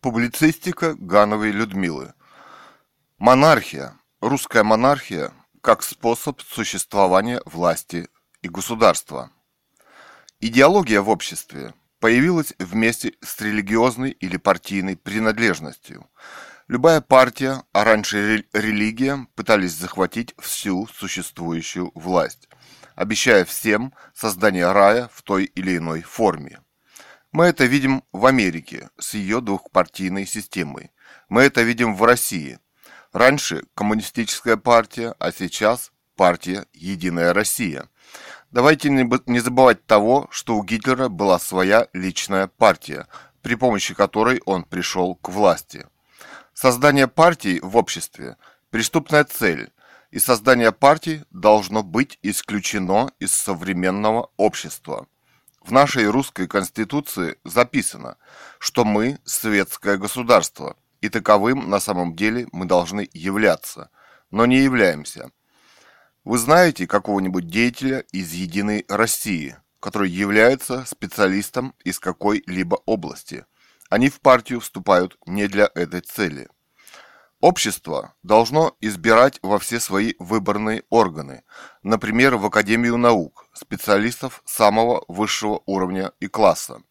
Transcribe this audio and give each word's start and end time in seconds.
Публицистика 0.00 0.94
Гановой 0.94 1.50
Людмилы. 1.50 2.14
Монархия. 3.18 3.98
Русская 4.22 4.62
монархия 4.62 5.30
как 5.60 5.82
способ 5.82 6.40
существования 6.40 7.42
власти 7.44 8.08
и 8.40 8.48
государства. 8.48 9.30
Идеология 10.40 11.02
в 11.02 11.10
обществе 11.10 11.74
появилась 11.98 12.54
вместе 12.58 13.12
с 13.20 13.38
религиозной 13.42 14.12
или 14.12 14.38
партийной 14.38 14.96
принадлежностью. 14.96 16.08
Любая 16.66 17.02
партия, 17.02 17.62
а 17.74 17.84
раньше 17.84 18.46
религия, 18.54 19.26
пытались 19.34 19.74
захватить 19.74 20.34
всю 20.38 20.86
существующую 20.86 21.92
власть, 21.94 22.48
обещая 22.94 23.44
всем 23.44 23.92
создание 24.14 24.72
рая 24.72 25.10
в 25.12 25.20
той 25.20 25.44
или 25.44 25.76
иной 25.76 26.00
форме. 26.00 26.60
Мы 27.32 27.44
это 27.44 27.64
видим 27.64 28.02
в 28.10 28.26
Америке 28.26 28.90
с 28.98 29.14
ее 29.14 29.40
двухпартийной 29.40 30.26
системой. 30.26 30.90
Мы 31.28 31.42
это 31.42 31.62
видим 31.62 31.94
в 31.94 32.02
России. 32.02 32.58
Раньше 33.12 33.62
коммунистическая 33.74 34.56
партия, 34.56 35.14
а 35.20 35.30
сейчас 35.30 35.92
партия 36.16 36.66
«Единая 36.72 37.32
Россия». 37.32 37.88
Давайте 38.50 38.90
не 38.90 39.38
забывать 39.38 39.86
того, 39.86 40.26
что 40.32 40.56
у 40.56 40.64
Гитлера 40.64 41.08
была 41.08 41.38
своя 41.38 41.86
личная 41.92 42.48
партия, 42.48 43.06
при 43.42 43.54
помощи 43.54 43.94
которой 43.94 44.42
он 44.44 44.64
пришел 44.64 45.14
к 45.14 45.28
власти. 45.28 45.86
Создание 46.52 47.06
партии 47.06 47.60
в 47.62 47.76
обществе– 47.76 48.38
преступная 48.70 49.22
цель, 49.22 49.70
и 50.10 50.18
создание 50.18 50.72
партии 50.72 51.24
должно 51.30 51.84
быть 51.84 52.18
исключено 52.22 53.12
из 53.20 53.32
современного 53.32 54.32
общества– 54.36 55.06
в 55.60 55.72
нашей 55.72 56.06
русской 56.06 56.46
конституции 56.46 57.38
записано, 57.44 58.16
что 58.58 58.84
мы 58.84 59.18
светское 59.24 59.96
государство, 59.96 60.76
и 61.00 61.08
таковым 61.08 61.70
на 61.70 61.80
самом 61.80 62.14
деле 62.14 62.46
мы 62.52 62.66
должны 62.66 63.08
являться, 63.12 63.90
но 64.30 64.46
не 64.46 64.58
являемся. 64.58 65.30
Вы 66.24 66.38
знаете 66.38 66.86
какого-нибудь 66.86 67.48
деятеля 67.48 68.00
из 68.12 68.32
«Единой 68.32 68.84
России», 68.88 69.56
который 69.80 70.10
является 70.10 70.84
специалистом 70.84 71.74
из 71.84 71.98
какой-либо 71.98 72.76
области. 72.86 73.46
Они 73.88 74.08
в 74.08 74.20
партию 74.20 74.60
вступают 74.60 75.16
не 75.26 75.46
для 75.48 75.70
этой 75.74 76.00
цели– 76.00 76.48
Общество 77.40 78.12
должно 78.22 78.76
избирать 78.82 79.38
во 79.40 79.58
все 79.58 79.80
свои 79.80 80.12
выборные 80.18 80.82
органы, 80.90 81.42
например, 81.82 82.36
в 82.36 82.44
Академию 82.44 82.98
наук, 82.98 83.46
специалистов 83.54 84.42
самого 84.44 85.06
высшего 85.08 85.62
уровня 85.64 86.12
и 86.20 86.26
класса. 86.26 86.82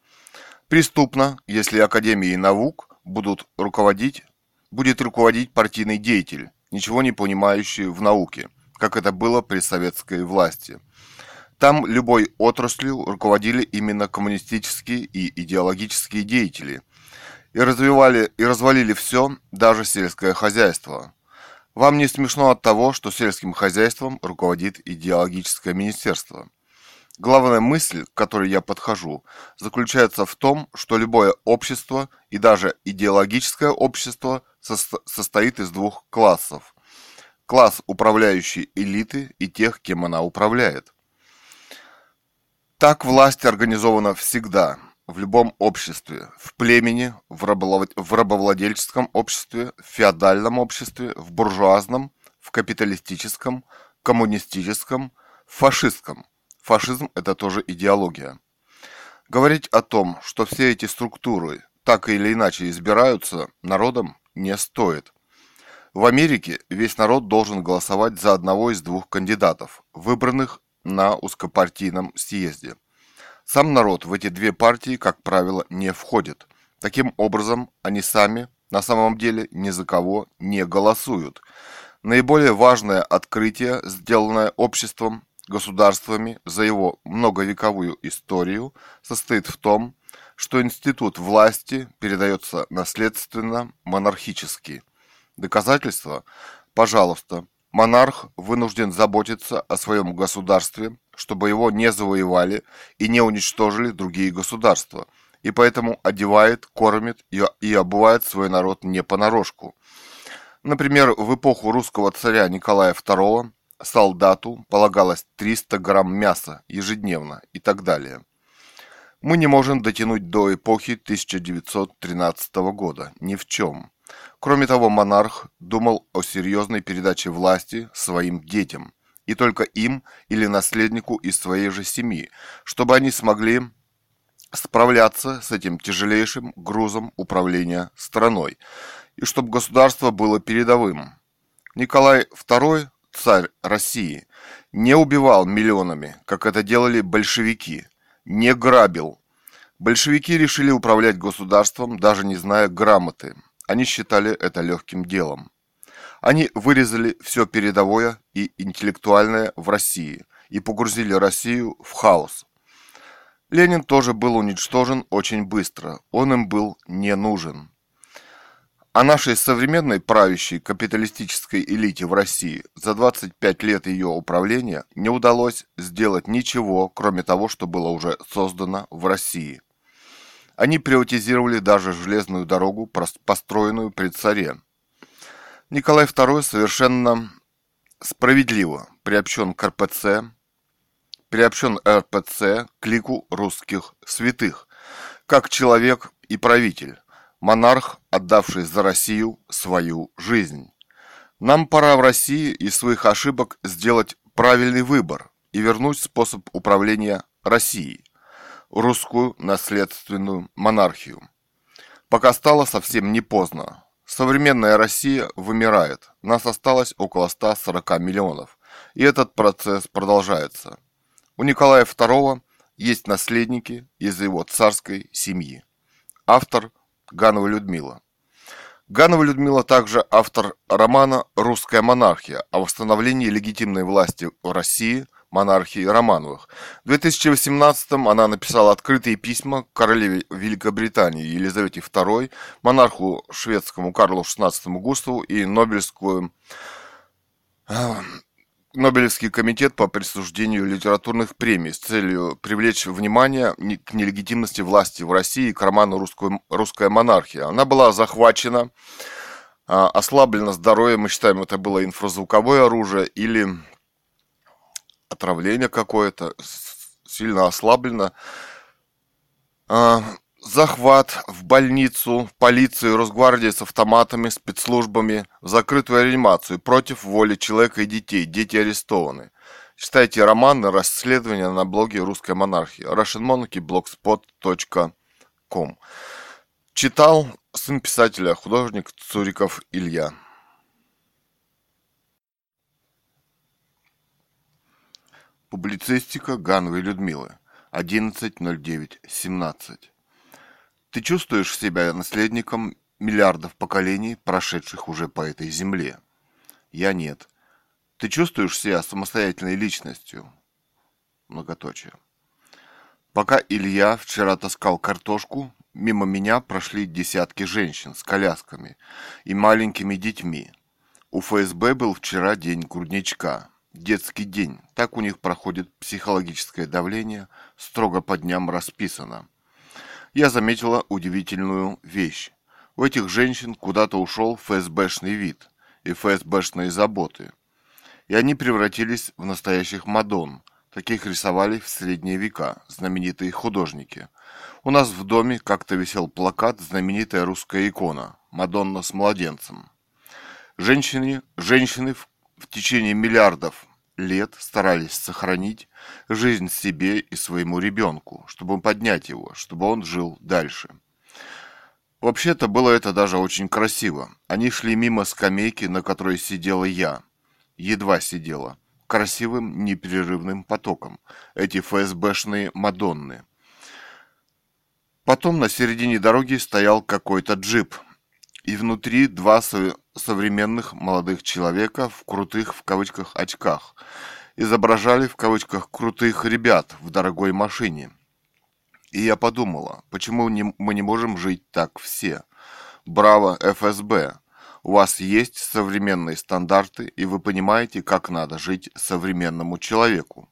Преступно, 0.67 1.37
если 1.45 1.77
Академией 1.79 2.35
наук 2.35 2.89
будут 3.03 3.47
руководить, 3.57 4.23
будет 4.71 5.01
руководить 5.01 5.53
партийный 5.53 5.99
деятель, 5.99 6.49
ничего 6.71 7.03
не 7.03 7.11
понимающий 7.11 7.85
в 7.85 8.01
науке, 8.01 8.49
как 8.73 8.97
это 8.97 9.11
было 9.11 9.41
при 9.41 9.59
советской 9.59 10.23
власти. 10.23 10.79
Там 11.59 11.85
любой 11.85 12.33
отраслью 12.39 13.05
руководили 13.05 13.61
именно 13.61 14.07
коммунистические 14.07 15.01
и 15.01 15.41
идеологические 15.43 16.23
деятели– 16.23 16.81
и 17.53 17.59
развивали 17.59 18.31
и 18.37 18.45
развалили 18.45 18.93
все, 18.93 19.37
даже 19.51 19.85
сельское 19.85 20.33
хозяйство. 20.33 21.13
Вам 21.75 21.97
не 21.97 22.07
смешно 22.07 22.49
от 22.49 22.61
того, 22.61 22.93
что 22.93 23.11
сельским 23.11 23.53
хозяйством 23.53 24.19
руководит 24.21 24.85
идеологическое 24.87 25.73
министерство. 25.73 26.49
Главная 27.17 27.59
мысль, 27.59 28.05
к 28.05 28.13
которой 28.13 28.49
я 28.49 28.61
подхожу, 28.61 29.23
заключается 29.57 30.25
в 30.25 30.35
том, 30.35 30.69
что 30.73 30.97
любое 30.97 31.33
общество 31.43 32.09
и 32.29 32.37
даже 32.37 32.75
идеологическое 32.85 33.71
общество 33.71 34.43
состоит 34.61 35.59
из 35.59 35.69
двух 35.69 36.05
классов. 36.09 36.73
Класс 37.45 37.81
управляющей 37.87 38.71
элиты 38.75 39.35
и 39.39 39.47
тех, 39.47 39.81
кем 39.81 40.05
она 40.05 40.21
управляет. 40.21 40.93
Так 42.77 43.03
власть 43.03 43.43
организована 43.43 44.13
всегда– 44.13 44.77
в 45.09 45.17
любом 45.17 45.55
обществе, 45.57 46.29
в 46.37 46.53
племени, 46.53 47.15
в, 47.29 47.43
рабовладельческом 47.43 49.09
обществе, 49.13 49.73
в 49.77 49.83
феодальном 49.83 50.59
обществе, 50.59 51.13
в 51.15 51.31
буржуазном, 51.31 52.11
в 52.39 52.51
капиталистическом, 52.51 53.65
коммунистическом, 54.03 55.11
фашистском. 55.47 56.27
Фашизм– 56.61 57.09
это 57.15 57.33
тоже 57.33 57.63
идеология. 57.65 58.37
Говорить 59.29 59.67
о 59.69 59.81
том, 59.81 60.19
что 60.21 60.45
все 60.45 60.71
эти 60.71 60.85
структуры 60.85 61.63
так 61.83 62.07
или 62.07 62.33
иначе 62.33 62.69
избираются 62.69 63.49
народом, 63.63 64.15
не 64.35 64.55
стоит. 64.57 65.11
В 65.95 66.05
Америке 66.05 66.59
весь 66.69 66.99
народ 66.99 67.27
должен 67.27 67.63
голосовать 67.63 68.21
за 68.21 68.33
одного 68.33 68.69
из 68.69 68.83
двух 68.83 69.09
кандидатов, 69.09 69.83
выбранных 69.91 70.61
на 70.83 71.15
узкопартийном 71.15 72.11
съезде– 72.15 72.75
сам 73.51 73.73
народ 73.73 74.05
в 74.05 74.13
эти 74.13 74.29
две 74.29 74.53
партии, 74.53 74.95
как 74.95 75.23
правило, 75.23 75.65
не 75.71 75.91
входит. 75.91 76.47
Таким 76.79 77.15
образом, 77.17 77.71
они 77.81 78.03
сами 78.03 78.47
на 78.69 78.83
самом 78.83 79.17
деле 79.17 79.47
ни 79.49 79.71
за 79.71 79.85
кого 79.85 80.27
не 80.37 80.63
голосуют. 80.67 81.41
Наиболее 82.03 82.53
важное 82.53 83.01
открытие, 83.01 83.81
сделанное 83.83 84.53
обществом, 84.55 85.23
государствами 85.47 86.37
за 86.45 86.61
его 86.61 86.99
многовековую 87.03 87.97
историю, 88.03 88.75
состоит 89.01 89.47
в 89.47 89.57
том, 89.57 89.95
что 90.35 90.61
институт 90.61 91.17
власти 91.17 91.89
передается 91.97 92.67
наследственно 92.69 93.71
монархически. 93.83 94.83
Доказательство? 95.37 96.23
Пожалуйста, 96.75 97.47
монарх 97.71 98.27
вынужден 98.35 98.91
заботиться 98.91 99.61
о 99.61 99.77
своем 99.77 100.15
государстве, 100.15 100.97
чтобы 101.15 101.49
его 101.49 101.71
не 101.71 101.91
завоевали 101.91 102.63
и 102.97 103.07
не 103.07 103.21
уничтожили 103.21 103.91
другие 103.91 104.31
государства, 104.31 105.07
и 105.43 105.51
поэтому 105.51 105.99
одевает, 106.03 106.65
кормит 106.67 107.25
и 107.29 107.73
обувает 107.73 108.23
свой 108.23 108.49
народ 108.49 108.83
не 108.83 109.03
понарошку. 109.03 109.75
Например, 110.63 111.11
в 111.11 111.35
эпоху 111.35 111.71
русского 111.71 112.11
царя 112.11 112.47
Николая 112.49 112.93
II 112.93 113.51
солдату 113.81 114.65
полагалось 114.69 115.25
300 115.37 115.77
грамм 115.77 116.13
мяса 116.13 116.63
ежедневно 116.67 117.41
и 117.53 117.59
так 117.59 117.83
далее. 117.83 118.21
Мы 119.21 119.37
не 119.37 119.47
можем 119.47 119.81
дотянуть 119.81 120.29
до 120.29 120.53
эпохи 120.53 120.93
1913 120.93 122.55
года 122.73 123.11
ни 123.19 123.35
в 123.35 123.45
чем. 123.45 123.91
Кроме 124.39 124.67
того, 124.67 124.89
монарх 124.89 125.47
думал 125.59 126.07
о 126.13 126.21
серьезной 126.21 126.79
передаче 126.79 127.29
власти 127.29 127.89
своим 127.93 128.41
детям, 128.41 128.93
и 129.25 129.35
только 129.35 129.63
им 129.63 130.03
или 130.29 130.45
наследнику 130.45 131.17
из 131.17 131.37
своей 131.37 131.69
же 131.69 131.83
семьи, 131.83 132.29
чтобы 132.63 132.95
они 132.95 133.11
смогли 133.11 133.61
справляться 134.53 135.41
с 135.41 135.51
этим 135.51 135.77
тяжелейшим 135.77 136.53
грузом 136.55 137.11
управления 137.17 137.91
страной, 137.95 138.57
и 139.17 139.25
чтобы 139.25 139.49
государство 139.49 140.11
было 140.11 140.39
передовым. 140.39 141.15
Николай 141.75 142.25
II, 142.33 142.87
царь 143.11 143.49
России, 143.61 144.25
не 144.71 144.95
убивал 144.95 145.45
миллионами, 145.45 146.15
как 146.25 146.45
это 146.45 146.63
делали 146.63 147.01
большевики, 147.01 147.87
не 148.23 148.55
грабил. 148.55 149.19
Большевики 149.79 150.37
решили 150.37 150.71
управлять 150.71 151.17
государством, 151.17 151.99
даже 151.99 152.25
не 152.25 152.35
зная 152.37 152.69
грамоты, 152.69 153.35
они 153.69 153.83
считали 153.83 154.31
это 154.31 154.61
легким 154.61 155.05
делом. 155.05 155.51
Они 156.21 156.49
вырезали 156.55 157.15
все 157.21 157.45
передовое 157.45 158.17
и 158.33 158.51
интеллектуальное 158.57 159.53
в 159.55 159.69
России 159.69 160.25
и 160.49 160.59
погрузили 160.59 161.13
Россию 161.13 161.77
в 161.79 161.91
хаос. 161.93 162.47
Ленин 163.51 163.83
тоже 163.83 164.13
был 164.13 164.37
уничтожен 164.37 165.05
очень 165.11 165.45
быстро, 165.45 165.99
он 166.09 166.33
им 166.33 166.49
был 166.49 166.77
не 166.87 167.15
нужен. 167.15 167.69
А 168.91 169.03
нашей 169.03 169.35
современной 169.35 169.99
правящей 169.99 170.59
капиталистической 170.59 171.61
элите 171.61 172.07
в 172.07 172.13
России 172.13 172.63
за 172.73 172.95
25 172.95 173.63
лет 173.63 173.85
ее 173.85 174.07
управления 174.07 174.83
не 174.95 175.09
удалось 175.09 175.67
сделать 175.77 176.27
ничего, 176.27 176.89
кроме 176.89 177.21
того, 177.21 177.47
что 177.47 177.67
было 177.67 177.89
уже 177.89 178.17
создано 178.27 178.87
в 178.89 179.05
России– 179.05 179.61
они 180.59 180.77
приватизировали 180.77 181.59
даже 181.59 181.93
железную 181.93 182.45
дорогу, 182.45 182.85
построенную 182.85 183.91
при 183.91 184.09
царе. 184.09 184.59
Николай 185.69 186.05
II 186.05 186.41
совершенно 186.41 187.31
справедливо 188.01 188.89
приобщен 189.03 189.53
к 189.53 189.63
РПЦ, 189.63 190.33
приобщен 191.29 191.79
РПЦ 191.87 192.67
к 192.81 192.87
лику 192.87 193.25
русских 193.29 193.95
святых, 194.05 194.67
как 195.27 195.47
человек 195.47 196.11
и 196.27 196.35
правитель, 196.35 196.99
монарх, 197.39 198.01
отдавший 198.09 198.63
за 198.63 198.83
Россию 198.83 199.39
свою 199.49 200.11
жизнь. 200.17 200.73
Нам 201.39 201.67
пора 201.67 201.95
в 201.95 202.01
России 202.01 202.51
из 202.51 202.75
своих 202.75 203.05
ошибок 203.05 203.59
сделать 203.63 204.17
правильный 204.35 204.81
выбор 204.81 205.31
и 205.53 205.61
вернуть 205.61 205.99
способ 205.99 206.49
управления 206.51 207.23
Россией 207.43 208.03
русскую 208.69 209.35
наследственную 209.37 210.49
монархию. 210.55 211.29
пока 212.09 212.33
стало 212.33 212.65
совсем 212.65 213.11
не 213.11 213.21
поздно. 213.21 213.83
Современная 214.03 214.77
Россия 214.77 215.29
вымирает. 215.35 216.09
Нас 216.23 216.47
осталось 216.47 216.95
около 216.97 217.27
140 217.27 217.99
миллионов. 217.99 218.57
И 218.95 219.03
этот 219.03 219.35
процесс 219.35 219.87
продолжается. 219.87 220.79
У 221.37 221.43
Николая 221.43 221.85
II 221.85 222.41
есть 222.77 223.07
наследники 223.07 223.87
из 223.99 224.19
его 224.19 224.41
царской 224.41 225.07
семьи. 225.11 225.63
Автор 226.25 226.71
Ганова 227.11 227.45
Людмила. 227.45 228.01
Ганова 228.87 229.21
Людмила 229.21 229.63
также 229.63 230.03
автор 230.09 230.55
романа 230.67 231.25
«Русская 231.35 231.83
монархия» 231.83 232.43
о 232.49 232.61
восстановлении 232.61 233.27
легитимной 233.29 233.83
власти 233.83 234.29
в 234.41 234.51
России– 234.51 235.05
монархии 235.31 235.85
Романовых. 235.85 236.49
В 236.83 236.91
2018-м 236.91 238.07
она 238.07 238.27
написала 238.27 238.71
открытые 238.71 239.15
письма 239.15 239.65
королеве 239.73 240.23
Великобритании 240.29 241.25
Елизавете 241.25 241.81
II, 241.81 242.31
монарху 242.61 243.23
шведскому 243.31 243.93
Карлу 243.93 244.21
XVI 244.21 244.51
Густаву 244.79 245.21
и 245.21 245.45
Нобелевскую 245.45 246.31
Нобелевский 248.75 249.31
комитет 249.31 249.75
по 249.75 249.87
присуждению 249.87 250.65
литературных 250.65 251.35
премий 251.35 251.73
с 251.73 251.79
целью 251.79 252.37
привлечь 252.39 252.85
внимание 252.85 253.55
к 253.83 253.93
нелегитимности 253.93 254.61
власти 254.61 255.01
в 255.01 255.11
России 255.11 255.49
и 255.49 255.53
к 255.53 255.61
роману 255.61 255.97
«Русскую, 255.97 256.41
«Русская 256.49 256.89
монархия». 256.89 257.47
Она 257.47 257.65
была 257.65 257.91
захвачена, 257.91 258.69
а, 259.67 259.89
ослаблено 259.89 260.51
здоровье, 260.51 260.97
мы 260.97 261.09
считаем, 261.09 261.41
это 261.41 261.57
было 261.57 261.83
инфразвуковое 261.83 262.65
оружие 262.65 263.07
или 263.07 263.47
отравление 265.09 265.69
какое-то, 265.69 266.33
сильно 267.05 267.47
ослаблено. 267.47 268.11
А, 269.67 270.03
захват 270.41 271.23
в 271.27 271.43
больницу, 271.43 272.29
полицию, 272.37 272.95
Росгвардии 272.97 273.49
с 273.49 273.61
автоматами, 273.61 274.29
спецслужбами, 274.29 275.25
закрытую 275.41 276.05
реанимацию 276.05 276.59
против 276.59 277.03
воли 277.03 277.35
человека 277.35 277.81
и 277.81 277.85
детей. 277.85 278.23
Дети 278.25 278.55
арестованы. 278.57 279.31
Читайте 279.75 280.23
романы, 280.25 280.71
расследования 280.71 281.49
на 281.49 281.65
блоге 281.65 281.99
«Русская 281.99 282.35
монархия» 282.35 282.87
russianmonarchy.blogspot.com 282.87 285.77
Читал 286.73 287.27
сын 287.53 287.81
писателя, 287.81 288.35
художник 288.35 288.91
Цуриков 288.91 289.61
Илья. 289.71 290.13
Публицистика 295.49 296.37
Гановой 296.37 296.81
Людмилы. 296.81 297.37
11.09.17 297.71 299.89
ты 300.91 301.01
чувствуешь 301.01 301.55
себя 301.55 301.93
наследником 301.93 302.75
миллиардов 302.97 303.55
поколений, 303.55 304.15
прошедших 304.15 304.89
уже 304.89 305.07
по 305.07 305.21
этой 305.21 305.49
земле? 305.49 305.99
Я 306.71 306.93
нет. 306.93 307.29
Ты 307.97 308.09
чувствуешь 308.09 308.57
себя 308.57 308.81
самостоятельной 308.81 309.55
личностью? 309.55 310.33
Многоточие. 311.27 311.93
Пока 313.13 313.39
Илья 313.49 313.97
вчера 313.97 314.35
таскал 314.35 314.79
картошку, 314.79 315.53
мимо 315.75 316.07
меня 316.07 316.39
прошли 316.39 316.87
десятки 316.87 317.43
женщин 317.43 317.93
с 317.93 318.01
колясками 318.01 318.75
и 319.25 319.35
маленькими 319.35 319.95
детьми. 319.95 320.51
У 321.11 321.21
ФСБ 321.21 321.75
был 321.75 321.93
вчера 321.93 322.35
день 322.35 322.61
грудничка. 322.61 323.49
Детский 323.73 324.25
день. 324.25 324.59
Так 324.75 324.97
у 324.97 325.01
них 325.01 325.19
проходит 325.19 325.73
психологическое 325.79 326.65
давление, 326.65 327.27
строго 327.55 328.01
по 328.01 328.17
дням 328.17 328.49
расписано 328.49 329.27
я 330.13 330.29
заметила 330.29 330.85
удивительную 330.89 331.79
вещь. 331.83 332.31
У 332.75 332.83
этих 332.83 333.09
женщин 333.09 333.55
куда-то 333.55 334.01
ушел 334.01 334.37
ФСБшный 334.37 335.13
вид 335.13 335.49
и 335.83 335.93
ФСБшные 335.93 336.71
заботы. 336.71 337.31
И 338.07 338.15
они 338.15 338.35
превратились 338.35 339.11
в 339.17 339.25
настоящих 339.25 339.85
Мадон. 339.85 340.41
Таких 340.73 341.05
рисовали 341.05 341.59
в 341.59 341.67
средние 341.67 342.17
века 342.17 342.61
знаменитые 342.67 343.31
художники. 343.31 344.07
У 344.63 344.71
нас 344.71 344.89
в 344.89 345.03
доме 345.03 345.39
как-то 345.39 345.75
висел 345.75 346.07
плакат 346.07 346.59
знаменитая 346.59 347.25
русская 347.25 347.67
икона 347.67 348.17
«Мадонна 348.31 348.81
с 348.81 348.93
младенцем». 348.93 349.69
Женщины, 350.57 351.21
женщины 351.37 351.93
в, 351.93 352.07
в 352.39 352.47
течение 352.47 352.93
миллиардов 352.93 353.67
лет 353.97 354.35
старались 354.39 354.93
сохранить 354.93 355.67
жизнь 356.07 356.49
себе 356.49 356.99
и 356.99 357.15
своему 357.15 357.59
ребенку, 357.59 358.23
чтобы 358.27 358.59
поднять 358.61 359.09
его, 359.09 359.31
чтобы 359.35 359.65
он 359.65 359.83
жил 359.83 360.17
дальше. 360.21 360.69
Вообще-то 362.01 362.47
было 362.47 362.71
это 362.71 362.93
даже 362.93 363.17
очень 363.17 363.49
красиво. 363.49 364.09
Они 364.27 364.49
шли 364.49 364.75
мимо 364.75 365.03
скамейки, 365.03 365.65
на 365.65 365.81
которой 365.81 366.17
сидела 366.17 366.63
я. 366.63 367.03
Едва 367.57 367.99
сидела. 367.99 368.57
Красивым 368.87 369.65
непрерывным 369.65 370.45
потоком. 370.45 370.99
Эти 371.35 371.59
ФСБшные 371.59 372.51
Мадонны. 372.53 373.23
Потом 375.03 375.39
на 375.39 375.49
середине 375.49 375.99
дороги 375.99 376.35
стоял 376.35 376.81
какой-то 376.81 377.33
джип. 377.33 377.75
И 378.49 378.55
внутри 378.55 379.05
два 379.05 379.43
современных 379.43 380.73
молодых 380.73 381.21
человека 381.21 381.87
в 381.87 382.03
крутых 382.03 382.55
в 382.55 382.63
кавычках 382.63 383.11
очках 383.13 383.75
изображали 384.37 385.05
в 385.05 385.15
кавычках 385.15 385.69
крутых 385.69 386.25
ребят 386.25 386.75
в 386.81 386.89
дорогой 386.89 387.31
машине. 387.31 387.91
И 388.89 389.01
я 389.01 389.17
подумала, 389.17 389.83
почему 389.91 390.27
не, 390.29 390.51
мы 390.57 390.73
не 390.73 390.81
можем 390.81 391.15
жить 391.15 391.43
так 391.51 391.77
все? 391.77 392.23
Браво, 392.87 393.37
ФСБ! 393.39 394.17
У 394.63 394.71
вас 394.71 394.99
есть 394.99 395.37
современные 395.37 396.17
стандарты, 396.17 396.85
и 396.85 397.05
вы 397.05 397.19
понимаете, 397.19 397.83
как 397.83 398.09
надо 398.09 398.39
жить 398.39 398.71
современному 398.75 399.59
человеку. 399.59 400.27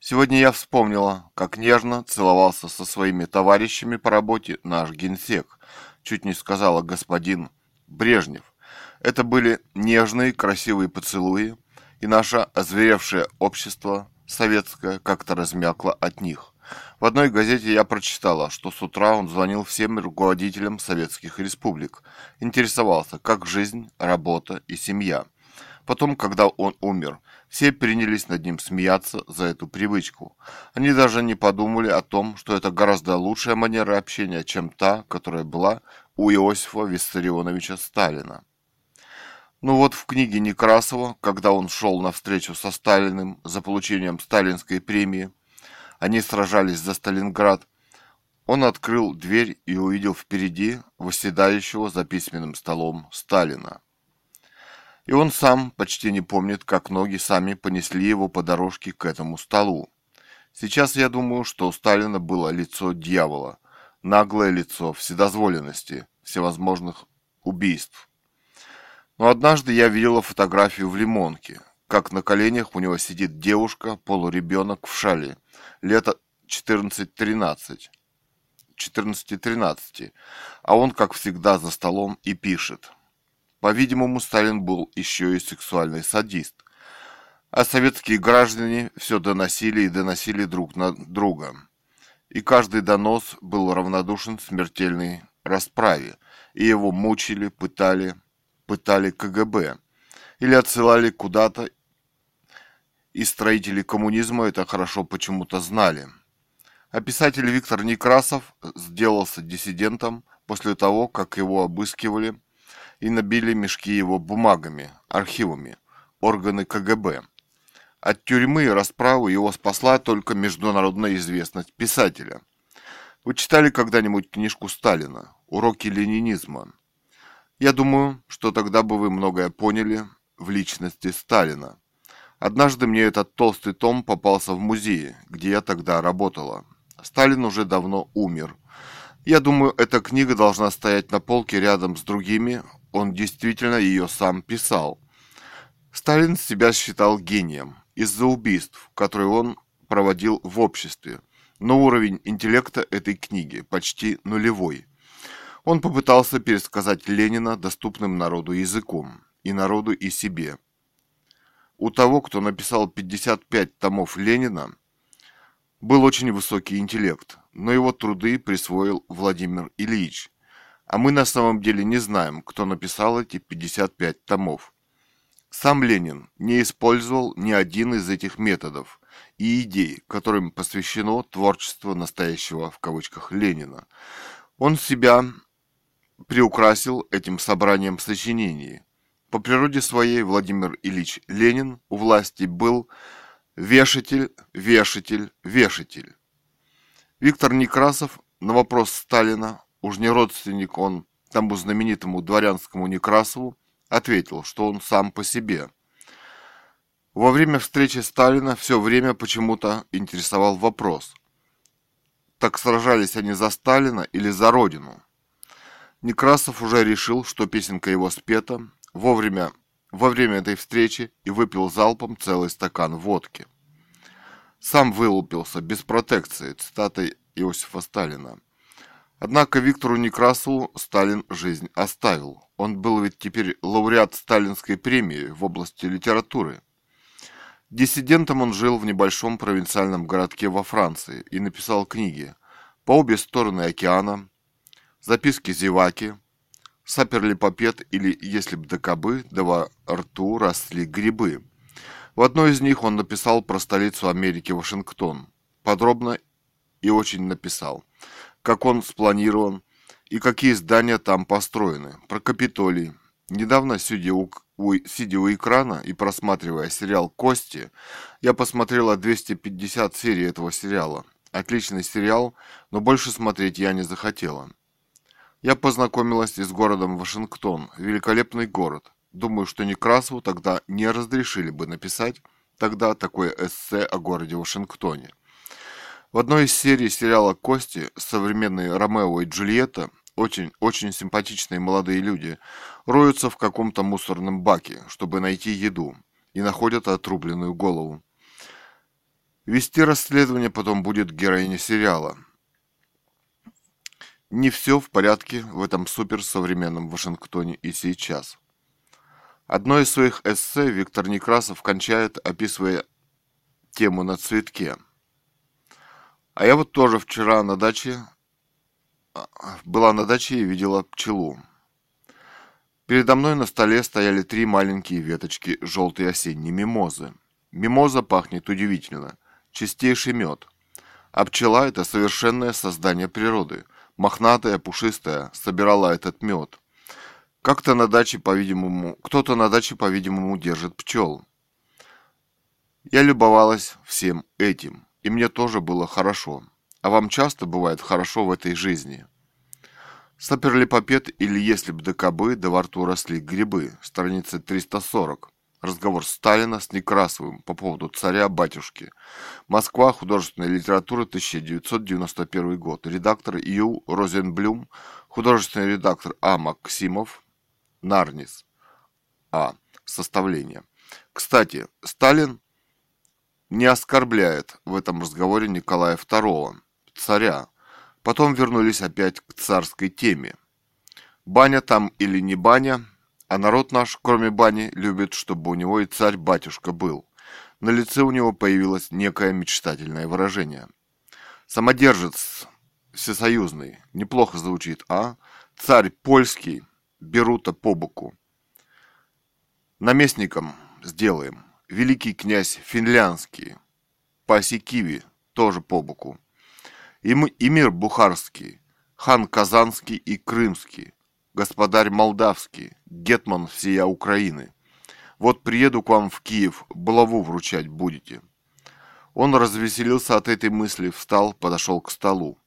Сегодня 0.00 0.40
я 0.40 0.50
вспомнила, 0.50 1.30
как 1.36 1.56
нежно 1.56 2.02
целовался 2.02 2.66
со 2.66 2.84
своими 2.84 3.26
товарищами 3.26 3.94
по 3.94 4.10
работе 4.10 4.58
наш 4.64 4.90
генсек, 4.90 5.60
чуть 6.02 6.24
не 6.24 6.34
сказала 6.34 6.82
господин 6.82 7.50
Брежнев. 7.86 8.54
Это 9.00 9.24
были 9.24 9.60
нежные, 9.74 10.32
красивые 10.32 10.88
поцелуи, 10.88 11.56
и 12.00 12.06
наше 12.06 12.38
озверевшее 12.54 13.26
общество 13.38 14.08
советское 14.26 14.98
как-то 14.98 15.34
размякло 15.34 15.92
от 15.92 16.20
них. 16.20 16.52
В 17.00 17.04
одной 17.04 17.30
газете 17.30 17.72
я 17.72 17.84
прочитала, 17.84 18.48
что 18.50 18.70
с 18.70 18.80
утра 18.82 19.14
он 19.14 19.28
звонил 19.28 19.64
всем 19.64 19.98
руководителям 19.98 20.78
советских 20.78 21.38
республик, 21.38 22.02
интересовался, 22.40 23.18
как 23.18 23.46
жизнь, 23.46 23.90
работа 23.98 24.62
и 24.68 24.76
семья. 24.76 25.26
Потом, 25.84 26.16
когда 26.16 26.46
он 26.46 26.76
умер, 26.80 27.18
все 27.52 27.70
принялись 27.70 28.28
над 28.28 28.46
ним 28.46 28.58
смеяться 28.58 29.24
за 29.28 29.44
эту 29.44 29.68
привычку. 29.68 30.38
Они 30.72 30.90
даже 30.94 31.22
не 31.22 31.34
подумали 31.34 31.88
о 31.88 32.00
том, 32.00 32.38
что 32.38 32.56
это 32.56 32.70
гораздо 32.70 33.16
лучшая 33.18 33.56
манера 33.56 33.98
общения, 33.98 34.42
чем 34.42 34.70
та, 34.70 35.02
которая 35.02 35.44
была 35.44 35.82
у 36.16 36.30
Иосифа 36.30 36.84
Виссарионовича 36.84 37.76
Сталина. 37.76 38.42
Ну 39.60 39.76
вот 39.76 39.92
в 39.92 40.06
книге 40.06 40.40
Некрасова, 40.40 41.18
когда 41.20 41.52
он 41.52 41.68
шел 41.68 42.00
на 42.00 42.10
встречу 42.10 42.54
со 42.54 42.70
Сталиным 42.70 43.38
за 43.44 43.60
получением 43.60 44.18
сталинской 44.18 44.80
премии, 44.80 45.30
они 45.98 46.22
сражались 46.22 46.78
за 46.78 46.94
Сталинград, 46.94 47.68
он 48.46 48.64
открыл 48.64 49.14
дверь 49.14 49.60
и 49.66 49.76
увидел 49.76 50.14
впереди 50.14 50.78
восседающего 50.96 51.90
за 51.90 52.06
письменным 52.06 52.54
столом 52.54 53.08
Сталина. 53.12 53.82
И 55.06 55.12
он 55.12 55.32
сам 55.32 55.72
почти 55.72 56.12
не 56.12 56.20
помнит, 56.20 56.64
как 56.64 56.90
ноги 56.90 57.16
сами 57.16 57.54
понесли 57.54 58.06
его 58.06 58.28
по 58.28 58.42
дорожке 58.42 58.92
к 58.92 59.04
этому 59.04 59.36
столу. 59.36 59.92
Сейчас 60.52 60.96
я 60.96 61.08
думаю, 61.08 61.44
что 61.44 61.68
у 61.68 61.72
Сталина 61.72 62.20
было 62.20 62.50
лицо 62.50 62.92
дьявола, 62.92 63.58
наглое 64.02 64.50
лицо 64.50 64.92
вседозволенности, 64.92 66.06
всевозможных 66.22 67.06
убийств. 67.42 68.08
Но 69.18 69.28
однажды 69.28 69.72
я 69.72 69.88
видела 69.88 70.22
фотографию 70.22 70.88
в 70.88 70.96
Лимонке, 70.96 71.60
как 71.88 72.12
на 72.12 72.22
коленях 72.22 72.74
у 72.74 72.80
него 72.80 72.96
сидит 72.98 73.38
девушка, 73.38 73.96
полуребенок 73.96 74.86
в 74.86 74.94
шале, 74.94 75.36
лет 75.80 76.08
14-13. 76.46 77.88
14-13, 78.76 80.12
а 80.62 80.76
он, 80.76 80.90
как 80.90 81.12
всегда, 81.12 81.58
за 81.58 81.70
столом 81.70 82.18
и 82.22 82.34
пишет. 82.34 82.90
По-видимому, 83.62 84.18
Сталин 84.18 84.62
был 84.62 84.90
еще 84.96 85.36
и 85.36 85.38
сексуальный 85.38 86.02
садист. 86.02 86.56
А 87.52 87.64
советские 87.64 88.18
граждане 88.18 88.90
все 88.96 89.20
доносили 89.20 89.82
и 89.82 89.88
доносили 89.88 90.46
друг 90.46 90.74
на 90.74 90.92
друга. 90.92 91.54
И 92.28 92.40
каждый 92.40 92.80
донос 92.80 93.36
был 93.40 93.72
равнодушен 93.72 94.40
смертельной 94.40 95.22
расправе, 95.44 96.16
и 96.54 96.66
его 96.66 96.90
мучили, 96.90 97.48
пытали, 97.48 98.16
пытали 98.66 99.12
КГБ 99.12 99.78
или 100.40 100.54
отсылали 100.54 101.10
куда-то, 101.10 101.70
и 103.12 103.24
строители 103.24 103.82
коммунизма 103.82 104.46
это 104.46 104.66
хорошо 104.66 105.04
почему-то 105.04 105.60
знали. 105.60 106.08
А 106.90 107.00
писатель 107.00 107.48
Виктор 107.48 107.84
Некрасов 107.84 108.56
сделался 108.74 109.40
диссидентом 109.40 110.24
после 110.46 110.74
того, 110.74 111.06
как 111.06 111.36
его 111.36 111.62
обыскивали 111.62 112.34
и 113.02 113.10
набили 113.10 113.52
мешки 113.52 113.92
его 113.92 114.20
бумагами, 114.20 114.92
архивами, 115.08 115.76
органы 116.20 116.64
КГБ. 116.64 117.22
От 118.00 118.24
тюрьмы 118.24 118.62
и 118.62 118.68
расправы 118.68 119.32
его 119.32 119.50
спасла 119.50 119.98
только 119.98 120.34
международная 120.34 121.16
известность 121.16 121.74
писателя. 121.74 122.40
Вы 123.24 123.34
читали 123.34 123.70
когда-нибудь 123.70 124.30
книжку 124.30 124.68
Сталина 124.68 125.34
«Уроки 125.48 125.88
ленинизма»? 125.88 126.74
Я 127.58 127.72
думаю, 127.72 128.22
что 128.28 128.52
тогда 128.52 128.84
бы 128.84 128.96
вы 128.98 129.10
многое 129.10 129.50
поняли 129.50 130.04
в 130.38 130.50
личности 130.50 131.10
Сталина. 131.10 131.80
Однажды 132.38 132.86
мне 132.86 133.00
этот 133.00 133.34
толстый 133.34 133.72
том 133.72 134.04
попался 134.04 134.52
в 134.52 134.60
музее, 134.60 135.16
где 135.28 135.50
я 135.50 135.60
тогда 135.60 136.00
работала. 136.00 136.64
Сталин 137.02 137.44
уже 137.44 137.64
давно 137.64 138.10
умер. 138.14 138.56
Я 139.24 139.40
думаю, 139.40 139.74
эта 139.76 140.00
книга 140.00 140.36
должна 140.36 140.70
стоять 140.70 141.10
на 141.10 141.18
полке 141.18 141.58
рядом 141.58 141.96
с 141.96 142.02
другими. 142.02 142.62
Он 142.92 143.14
действительно 143.14 143.76
ее 143.76 144.06
сам 144.06 144.42
писал. 144.42 145.00
Сталин 145.92 146.36
себя 146.36 146.72
считал 146.72 147.18
гением 147.18 147.76
из-за 147.94 148.26
убийств, 148.26 148.90
которые 148.94 149.28
он 149.28 149.58
проводил 149.88 150.40
в 150.42 150.60
обществе. 150.60 151.20
Но 151.58 151.82
уровень 151.82 152.20
интеллекта 152.24 152.86
этой 152.90 153.14
книги 153.14 153.60
почти 153.62 154.18
нулевой. 154.24 154.86
Он 155.64 155.80
попытался 155.80 156.40
пересказать 156.40 157.08
Ленина 157.08 157.56
доступным 157.56 158.18
народу 158.18 158.52
языком, 158.52 159.22
и 159.44 159.52
народу, 159.52 159.92
и 159.92 160.10
себе. 160.10 160.58
У 161.78 161.90
того, 161.90 162.20
кто 162.20 162.40
написал 162.40 162.88
55 162.88 163.78
томов 163.78 164.16
Ленина, 164.16 164.74
был 165.80 166.02
очень 166.04 166.32
высокий 166.32 166.78
интеллект, 166.78 167.38
но 167.52 167.72
его 167.72 167.92
труды 167.92 168.38
присвоил 168.38 169.04
Владимир 169.08 169.70
Ильич. 169.76 170.31
А 170.92 170.98
мы 170.98 171.10
на 171.10 171.24
самом 171.24 171.62
деле 171.62 171.84
не 171.84 171.96
знаем, 171.96 172.42
кто 172.42 172.66
написал 172.66 173.18
эти 173.18 173.38
55 173.38 174.26
томов. 174.26 174.74
Сам 175.48 175.82
Ленин 175.82 176.28
не 176.36 176.60
использовал 176.60 177.32
ни 177.34 177.50
один 177.50 177.94
из 177.94 178.10
этих 178.10 178.38
методов 178.38 179.00
и 179.38 179.62
идей, 179.62 180.02
которым 180.06 180.50
посвящено 180.50 181.22
творчество 181.22 181.94
настоящего 181.94 182.70
в 182.70 182.78
кавычках 182.78 183.32
Ленина. 183.32 183.86
Он 184.58 184.76
себя 184.76 185.24
приукрасил 186.26 187.06
этим 187.10 187.38
собранием 187.38 187.98
сочинений. 187.98 188.82
По 189.30 189.38
природе 189.38 189.80
своей 189.80 190.22
Владимир 190.22 190.76
Ильич 190.82 191.20
Ленин 191.26 191.80
у 191.88 191.96
власти 191.96 192.44
был 192.44 192.90
вешатель, 193.56 194.30
вешатель, 194.52 195.32
вешатель. 195.42 196.16
Виктор 197.18 197.54
Некрасов 197.54 198.20
на 198.40 198.52
вопрос 198.52 198.92
Сталина, 198.92 199.62
уж 199.82 199.98
не 199.98 200.08
родственник 200.08 200.78
он 200.78 201.06
тому 201.30 201.56
знаменитому 201.56 202.22
дворянскому 202.22 202.86
Некрасову, 202.86 203.56
ответил, 203.88 204.42
что 204.42 204.68
он 204.68 204.80
сам 204.80 205.12
по 205.12 205.22
себе. 205.22 205.68
Во 207.12 207.30
время 207.30 207.58
встречи 207.58 207.98
Сталина 207.98 208.56
все 208.56 208.80
время 208.80 209.12
почему-то 209.12 209.84
интересовал 209.92 210.56
вопрос, 210.56 211.14
так 212.42 212.58
сражались 212.58 213.14
они 213.14 213.34
за 213.34 213.50
Сталина 213.50 214.00
или 214.00 214.28
за 214.28 214.50
Родину? 214.50 215.00
Некрасов 216.00 216.60
уже 216.60 216.82
решил, 216.82 217.22
что 217.22 217.46
песенка 217.46 217.88
его 217.88 218.10
спета 218.10 218.68
вовремя, 218.92 219.52
во 219.92 220.08
время 220.08 220.38
этой 220.38 220.56
встречи 220.56 221.12
и 221.22 221.30
выпил 221.30 221.70
залпом 221.70 222.16
целый 222.16 222.50
стакан 222.50 222.96
водки. 222.96 223.46
Сам 224.58 224.90
вылупился 224.90 225.60
без 225.60 225.82
протекции, 225.84 226.54
цитатой 226.54 227.14
Иосифа 227.36 227.80
Сталина. 227.80 228.40
Однако 229.24 229.60
Виктору 229.60 229.96
Некрасову 229.98 230.72
Сталин 230.74 231.24
жизнь 231.28 231.68
оставил. 231.76 232.50
Он 232.56 232.80
был 232.80 233.00
ведь 233.00 233.18
теперь 233.18 233.56
лауреат 233.62 234.16
Сталинской 234.16 234.76
премии 234.76 235.26
в 235.26 235.44
области 235.44 235.86
литературы. 235.86 236.60
Диссидентом 237.70 238.42
он 238.42 238.52
жил 238.52 238.78
в 238.78 238.84
небольшом 238.84 239.38
провинциальном 239.38 240.08
городке 240.08 240.48
во 240.48 240.64
Франции 240.64 241.24
и 241.30 241.38
написал 241.38 241.86
книги 241.86 242.34
«По 242.84 242.98
обе 242.98 243.16
стороны 243.16 243.62
океана», 243.62 244.28
«Записки 245.00 245.52
зеваки», 245.52 246.14
«Саперлипопед» 246.84 247.86
или 247.92 248.18
«Если 248.20 248.56
б 248.56 248.66
до 248.66 248.80
кобы, 248.80 249.24
да 249.30 249.44
во 249.44 249.70
рту 249.88 250.38
росли 250.38 250.84
грибы». 250.84 251.44
В 252.16 252.22
одной 252.22 252.50
из 252.50 252.60
них 252.60 252.82
он 252.82 252.96
написал 252.96 253.40
про 253.40 253.60
столицу 253.60 254.08
Америки 254.08 254.50
Вашингтон. 254.50 255.28
Подробно 255.62 256.18
и 256.80 256.90
очень 256.90 257.22
написал 257.22 257.84
как 258.42 258.64
он 258.64 258.82
спланирован 258.82 259.62
и 260.10 260.18
какие 260.18 260.52
здания 260.52 260.98
там 260.98 261.24
построены. 261.24 261.96
Про 262.08 262.20
Капитолий. 262.20 262.92
Недавно, 263.30 263.78
сидя 263.78 264.12
у, 264.12 264.30
у, 264.56 264.74
сидя 264.86 265.18
у 265.18 265.32
экрана 265.32 265.80
и 265.84 265.92
просматривая 265.92 266.68
сериал 266.68 267.08
«Кости», 267.08 267.70
я 268.20 268.34
посмотрела 268.34 268.96
250 268.96 269.96
серий 269.96 270.24
этого 270.24 270.52
сериала. 270.52 271.06
Отличный 271.30 271.82
сериал, 271.82 272.34
но 272.70 272.80
больше 272.80 273.10
смотреть 273.10 273.58
я 273.58 273.72
не 273.72 273.82
захотела. 273.82 274.50
Я 275.40 275.56
познакомилась 275.56 276.36
и 276.38 276.42
с 276.42 276.52
городом 276.52 276.98
Вашингтон, 276.98 277.70
великолепный 277.78 278.46
город. 278.46 278.92
Думаю, 279.12 279.46
что 279.46 279.64
Некрасову 279.64 280.20
тогда 280.20 280.60
не 280.68 280.90
разрешили 280.90 281.50
бы 281.50 281.66
написать 281.66 282.22
тогда 282.58 282.94
такое 282.94 283.34
эссе 283.38 283.82
о 283.82 283.98
городе 283.98 284.36
Вашингтоне. 284.36 285.10
В 286.12 286.18
одной 286.18 286.44
из 286.44 286.52
серий 286.52 286.90
сериала 286.90 287.32
«Кости» 287.32 287.88
современные 287.96 288.76
Ромео 288.76 289.22
и 289.22 289.24
Джульетта, 289.24 289.88
очень, 290.14 290.52
очень 290.60 290.92
симпатичные 290.92 291.58
молодые 291.58 292.00
люди, 292.00 292.38
роются 292.84 293.30
в 293.30 293.38
каком-то 293.38 293.82
мусорном 293.82 294.42
баке, 294.42 294.82
чтобы 294.88 295.20
найти 295.20 295.52
еду, 295.52 295.96
и 296.34 296.42
находят 296.42 296.86
отрубленную 296.86 297.54
голову. 297.54 298.04
Вести 299.46 299.82
расследование 299.82 300.50
потом 300.50 300.82
будет 300.82 301.10
героиня 301.10 301.56
сериала. 301.56 302.18
Не 304.28 304.50
все 304.50 304.80
в 304.80 304.90
порядке 304.90 305.40
в 305.40 305.62
этом 305.62 305.86
суперсовременном 305.86 306.90
Вашингтоне 306.90 307.54
и 307.54 307.72
сейчас. 307.72 308.38
Одно 309.46 309.80
из 309.80 309.90
своих 309.90 310.20
эссе 310.24 310.70
Виктор 310.70 311.08
Некрасов 311.08 311.62
кончает, 311.62 312.18
описывая 312.18 312.84
тему 313.70 314.02
на 314.02 314.18
цветке– 314.18 314.76
а 316.34 316.46
я 316.46 316.56
вот 316.56 316.72
тоже 316.72 316.98
вчера 316.98 317.42
на 317.42 317.56
даче, 317.56 318.04
а, 319.14 319.26
была 319.64 319.92
на 319.92 320.06
даче 320.06 320.36
и 320.38 320.44
видела 320.44 320.82
пчелу. 320.82 321.38
Передо 322.86 323.14
мной 323.14 323.34
на 323.34 323.46
столе 323.46 323.82
стояли 323.82 324.22
три 324.22 324.46
маленькие 324.46 325.00
веточки 325.00 325.58
желтой 325.60 326.10
осенней 326.10 326.50
мимозы. 326.50 327.14
Мимоза 327.50 328.02
пахнет 328.02 328.48
удивительно. 328.48 329.18
Чистейший 329.50 330.14
мед. 330.14 330.46
А 331.10 331.24
пчела– 331.26 331.66
это 331.68 331.84
совершенное 331.84 332.52
создание 332.52 333.08
природы. 333.08 333.64
Мохнатая, 333.98 334.58
пушистая, 334.58 335.30
собирала 335.34 335.92
этот 335.92 336.22
мед. 336.22 336.58
Как-то 337.42 337.74
на 337.74 337.88
даче, 337.88 338.18
по-видимому, 338.18 338.96
кто-то 339.02 339.36
на 339.36 339.50
даче, 339.50 339.76
по-видимому, 339.76 340.38
держит 340.38 340.76
пчел. 340.76 341.24
Я 342.90 343.02
любовалась 343.02 343.76
всем 343.84 344.24
этим 344.38 344.86
и 345.02 345.10
мне 345.10 345.28
тоже 345.28 345.60
было 345.60 345.86
хорошо. 345.86 346.42
А 346.80 346.90
вам 346.90 347.08
часто 347.08 347.46
бывает 347.46 347.80
хорошо 347.80 348.24
в 348.24 348.30
этой 348.32 348.54
жизни? 348.54 349.06
Саперлипопед 350.18 351.10
или 351.20 351.38
если 351.38 351.72
б 351.72 351.82
ДКБ, 351.82 352.36
да 352.36 352.50
во 352.50 352.62
рту 352.62 352.84
росли 352.84 353.18
грибы, 353.18 353.72
страница 353.82 354.38
340. 354.38 355.28
Разговор 355.62 356.04
Сталина 356.04 356.58
с 356.58 356.72
Некрасовым 356.72 357.40
по 357.42 357.54
поводу 357.54 357.88
царя-батюшки. 357.88 358.90
Москва, 359.46 359.92
художественная 359.92 360.48
литература, 360.48 361.02
1991 361.02 362.58
год. 362.58 362.84
Редактор 362.86 363.36
Ю. 363.36 363.84
Розенблюм, 363.86 364.68
художественный 365.06 365.74
редактор 365.74 366.16
А. 366.20 366.36
Максимов, 366.36 367.22
Нарнис. 367.80 368.44
А. 369.30 369.54
Составление. 369.84 370.64
Кстати, 371.12 371.68
Сталин 371.84 372.40
не 373.52 373.66
оскорбляет 373.66 374.56
в 374.64 374.74
этом 374.74 375.02
разговоре 375.02 375.46
Николая 375.46 375.96
II, 375.96 376.56
царя. 376.94 377.48
Потом 378.02 378.32
вернулись 378.32 378.80
опять 378.80 379.20
к 379.20 379.34
царской 379.34 379.90
теме. 379.90 380.36
Баня 381.26 381.60
там 381.60 381.88
или 381.98 382.18
не 382.20 382.34
баня, 382.34 382.86
а 383.28 383.36
народ 383.36 383.70
наш, 383.70 383.98
кроме 384.00 384.30
бани, 384.30 384.70
любит, 384.72 385.12
чтобы 385.12 385.50
у 385.50 385.54
него 385.54 385.80
и 385.80 385.86
царь-батюшка 385.86 386.72
был. 386.72 387.06
На 387.60 387.68
лице 387.68 388.00
у 388.00 388.10
него 388.10 388.32
появилось 388.32 388.90
некое 388.90 389.34
мечтательное 389.34 390.08
выражение. 390.08 390.66
Самодержец 391.46 392.48
всесоюзный, 392.94 393.80
неплохо 393.92 394.38
звучит, 394.38 394.82
а? 394.88 395.16
Царь 395.58 395.90
польский, 395.90 396.64
берута 397.00 397.52
по 397.52 397.74
боку. 397.74 398.14
Наместником 399.78 400.54
сделаем 400.82 401.51
великий 401.72 402.12
князь 402.12 402.60
финляндский, 402.62 403.56
Паси 404.26 404.58
Киви, 404.58 405.02
тоже 405.32 405.62
по 405.62 405.80
боку. 405.80 406.18
и, 407.00 407.14
мы, 407.14 407.28
и 407.30 407.48
мир 407.48 407.70
бухарский, 407.70 408.60
хан 408.94 409.26
Казанский 409.26 409.96
и 409.96 410.18
Крымский, 410.18 410.92
господарь 411.32 411.88
Молдавский, 411.88 412.76
гетман 412.84 413.46
всея 413.46 413.86
Украины. 413.86 414.52
Вот 415.18 415.42
приеду 415.42 415.82
к 415.82 415.88
вам 415.88 416.10
в 416.10 416.20
Киев, 416.20 416.64
булаву 416.68 417.22
вручать 417.22 417.68
будете». 417.68 418.20
Он 419.14 419.34
развеселился 419.34 420.16
от 420.16 420.28
этой 420.28 420.50
мысли, 420.50 420.90
встал, 420.90 421.32
подошел 421.34 421.80
к 421.80 421.90
столу. 421.90 422.38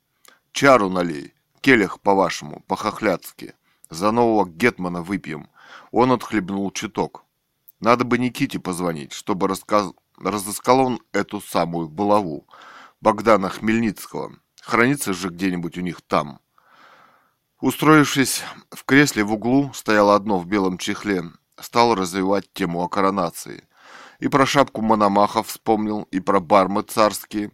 «Чару 0.52 0.90
налей, 0.90 1.34
келих, 1.62 2.00
по-вашему, 2.00 2.64
по-хохляцки. 2.68 3.54
За 3.90 4.12
нового 4.12 4.48
гетмана 4.48 5.02
выпьем». 5.02 5.48
Он 5.92 6.12
отхлебнул 6.12 6.72
чуток. 6.72 7.25
Надо 7.86 8.04
бы 8.04 8.18
Никите 8.18 8.58
позвонить, 8.58 9.14
чтобы 9.14 9.48
рассказ... 9.48 9.94
разыскал 10.18 10.80
он 10.80 11.02
эту 11.12 11.40
самую 11.40 11.88
булаву. 11.88 12.48
Богдана 13.00 13.48
Хмельницкого. 13.50 14.34
Хранится 14.60 15.14
же 15.14 15.30
где-нибудь 15.30 15.78
у 15.78 15.82
них 15.82 16.02
там. 16.02 16.40
Устроившись 17.62 18.42
в 18.72 18.86
кресле 18.86 19.24
в 19.24 19.34
углу, 19.34 19.72
стояло 19.76 20.16
одно 20.16 20.40
в 20.40 20.48
белом 20.48 20.80
чехле, 20.80 21.26
стал 21.62 21.94
развивать 21.94 22.52
тему 22.54 22.82
о 22.82 22.90
коронации. 22.90 23.68
И 24.18 24.30
про 24.30 24.48
шапку 24.48 24.82
Мономаха 24.82 25.44
вспомнил, 25.44 26.08
и 26.10 26.20
про 26.20 26.40
бармы 26.40 26.82
царские. 26.82 27.52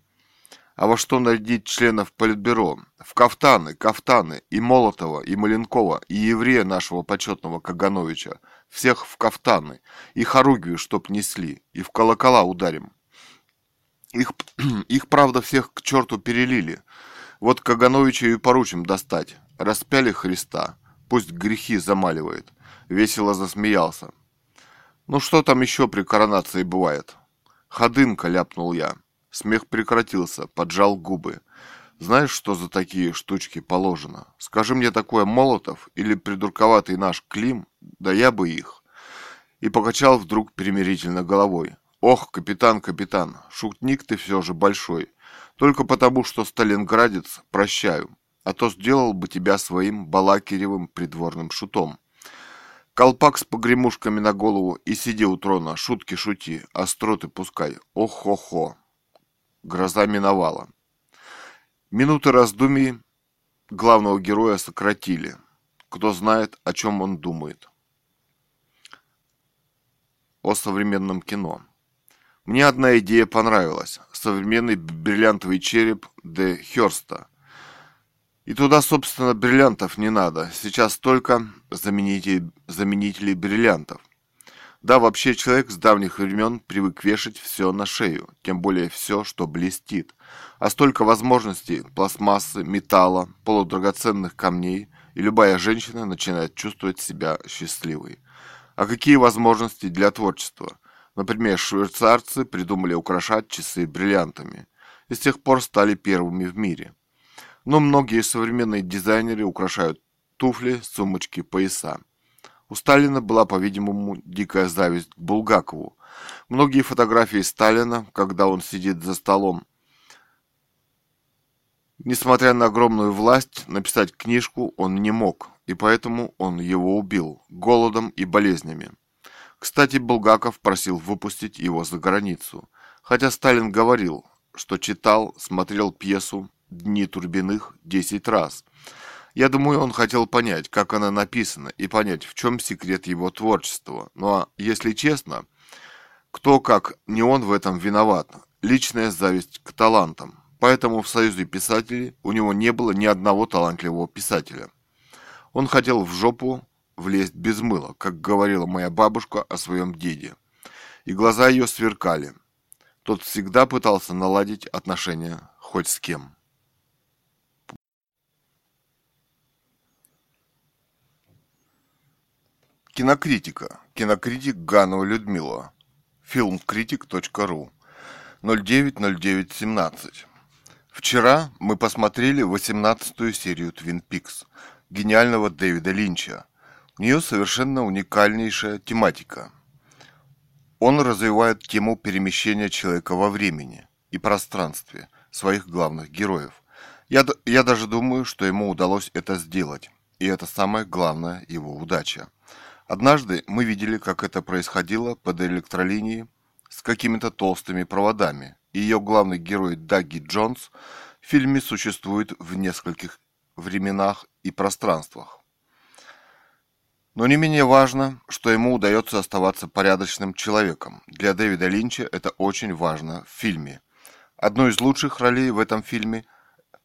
А 0.81 0.87
во 0.87 0.97
что 0.97 1.19
нарядить 1.19 1.65
членов 1.65 2.11
Политбюро? 2.11 2.79
В 2.97 3.13
кафтаны, 3.13 3.75
кафтаны, 3.75 4.41
и 4.49 4.59
Молотова, 4.59 5.21
и 5.21 5.35
Маленкова, 5.35 6.01
и 6.07 6.15
еврея 6.15 6.63
нашего 6.63 7.03
почетного 7.03 7.59
Кагановича. 7.59 8.39
Всех 8.67 9.05
в 9.05 9.15
кафтаны, 9.17 9.81
и 10.15 10.23
хоругвию, 10.23 10.79
чтоб 10.79 11.07
несли, 11.09 11.61
и 11.73 11.83
в 11.83 11.91
колокола 11.91 12.41
ударим. 12.41 12.93
Их, 14.13 14.31
их, 14.87 15.07
правда, 15.07 15.43
всех 15.43 15.71
к 15.71 15.83
черту 15.83 16.17
перелили. 16.17 16.81
Вот 17.39 17.61
Кагановича 17.61 18.25
и 18.29 18.37
поручим 18.37 18.83
достать. 18.83 19.37
Распяли 19.59 20.11
Христа, 20.11 20.79
пусть 21.07 21.29
грехи 21.29 21.77
замаливает. 21.77 22.51
Весело 22.89 23.35
засмеялся. 23.35 24.09
Ну 25.05 25.19
что 25.19 25.43
там 25.43 25.61
еще 25.61 25.87
при 25.87 26.01
коронации 26.01 26.63
бывает? 26.63 27.17
Ходынка, 27.67 28.29
ляпнул 28.29 28.73
я. 28.73 28.95
Смех 29.31 29.67
прекратился, 29.67 30.47
поджал 30.47 30.95
губы. 30.95 31.41
Знаешь, 31.99 32.31
что 32.31 32.53
за 32.53 32.69
такие 32.69 33.13
штучки 33.13 33.59
положено? 33.59 34.27
Скажи 34.37 34.75
мне 34.75 34.91
такое 34.91 35.25
Молотов 35.25 35.89
или 35.95 36.15
придурковатый 36.15 36.97
наш 36.97 37.23
Клим, 37.27 37.67
да 37.81 38.11
я 38.11 38.31
бы 38.31 38.49
их. 38.49 38.83
И 39.59 39.69
покачал 39.69 40.19
вдруг 40.19 40.51
примирительно 40.53 41.23
головой. 41.23 41.75
Ох, 41.99 42.31
капитан, 42.31 42.81
капитан, 42.81 43.37
шутник 43.49 44.03
ты 44.03 44.17
все 44.17 44.41
же 44.41 44.53
большой. 44.53 45.11
Только 45.55 45.83
потому, 45.83 46.23
что 46.23 46.45
сталинградец, 46.45 47.41
прощаю 47.51 48.15
а 48.43 48.53
то 48.53 48.69
сделал 48.69 49.13
бы 49.13 49.27
тебя 49.27 49.57
своим 49.57 50.07
балакиревым 50.07 50.87
придворным 50.87 51.51
шутом. 51.51 51.99
Колпак 52.93 53.37
с 53.37 53.43
погремушками 53.43 54.19
на 54.19 54.33
голову 54.33 54.75
и 54.85 54.95
сиди 54.95 55.25
у 55.25 55.37
трона, 55.37 55.77
шутки 55.77 56.15
шути, 56.15 56.61
остроты 56.73 57.27
пускай. 57.29 57.77
Ох-хо-хо. 57.93 58.75
Гроза 59.63 60.05
миновала. 60.05 60.69
Минуты 61.91 62.31
раздумий 62.31 62.99
главного 63.69 64.19
героя 64.19 64.57
сократили. 64.57 65.35
Кто 65.89 66.13
знает, 66.13 66.59
о 66.63 66.73
чем 66.73 67.01
он 67.01 67.17
думает. 67.17 67.69
О 70.41 70.55
современном 70.55 71.21
кино. 71.21 71.61
Мне 72.45 72.65
одна 72.65 72.97
идея 72.99 73.25
понравилась. 73.25 73.99
Современный 74.11 74.75
бриллиантовый 74.75 75.59
череп 75.59 76.07
Де 76.23 76.57
Хёрста– 76.57 77.27
и 78.45 78.53
туда, 78.53 78.81
собственно, 78.81 79.33
бриллиантов 79.33 79.97
не 79.97 80.09
надо. 80.09 80.49
Сейчас 80.53 80.97
только 80.97 81.47
заменители, 81.69 82.49
заменители 82.67 83.33
бриллиантов. 83.33 84.01
Да, 84.81 84.97
вообще 84.97 85.35
человек 85.35 85.69
с 85.69 85.77
давних 85.77 86.17
времен 86.17 86.59
привык 86.59 87.03
вешать 87.03 87.37
все 87.37 87.71
на 87.71 87.85
шею, 87.85 88.29
тем 88.41 88.61
более 88.61 88.89
все, 88.89 89.23
что 89.23 89.45
блестит. 89.47 90.15
А 90.59 90.69
столько 90.69 91.03
возможностей 91.03 91.83
пластмассы, 91.95 92.63
металла, 92.63 93.29
полудрагоценных 93.45 94.35
камней, 94.35 94.87
и 95.13 95.21
любая 95.21 95.57
женщина 95.59 96.05
начинает 96.05 96.55
чувствовать 96.55 96.99
себя 96.99 97.37
счастливой. 97.47 98.19
А 98.75 98.87
какие 98.87 99.17
возможности 99.17 99.87
для 99.87 100.09
творчества? 100.09 100.79
Например, 101.15 101.59
швейцарцы 101.59 102.45
придумали 102.45 102.93
украшать 102.93 103.49
часы 103.49 103.85
бриллиантами 103.85 104.67
и 105.09 105.13
с 105.13 105.19
тех 105.19 105.43
пор 105.43 105.61
стали 105.61 105.93
первыми 105.93 106.45
в 106.45 106.57
мире– 106.57 106.95
но 107.65 107.79
многие 107.79 108.21
современные 108.21 108.81
дизайнеры 108.81 109.43
украшают 109.43 110.01
туфли, 110.37 110.79
сумочки, 110.83 111.41
пояса. 111.41 111.99
У 112.71 112.75
Сталина 112.75 113.19
была, 113.19 113.43
по-видимому, 113.43 114.21
дикая 114.23 114.69
зависть 114.69 115.09
к 115.09 115.17
Булгакову. 115.17 115.97
Многие 116.47 116.83
фотографии 116.83 117.41
Сталина, 117.41 118.05
когда 118.13 118.47
он 118.47 118.61
сидит 118.61 119.03
за 119.03 119.13
столом, 119.13 119.65
Несмотря 122.03 122.53
на 122.53 122.65
огромную 122.65 123.11
власть, 123.11 123.67
написать 123.67 124.15
книжку 124.15 124.73
он 124.77 124.95
не 124.95 125.11
мог, 125.11 125.49
и 125.67 125.73
поэтому 125.73 126.33
он 126.37 126.59
его 126.61 126.97
убил 126.97 127.43
голодом 127.49 128.07
и 128.09 128.23
болезнями. 128.23 128.91
Кстати, 129.59 129.97
Булгаков 129.97 130.61
просил 130.61 130.97
выпустить 130.97 131.59
его 131.59 131.83
за 131.83 131.99
границу, 131.99 132.69
хотя 133.03 133.29
Сталин 133.31 133.69
говорил, 133.69 134.25
что 134.55 134.77
читал, 134.77 135.35
смотрел 135.37 135.91
пьесу, 135.91 136.49
«Дни 136.69 137.05
Турбиных» 137.05 137.75
десять 137.83 138.29
раз. 138.29 138.63
Я 139.33 139.47
думаю, 139.47 139.79
он 139.79 139.91
хотел 139.93 140.27
понять, 140.27 140.69
как 140.69 140.93
она 140.93 141.09
написана, 141.09 141.69
и 141.69 141.87
понять, 141.87 142.25
в 142.25 142.33
чем 142.33 142.59
секрет 142.59 143.07
его 143.07 143.29
творчества. 143.29 144.09
Ну 144.13 144.27
а 144.27 144.47
если 144.57 144.91
честно, 144.91 145.45
кто, 146.31 146.59
как 146.59 146.97
не 147.07 147.23
он, 147.23 147.43
в 147.43 147.51
этом 147.51 147.77
виноват? 147.77 148.29
Личная 148.61 149.09
зависть 149.09 149.59
к 149.63 149.73
талантам. 149.73 150.39
Поэтому 150.59 151.01
в 151.01 151.07
Союзе 151.07 151.45
писателей 151.45 152.15
у 152.23 152.33
него 152.33 152.53
не 152.53 152.71
было 152.71 152.91
ни 152.91 153.05
одного 153.05 153.45
талантливого 153.45 154.07
писателя. 154.07 154.69
Он 155.53 155.67
хотел 155.67 156.03
в 156.03 156.11
жопу 156.11 156.67
влезть 156.97 157.33
без 157.33 157.61
мыла, 157.61 157.95
как 157.97 158.21
говорила 158.21 158.65
моя 158.65 158.89
бабушка 158.89 159.41
о 159.43 159.57
своем 159.57 159.95
деде. 159.95 160.35
И 161.05 161.13
глаза 161.13 161.47
ее 161.47 161.67
сверкали. 161.67 162.33
Тот 163.03 163.23
всегда 163.23 163.65
пытался 163.65 164.13
наладить 164.13 164.67
отношения 164.67 165.49
хоть 165.57 165.87
с 165.87 165.99
кем. 165.99 166.35
Кинокритика. 173.01 173.79
Кинокритик 173.95 174.57
Ганова 174.57 175.03
Людмила. 175.03 175.71
Фильмкритик.ру. 176.21 177.71
090917. 178.43 180.27
Вчера 180.91 181.49
мы 181.57 181.77
посмотрели 181.77 182.43
18-ю 182.43 183.33
серию 183.33 183.71
Twin 183.71 184.03
Peaks 184.07 184.45
гениального 184.91 185.49
Дэвида 185.49 185.89
Линча. 185.89 186.45
У 186.99 187.01
нее 187.01 187.21
совершенно 187.21 187.83
уникальнейшая 187.83 188.77
тематика. 188.77 189.51
Он 190.77 191.01
развивает 191.01 191.63
тему 191.63 191.97
перемещения 191.97 192.69
человека 192.69 193.15
во 193.15 193.31
времени 193.31 193.87
и 194.11 194.19
пространстве 194.19 195.07
своих 195.31 195.67
главных 195.67 196.11
героев. 196.11 196.61
Я, 197.09 197.25
я 197.47 197.63
даже 197.63 197.87
думаю, 197.87 198.25
что 198.25 198.45
ему 198.45 198.69
удалось 198.69 199.09
это 199.15 199.37
сделать. 199.37 199.89
И 200.19 200.27
это 200.27 200.45
самая 200.45 200.85
главная 200.85 201.43
его 201.47 201.75
удача. 201.75 202.27
Однажды 202.91 203.45
мы 203.47 203.63
видели, 203.63 203.97
как 203.97 204.21
это 204.21 204.41
происходило 204.41 205.15
под 205.15 205.39
электролинией 205.39 206.27
с 206.67 206.81
какими-то 206.81 207.31
толстыми 207.31 207.83
проводами. 207.83 208.57
Ее 208.73 208.99
главный 208.99 209.37
герой 209.37 209.77
Даги 209.77 210.17
Джонс 210.19 210.71
в 211.21 211.25
фильме 211.25 211.61
существует 211.61 212.33
в 212.37 212.57
нескольких 212.57 213.21
временах 213.55 214.25
и 214.43 214.51
пространствах. 214.51 215.39
Но 217.15 217.27
не 217.27 217.37
менее 217.37 217.63
важно, 217.63 218.19
что 218.27 218.51
ему 218.51 218.73
удается 218.73 219.19
оставаться 219.19 219.69
порядочным 219.69 220.33
человеком. 220.33 221.01
Для 221.07 221.33
Дэвида 221.33 221.69
Линча 221.69 222.09
это 222.11 222.31
очень 222.31 222.75
важно 222.75 223.23
в 223.23 223.29
фильме. 223.29 223.79
Одной 224.35 224.71
из 224.71 224.81
лучших 224.81 225.21
ролей 225.21 225.49
в 225.51 225.59
этом 225.59 225.81
фильме 225.81 226.25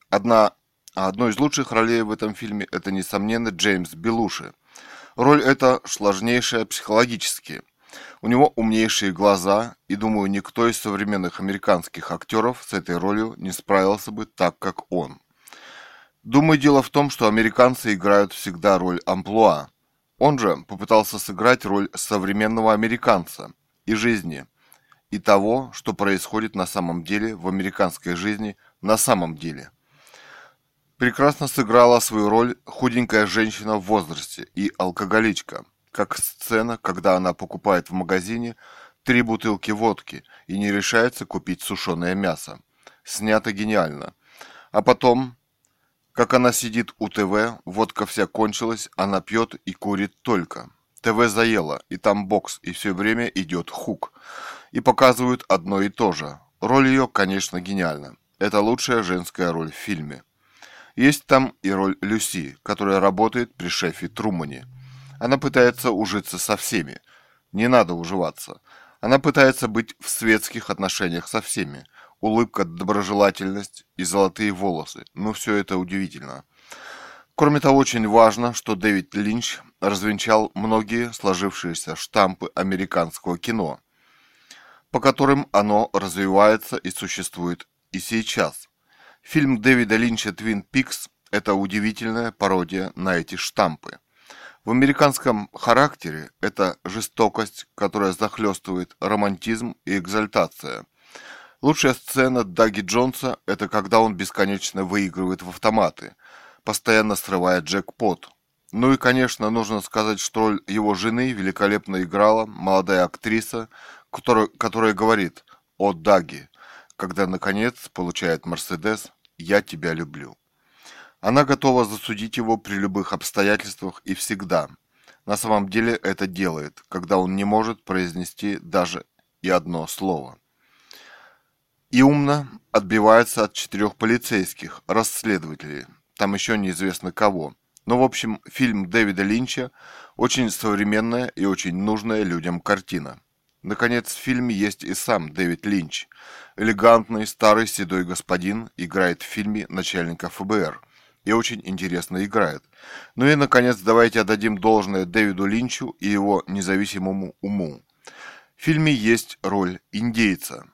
одна 0.09 0.53
одной 0.95 1.33
из 1.33 1.41
лучших 1.41 1.73
ролей 1.73 2.03
в 2.03 2.13
этом 2.13 2.37
фильме 2.37 2.65
это 2.71 2.93
несомненно 2.93 3.49
Джеймс 3.49 3.95
Белуши– 3.95 4.53
Роль 5.17 5.43
эта 5.43 5.81
сложнейшая 5.87 6.67
психологически. 6.67 7.63
У 8.21 8.29
него 8.29 8.53
умнейшие 8.55 9.13
глаза, 9.13 9.77
и, 9.89 9.97
думаю, 9.97 10.31
никто 10.31 10.69
из 10.69 10.77
современных 10.77 11.41
американских 11.41 12.13
актеров 12.13 12.63
с 12.63 12.75
этой 12.75 12.99
ролью 12.99 13.33
не 13.39 13.51
справился 13.51 14.11
бы 14.11 14.27
так, 14.27 14.59
как 14.59 14.93
он. 14.93 15.19
Думаю, 16.23 16.59
дело 16.59 16.83
в 16.83 16.91
том, 16.91 17.09
что 17.09 17.29
американцы 17.29 17.95
играют 17.95 18.35
всегда 18.35 18.79
роль 18.79 19.01
амплуа. 19.07 19.71
Он 20.19 20.39
же 20.39 20.55
попытался 20.69 21.19
сыграть 21.19 21.65
роль 21.65 21.89
современного 21.95 22.75
американца 22.75 23.53
и 23.87 23.95
жизни, 23.95 24.45
и 25.11 25.19
того, 25.19 25.71
что 25.73 25.95
происходит 25.95 26.55
на 26.55 26.67
самом 26.67 27.05
деле 27.05 27.35
в 27.35 27.49
американской 27.49 28.17
жизни 28.17 28.59
на 28.83 28.99
самом 28.99 29.35
деле. 29.35 29.71
Прекрасно 30.99 31.47
сыграла 31.47 32.01
свою 32.01 32.31
роль 32.31 32.57
худенькая 32.65 33.27
женщина 33.27 33.77
в 33.77 33.83
возрасте 33.83 34.49
и 34.55 34.73
алкоголичка, 34.79 35.67
как 35.91 36.17
сцена, 36.17 36.79
когда 36.79 37.17
она 37.17 37.35
покупает 37.35 37.91
в 37.91 37.93
магазине 37.93 38.57
три 39.03 39.21
бутылки 39.21 39.73
водки 39.73 40.25
и 40.47 40.57
не 40.57 40.73
решается 40.73 41.27
купить 41.27 41.61
сушеное 41.61 42.15
мясо. 42.15 42.61
Снято 43.05 43.53
гениально. 43.53 44.15
А 44.73 44.81
потом, 44.81 45.37
как 46.13 46.33
она 46.33 46.51
сидит 46.51 46.95
у 46.99 47.11
ТВ, 47.11 47.61
водка 47.67 48.07
вся 48.07 48.27
кончилась, 48.27 48.89
она 48.97 49.21
пьет 49.21 49.55
и 49.67 49.75
курит 49.75 50.15
только. 50.23 50.71
ТВ 51.03 51.29
заело, 51.29 51.83
и 51.91 51.99
там 51.99 52.27
бокс, 52.27 52.59
и 52.63 52.73
все 52.73 52.95
время 52.95 53.27
идет 53.27 53.69
хук. 53.69 54.15
И 54.73 54.81
показывают 54.81 55.45
одно 55.47 55.83
и 55.83 55.91
то 55.91 56.13
же. 56.13 56.41
Роль 56.61 56.89
ее, 56.89 57.07
конечно, 57.07 57.61
гениальна. 57.61 58.17
Это 58.39 58.61
лучшая 58.61 59.03
женская 59.03 59.53
роль 59.53 59.71
в 59.71 59.75
фильме. 59.75 60.23
Есть 60.97 61.27
там 61.27 61.55
и 61.63 61.71
роль 61.71 61.99
Люси, 62.01 62.57
которая 62.63 63.01
работает 63.01 63.55
при 63.55 63.69
шефе 63.69 64.09
Трумане. 64.09 64.67
Она 65.21 65.37
пытается 65.37 65.91
ужиться 65.91 66.39
со 66.39 66.57
всеми. 66.57 67.01
Не 67.53 67.69
надо 67.69 67.93
уживаться. 67.93 68.61
Она 69.01 69.19
пытается 69.19 69.69
быть 69.69 69.95
в 70.01 70.09
светских 70.09 70.71
отношениях 70.71 71.29
со 71.29 71.43
всеми. 71.43 71.85
Улыбка, 72.21 72.65
доброжелательность 72.65 73.85
и 73.97 74.05
золотые 74.05 74.53
волосы. 74.53 75.05
Ну, 75.13 75.35
все 75.35 75.57
это 75.57 75.77
удивительно. 75.77 76.45
Кроме 77.35 77.61
того, 77.61 77.77
очень 77.77 78.09
важно, 78.09 78.55
что 78.55 78.75
Дэвид 78.75 79.15
Линч 79.15 79.59
развенчал 79.81 80.51
многие 80.55 81.13
сложившиеся 81.13 81.95
штампы 81.95 82.51
американского 82.55 83.37
кино, 83.37 83.81
по 84.91 85.01
которым 85.01 85.47
оно 85.53 85.91
развивается 85.93 86.79
и 86.79 86.91
существует 86.91 87.69
и 87.93 87.99
сейчас. 87.99 88.66
Фильм 89.29 89.61
Дэвида 89.61 89.97
Линча 89.97 90.33
«Твин 90.33 90.63
Пикс»– 90.63 91.09
это 91.33 91.55
удивительная 91.55 92.31
пародия 92.31 92.93
на 92.95 93.17
эти 93.17 93.35
штампы. 93.35 93.99
В 94.65 94.71
американском 94.71 95.51
характере 95.53 96.31
это 96.41 96.77
жестокость, 96.85 97.67
которая 97.75 98.13
захлестывает 98.13 98.95
романтизм 99.01 99.75
и 99.85 99.99
экзальтация. 99.99 100.87
Лучшая 101.61 101.95
сцена 101.95 102.45
Даги 102.45 102.83
Джонса– 102.83 103.41
это 103.47 103.69
когда 103.69 103.99
он 103.99 104.15
бесконечно 104.15 104.85
выигрывает 104.85 105.43
в 105.43 105.49
автоматы, 105.49 106.15
постоянно 106.63 107.17
срывая 107.17 107.61
джекпот. 107.63 108.29
Ну 108.71 108.93
и, 108.93 108.97
конечно, 108.97 109.51
нужно 109.51 109.81
сказать, 109.81 110.21
что 110.21 110.51
роль 110.51 110.61
его 110.69 110.95
жены 110.95 111.33
великолепно 111.33 112.01
играла 112.05 112.47
молодая 112.47 113.03
актриса, 113.03 113.71
которая, 114.13 114.47
которая 114.47 114.93
говорит 114.93 115.45
«О, 115.79 115.95
Даги», 115.95 116.49
когда, 116.97 117.27
наконец, 117.27 117.91
получает 117.93 118.47
Мерседес 118.47 119.13
«Я 119.39 119.63
тебя 119.63 119.93
люблю». 119.93 120.37
Она 121.21 121.45
готова 121.45 121.85
засудить 121.85 122.37
его 122.37 122.57
при 122.57 122.75
любых 122.75 123.13
обстоятельствах 123.13 124.01
и 124.05 124.15
всегда. 124.15 124.69
На 125.25 125.37
самом 125.37 125.69
деле 125.69 125.95
это 125.95 126.27
делает, 126.27 126.83
когда 126.89 127.19
он 127.19 127.35
не 127.37 127.45
может 127.45 127.83
произнести 127.85 128.59
даже 128.59 129.05
и 129.43 129.51
одно 129.51 129.87
слово. 129.87 130.39
И 131.91 132.03
умно 132.03 132.49
отбивается 132.71 133.45
от 133.45 133.53
четырех 133.55 133.97
полицейских, 133.97 134.83
расследователей, 134.87 135.87
там 136.17 136.35
еще 136.35 136.57
неизвестно 136.57 137.13
кого. 137.13 137.55
Но, 137.85 137.99
в 137.99 138.03
общем, 138.03 138.41
фильм 138.47 138.91
Дэвида 138.91 139.23
Линча 139.23 139.71
очень 140.17 140.51
современная 140.51 141.29
и 141.29 141.45
очень 141.45 141.77
нужная 141.77 142.23
людям 142.23 142.61
картина. 142.61 143.21
Наконец, 143.63 144.15
в 144.15 144.19
фильме 144.19 144.55
есть 144.55 144.83
и 144.83 144.95
сам 144.95 145.33
Дэвид 145.33 145.67
Линч. 145.67 146.09
Элегантный 146.57 147.27
старый 147.27 147.67
седой 147.67 148.05
господин 148.05 148.71
играет 148.77 149.23
в 149.23 149.27
фильме 149.27 149.67
начальника 149.69 150.31
ФБР. 150.31 150.81
И 151.25 151.33
очень 151.33 151.61
интересно 151.65 152.25
играет. 152.25 152.63
Ну 153.15 153.27
и, 153.27 153.35
наконец, 153.35 153.79
давайте 153.79 154.21
отдадим 154.21 154.59
должное 154.59 155.05
Дэвиду 155.05 155.45
Линчу 155.45 155.97
и 156.01 156.09
его 156.09 156.43
независимому 156.47 157.35
уму. 157.41 157.85
В 158.57 158.63
фильме 158.63 158.93
есть 158.93 159.39
роль 159.43 159.81
индейца, 159.93 160.67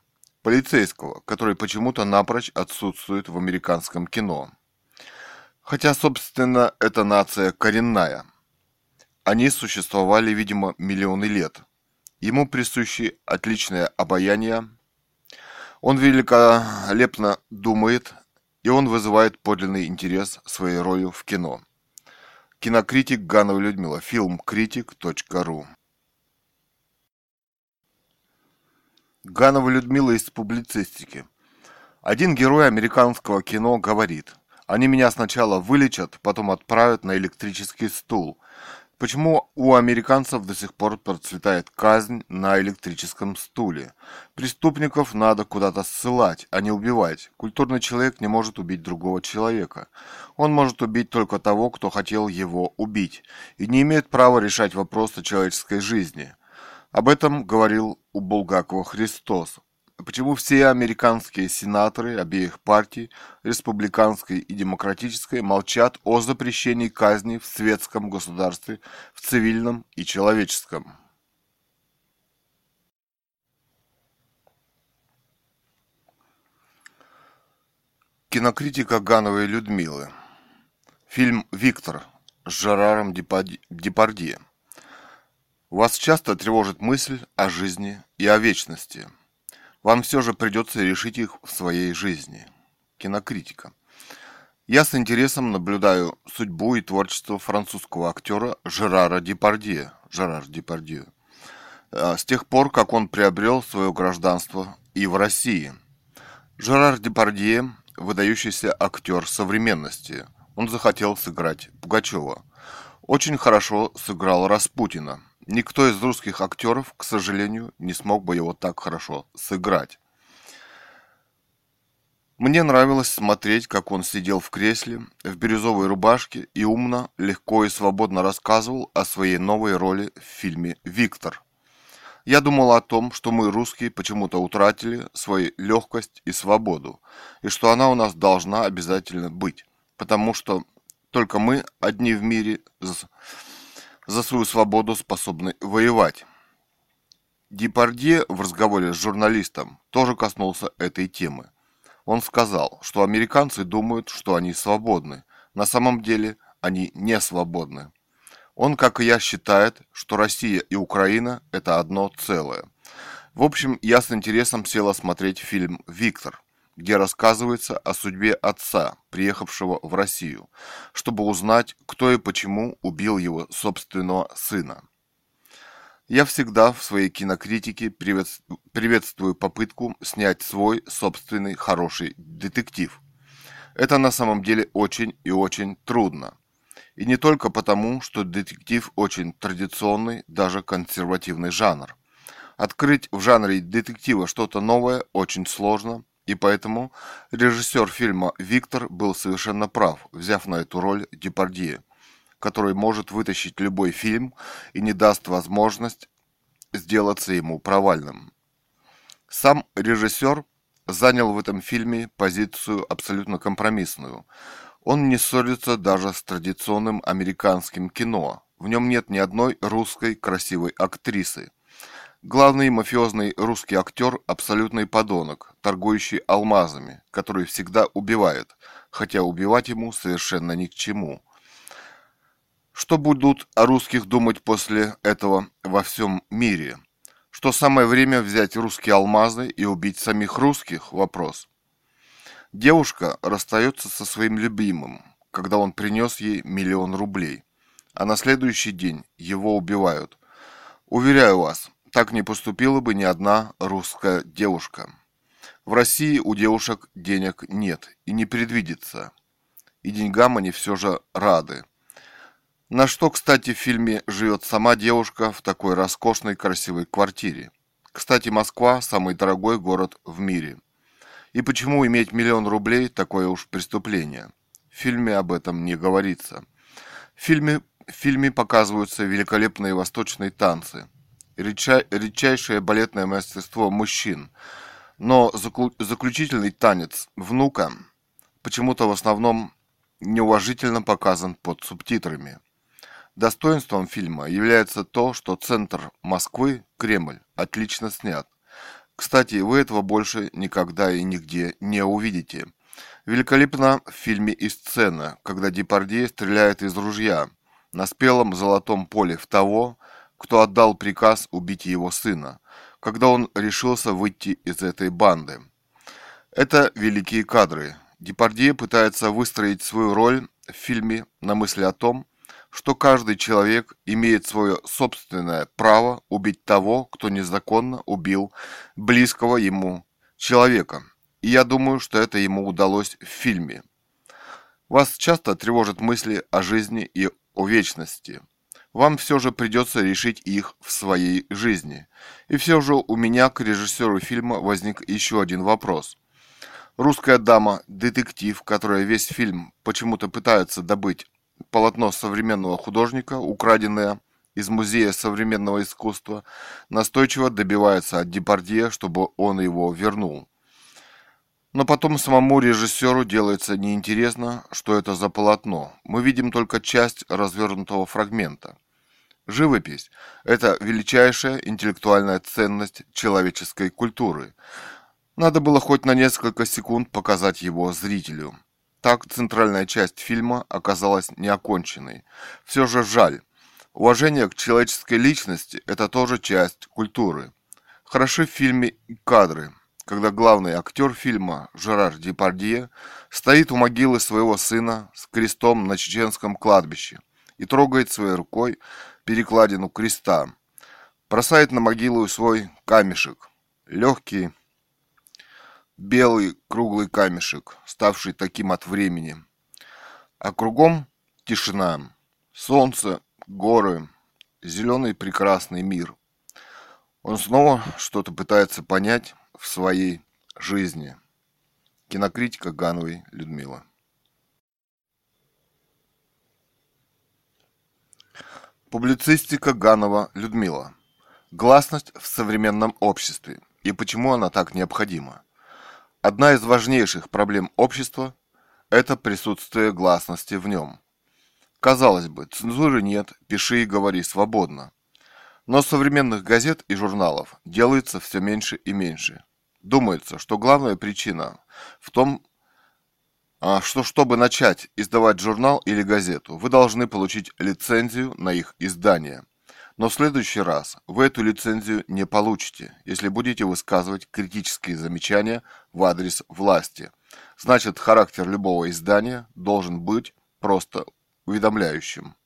полицейского, 0.42 1.20
который 1.24 1.56
почему-то 1.56 2.04
напрочь 2.04 2.50
отсутствует 2.54 3.28
в 3.28 3.36
американском 3.36 4.06
кино. 4.06 4.52
Хотя, 5.62 5.94
собственно, 5.94 6.74
эта 6.78 7.02
нация 7.02 7.52
коренная. 7.52 8.24
Они 9.24 9.50
существовали, 9.50 10.32
видимо, 10.32 10.74
миллионы 10.78 11.24
лет– 11.24 11.62
Ему 12.22 12.46
присущи 12.46 13.18
отличное 13.26 13.86
обаяние. 13.96 14.68
Он 15.82 15.98
великолепно 15.98 17.38
думает, 17.50 18.14
и 18.62 18.68
он 18.68 18.88
вызывает 18.88 19.40
подлинный 19.40 19.86
интерес 19.86 20.38
своей 20.46 20.78
ролью 20.78 21.10
в 21.10 21.24
кино. 21.24 21.60
Кинокритик 22.60 23.22
Ганова 23.22 23.58
Людмила. 23.58 24.00
Фильмкритик.ру 24.00 25.66
Ганова 29.24 29.70
Людмила 29.70 30.12
из 30.12 30.30
публицистики. 30.30 31.26
Один 32.00 32.36
герой 32.36 32.68
американского 32.68 33.42
кино 33.42 33.78
говорит, 33.78 34.36
они 34.68 34.86
меня 34.86 35.10
сначала 35.10 35.58
вылечат, 35.58 36.20
потом 36.22 36.52
отправят 36.52 37.02
на 37.02 37.16
электрический 37.16 37.88
стул– 37.88 38.38
Почему 39.02 39.50
у 39.56 39.74
американцев 39.74 40.46
до 40.46 40.54
сих 40.54 40.74
пор 40.74 40.96
процветает 40.96 41.70
казнь 41.70 42.22
на 42.28 42.60
электрическом 42.60 43.34
стуле? 43.34 43.94
Преступников 44.36 45.12
надо 45.12 45.44
куда-то 45.44 45.82
ссылать, 45.82 46.46
а 46.52 46.60
не 46.60 46.70
убивать. 46.70 47.32
Культурный 47.36 47.80
человек 47.80 48.20
не 48.20 48.28
может 48.28 48.60
убить 48.60 48.80
другого 48.80 49.20
человека. 49.20 49.88
Он 50.36 50.52
может 50.52 50.82
убить 50.82 51.10
только 51.10 51.40
того, 51.40 51.70
кто 51.70 51.90
хотел 51.90 52.28
его 52.28 52.74
убить, 52.76 53.24
и 53.56 53.66
не 53.66 53.82
имеет 53.82 54.08
права 54.08 54.38
решать 54.38 54.76
вопросы 54.76 55.22
человеческой 55.22 55.80
жизни. 55.80 56.36
Об 56.92 57.08
этом 57.08 57.44
говорил 57.44 57.98
у 58.12 58.20
Булгакова 58.20 58.84
Христос. 58.84 59.56
Почему 59.96 60.34
все 60.34 60.68
американские 60.68 61.48
сенаторы 61.48 62.18
обеих 62.18 62.60
партий, 62.60 63.10
республиканской 63.42 64.38
и 64.38 64.54
демократической, 64.54 65.42
молчат 65.42 65.98
о 66.02 66.20
запрещении 66.20 66.88
казни 66.88 67.38
в 67.38 67.44
светском 67.44 68.08
государстве, 68.08 68.80
в 69.12 69.20
цивильном 69.20 69.84
и 69.94 70.04
человеческом? 70.04 70.96
Кинокритика 78.30 78.98
Гановой 78.98 79.46
Людмилы. 79.46 80.10
Фильм 81.06 81.46
«Виктор» 81.52 82.02
с 82.46 82.50
Жераром 82.50 83.12
Депардье. 83.12 84.38
Вас 85.68 85.96
часто 85.96 86.34
тревожит 86.34 86.80
мысль 86.80 87.20
о 87.36 87.50
жизни 87.50 88.02
и 88.16 88.26
о 88.26 88.38
вечности– 88.38 89.06
вам 89.82 90.02
все 90.02 90.20
же 90.20 90.32
придется 90.32 90.82
решить 90.82 91.18
их 91.18 91.36
в 91.42 91.50
своей 91.50 91.92
жизни. 91.92 92.46
Кинокритика. 92.98 93.72
Я 94.66 94.84
с 94.84 94.94
интересом 94.94 95.50
наблюдаю 95.50 96.18
судьбу 96.32 96.76
и 96.76 96.80
творчество 96.80 97.38
французского 97.38 98.10
актера 98.10 98.56
Жерара 98.64 99.20
Депардье. 99.20 99.92
Жерар 100.08 100.46
Депардье. 100.46 101.06
Э, 101.90 102.16
с 102.16 102.24
тех 102.24 102.46
пор, 102.46 102.70
как 102.70 102.92
он 102.92 103.08
приобрел 103.08 103.62
свое 103.62 103.92
гражданство 103.92 104.76
и 104.94 105.06
в 105.06 105.16
России. 105.16 105.72
Жерар 106.58 106.98
Депардье– 106.98 107.74
выдающийся 107.96 108.74
актер 108.78 109.26
современности. 109.26 110.26
Он 110.54 110.68
захотел 110.68 111.16
сыграть 111.16 111.70
Пугачева. 111.80 112.44
Очень 113.02 113.36
хорошо 113.36 113.92
сыграл 113.96 114.46
Распутина– 114.46 115.20
Никто 115.46 115.88
из 115.88 116.00
русских 116.00 116.40
актеров, 116.40 116.94
к 116.96 117.02
сожалению, 117.02 117.74
не 117.78 117.94
смог 117.94 118.24
бы 118.24 118.36
его 118.36 118.52
так 118.52 118.78
хорошо 118.78 119.26
сыграть. 119.34 119.98
Мне 122.38 122.62
нравилось 122.62 123.08
смотреть, 123.08 123.66
как 123.66 123.90
он 123.90 124.04
сидел 124.04 124.38
в 124.38 124.50
кресле, 124.50 125.00
в 125.24 125.36
бирюзовой 125.36 125.88
рубашке 125.88 126.48
и 126.54 126.64
умно, 126.64 127.10
легко 127.18 127.64
и 127.64 127.68
свободно 127.68 128.22
рассказывал 128.22 128.90
о 128.94 129.04
своей 129.04 129.38
новой 129.38 129.76
роли 129.76 130.12
в 130.16 130.22
фильме 130.22 130.76
«Виктор». 130.84 131.42
Я 132.24 132.40
думал 132.40 132.72
о 132.72 132.80
том, 132.80 133.10
что 133.10 133.32
мы, 133.32 133.50
русские, 133.50 133.90
почему-то 133.90 134.40
утратили 134.40 135.08
свою 135.12 135.50
легкость 135.56 136.22
и 136.24 136.30
свободу, 136.30 137.00
и 137.42 137.48
что 137.48 137.70
она 137.70 137.90
у 137.90 137.96
нас 137.96 138.14
должна 138.14 138.64
обязательно 138.64 139.28
быть, 139.28 139.66
потому 139.96 140.34
что 140.34 140.62
только 141.10 141.40
мы 141.40 141.64
одни 141.80 142.14
в 142.14 142.22
мире 142.22 142.60
за 144.06 144.22
свою 144.22 144.44
свободу 144.44 144.94
способны 144.96 145.54
воевать. 145.60 146.24
Депардье 147.50 148.24
в 148.28 148.40
разговоре 148.40 148.92
с 148.92 148.96
журналистом 148.96 149.78
тоже 149.90 150.16
коснулся 150.16 150.70
этой 150.78 151.08
темы. 151.08 151.50
Он 152.04 152.22
сказал, 152.22 152.78
что 152.82 153.02
американцы 153.02 153.64
думают, 153.64 154.08
что 154.08 154.34
они 154.34 154.54
свободны. 154.54 155.24
На 155.54 155.66
самом 155.66 156.02
деле 156.02 156.36
они 156.60 156.90
не 156.94 157.20
свободны. 157.20 157.92
Он, 158.54 158.76
как 158.76 159.00
и 159.00 159.04
я, 159.04 159.18
считает, 159.18 159.80
что 159.92 160.16
Россия 160.16 160.60
и 160.60 160.74
Украина– 160.74 161.42
это 161.52 161.78
одно 161.78 162.10
целое. 162.18 162.64
В 163.34 163.42
общем, 163.42 163.78
я 163.82 164.02
с 164.02 164.10
интересом 164.10 164.64
села 164.64 164.92
смотреть 164.92 165.38
фильм 165.38 165.82
«Виктор». 165.86 166.41
Где 166.76 166.96
рассказывается 166.96 167.78
о 167.78 167.94
судьбе 167.94 168.34
отца, 168.34 168.96
приехавшего 169.10 169.78
в 169.82 169.94
Россию, 169.94 170.48
чтобы 170.92 171.24
узнать, 171.24 171.76
кто 171.86 172.10
и 172.10 172.18
почему 172.18 172.78
убил 172.82 173.18
его 173.18 173.46
собственного 173.50 174.30
сына. 174.34 174.82
Я 176.08 176.24
всегда 176.24 176.72
в 176.72 176.82
своей 176.82 177.08
кинокритике 177.08 177.90
приветствую 177.90 179.34
попытку 179.34 179.96
снять 180.02 180.42
свой 180.42 180.82
собственный 180.86 181.54
хороший 181.54 182.14
детектив. 182.16 183.00
Это 183.74 183.98
на 183.98 184.10
самом 184.10 184.42
деле 184.42 184.68
очень 184.74 185.16
и 185.24 185.30
очень 185.30 185.76
трудно. 185.84 186.36
И 186.96 187.06
не 187.06 187.16
только 187.16 187.48
потому, 187.48 188.02
что 188.02 188.24
детектив 188.24 188.90
очень 188.96 189.32
традиционный, 189.32 190.24
даже 190.26 190.62
консервативный 190.62 191.50
жанр. 191.50 191.96
Открыть 192.58 193.08
в 193.10 193.20
жанре 193.20 193.60
детектива 193.60 194.26
что-то 194.26 194.60
новое 194.60 195.04
очень 195.14 195.46
сложно, 195.46 196.04
и 196.26 196.34
поэтому 196.34 196.92
режиссер 197.30 197.88
фильма 197.88 198.32
«Виктор» 198.38 198.88
был 198.88 199.14
совершенно 199.14 199.68
прав, 199.68 200.06
взяв 200.12 200.46
на 200.46 200.56
эту 200.56 200.80
роль 200.80 201.06
Депардье, 201.12 201.82
который 202.38 202.74
может 202.74 203.10
вытащить 203.10 203.60
любой 203.60 203.90
фильм 203.90 204.34
и 204.72 204.80
не 204.80 204.92
даст 204.92 205.28
возможность 205.28 206.08
сделаться 206.72 207.32
ему 207.32 207.58
провальным. 207.58 208.32
Сам 209.28 209.66
режиссер 209.74 210.44
занял 210.86 211.32
в 211.32 211.38
этом 211.38 211.60
фильме 211.60 212.08
позицию 212.16 212.86
абсолютно 212.90 213.38
компромиссную. 213.38 214.26
Он 214.82 215.08
не 215.08 215.16
ссорится 215.16 215.76
даже 215.76 216.12
с 216.12 216.22
традиционным 216.22 217.02
американским 217.04 217.88
кино. 217.88 218.44
В 218.58 218.68
нем 218.68 218.88
нет 218.88 219.10
ни 219.10 219.18
одной 219.18 219.58
русской 219.60 220.14
красивой 220.14 220.72
актрисы– 220.76 221.50
Главный 222.24 222.70
мафиозный 222.70 223.34
русский 223.36 223.74
актер– 223.74 224.20
абсолютный 224.28 224.86
подонок, 224.86 225.56
торгующий 225.60 226.18
алмазами, 226.28 227.02
который 227.10 227.46
всегда 227.46 227.86
убивает, 227.94 228.56
хотя 228.90 229.22
убивать 229.22 229.68
ему 229.68 229.90
совершенно 229.90 230.52
ни 230.52 230.66
к 230.66 230.74
чему. 230.74 231.20
Что 232.72 232.96
будут 232.96 233.48
о 233.56 233.66
русских 233.66 234.06
думать 234.06 234.40
после 234.44 234.94
этого 235.02 235.48
во 235.64 235.82
всем 235.82 236.22
мире? 236.30 236.78
Что 237.30 237.50
самое 237.50 237.88
время 237.88 238.22
взять 238.22 238.54
русские 238.54 238.94
алмазы 238.94 239.48
и 239.48 239.64
убить 239.64 239.98
самих 239.98 240.38
русских? 240.38 240.92
Вопрос. 240.92 241.48
Девушка 242.52 243.18
расстается 243.22 243.88
со 243.88 244.04
своим 244.04 244.38
любимым, 244.38 245.02
когда 245.32 245.58
он 245.58 245.72
принес 245.72 246.20
ей 246.20 246.42
миллион 246.44 246.94
рублей, 246.94 247.42
а 247.94 248.04
на 248.04 248.14
следующий 248.14 248.70
день 248.70 249.04
его 249.16 249.56
убивают. 249.56 250.18
Уверяю 250.86 251.40
вас, 251.40 251.72
так 251.92 252.10
не 252.10 252.22
поступила 252.22 252.80
бы 252.80 252.94
ни 252.94 253.02
одна 253.02 253.52
русская 253.58 254.22
девушка. 254.24 254.90
В 255.66 255.74
России 255.74 256.18
у 256.18 256.34
девушек 256.34 256.88
денег 256.94 257.44
нет 257.48 257.96
и 258.06 258.12
не 258.12 258.24
предвидится. 258.24 259.12
И 259.82 259.90
деньгам 259.90 260.38
они 260.38 260.50
все 260.52 260.74
же 260.74 261.00
рады. 261.12 261.64
На 262.70 262.86
что, 262.86 263.10
кстати, 263.10 263.52
в 263.52 263.58
фильме 263.58 264.02
живет 264.06 264.42
сама 264.42 264.74
девушка 264.74 265.32
в 265.32 265.42
такой 265.42 265.74
роскошной 265.74 266.34
красивой 266.34 266.86
квартире. 266.86 267.50
Кстати, 267.92 268.30
Москва– 268.30 268.80
самый 268.80 269.14
дорогой 269.14 269.58
город 269.58 270.00
в 270.06 270.18
мире. 270.18 270.56
И 271.34 271.42
почему 271.42 271.86
иметь 271.86 272.12
миллион 272.12 272.46
рублей– 272.48 272.88
такое 272.88 273.28
уж 273.28 273.48
преступление? 273.48 274.30
В 274.70 274.76
фильме 274.76 275.14
об 275.14 275.30
этом 275.30 275.66
не 275.66 275.76
говорится. 275.76 276.42
В 277.14 277.20
фильме, 277.20 277.60
в 277.86 277.92
фильме 277.92 278.32
показываются 278.32 279.04
великолепные 279.04 279.74
восточные 279.74 280.30
танцы– 280.30 280.88
редча, 281.42 281.84
редчайшее 281.90 282.60
балетное 282.60 283.06
мастерство 283.06 283.70
мужчин. 283.70 284.30
Но 284.98 285.30
заключительный 285.78 286.50
танец 286.50 287.08
внука 287.16 287.72
почему-то 288.42 288.88
в 288.88 288.92
основном 288.92 289.52
неуважительно 290.00 290.82
показан 290.82 291.34
под 291.34 291.62
субтитрами. 291.64 292.38
Достоинством 293.14 293.86
фильма 293.86 294.26
является 294.26 294.84
то, 294.84 295.12
что 295.12 295.36
центр 295.36 295.90
Москвы, 296.02 296.64
Кремль, 296.78 297.20
отлично 297.36 297.90
снят. 297.90 298.26
Кстати, 298.96 299.36
вы 299.36 299.58
этого 299.58 299.82
больше 299.82 300.30
никогда 300.32 300.90
и 300.90 301.02
нигде 301.02 301.54
не 301.60 301.84
увидите. 301.84 302.46
Великолепна 303.04 303.80
в 303.84 303.92
фильме 303.92 304.32
и 304.32 304.48
сцена, 304.48 305.18
когда 305.24 305.50
Депардье 305.50 306.08
стреляет 306.08 306.62
из 306.62 306.76
ружья 306.76 307.28
на 307.72 307.86
спелом 307.86 308.34
золотом 308.34 308.86
поле 308.86 309.16
в 309.16 309.26
того, 309.26 309.78
кто 310.22 310.40
отдал 310.40 310.74
приказ 310.74 311.26
убить 311.32 311.66
его 311.66 311.90
сына, 311.90 312.38
когда 312.78 313.08
он 313.08 313.28
решился 313.34 313.92
выйти 313.92 314.38
из 314.44 314.62
этой 314.62 314.88
банды. 314.88 315.40
Это 316.30 316.70
великие 316.76 317.24
кадры. 317.24 317.76
Депардье 317.98 318.54
пытается 318.54 319.10
выстроить 319.10 319.62
свою 319.62 319.94
роль 319.94 320.28
в 320.46 320.52
фильме 320.52 321.06
на 321.20 321.34
мысли 321.34 321.64
о 321.64 321.72
том, 321.72 322.06
что 322.50 322.76
каждый 322.76 323.16
человек 323.16 323.74
имеет 323.84 324.24
свое 324.24 324.58
собственное 324.64 325.48
право 325.56 326.02
убить 326.08 326.44
того, 326.44 326.84
кто 326.84 327.08
незаконно 327.08 327.82
убил 327.84 328.32
близкого 328.76 329.38
ему 329.38 329.84
человека. 330.16 330.84
И 331.20 331.30
я 331.30 331.42
думаю, 331.42 331.80
что 331.80 331.98
это 331.98 332.18
ему 332.18 332.46
удалось 332.46 332.96
в 333.00 333.06
фильме. 333.06 333.64
Вас 334.68 334.96
часто 334.96 335.34
тревожат 335.34 335.80
мысли 335.80 336.22
о 336.30 336.42
жизни 336.42 336.88
и 336.94 337.10
о 337.34 337.46
вечности– 337.48 338.22
вам 338.72 338.96
все 338.96 339.18
же 339.18 339.32
придется 339.32 339.82
решить 339.82 340.20
их 340.24 340.54
в 340.60 340.70
своей 340.70 341.26
жизни. 341.30 341.86
И 342.28 342.36
все 342.36 342.60
же 342.60 342.74
у 342.74 342.96
меня 342.96 343.28
к 343.30 343.40
режиссеру 343.40 344.00
фильма 344.00 344.40
возник 344.40 344.88
еще 344.88 345.20
один 345.20 345.42
вопрос. 345.42 345.98
Русская 346.76 347.18
дама, 347.18 347.62
детектив, 347.66 348.42
которая 348.42 348.82
весь 348.82 349.06
фильм 349.06 349.52
почему-то 349.62 350.08
пытается 350.08 350.62
добыть 350.62 351.06
полотно 351.50 351.92
современного 351.92 352.56
художника, 352.56 353.18
украденное 353.18 354.00
из 354.34 354.48
Музея 354.48 354.92
современного 354.92 355.62
искусства, 355.62 356.24
настойчиво 356.70 357.28
добивается 357.28 358.00
от 358.00 358.10
Депардье, 358.10 358.70
чтобы 358.70 359.08
он 359.16 359.40
его 359.40 359.72
вернул. 359.72 360.28
Но 361.52 361.66
потом 361.66 361.98
самому 361.98 362.40
режиссеру 362.40 363.04
делается 363.04 363.58
неинтересно, 363.58 364.44
что 364.52 364.76
это 364.76 364.94
за 364.94 365.10
полотно. 365.10 365.74
Мы 365.84 366.02
видим 366.02 366.32
только 366.32 366.60
часть 366.60 367.04
развернутого 367.08 367.84
фрагмента. 367.84 368.56
Живопись– 369.26 369.90
это 370.24 370.56
величайшая 370.60 371.36
интеллектуальная 371.36 372.20
ценность 372.20 372.82
человеческой 372.92 373.68
культуры. 373.68 374.34
Надо 375.16 375.40
было 375.40 375.60
хоть 375.60 375.84
на 375.84 375.94
несколько 375.94 376.46
секунд 376.46 376.90
показать 376.90 377.42
его 377.42 377.72
зрителю. 377.72 378.34
Так 378.80 379.06
центральная 379.06 379.66
часть 379.66 380.00
фильма 380.00 380.46
оказалась 380.48 381.10
неоконченной. 381.16 382.02
Все 382.44 382.66
же 382.66 382.82
жаль. 382.82 383.20
Уважение 383.74 384.28
к 384.28 384.34
человеческой 384.34 384.98
личности– 384.98 385.62
это 385.66 385.88
тоже 385.88 386.18
часть 386.18 386.66
культуры. 386.66 387.32
Хороши 387.84 388.26
в 388.26 388.30
фильме 388.30 388.74
кадры– 389.04 389.52
когда 389.84 390.10
главный 390.10 390.52
актер 390.52 390.94
фильма 390.94 391.48
Жерар 391.54 391.96
Депардье 391.96 392.70
стоит 393.10 393.50
у 393.50 393.56
могилы 393.56 394.00
своего 394.00 394.36
сына 394.36 394.90
с 394.94 395.06
крестом 395.06 395.66
на 395.66 395.76
чеченском 395.76 396.36
кладбище 396.36 397.00
и 397.38 397.44
трогает 397.44 397.90
своей 397.90 398.14
рукой 398.14 398.58
перекладину 399.04 399.68
креста, 399.68 400.28
бросает 401.10 401.52
на 401.52 401.60
могилу 401.60 402.06
свой 402.08 402.50
камешек, 402.64 403.28
легкий 403.66 404.30
белый 405.76 406.38
круглый 406.48 406.88
камешек, 406.88 407.56
ставший 407.66 408.12
таким 408.12 408.52
от 408.52 408.66
времени. 408.66 409.16
А 410.18 410.32
кругом 410.32 410.86
тишина, 411.24 411.96
солнце, 412.32 413.00
горы, 413.26 413.88
зеленый 414.42 414.94
прекрасный 414.94 415.62
мир. 415.62 415.96
Он 417.02 417.18
снова 417.18 417.60
что-то 417.78 418.12
пытается 418.12 418.62
понять, 418.62 419.16
в 419.38 419.46
своей 419.46 420.04
жизни. 420.36 420.96
Кинокритика 421.88 422.52
Гановой 422.52 423.04
Людмила. 423.10 423.64
Публицистика 428.70 429.52
Ганова 429.52 430.10
Людмила. 430.14 430.74
Гласность 431.30 431.92
в 431.94 432.06
современном 432.06 432.74
обществе 432.80 433.40
и 433.62 433.72
почему 433.72 434.12
она 434.12 434.30
так 434.30 434.54
необходима. 434.54 435.22
Одна 436.00 436.32
из 436.32 436.42
важнейших 436.42 437.10
проблем 437.10 437.50
общества– 437.56 438.14
это 438.70 438.96
присутствие 438.96 439.72
гласности 439.72 440.34
в 440.34 440.48
нем. 440.48 440.80
Казалось 441.60 442.08
бы, 442.08 442.26
цензуры 442.26 442.82
нет, 442.82 443.12
пиши 443.28 443.62
и 443.62 443.66
говори 443.66 444.02
свободно. 444.02 444.72
Но 445.52 445.60
современных 445.60 446.24
газет 446.24 446.64
и 446.68 446.74
журналов 446.74 447.38
делается 447.44 448.00
все 448.00 448.20
меньше 448.20 448.56
и 448.56 448.72
меньше– 448.72 449.22
Думается, 449.62 450.18
что 450.18 450.38
главная 450.38 450.76
причина 450.76 451.40
в 451.78 451.90
том, 451.90 452.24
а, 453.40 453.60
что 453.60 453.84
чтобы 453.84 454.16
начать 454.16 454.68
издавать 454.76 455.20
журнал 455.20 455.58
или 455.64 455.82
газету, 455.82 456.36
вы 456.36 456.48
должны 456.48 456.88
получить 456.88 457.30
лицензию 457.38 458.12
на 458.16 458.32
их 458.32 458.56
издание. 458.58 459.24
Но 459.76 459.88
в 459.88 459.94
следующий 459.94 460.40
раз 460.40 460.76
вы 460.86 461.04
эту 461.04 461.22
лицензию 461.22 461.84
не 461.86 462.06
получите, 462.06 462.76
если 462.84 463.08
будете 463.08 463.44
высказывать 463.44 464.08
критические 464.10 464.76
замечания 464.76 465.42
в 465.72 465.84
адрес 465.84 466.24
власти. 466.28 466.90
Значит, 467.38 467.78
характер 467.78 468.28
любого 468.28 468.68
издания 468.68 469.28
должен 469.34 469.80
быть 469.80 470.12
просто 470.40 470.84
уведомляющим. 471.24 472.16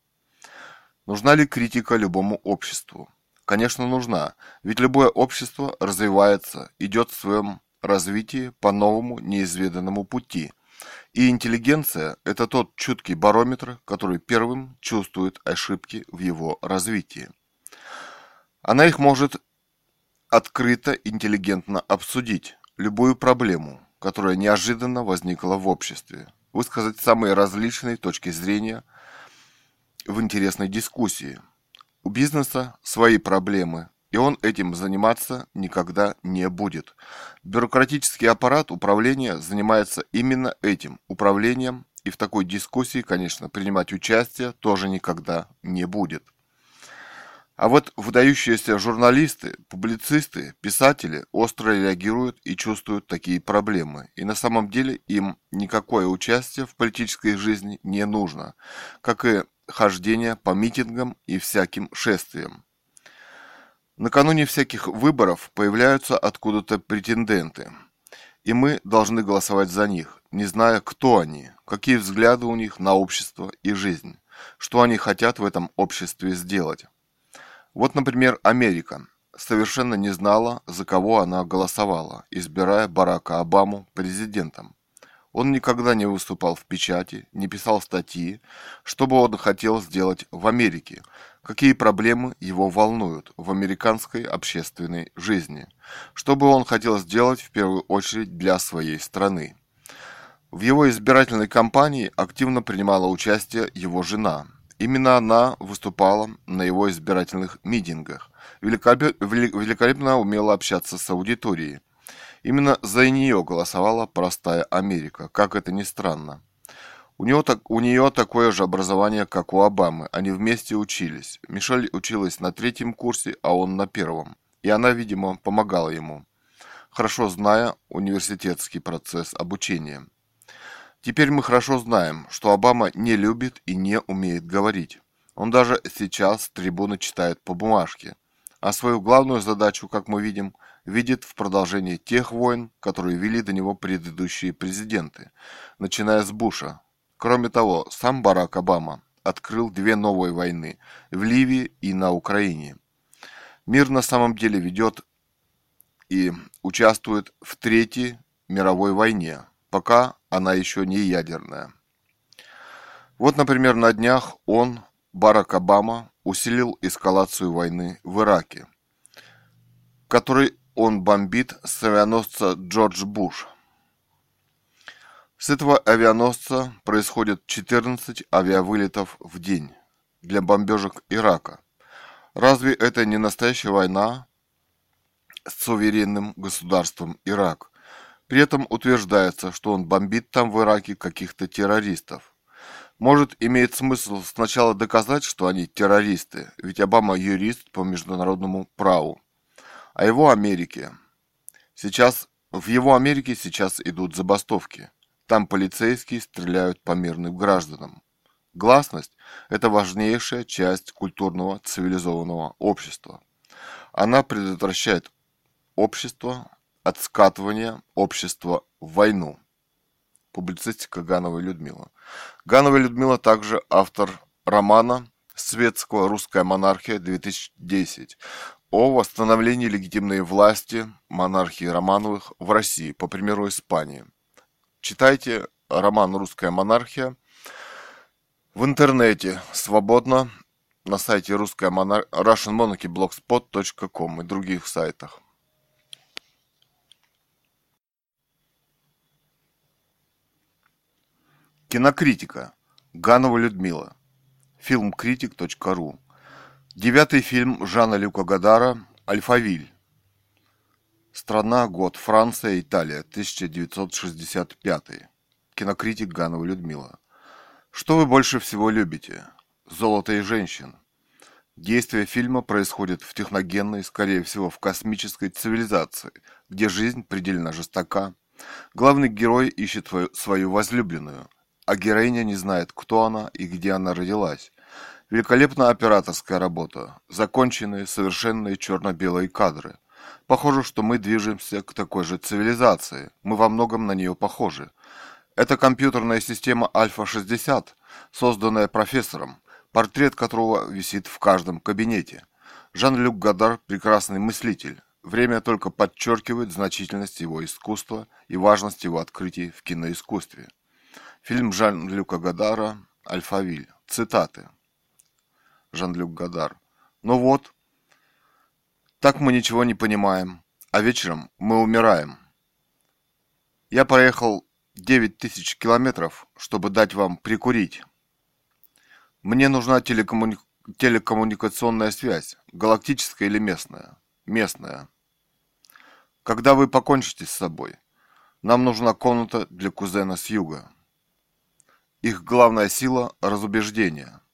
Нужна 1.06 1.34
ли 1.34 1.46
критика 1.46 1.96
любому 1.96 2.36
обществу? 2.42 3.10
Конечно, 3.46 3.86
нужна, 3.86 4.34
ведь 4.64 4.80
любое 4.80 5.08
общество 5.08 5.76
развивается, 5.78 6.72
идет 6.80 7.10
в 7.10 7.14
своем 7.14 7.60
развитии 7.80 8.52
по 8.60 8.72
новому 8.72 9.20
неизведанному 9.20 10.04
пути. 10.04 10.52
И 11.12 11.30
интеллигенция– 11.30 12.16
это 12.24 12.48
тот 12.48 12.74
чуткий 12.74 13.14
барометр, 13.14 13.80
который 13.84 14.18
первым 14.18 14.76
чувствует 14.80 15.40
ошибки 15.44 16.04
в 16.08 16.18
его 16.18 16.58
развитии. 16.60 17.30
Она 18.62 18.84
их 18.86 18.98
может 18.98 19.36
открыто, 20.28 20.92
интеллигентно 20.92 21.78
обсудить, 21.78 22.56
любую 22.76 23.14
проблему, 23.14 23.80
которая 24.00 24.34
неожиданно 24.34 25.04
возникла 25.04 25.54
в 25.54 25.68
обществе, 25.68 26.32
высказать 26.52 26.98
самые 26.98 27.34
различные 27.34 27.96
точки 27.96 28.30
зрения 28.30 28.82
в 30.04 30.20
интересной 30.20 30.66
дискуссии. 30.66 31.40
У 32.06 32.08
бизнеса 32.08 32.76
свои 32.84 33.18
проблемы, 33.18 33.88
и 34.12 34.16
он 34.16 34.38
этим 34.42 34.76
заниматься 34.76 35.48
никогда 35.54 36.14
не 36.22 36.48
будет. 36.48 36.94
Бюрократический 37.42 38.28
аппарат 38.28 38.70
управления 38.70 39.38
занимается 39.38 40.04
именно 40.12 40.54
этим 40.62 41.00
управлением, 41.08 41.84
и 42.04 42.10
в 42.10 42.16
такой 42.16 42.44
дискуссии, 42.44 43.02
конечно, 43.02 43.48
принимать 43.48 43.92
участие 43.92 44.52
тоже 44.52 44.88
никогда 44.88 45.48
не 45.64 45.84
будет. 45.84 46.22
А 47.56 47.68
вот 47.68 47.92
выдающиеся 47.96 48.78
журналисты, 48.78 49.56
публицисты, 49.68 50.54
писатели 50.60 51.24
остро 51.32 51.72
реагируют 51.72 52.38
и 52.44 52.54
чувствуют 52.54 53.08
такие 53.08 53.40
проблемы. 53.40 54.10
И 54.14 54.22
на 54.22 54.36
самом 54.36 54.70
деле 54.70 55.00
им 55.08 55.38
никакое 55.50 56.06
участие 56.06 56.66
в 56.66 56.76
политической 56.76 57.34
жизни 57.34 57.80
не 57.82 58.06
нужно, 58.06 58.54
как 59.00 59.24
и 59.24 59.42
хождение 59.68 60.36
по 60.36 60.50
митингам 60.50 61.16
и 61.26 61.38
всяким 61.38 61.88
шествиям. 61.92 62.64
Накануне 63.96 64.44
всяких 64.44 64.88
выборов 64.88 65.50
появляются 65.54 66.18
откуда-то 66.18 66.78
претенденты, 66.78 67.72
и 68.44 68.52
мы 68.52 68.80
должны 68.84 69.22
голосовать 69.22 69.70
за 69.70 69.88
них, 69.88 70.22
не 70.30 70.44
зная, 70.44 70.80
кто 70.80 71.18
они, 71.18 71.50
какие 71.64 71.96
взгляды 71.96 72.46
у 72.46 72.54
них 72.54 72.78
на 72.78 72.94
общество 72.94 73.50
и 73.62 73.72
жизнь, 73.72 74.18
что 74.58 74.82
они 74.82 74.98
хотят 74.98 75.38
в 75.38 75.44
этом 75.44 75.70
обществе 75.76 76.32
сделать. 76.34 76.84
Вот, 77.74 77.94
например, 77.94 78.38
Америка 78.42 79.06
совершенно 79.36 79.94
не 79.94 80.10
знала, 80.10 80.62
за 80.66 80.84
кого 80.84 81.20
она 81.20 81.44
голосовала, 81.44 82.24
избирая 82.30 82.88
Барака 82.88 83.40
Обаму 83.40 83.88
президентом. 83.94 84.75
Он 85.36 85.52
никогда 85.52 85.94
не 85.94 86.06
выступал 86.06 86.54
в 86.54 86.64
печати, 86.64 87.28
не 87.34 87.46
писал 87.46 87.82
статьи, 87.82 88.40
что 88.82 89.06
бы 89.06 89.16
он 89.16 89.36
хотел 89.36 89.82
сделать 89.82 90.24
в 90.30 90.46
Америке, 90.46 91.02
какие 91.42 91.74
проблемы 91.74 92.34
его 92.40 92.70
волнуют 92.70 93.32
в 93.36 93.50
американской 93.50 94.22
общественной 94.22 95.12
жизни, 95.14 95.66
что 96.14 96.36
бы 96.36 96.46
он 96.46 96.64
хотел 96.64 96.98
сделать 96.98 97.42
в 97.42 97.50
первую 97.50 97.82
очередь 97.82 98.38
для 98.38 98.58
своей 98.58 98.98
страны. 98.98 99.56
В 100.50 100.62
его 100.62 100.88
избирательной 100.88 101.48
кампании 101.48 102.10
активно 102.16 102.62
принимала 102.62 103.06
участие 103.06 103.70
его 103.74 104.02
жена, 104.02 104.46
Именно 104.78 105.16
она 105.16 105.56
выступала 105.58 106.28
на 106.46 106.62
его 106.62 106.90
избирательных 106.90 107.58
митингах, 107.64 108.30
великолепно 108.60 110.18
умела 110.18 110.52
общаться 110.52 110.98
с 110.98 111.08
аудиторией. 111.08 111.80
Именно 112.46 112.78
за 112.80 113.10
нее 113.10 113.42
голосовала 113.42 114.06
простая 114.06 114.62
Америка, 114.70 115.28
как 115.30 115.56
это 115.56 115.72
ни 115.72 115.82
странно. 115.82 116.44
У, 117.18 117.24
него, 117.24 117.42
так, 117.42 117.68
у 117.68 117.80
нее 117.80 118.12
такое 118.12 118.52
же 118.52 118.62
образование, 118.62 119.26
как 119.26 119.52
у 119.52 119.62
Обамы. 119.62 120.08
Они 120.12 120.30
вместе 120.30 120.76
учились. 120.76 121.40
Мишель 121.48 121.90
училась 121.92 122.38
на 122.38 122.52
третьем 122.52 122.94
курсе, 122.94 123.34
а 123.42 123.52
он 123.56 123.74
на 123.74 123.88
первом. 123.88 124.36
И 124.62 124.70
она, 124.70 124.92
видимо, 124.92 125.38
помогала 125.38 125.90
ему, 125.90 126.24
хорошо 126.88 127.28
зная 127.28 127.74
университетский 127.88 128.78
процесс 128.78 129.34
обучения. 129.34 130.06
Теперь 131.00 131.32
мы 131.32 131.42
хорошо 131.42 131.80
знаем, 131.80 132.28
что 132.30 132.52
Обама 132.52 132.92
не 132.94 133.16
любит 133.16 133.60
и 133.66 133.74
не 133.74 133.98
умеет 134.02 134.46
говорить. 134.46 135.00
Он 135.34 135.50
даже 135.50 135.80
сейчас 135.92 136.44
с 136.44 136.50
трибуны 136.50 136.96
читает 136.96 137.42
по 137.42 137.54
бумажке. 137.54 138.14
А 138.60 138.72
свою 138.72 139.00
главную 139.00 139.40
задачу, 139.40 139.88
как 139.88 140.06
мы 140.06 140.22
видим, 140.22 140.54
видит 140.86 141.24
в 141.24 141.34
продолжении 141.34 141.96
тех 141.96 142.32
войн, 142.32 142.70
которые 142.80 143.18
вели 143.18 143.42
до 143.42 143.52
него 143.52 143.74
предыдущие 143.74 144.52
президенты, 144.52 145.32
начиная 145.78 146.22
с 146.22 146.30
Буша. 146.30 146.80
Кроме 147.16 147.48
того, 147.48 147.86
сам 147.90 148.22
Барак 148.22 148.56
Обама 148.56 149.02
открыл 149.22 149.70
две 149.70 149.96
новые 149.96 150.32
войны 150.32 150.78
в 151.10 151.22
Ливии 151.22 151.72
и 151.80 151.92
на 151.92 152.12
Украине. 152.12 152.76
Мир 153.66 153.90
на 153.90 154.00
самом 154.00 154.36
деле 154.36 154.60
ведет 154.60 155.00
и 156.08 156.32
участвует 156.62 157.34
в 157.42 157.56
Третьей 157.56 158.18
мировой 158.48 158.92
войне, 158.92 159.40
пока 159.70 160.14
она 160.30 160.54
еще 160.54 160.86
не 160.86 160.98
ядерная. 160.98 161.72
Вот, 163.18 163.36
например, 163.36 163.74
на 163.74 163.92
днях 163.92 164.36
он, 164.44 164.80
Барак 165.12 165.54
Обама, 165.54 166.12
усилил 166.22 166.78
эскалацию 166.80 167.52
войны 167.52 167.98
в 168.04 168.22
Ираке, 168.22 168.66
который 170.06 170.56
он 170.76 171.00
бомбит 171.00 171.54
с 171.64 171.82
авианосца 171.82 172.52
Джордж 172.52 173.04
Буш. 173.04 173.48
С 175.38 175.50
этого 175.50 175.78
авианосца 175.78 176.72
происходит 176.84 177.46
14 177.46 178.24
авиавылетов 178.32 179.16
в 179.18 179.38
день 179.38 179.72
для 180.22 180.42
бомбежек 180.42 181.02
Ирака. 181.08 181.60
Разве 182.34 182.74
это 182.74 183.06
не 183.06 183.16
настоящая 183.16 183.70
война 183.70 184.26
с 185.48 185.64
суверенным 185.64 186.34
государством 186.36 187.18
Ирак, 187.24 187.70
при 188.26 188.40
этом 188.40 188.66
утверждается, 188.68 189.52
что 189.52 189.72
он 189.72 189.86
бомбит 189.86 190.30
там 190.30 190.50
в 190.50 190.60
Ираке 190.60 190.94
каких-то 190.94 191.46
террористов. 191.48 192.34
Может, 192.98 193.36
имеет 193.40 193.74
смысл 193.74 194.22
сначала 194.22 194.74
доказать, 194.74 195.22
что 195.22 195.46
они 195.46 195.66
террористы, 195.66 196.52
ведь 196.58 196.80
Обама 196.80 197.16
юрист 197.16 197.70
по 197.70 197.84
международному 197.84 198.68
праву. 198.76 199.20
А 199.96 200.04
его 200.04 200.28
Америке. 200.28 200.92
Сейчас, 201.74 202.28
в 202.50 202.68
его 202.68 202.94
Америке 202.94 203.34
сейчас 203.34 203.80
идут 203.80 204.14
забастовки. 204.14 204.90
Там 205.24 205.46
полицейские 205.46 206.20
стреляют 206.20 206.82
по 206.82 206.92
мирным 206.92 207.34
гражданам. 207.34 208.02
Гласность– 208.52 209.16
это 209.48 209.70
важнейшая 209.70 210.44
часть 210.44 210.92
культурного 210.92 211.60
цивилизованного 211.60 212.56
общества. 212.58 213.22
Она 213.94 214.22
предотвращает 214.22 215.10
общество 215.76 216.50
от 216.82 216.98
скатывания 216.98 217.82
общества 217.94 218.64
в 218.80 218.92
войну. 218.92 219.40
Публицистика 220.30 221.00
Гановой 221.00 221.40
Людмила. 221.40 221.90
Ганова 222.44 222.76
Людмила 222.76 223.16
также 223.16 223.62
автор 223.70 224.10
романа 224.44 225.10
«Светская 225.34 226.06
русская 226.06 226.44
монархия 226.44 226.98
2010» 226.98 228.10
о 228.70 228.94
восстановлении 228.94 229.68
легитимной 229.68 230.20
власти 230.20 230.86
монархии 231.08 231.66
Романовых 231.66 232.32
в 232.38 232.50
России, 232.50 232.92
по 232.92 233.08
примеру 233.08 233.48
Испании. 233.48 234.04
Читайте 234.80 235.48
роман 235.68 236.16
«Русская 236.16 236.50
монархия» 236.50 237.16
в 238.54 238.64
интернете 238.64 239.42
свободно 239.52 240.30
на 240.84 240.98
сайте 240.98 241.34
русская 241.34 241.70
монар... 241.70 242.06
russianmonarchyblogspot.com 242.10 244.20
и 244.20 244.24
других 244.24 244.66
сайтах. 244.66 245.20
Кинокритика. 251.68 252.54
Ганова 252.92 253.36
Людмила. 253.36 253.96
Фильмкритик.ру. 254.58 256.00
Девятый 256.76 257.22
фильм 257.22 257.66
Жана 257.66 257.94
Люка 257.94 258.22
Гадара 258.22 258.76
«Альфавиль». 259.08 259.72
Страна, 261.10 261.66
год, 261.68 261.96
Франция, 261.96 262.60
Италия, 262.60 263.00
1965. 263.00 265.08
Кинокритик 265.54 266.08
Ганова 266.08 266.44
Людмила. 266.44 266.98
Что 267.70 267.96
вы 267.96 268.04
больше 268.04 268.40
всего 268.40 268.68
любите? 268.68 269.24
Золото 269.64 270.12
и 270.12 270.20
женщин. 270.20 270.76
Действие 271.56 272.04
фильма 272.04 272.42
происходит 272.42 273.00
в 273.00 273.14
техногенной, 273.14 273.82
скорее 273.82 274.22
всего, 274.22 274.50
в 274.50 274.58
космической 274.58 275.30
цивилизации, 275.30 276.12
где 276.50 276.68
жизнь 276.68 277.04
предельно 277.04 277.54
жестока. 277.54 278.14
Главный 278.74 279.08
герой 279.08 279.48
ищет 279.48 279.88
свою, 280.12 280.50
возлюбленную– 280.50 281.30
а 281.66 281.74
героиня 281.74 282.22
не 282.22 282.36
знает, 282.36 282.70
кто 282.72 283.02
она 283.02 283.28
и 283.34 283.46
где 283.46 283.72
она 283.72 283.92
родилась. 283.92 284.52
Великолепная 285.08 285.68
операторская 285.68 286.40
работа, 286.40 286.98
законченные 287.08 287.86
совершенные 287.86 288.56
черно-белые 288.56 289.28
кадры. 289.28 289.78
Похоже, 290.26 290.64
что 290.64 290.82
мы 290.82 290.98
движемся 290.98 291.62
к 291.62 291.74
такой 291.74 292.02
же 292.02 292.18
цивилизации. 292.18 293.12
Мы 293.22 293.36
во 293.36 293.48
многом 293.48 293.86
на 293.86 293.92
нее 293.92 294.16
похожи. 294.16 294.72
Это 295.36 295.56
компьютерная 295.56 296.18
система 296.18 296.68
Альфа-60, 296.74 297.68
созданная 298.10 298.66
профессором, 298.66 299.36
портрет 299.70 300.16
которого 300.16 300.68
висит 300.68 301.06
в 301.06 301.20
каждом 301.20 301.60
кабинете. 301.60 302.26
Жан-Люк 302.72 303.16
Гадар– 303.16 303.60
прекрасный 303.66 304.18
мыслитель. 304.18 304.82
Время 305.04 305.40
только 305.40 305.70
подчеркивает 305.70 306.50
значительность 306.50 307.20
его 307.20 307.44
искусства 307.44 308.08
и 308.26 308.36
важность 308.36 308.82
его 308.82 308.98
открытий 308.98 309.52
в 309.56 309.62
киноискусстве. 309.62 310.48
Фильм 311.22 311.52
Жан-Люка 311.52 312.18
Гадара 312.18 312.78
«Альфавиль». 313.08 313.68
Цитаты. 313.86 314.48
Жан-Люк 315.76 316.14
Гадар. 316.14 316.58
Ну 317.02 317.18
вот, 317.18 317.54
так 318.98 319.20
мы 319.20 319.32
ничего 319.32 319.62
не 319.62 319.74
понимаем, 319.74 320.42
а 320.72 320.80
вечером 320.80 321.30
мы 321.38 321.60
умираем. 321.60 322.18
Я 323.70 323.84
проехал 323.84 324.46
9 324.74 325.18
тысяч 325.18 325.56
километров, 325.56 326.26
чтобы 326.36 326.70
дать 326.70 326.94
вам 326.94 327.16
прикурить. 327.16 327.82
Мне 329.22 329.48
нужна 329.48 329.80
телекоммуни... 329.80 330.38
телекоммуникационная 330.78 331.90
связь, 331.90 332.36
галактическая 332.52 333.28
или 333.28 333.38
местная? 333.38 333.98
Местная. 334.24 334.88
Когда 336.22 336.54
вы 336.54 336.66
покончите 336.66 337.26
с 337.26 337.30
собой, 337.30 337.76
нам 338.42 338.64
нужна 338.64 338.94
комната 338.94 339.46
для 339.50 339.70
кузена 339.70 340.16
с 340.16 340.26
юга. 340.26 340.72
Их 342.02 342.24
главная 342.24 342.68
сила– 342.68 343.14
разубеждение– 343.20 344.20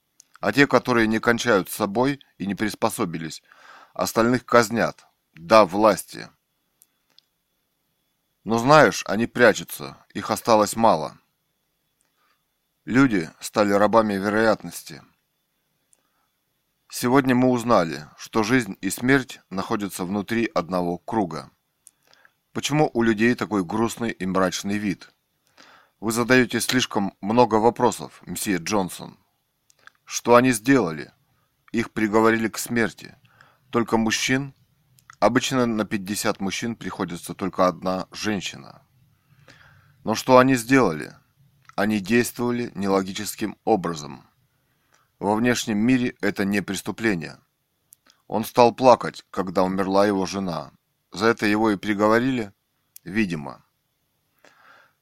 а 0.43 0.53
те, 0.53 0.67
которые 0.67 1.07
не 1.07 1.21
кончают 1.21 1.71
с 1.71 1.77
собой 1.77 2.19
и 2.37 2.47
не 2.47 2.57
приспособились, 2.57 3.45
остальных 3.95 4.45
казнят. 4.45 5.07
Да, 5.35 5.65
власти. 5.65 6.29
Но 8.43 8.59
знаешь, 8.59 9.05
они 9.07 9.29
прячутся, 9.29 10.05
их 10.13 10.33
осталось 10.33 10.75
мало. 10.75 11.17
Люди 12.85 13.31
стали 13.39 13.71
рабами 13.71 14.15
вероятности. 14.15 15.01
Сегодня 16.91 17.37
мы 17.37 17.49
узнали, 17.49 18.09
что 18.17 18.43
жизнь 18.43 18.77
и 18.81 18.91
смерть 18.91 19.41
находятся 19.49 20.05
внутри 20.05 20.51
одного 20.53 20.99
круга. 20.99 21.53
Почему 22.53 22.91
у 22.93 23.03
людей 23.03 23.37
такой 23.37 23.65
грустный 23.65 24.11
и 24.11 24.27
мрачный 24.27 24.79
вид? 24.79 25.09
Вы 26.01 26.11
задаете 26.11 26.61
слишком 26.61 27.15
много 27.21 27.55
вопросов, 27.55 28.21
мсье 28.27 28.57
Джонсон. 28.57 29.22
Что 30.15 30.35
они 30.35 30.53
сделали? 30.53 31.11
Их 31.73 31.91
приговорили 31.91 32.47
к 32.49 32.59
смерти. 32.59 33.17
Только 33.71 33.97
мужчин? 33.97 34.53
Обычно 35.21 35.65
на 35.65 35.87
50 35.87 36.39
мужчин 36.39 36.77
приходится 36.77 37.33
только 37.33 37.67
одна 37.67 38.09
женщина. 38.13 38.83
Но 40.05 40.15
что 40.15 40.37
они 40.37 40.55
сделали? 40.57 41.15
Они 41.77 41.99
действовали 41.99 42.71
нелогическим 42.75 43.57
образом. 43.65 44.29
Во 45.19 45.35
внешнем 45.35 45.79
мире 45.79 46.15
это 46.21 46.45
не 46.45 46.61
преступление. 46.61 47.39
Он 48.27 48.45
стал 48.45 48.75
плакать, 48.75 49.25
когда 49.31 49.63
умерла 49.63 50.07
его 50.07 50.27
жена. 50.27 50.73
За 51.11 51.25
это 51.25 51.47
его 51.47 51.71
и 51.71 51.77
приговорили? 51.77 52.53
Видимо. 53.03 53.65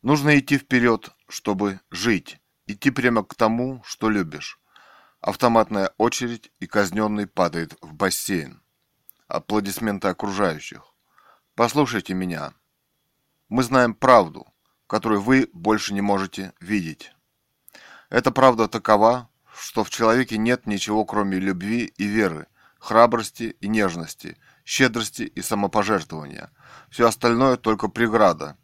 Нужно 0.03 0.39
идти 0.39 0.57
вперед, 0.57 1.11
чтобы 1.29 1.81
жить. 1.91 2.39
Идти 2.69 2.93
прямо 2.93 3.25
к 3.25 3.35
тому, 3.35 3.83
что 3.85 4.09
любишь. 4.09 4.60
Автоматная 5.21 5.93
очередь, 5.99 6.51
и 6.61 6.67
казненный 6.67 7.27
падает 7.27 7.77
в 7.83 7.93
бассейн. 7.93 8.63
Аплодисменты 9.29 10.09
окружающих. 10.09 10.95
Послушайте 11.55 12.15
меня. 12.15 12.55
Мы 13.51 13.63
знаем 13.63 13.93
правду, 13.93 14.47
которую 14.87 15.21
вы 15.21 15.51
больше 15.53 15.93
не 15.93 16.01
можете 16.01 16.55
видеть. 16.59 17.13
Эта 18.09 18.31
правда 18.33 18.67
такова, 18.67 19.29
что 19.55 19.85
в 19.85 19.91
человеке 19.91 20.39
нет 20.39 20.67
ничего, 20.67 21.05
кроме 21.05 21.39
любви 21.39 21.93
и 21.99 22.05
веры, 22.07 22.47
храбрости 22.79 23.57
и 23.61 23.69
нежности, 23.69 24.39
щедрости 24.65 25.25
и 25.25 25.43
самопожертвования. 25.43 26.51
Все 26.89 27.07
остальное 27.07 27.59
только 27.59 27.89
преграда, 27.89 28.57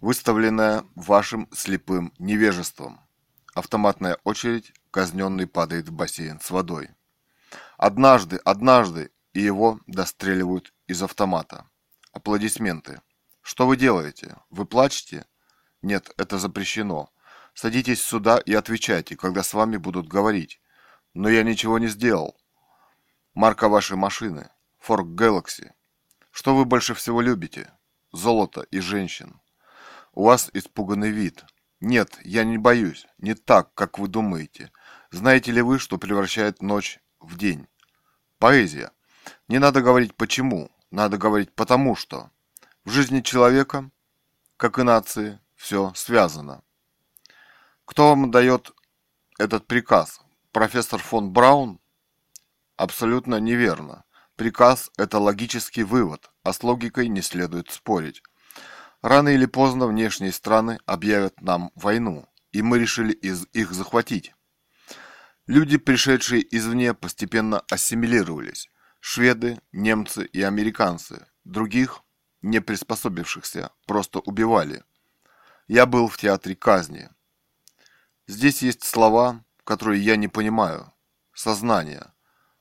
выставленная 0.00 0.84
вашим 0.94 1.48
слепым 1.52 2.12
невежеством. 2.20 3.00
Автоматная 3.54 4.18
очередь 4.22 4.72
казненный 4.90 5.46
падает 5.46 5.88
в 5.88 5.92
бассейн 5.92 6.40
с 6.40 6.50
водой. 6.50 6.90
Однажды, 7.76 8.36
однажды, 8.44 9.10
и 9.32 9.40
его 9.40 9.80
достреливают 9.86 10.72
из 10.86 11.02
автомата. 11.02 11.66
Аплодисменты. 12.12 13.00
Что 13.42 13.66
вы 13.66 13.76
делаете? 13.76 14.36
Вы 14.50 14.66
плачете? 14.66 15.26
Нет, 15.82 16.10
это 16.16 16.38
запрещено. 16.38 17.10
Садитесь 17.54 18.02
сюда 18.02 18.38
и 18.38 18.52
отвечайте, 18.54 19.16
когда 19.16 19.42
с 19.42 19.54
вами 19.54 19.76
будут 19.76 20.08
говорить. 20.08 20.60
Но 21.14 21.28
я 21.28 21.42
ничего 21.42 21.78
не 21.78 21.88
сделал. 21.88 22.36
Марка 23.34 23.68
вашей 23.68 23.96
машины. 23.96 24.50
Ford 24.84 25.14
Galaxy. 25.14 25.72
Что 26.30 26.54
вы 26.54 26.64
больше 26.64 26.94
всего 26.94 27.20
любите? 27.20 27.72
Золото 28.12 28.62
и 28.70 28.80
женщин. 28.80 29.40
У 30.12 30.24
вас 30.24 30.50
испуганный 30.52 31.10
вид. 31.10 31.44
Нет, 31.80 32.18
я 32.24 32.44
не 32.44 32.58
боюсь. 32.58 33.06
Не 33.18 33.34
так, 33.34 33.72
как 33.74 33.98
вы 33.98 34.08
думаете. 34.08 34.70
Знаете 35.10 35.52
ли 35.52 35.62
вы, 35.62 35.78
что 35.78 35.96
превращает 35.96 36.60
ночь 36.60 37.00
в 37.20 37.38
день? 37.38 37.66
Поэзия. 38.38 38.92
Не 39.48 39.58
надо 39.58 39.80
говорить 39.80 40.14
почему, 40.14 40.70
надо 40.90 41.16
говорить 41.16 41.52
потому 41.54 41.96
что. 41.96 42.30
В 42.84 42.90
жизни 42.90 43.20
человека, 43.20 43.90
как 44.56 44.78
и 44.78 44.82
нации, 44.82 45.40
все 45.54 45.92
связано. 45.94 46.62
Кто 47.86 48.10
вам 48.10 48.30
дает 48.30 48.72
этот 49.38 49.66
приказ? 49.66 50.20
Профессор 50.52 51.00
фон 51.00 51.30
Браун? 51.30 51.80
Абсолютно 52.76 53.40
неверно. 53.40 54.04
Приказ– 54.36 54.90
это 54.98 55.18
логический 55.18 55.82
вывод, 55.82 56.30
а 56.42 56.52
с 56.52 56.62
логикой 56.62 57.08
не 57.08 57.22
следует 57.22 57.70
спорить. 57.70 58.22
Рано 59.02 59.30
или 59.30 59.46
поздно 59.46 59.86
внешние 59.86 60.32
страны 60.32 60.78
объявят 60.84 61.40
нам 61.40 61.70
войну, 61.74 62.28
и 62.52 62.62
мы 62.62 62.78
решили 62.78 63.12
из 63.12 63.46
их 63.52 63.72
захватить. 63.72 64.34
Люди, 65.48 65.78
пришедшие 65.78 66.46
извне, 66.54 66.92
постепенно 66.92 67.60
ассимилировались. 67.70 68.70
Шведы, 69.00 69.58
немцы 69.72 70.26
и 70.26 70.42
американцы. 70.42 71.26
Других, 71.44 72.02
не 72.42 72.60
приспособившихся, 72.60 73.70
просто 73.86 74.18
убивали. 74.18 74.84
Я 75.66 75.86
был 75.86 76.08
в 76.08 76.18
театре 76.18 76.54
казни. 76.54 77.08
Здесь 78.26 78.60
есть 78.60 78.84
слова, 78.84 79.42
которые 79.64 80.04
я 80.04 80.16
не 80.16 80.28
понимаю. 80.28 80.92
Сознание. 81.32 82.12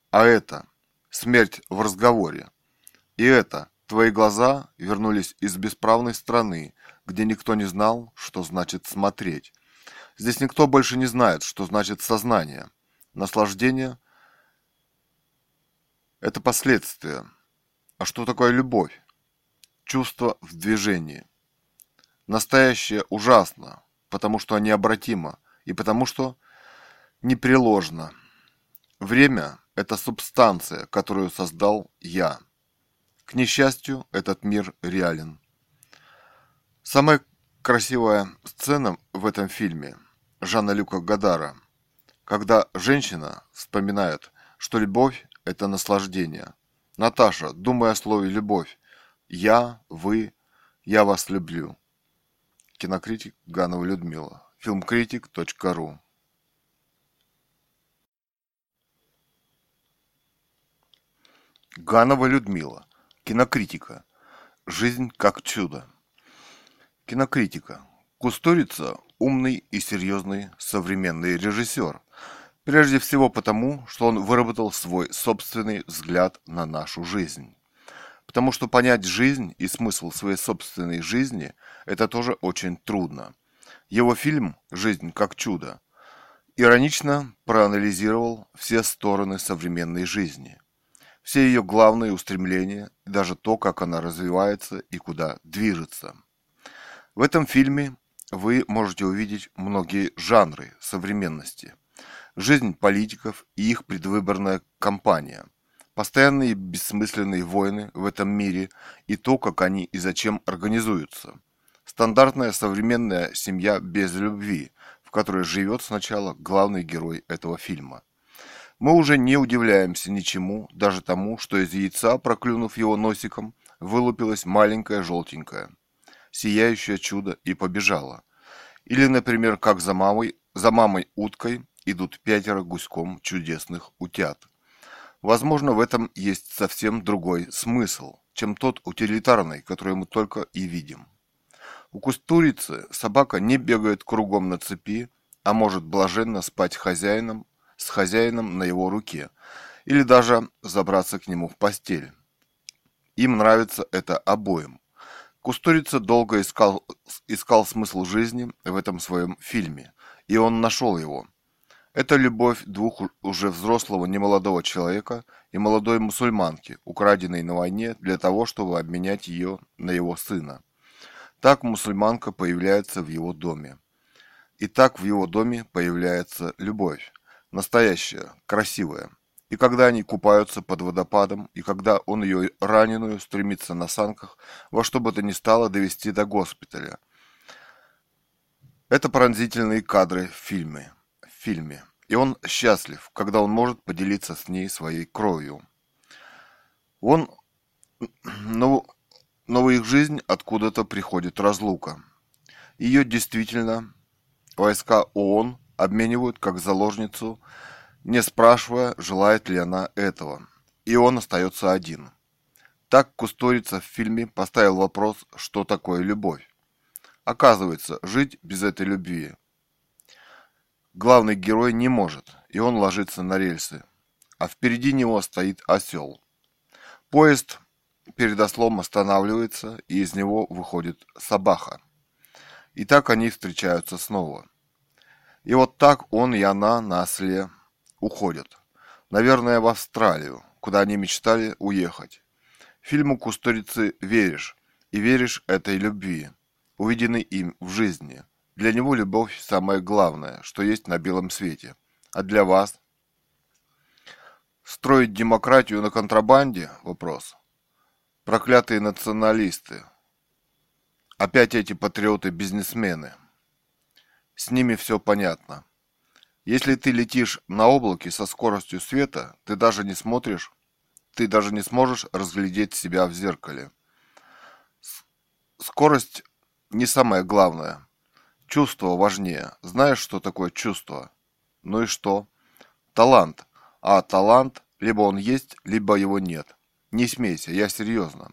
А 0.10 0.24
это 0.24 0.66
смерть 1.10 1.60
в 1.70 1.82
разговоре. 1.82 2.50
И 3.18 3.26
это 3.26 3.70
твои 3.88 4.12
глаза 4.12 4.70
вернулись 4.78 5.36
из 5.42 5.58
бесправной 5.58 6.14
страны, 6.14 6.74
где 7.06 7.26
никто 7.26 7.54
не 7.56 7.66
знал, 7.66 8.14
что 8.16 8.44
значит 8.44 8.86
смотреть. 8.86 9.52
Здесь 10.18 10.40
никто 10.40 10.68
больше 10.68 10.98
не 10.98 11.06
знает, 11.06 11.44
что 11.44 11.66
значит 11.66 12.02
сознание. 12.02 12.70
Наслаждение– 13.18 13.97
это 16.20 16.39
последствия. 16.39 17.26
А 17.97 18.05
что 18.05 18.26
такое 18.26 18.51
любовь? 18.51 19.01
Чувство 19.86 20.38
в 20.39 20.55
движении. 20.55 21.26
Настоящее 22.28 23.03
ужасно, 23.09 23.82
потому 24.09 24.38
что 24.38 24.59
необратимо 24.59 25.39
и 25.65 25.74
потому 25.74 26.05
что 26.05 26.38
непреложно. 27.24 28.13
Время– 28.99 29.57
это 29.74 29.97
субстанция, 29.97 30.86
которую 30.86 31.32
создал 31.32 31.89
я. 31.99 32.38
К 33.26 33.34
несчастью, 33.34 34.05
этот 34.11 34.43
мир 34.43 34.76
реален. 34.84 35.41
Самая 36.84 37.26
красивая 37.63 38.28
сцена 38.43 38.99
в 39.11 39.26
этом 39.26 39.49
фильме– 39.49 39.97
Жанна 40.39 40.70
Люка 40.70 40.99
Гадара– 40.99 41.55
когда 42.28 42.67
женщина 42.73 43.45
вспоминает, 43.53 44.34
что 44.57 44.80
любовь– 44.80 45.25
это 45.45 45.67
наслаждение. 45.67 46.53
Наташа, 46.97 47.53
думая 47.53 47.91
о 47.91 47.95
слове 47.95 48.30
«любовь», 48.30 48.78
«я», 49.30 49.82
«вы», 49.88 50.34
«я 50.84 51.05
вас 51.05 51.30
люблю». 51.30 51.78
Кинокритик 52.73 53.34
Ганова 53.45 53.86
Людмила. 53.86 54.45
Фильмкритик.ру 54.57 55.99
Ганова 61.78 62.25
Людмила. 62.25 62.88
Кинокритика. 63.23 64.03
Жизнь 64.65 65.11
как 65.15 65.43
чудо. 65.43 65.89
Кинокритика. 67.05 67.88
Кустурица– 68.17 68.97
умный 69.17 69.65
и 69.71 69.80
серьезный 69.80 70.49
современный 70.57 71.38
режиссер– 71.38 72.01
Прежде 72.68 72.99
всего 72.99 73.30
потому, 73.30 73.86
что 73.88 74.07
он 74.07 74.20
выработал 74.20 74.74
свой 74.74 75.13
собственный 75.13 75.86
взгляд 75.88 76.41
на 76.47 76.65
нашу 76.65 77.05
жизнь. 77.05 77.55
Потому 78.26 78.51
что 78.51 78.68
понять 78.68 79.05
жизнь 79.05 79.55
и 79.57 79.70
смысл 79.70 80.11
своей 80.11 80.36
собственной 80.36 81.01
жизни– 81.01 81.53
это 81.86 82.09
тоже 82.09 82.34
очень 82.41 82.76
трудно. 82.76 83.34
Его 83.88 84.15
фильм 84.15 84.57
«Жизнь 84.70 85.13
как 85.13 85.36
чудо» 85.36 85.80
иронично 86.57 87.34
проанализировал 87.45 88.49
все 88.53 88.84
стороны 88.84 89.39
современной 89.39 90.03
жизни, 90.03 90.59
все 91.24 91.47
ее 91.47 91.63
главные 91.63 92.11
устремления 92.11 92.91
даже 93.05 93.38
то, 93.38 93.57
как 93.57 93.82
она 93.82 94.01
развивается 94.01 94.80
и 94.80 94.97
куда 94.97 95.39
движется. 95.45 96.18
В 97.15 97.22
этом 97.22 97.47
фильме 97.47 97.95
вы 98.30 98.65
можете 98.68 99.05
увидеть 99.05 99.49
многие 99.55 100.11
жанры 100.18 100.74
современности, 100.82 101.74
жизнь 102.38 102.76
политиков 102.76 103.46
и 103.56 103.64
их 103.72 103.86
предвыборная 103.86 104.62
кампания, 104.78 105.46
постоянные 105.96 106.54
бессмысленные 106.54 107.44
войны 107.44 107.90
в 107.96 108.06
этом 108.06 108.30
мире 108.30 108.70
и 109.08 109.18
то, 109.18 109.40
как 109.40 109.64
они 109.64 109.86
и 109.86 109.98
зачем 109.98 110.42
организуются, 110.46 111.40
стандартная 111.84 112.52
современная 112.52 113.34
семья 113.34 113.80
без 113.80 114.14
любви, 114.14 114.72
в 115.02 115.10
которой 115.10 115.44
живет 115.44 115.82
сначала 115.82 116.36
главный 116.36 116.84
герой 116.84 117.26
этого 117.28 117.58
фильма. 117.58 118.04
Мы 118.78 118.94
уже 118.94 119.18
не 119.18 119.36
удивляемся 119.36 120.12
ничему, 120.12 120.70
даже 120.72 121.02
тому, 121.02 121.40
что 121.40 121.58
из 121.58 121.74
яйца, 121.74 122.20
проклюнув 122.20 122.78
его 122.78 122.96
носиком, 122.96 123.56
вылупилась 123.80 124.46
маленькая 124.46 125.02
желтенькая, 125.02 125.72
сияющее 126.30 127.00
чудо 127.00 127.40
и 127.44 127.56
побежала. 127.56 128.22
Или, 128.86 129.08
например, 129.08 129.58
как 129.58 129.80
за 129.80 129.96
мамой, 129.96 130.36
за 130.54 130.70
мамой 130.70 131.10
уткой 131.16 131.66
идут 131.92 132.20
пятеро 132.20 132.62
гуськом 132.62 133.20
чудесных 133.22 133.92
утят. 133.98 134.48
Возможно, 135.22 135.72
в 135.74 135.80
этом 135.80 136.12
есть 136.16 136.54
совсем 136.54 137.04
другой 137.04 137.52
смысл, 137.52 138.18
чем 138.34 138.56
тот 138.56 138.82
утилитарный, 138.84 139.62
который 139.62 139.96
мы 139.96 140.06
только 140.06 140.42
и 140.54 140.64
видим. 140.64 141.08
У 141.92 142.00
кустурицы 142.00 142.86
собака 142.92 143.40
не 143.40 143.58
бегает 143.58 144.04
кругом 144.04 144.50
на 144.50 144.58
цепи, 144.58 145.10
а 145.44 145.54
может 145.54 145.84
блаженно 145.84 146.42
спать 146.42 146.76
хозяином, 146.76 147.46
с 147.78 147.90
хозяином 147.90 148.58
на 148.58 148.64
его 148.64 148.90
руке, 148.90 149.30
или 149.86 150.04
даже 150.04 150.50
забраться 150.62 151.20
к 151.20 151.28
нему 151.28 151.48
в 151.48 151.56
постель. 151.56 152.12
Им 153.16 153.38
нравится 153.38 153.88
это 153.92 154.18
обоим. 154.18 154.80
Кустурица 155.42 156.00
долго 156.00 156.42
искал, 156.42 156.86
искал 157.28 157.66
смысл 157.66 158.04
жизни 158.04 158.52
в 158.66 158.76
этом 158.76 159.00
своем 159.00 159.38
фильме, 159.40 159.94
и 160.28 160.36
он 160.36 160.60
нашел 160.60 160.98
его. 160.98 161.26
Это 161.98 162.16
любовь 162.16 162.62
двух 162.68 163.02
уже 163.24 163.50
взрослого 163.50 164.06
немолодого 164.06 164.62
человека 164.62 165.26
и 165.52 165.58
молодой 165.58 165.98
мусульманки, 165.98 166.78
украденной 166.86 167.41
на 167.41 167.56
войне 167.56 167.95
для 168.00 168.20
того, 168.20 168.45
чтобы 168.45 168.78
обменять 168.78 169.28
ее 169.28 169.58
на 169.80 169.89
его 169.89 170.16
сына. 170.16 170.62
Так 171.39 171.64
мусульманка 171.64 172.32
появляется 172.32 173.02
в 173.02 173.08
его 173.08 173.34
доме. 173.34 173.80
И 174.60 174.68
так 174.68 175.00
в 175.00 175.06
его 175.06 175.26
доме 175.26 175.66
появляется 175.72 176.54
любовь. 176.60 177.12
Настоящая, 177.52 178.32
красивая. 178.45 179.10
И 179.50 179.56
когда 179.56 179.88
они 179.88 180.04
купаются 180.04 180.62
под 180.62 180.82
водопадом, 180.82 181.50
и 181.56 181.64
когда 181.64 181.98
он 181.98 182.24
ее 182.24 182.52
раненую 182.60 183.20
стремится 183.20 183.74
на 183.74 183.88
санках 183.88 184.38
во 184.70 184.84
что 184.84 185.00
бы 185.00 185.12
то 185.14 185.24
ни 185.24 185.32
стало 185.32 185.68
довести 185.68 186.12
до 186.12 186.26
госпиталя. 186.26 187.00
Это 188.88 189.10
пронзительные 189.10 189.82
кадры 189.82 190.28
в 190.28 190.36
фильме. 190.36 190.93
Фильме. 191.40 191.84
И 192.08 192.16
он 192.16 192.38
счастлив, 192.46 193.10
когда 193.14 193.42
он 193.42 193.52
может 193.52 193.84
поделиться 193.84 194.36
с 194.36 194.48
ней 194.48 194.70
своей 194.70 195.06
кровью. 195.06 195.62
Он, 197.00 197.30
ну, 198.24 198.86
но 199.46 199.64
в 199.64 199.70
их 199.70 199.86
жизнь 199.86 200.22
откуда-то 200.28 200.84
приходит 200.84 201.40
разлука. 201.40 202.02
Ее 202.78 203.04
действительно 203.04 203.94
войска 204.56 205.04
ООН 205.14 205.58
обменивают 205.76 206.40
как 206.40 206.60
заложницу, 206.60 207.40
не 208.04 208.24
спрашивая, 208.24 208.96
желает 208.98 209.50
ли 209.50 209.58
она 209.58 209.90
этого. 209.96 210.48
И 210.86 210.96
он 210.96 211.18
остается 211.18 211.72
один. 211.72 212.12
Так 212.88 213.16
Кусторица 213.16 213.82
в 213.82 213.84
фильме 213.84 214.28
поставил 214.28 214.78
вопрос, 214.78 215.26
что 215.36 215.66
такое 215.66 216.02
любовь. 216.02 216.48
Оказывается, 217.26 218.00
жить 218.02 218.40
без 218.42 218.64
этой 218.64 218.86
любви 218.86 219.36
главный 220.98 221.36
герой 221.36 221.74
не 221.74 221.89
может, 221.89 222.36
и 222.50 222.58
он 222.58 222.76
ложится 222.78 223.22
на 223.22 223.38
рельсы, 223.38 223.84
а 224.39 224.48
впереди 224.48 224.93
него 224.93 225.22
стоит 225.22 225.62
осел. 225.68 226.20
Поезд 227.12 227.60
перед 228.16 228.39
ослом 228.39 228.80
останавливается, 228.80 229.80
и 229.88 230.00
из 230.00 230.16
него 230.16 230.48
выходит 230.50 231.06
собака. 231.18 231.80
И 232.74 232.84
так 232.84 233.12
они 233.12 233.30
встречаются 233.30 233.98
снова. 233.98 234.48
И 235.43 235.54
вот 235.54 235.78
так 235.78 236.12
он 236.12 236.34
и 236.34 236.41
она 236.41 236.82
на 236.82 237.04
осле 237.04 237.50
уходят. 238.00 238.58
Наверное, 239.12 239.60
в 239.60 239.68
Австралию, 239.68 240.43
куда 240.60 240.82
они 240.82 240.98
мечтали 240.98 241.56
уехать. 241.60 242.24
Фильму 242.82 243.20
Кустурицы 243.20 243.95
веришь, 244.02 244.58
и 244.89 245.00
веришь 245.00 245.43
этой 245.48 245.78
любви, 245.78 246.30
увиденной 246.78 247.22
им 247.22 247.56
в 247.60 247.70
жизни. 247.70 248.24
Для 248.58 248.74
него 248.74 248.95
любовь 248.95 249.39
самое 249.39 249.82
главное, 249.82 250.41
что 250.41 250.64
есть 250.64 250.88
на 250.88 250.97
белом 250.97 251.30
свете. 251.30 251.76
А 252.12 252.24
для 252.24 252.43
вас? 252.43 252.82
Строить 254.64 255.14
демократию 255.14 255.84
на 255.84 255.91
контрабанде? 255.91 256.72
Вопрос. 256.82 257.38
Проклятые 258.24 258.80
националисты. 258.80 259.86
Опять 261.20 261.53
эти 261.53 261.74
патриоты-бизнесмены. 261.74 263.14
С 264.34 264.49
ними 264.49 264.74
все 264.74 264.99
понятно. 264.99 265.64
Если 266.43 266.74
ты 266.74 266.89
летишь 266.91 267.39
на 267.47 267.68
облаке 267.68 268.10
со 268.10 268.26
скоростью 268.26 268.82
света, 268.82 269.38
ты 269.43 269.55
даже 269.55 269.84
не 269.84 269.93
смотришь, 269.93 270.51
ты 271.14 271.28
даже 271.28 271.53
не 271.53 271.62
сможешь 271.62 272.08
разглядеть 272.12 272.74
себя 272.74 273.05
в 273.05 273.14
зеркале. 273.14 273.70
Скорость 275.60 276.24
не 276.72 276.88
самое 276.88 277.24
главное. 277.24 277.87
Чувство 278.48 278.95
важнее. 278.95 279.52
Знаешь, 279.62 280.00
что 280.00 280.22
такое 280.22 280.52
чувство? 280.52 281.12
Ну 281.64 281.84
и 281.84 281.86
что? 281.86 282.28
Талант. 282.93 283.45
А 283.82 284.02
талант, 284.02 284.64
либо 284.80 285.02
он 285.02 285.18
есть, 285.18 285.58
либо 285.66 285.95
его 285.95 286.18
нет. 286.18 286.56
Не 286.91 287.08
смейся, 287.08 287.52
я 287.52 287.68
серьезно. 287.68 288.32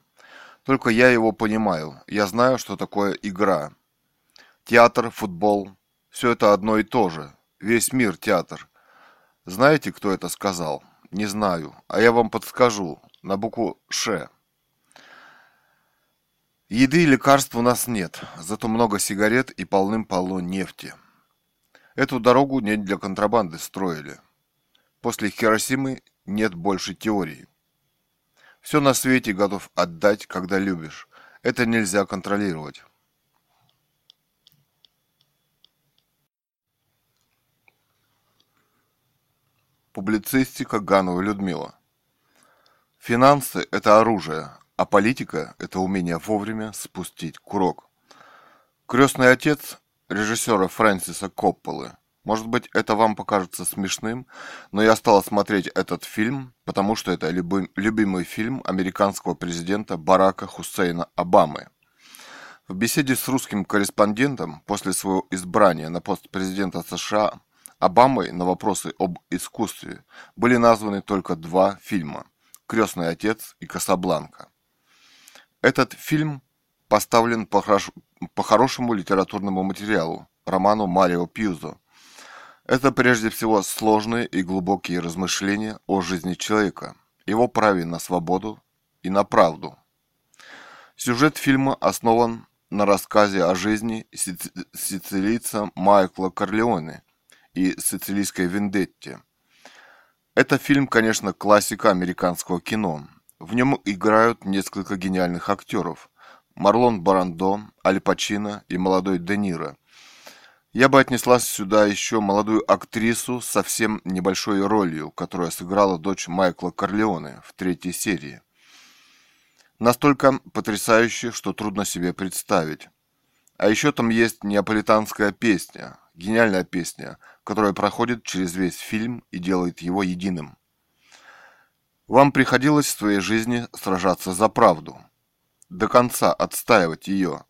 Только 0.63 0.91
я 0.91 1.11
его 1.11 1.33
понимаю. 1.33 2.01
Я 2.07 2.27
знаю, 2.29 2.59
что 2.59 2.77
такое 2.77 3.13
игра. 3.15 3.73
Театр, 4.65 5.11
футбол– 5.11 5.71
все 6.11 6.31
это 6.31 6.53
одно 6.53 6.79
и 6.79 6.85
то 6.85 7.11
же. 7.11 7.33
Весь 7.59 7.93
мир 7.93 8.17
театр. 8.17 8.69
Знаете, 9.47 9.93
кто 9.93 10.13
это 10.13 10.29
сказал? 10.29 10.85
Не 11.11 11.27
знаю. 11.27 11.75
А 11.89 12.01
я 12.01 12.13
вам 12.13 12.31
подскажу. 12.31 13.03
На 13.23 13.37
букву 13.37 13.81
«Ш». 13.89 14.31
Еды 16.71 17.03
и 17.03 17.07
лекарств 17.07 17.55
у 17.55 17.61
нас 17.61 17.87
нет, 17.89 18.23
зато 18.39 18.69
много 18.69 18.99
сигарет 18.99 19.51
и 19.51 19.67
полным-полно 19.67 20.41
нефти. 20.41 20.95
Эту 21.95 22.21
дорогу 22.21 22.61
не 22.61 22.77
для 22.77 22.97
контрабанды 22.97 23.59
строили. 23.59 24.19
После 25.03 25.29
Хиросимы 25.29 26.03
нет 26.25 26.55
больше 26.55 26.95
теории. 26.95 27.47
Все 28.63 28.81
на 28.81 28.95
свете 28.95 29.35
готов 29.35 29.71
отдать, 29.75 30.27
когда 30.27 30.59
любишь. 30.59 31.07
Это 31.43 31.67
нельзя 31.67 32.07
контролировать. 32.07 32.83
Публицистика 39.93 40.81
Ганова 40.81 41.21
Людмила. 41.21 41.79
Финансы– 42.99 43.69
это 43.71 44.01
оружие, 44.01 44.51
а 44.77 44.85
политика– 44.85 45.55
это 45.59 45.81
умение 45.81 46.19
вовремя 46.19 46.73
спустить 46.73 47.39
курок. 47.39 47.89
Крестный 48.87 49.31
отец 49.31 49.79
режиссера 50.09 50.69
Фрэнсиса 50.69 51.29
Копполы– 51.29 51.93
может 52.25 52.47
быть, 52.47 52.71
это 52.73 52.97
вам 52.97 53.17
покажется 53.17 53.67
смешным, 53.67 54.27
но 54.73 54.83
я 54.83 54.97
стала 54.97 55.21
смотреть 55.21 55.67
этот 55.69 56.05
фильм, 56.05 56.55
потому 56.65 56.97
что 56.97 57.13
это 57.13 57.29
любимый 57.29 58.25
фильм 58.25 58.63
американского 58.65 59.35
президента 59.35 59.99
Барака 59.99 60.47
Хусейна 60.47 61.09
Обамы. 61.17 61.69
В 62.67 62.75
беседе 62.75 63.15
с 63.15 63.29
русским 63.29 63.67
корреспондентом 63.67 64.63
после 64.65 64.95
своего 64.95 65.27
избрания 65.31 65.91
на 65.91 66.01
пост 66.01 66.31
президента 66.31 66.83
США 66.83 67.41
Обамой 67.79 68.33
на 68.33 68.47
вопросы 68.47 68.95
об 68.99 69.19
искусстве 69.29 70.03
были 70.35 70.57
названы 70.57 71.03
только 71.03 71.37
два 71.37 71.77
фильма 71.83 72.25
«Крестный 72.67 73.11
отец» 73.11 73.55
и 73.61 73.67
«Касабланка». 73.67 74.49
Этот 75.65 75.95
фильм 75.95 76.43
поставлен 76.89 77.47
по, 77.47 77.63
хорош... 77.63 77.91
по 78.35 78.43
хорошему 78.43 78.93
литературному 78.93 79.63
материалу, 79.63 80.29
роману 80.45 80.87
Марио 80.87 81.27
Пьюзо, 81.27 81.79
Это 82.67 82.93
прежде 82.93 83.31
всего 83.31 83.63
сложные 83.63 84.27
и 84.27 84.43
глубокие 84.43 85.01
размышления 85.01 85.79
о 85.87 86.03
жизни 86.03 86.35
человека, 86.35 86.97
его 87.25 87.49
праве 87.49 87.87
на 87.87 87.99
свободу 87.99 88.63
и 89.03 89.09
на 89.09 89.25
правду. 89.25 89.79
Сюжет 90.97 91.39
фильма 91.39 91.77
основан 91.81 92.47
на 92.69 92.85
рассказе 92.85 93.43
о 93.45 93.55
жизни 93.55 94.07
сицилийца 94.13 95.71
Майкла 95.75 96.29
Корлеоне 96.29 97.03
и 97.55 97.75
сицилийской 97.81 98.49
вендетте. 98.49 99.23
Это 100.35 100.59
фильм, 100.59 100.87
конечно, 100.87 101.33
классика 101.33 101.91
американского 101.91 102.61
кино. 102.61 103.09
В 103.45 103.55
нем 103.55 103.79
играют 103.85 104.47
несколько 104.47 104.97
гениальных 104.97 105.51
актеров. 105.51 106.09
Марлон 106.55 107.03
Барандо, 107.03 107.61
Аль 107.85 108.01
Пачино 108.01 108.65
и 108.71 108.79
молодой 108.79 109.19
Де 109.19 109.37
Ниро. 109.37 109.77
Я 110.73 110.89
бы 110.89 110.99
отнесла 110.99 111.39
сюда 111.39 111.85
еще 111.85 112.21
молодую 112.21 112.65
актрису 112.73 113.43
с 113.43 113.47
совсем 113.47 114.01
небольшой 114.05 114.67
ролью, 114.67 115.11
которая 115.11 115.51
сыграла 115.51 115.99
дочь 115.99 116.27
Майкла 116.27 116.71
Корлеоне 116.71 117.43
в 117.45 117.53
третьей 117.53 117.93
серии. 117.93 118.41
Настолько 119.79 120.41
потрясающе, 120.55 121.31
что 121.31 121.53
трудно 121.53 121.85
себе 121.85 122.15
представить. 122.15 122.89
А 123.59 123.69
еще 123.69 123.93
там 123.93 124.09
есть 124.09 124.43
неаполитанская 124.43 125.33
песня, 125.33 125.99
гениальная 126.15 126.65
песня, 126.65 127.19
которая 127.45 127.75
проходит 127.75 128.23
через 128.23 128.55
весь 128.55 128.79
фильм 128.79 129.23
и 129.31 129.39
делает 129.39 129.81
его 129.81 130.03
единым. 130.03 130.57
Вам 132.07 132.33
приходилось 132.33 132.87
в 132.87 132.99
своей 132.99 133.21
жизни 133.21 133.67
сражаться 133.73 134.33
за 134.33 134.49
правду, 134.51 134.99
до 135.71 135.89
конца 135.89 136.35
отстаивать 136.35 137.09
ее. 137.09 137.45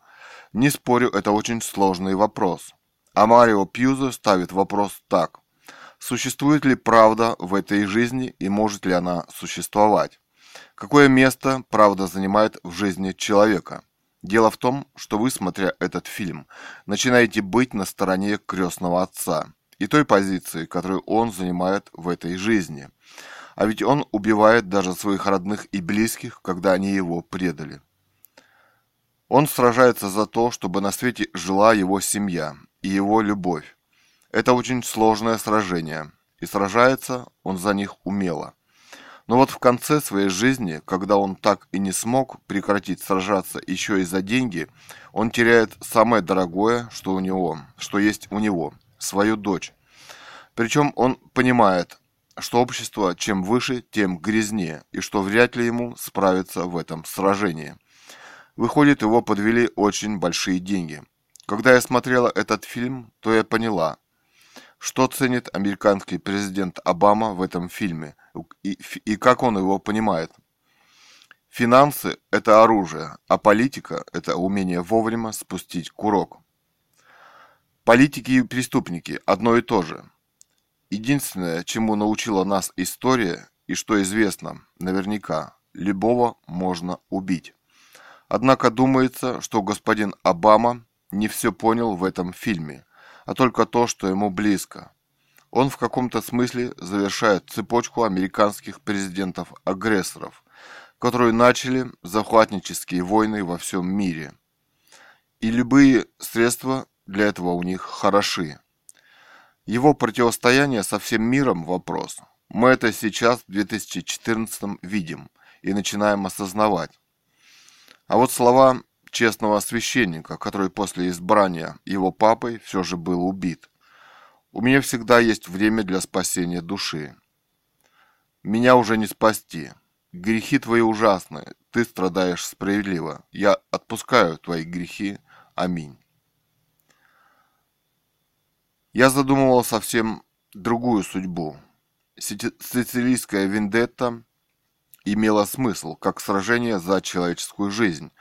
Не 0.53 0.71
спорю, 0.71 1.11
это 1.11 1.33
очень 1.33 1.61
сложный 1.61 2.15
вопрос. 2.15 2.73
А 3.15 3.27
Марио 3.27 3.65
Пьюзо 3.67 4.13
ставит 4.13 4.53
вопрос 4.53 5.03
так. 5.09 5.41
Существует 5.99 6.65
ли 6.65 6.77
правда 6.77 7.35
в 7.41 7.55
этой 7.55 7.85
жизни 7.87 8.37
и 8.39 8.49
может 8.49 8.87
ли 8.87 8.93
она 8.93 9.25
существовать? 9.29 10.21
Какое 10.77 11.09
место 11.09 11.65
правда 11.69 12.07
занимает 12.07 12.57
в 12.63 12.71
жизни 12.73 13.11
человека? 13.11 13.83
Дело 14.23 14.53
в 14.53 14.57
том, 14.57 14.87
что 14.95 15.19
вы, 15.19 15.33
смотря 15.33 15.73
этот 15.81 16.07
фильм, 16.07 16.47
начинаете 16.87 17.43
быть 17.43 17.75
на 17.75 17.85
стороне 17.85 18.39
крестного 18.39 19.03
отца 19.03 19.53
и 19.79 19.89
той 19.89 20.05
позиции, 20.05 20.67
которую 20.67 21.01
он 21.01 21.33
занимает 21.33 21.91
в 21.93 22.09
этой 22.09 22.37
жизни. 22.37 22.89
А 23.55 23.67
ведь 23.67 23.83
он 23.83 24.07
убивает 24.11 24.69
даже 24.69 24.95
своих 24.95 25.27
родных 25.27 25.67
и 25.67 25.81
близких, 25.81 26.41
когда 26.43 26.73
они 26.73 26.91
его 26.91 27.21
предали. 27.21 27.81
Он 29.29 29.47
сражается 29.47 30.09
за 30.09 30.27
то, 30.27 30.51
чтобы 30.51 30.81
на 30.81 30.93
свете 30.93 31.29
жила 31.35 31.73
его 31.73 32.01
семья, 32.01 32.57
и 32.83 32.89
его 32.89 33.21
любовь. 33.21 33.77
Это 34.31 34.53
очень 34.53 34.83
сложное 34.83 35.39
сражение, 35.39 36.13
и 36.41 36.47
сражается 36.47 37.27
он 37.43 37.57
за 37.57 37.73
них 37.73 37.97
умело. 38.05 38.55
Но 39.27 39.37
вот 39.39 39.51
в 39.51 39.59
конце 39.59 40.01
своей 40.03 40.29
жизни, 40.29 40.83
когда 40.85 41.17
он 41.17 41.35
так 41.35 41.69
и 41.73 41.79
не 41.79 41.93
смог 41.93 42.43
прекратить 42.43 43.01
сражаться 43.01 43.59
еще 43.67 44.03
и 44.03 44.05
за 44.05 44.21
деньги, 44.21 44.69
он 45.13 45.31
теряет 45.31 45.73
самое 45.81 46.23
дорогое, 46.23 46.91
что 46.93 47.15
у 47.15 47.21
него, 47.21 47.59
что 47.79 47.99
есть 47.99 48.27
у 48.31 48.39
него, 48.39 48.75
свою 48.99 49.37
дочь. 49.37 49.73
Причем 50.55 50.93
он 50.95 51.17
понимает, 51.33 51.99
что 52.39 52.61
общество 52.61 53.14
чем 53.14 53.43
выше, 53.43 53.82
тем 53.91 54.18
грязнее, 54.18 54.85
и 54.93 55.01
что 55.01 55.22
вряд 55.22 55.57
ли 55.57 55.66
ему 55.66 55.97
справиться 55.97 56.64
в 56.64 56.76
этом 56.76 57.05
сражении. 57.05 57.76
Выходит, 58.57 59.03
его 59.03 59.22
подвели 59.22 59.70
очень 59.76 60.18
большие 60.18 60.59
деньги– 60.61 61.03
когда 61.47 61.74
я 61.74 61.80
смотрела 61.82 62.32
этот 62.35 62.64
фильм, 62.64 63.12
то 63.20 63.35
я 63.35 63.45
поняла, 63.45 63.99
что 64.78 65.07
ценит 65.07 65.55
американский 65.55 66.16
президент 66.16 66.78
Обама 66.85 67.35
в 67.35 67.43
этом 67.43 67.68
фильме 67.68 68.16
и, 68.62 68.78
и 69.05 69.16
как 69.16 69.43
он 69.43 69.59
его 69.59 69.78
понимает. 69.78 70.32
Финансы– 71.51 72.16
это 72.30 72.64
оружие, 72.64 73.18
а 73.28 73.37
политика– 73.37 74.05
это 74.12 74.37
умение 74.37 74.80
вовремя 74.80 75.32
спустить 75.32 75.91
курок. 75.91 76.39
Политики 77.85 78.30
и 78.30 78.43
преступники– 78.43 79.20
одно 79.26 79.57
и 79.57 79.62
то 79.62 79.82
же. 79.82 80.03
Единственное, 80.95 81.64
чему 81.64 81.97
научила 81.97 82.45
нас 82.45 82.72
история 82.76 83.49
и 83.66 83.74
что 83.74 84.01
известно 84.01 84.61
наверняка, 84.78 85.57
любого 85.72 86.36
можно 86.47 86.99
убить. 87.09 87.53
Однако 88.28 88.70
думается, 88.70 89.40
что 89.40 89.61
господин 89.61 90.14
Обама– 90.22 90.84
не 91.11 91.26
все 91.26 91.53
понял 91.53 91.97
в 91.97 92.05
этом 92.05 92.32
фильме, 92.32 92.84
а 93.26 93.34
только 93.34 93.66
то, 93.66 93.88
что 93.88 94.07
ему 94.07 94.30
близко. 94.30 94.92
Он 95.51 95.68
в 95.68 95.78
каком-то 95.78 96.22
смысле 96.22 96.72
завершает 96.76 97.51
цепочку 97.51 98.05
американских 98.05 98.80
президентов-агрессоров, 98.80 100.45
которые 101.01 101.32
начали 101.32 101.90
захватнические 102.03 103.03
войны 103.03 103.42
во 103.42 103.59
всем 103.59 103.86
мире. 103.86 104.32
И 105.40 105.51
любые 105.51 106.07
средства 106.18 106.86
для 107.07 107.26
этого 107.26 107.51
у 107.51 107.64
них 107.64 107.80
хороши. 107.80 108.61
Его 109.67 109.95
противостояние 109.95 110.83
со 110.83 110.99
всем 110.99 111.23
миром– 111.23 111.65
вопрос. 111.67 112.19
Мы 112.51 112.69
это 112.69 112.93
сейчас 112.93 113.41
в 113.41 113.53
2014 113.53 114.79
видим 114.83 115.31
и 115.62 115.73
начинаем 115.73 116.27
осознавать. 116.27 117.01
А 118.07 118.19
вот 118.19 118.31
слова 118.31 118.83
честного 119.11 119.61
священника, 119.61 120.37
который 120.37 120.69
после 120.69 121.09
избрания 121.09 121.79
его 121.87 122.12
папой 122.12 122.59
все 122.59 122.83
же 122.83 122.99
был 122.99 123.27
убит. 123.27 123.71
У 124.53 124.61
меня 124.61 124.83
всегда 124.83 125.19
есть 125.19 125.49
время 125.49 125.83
для 125.83 126.03
спасения 126.03 126.61
души. 126.61 127.17
Меня 128.43 128.77
уже 128.77 128.99
не 128.99 129.07
спасти. 129.07 129.71
Грехи 130.12 130.59
твои 130.59 130.83
ужасны, 130.83 131.55
ты 131.71 131.85
страдаешь 131.85 132.45
справедливо. 132.45 133.25
Я 133.33 133.57
отпускаю 133.71 134.37
твои 134.37 134.62
грехи. 134.62 135.19
Аминь. 135.55 135.99
Я 138.95 139.11
задумывал 139.11 139.64
совсем 139.64 140.22
другую 140.53 141.03
судьбу. 141.03 141.57
Сицилийская 142.16 143.47
вендетта 143.47 144.22
имела 145.05 145.47
смысл, 145.47 145.97
как 145.97 146.20
сражение 146.20 146.78
за 146.78 147.03
человеческую 147.03 147.72
жизнь, 147.72 148.12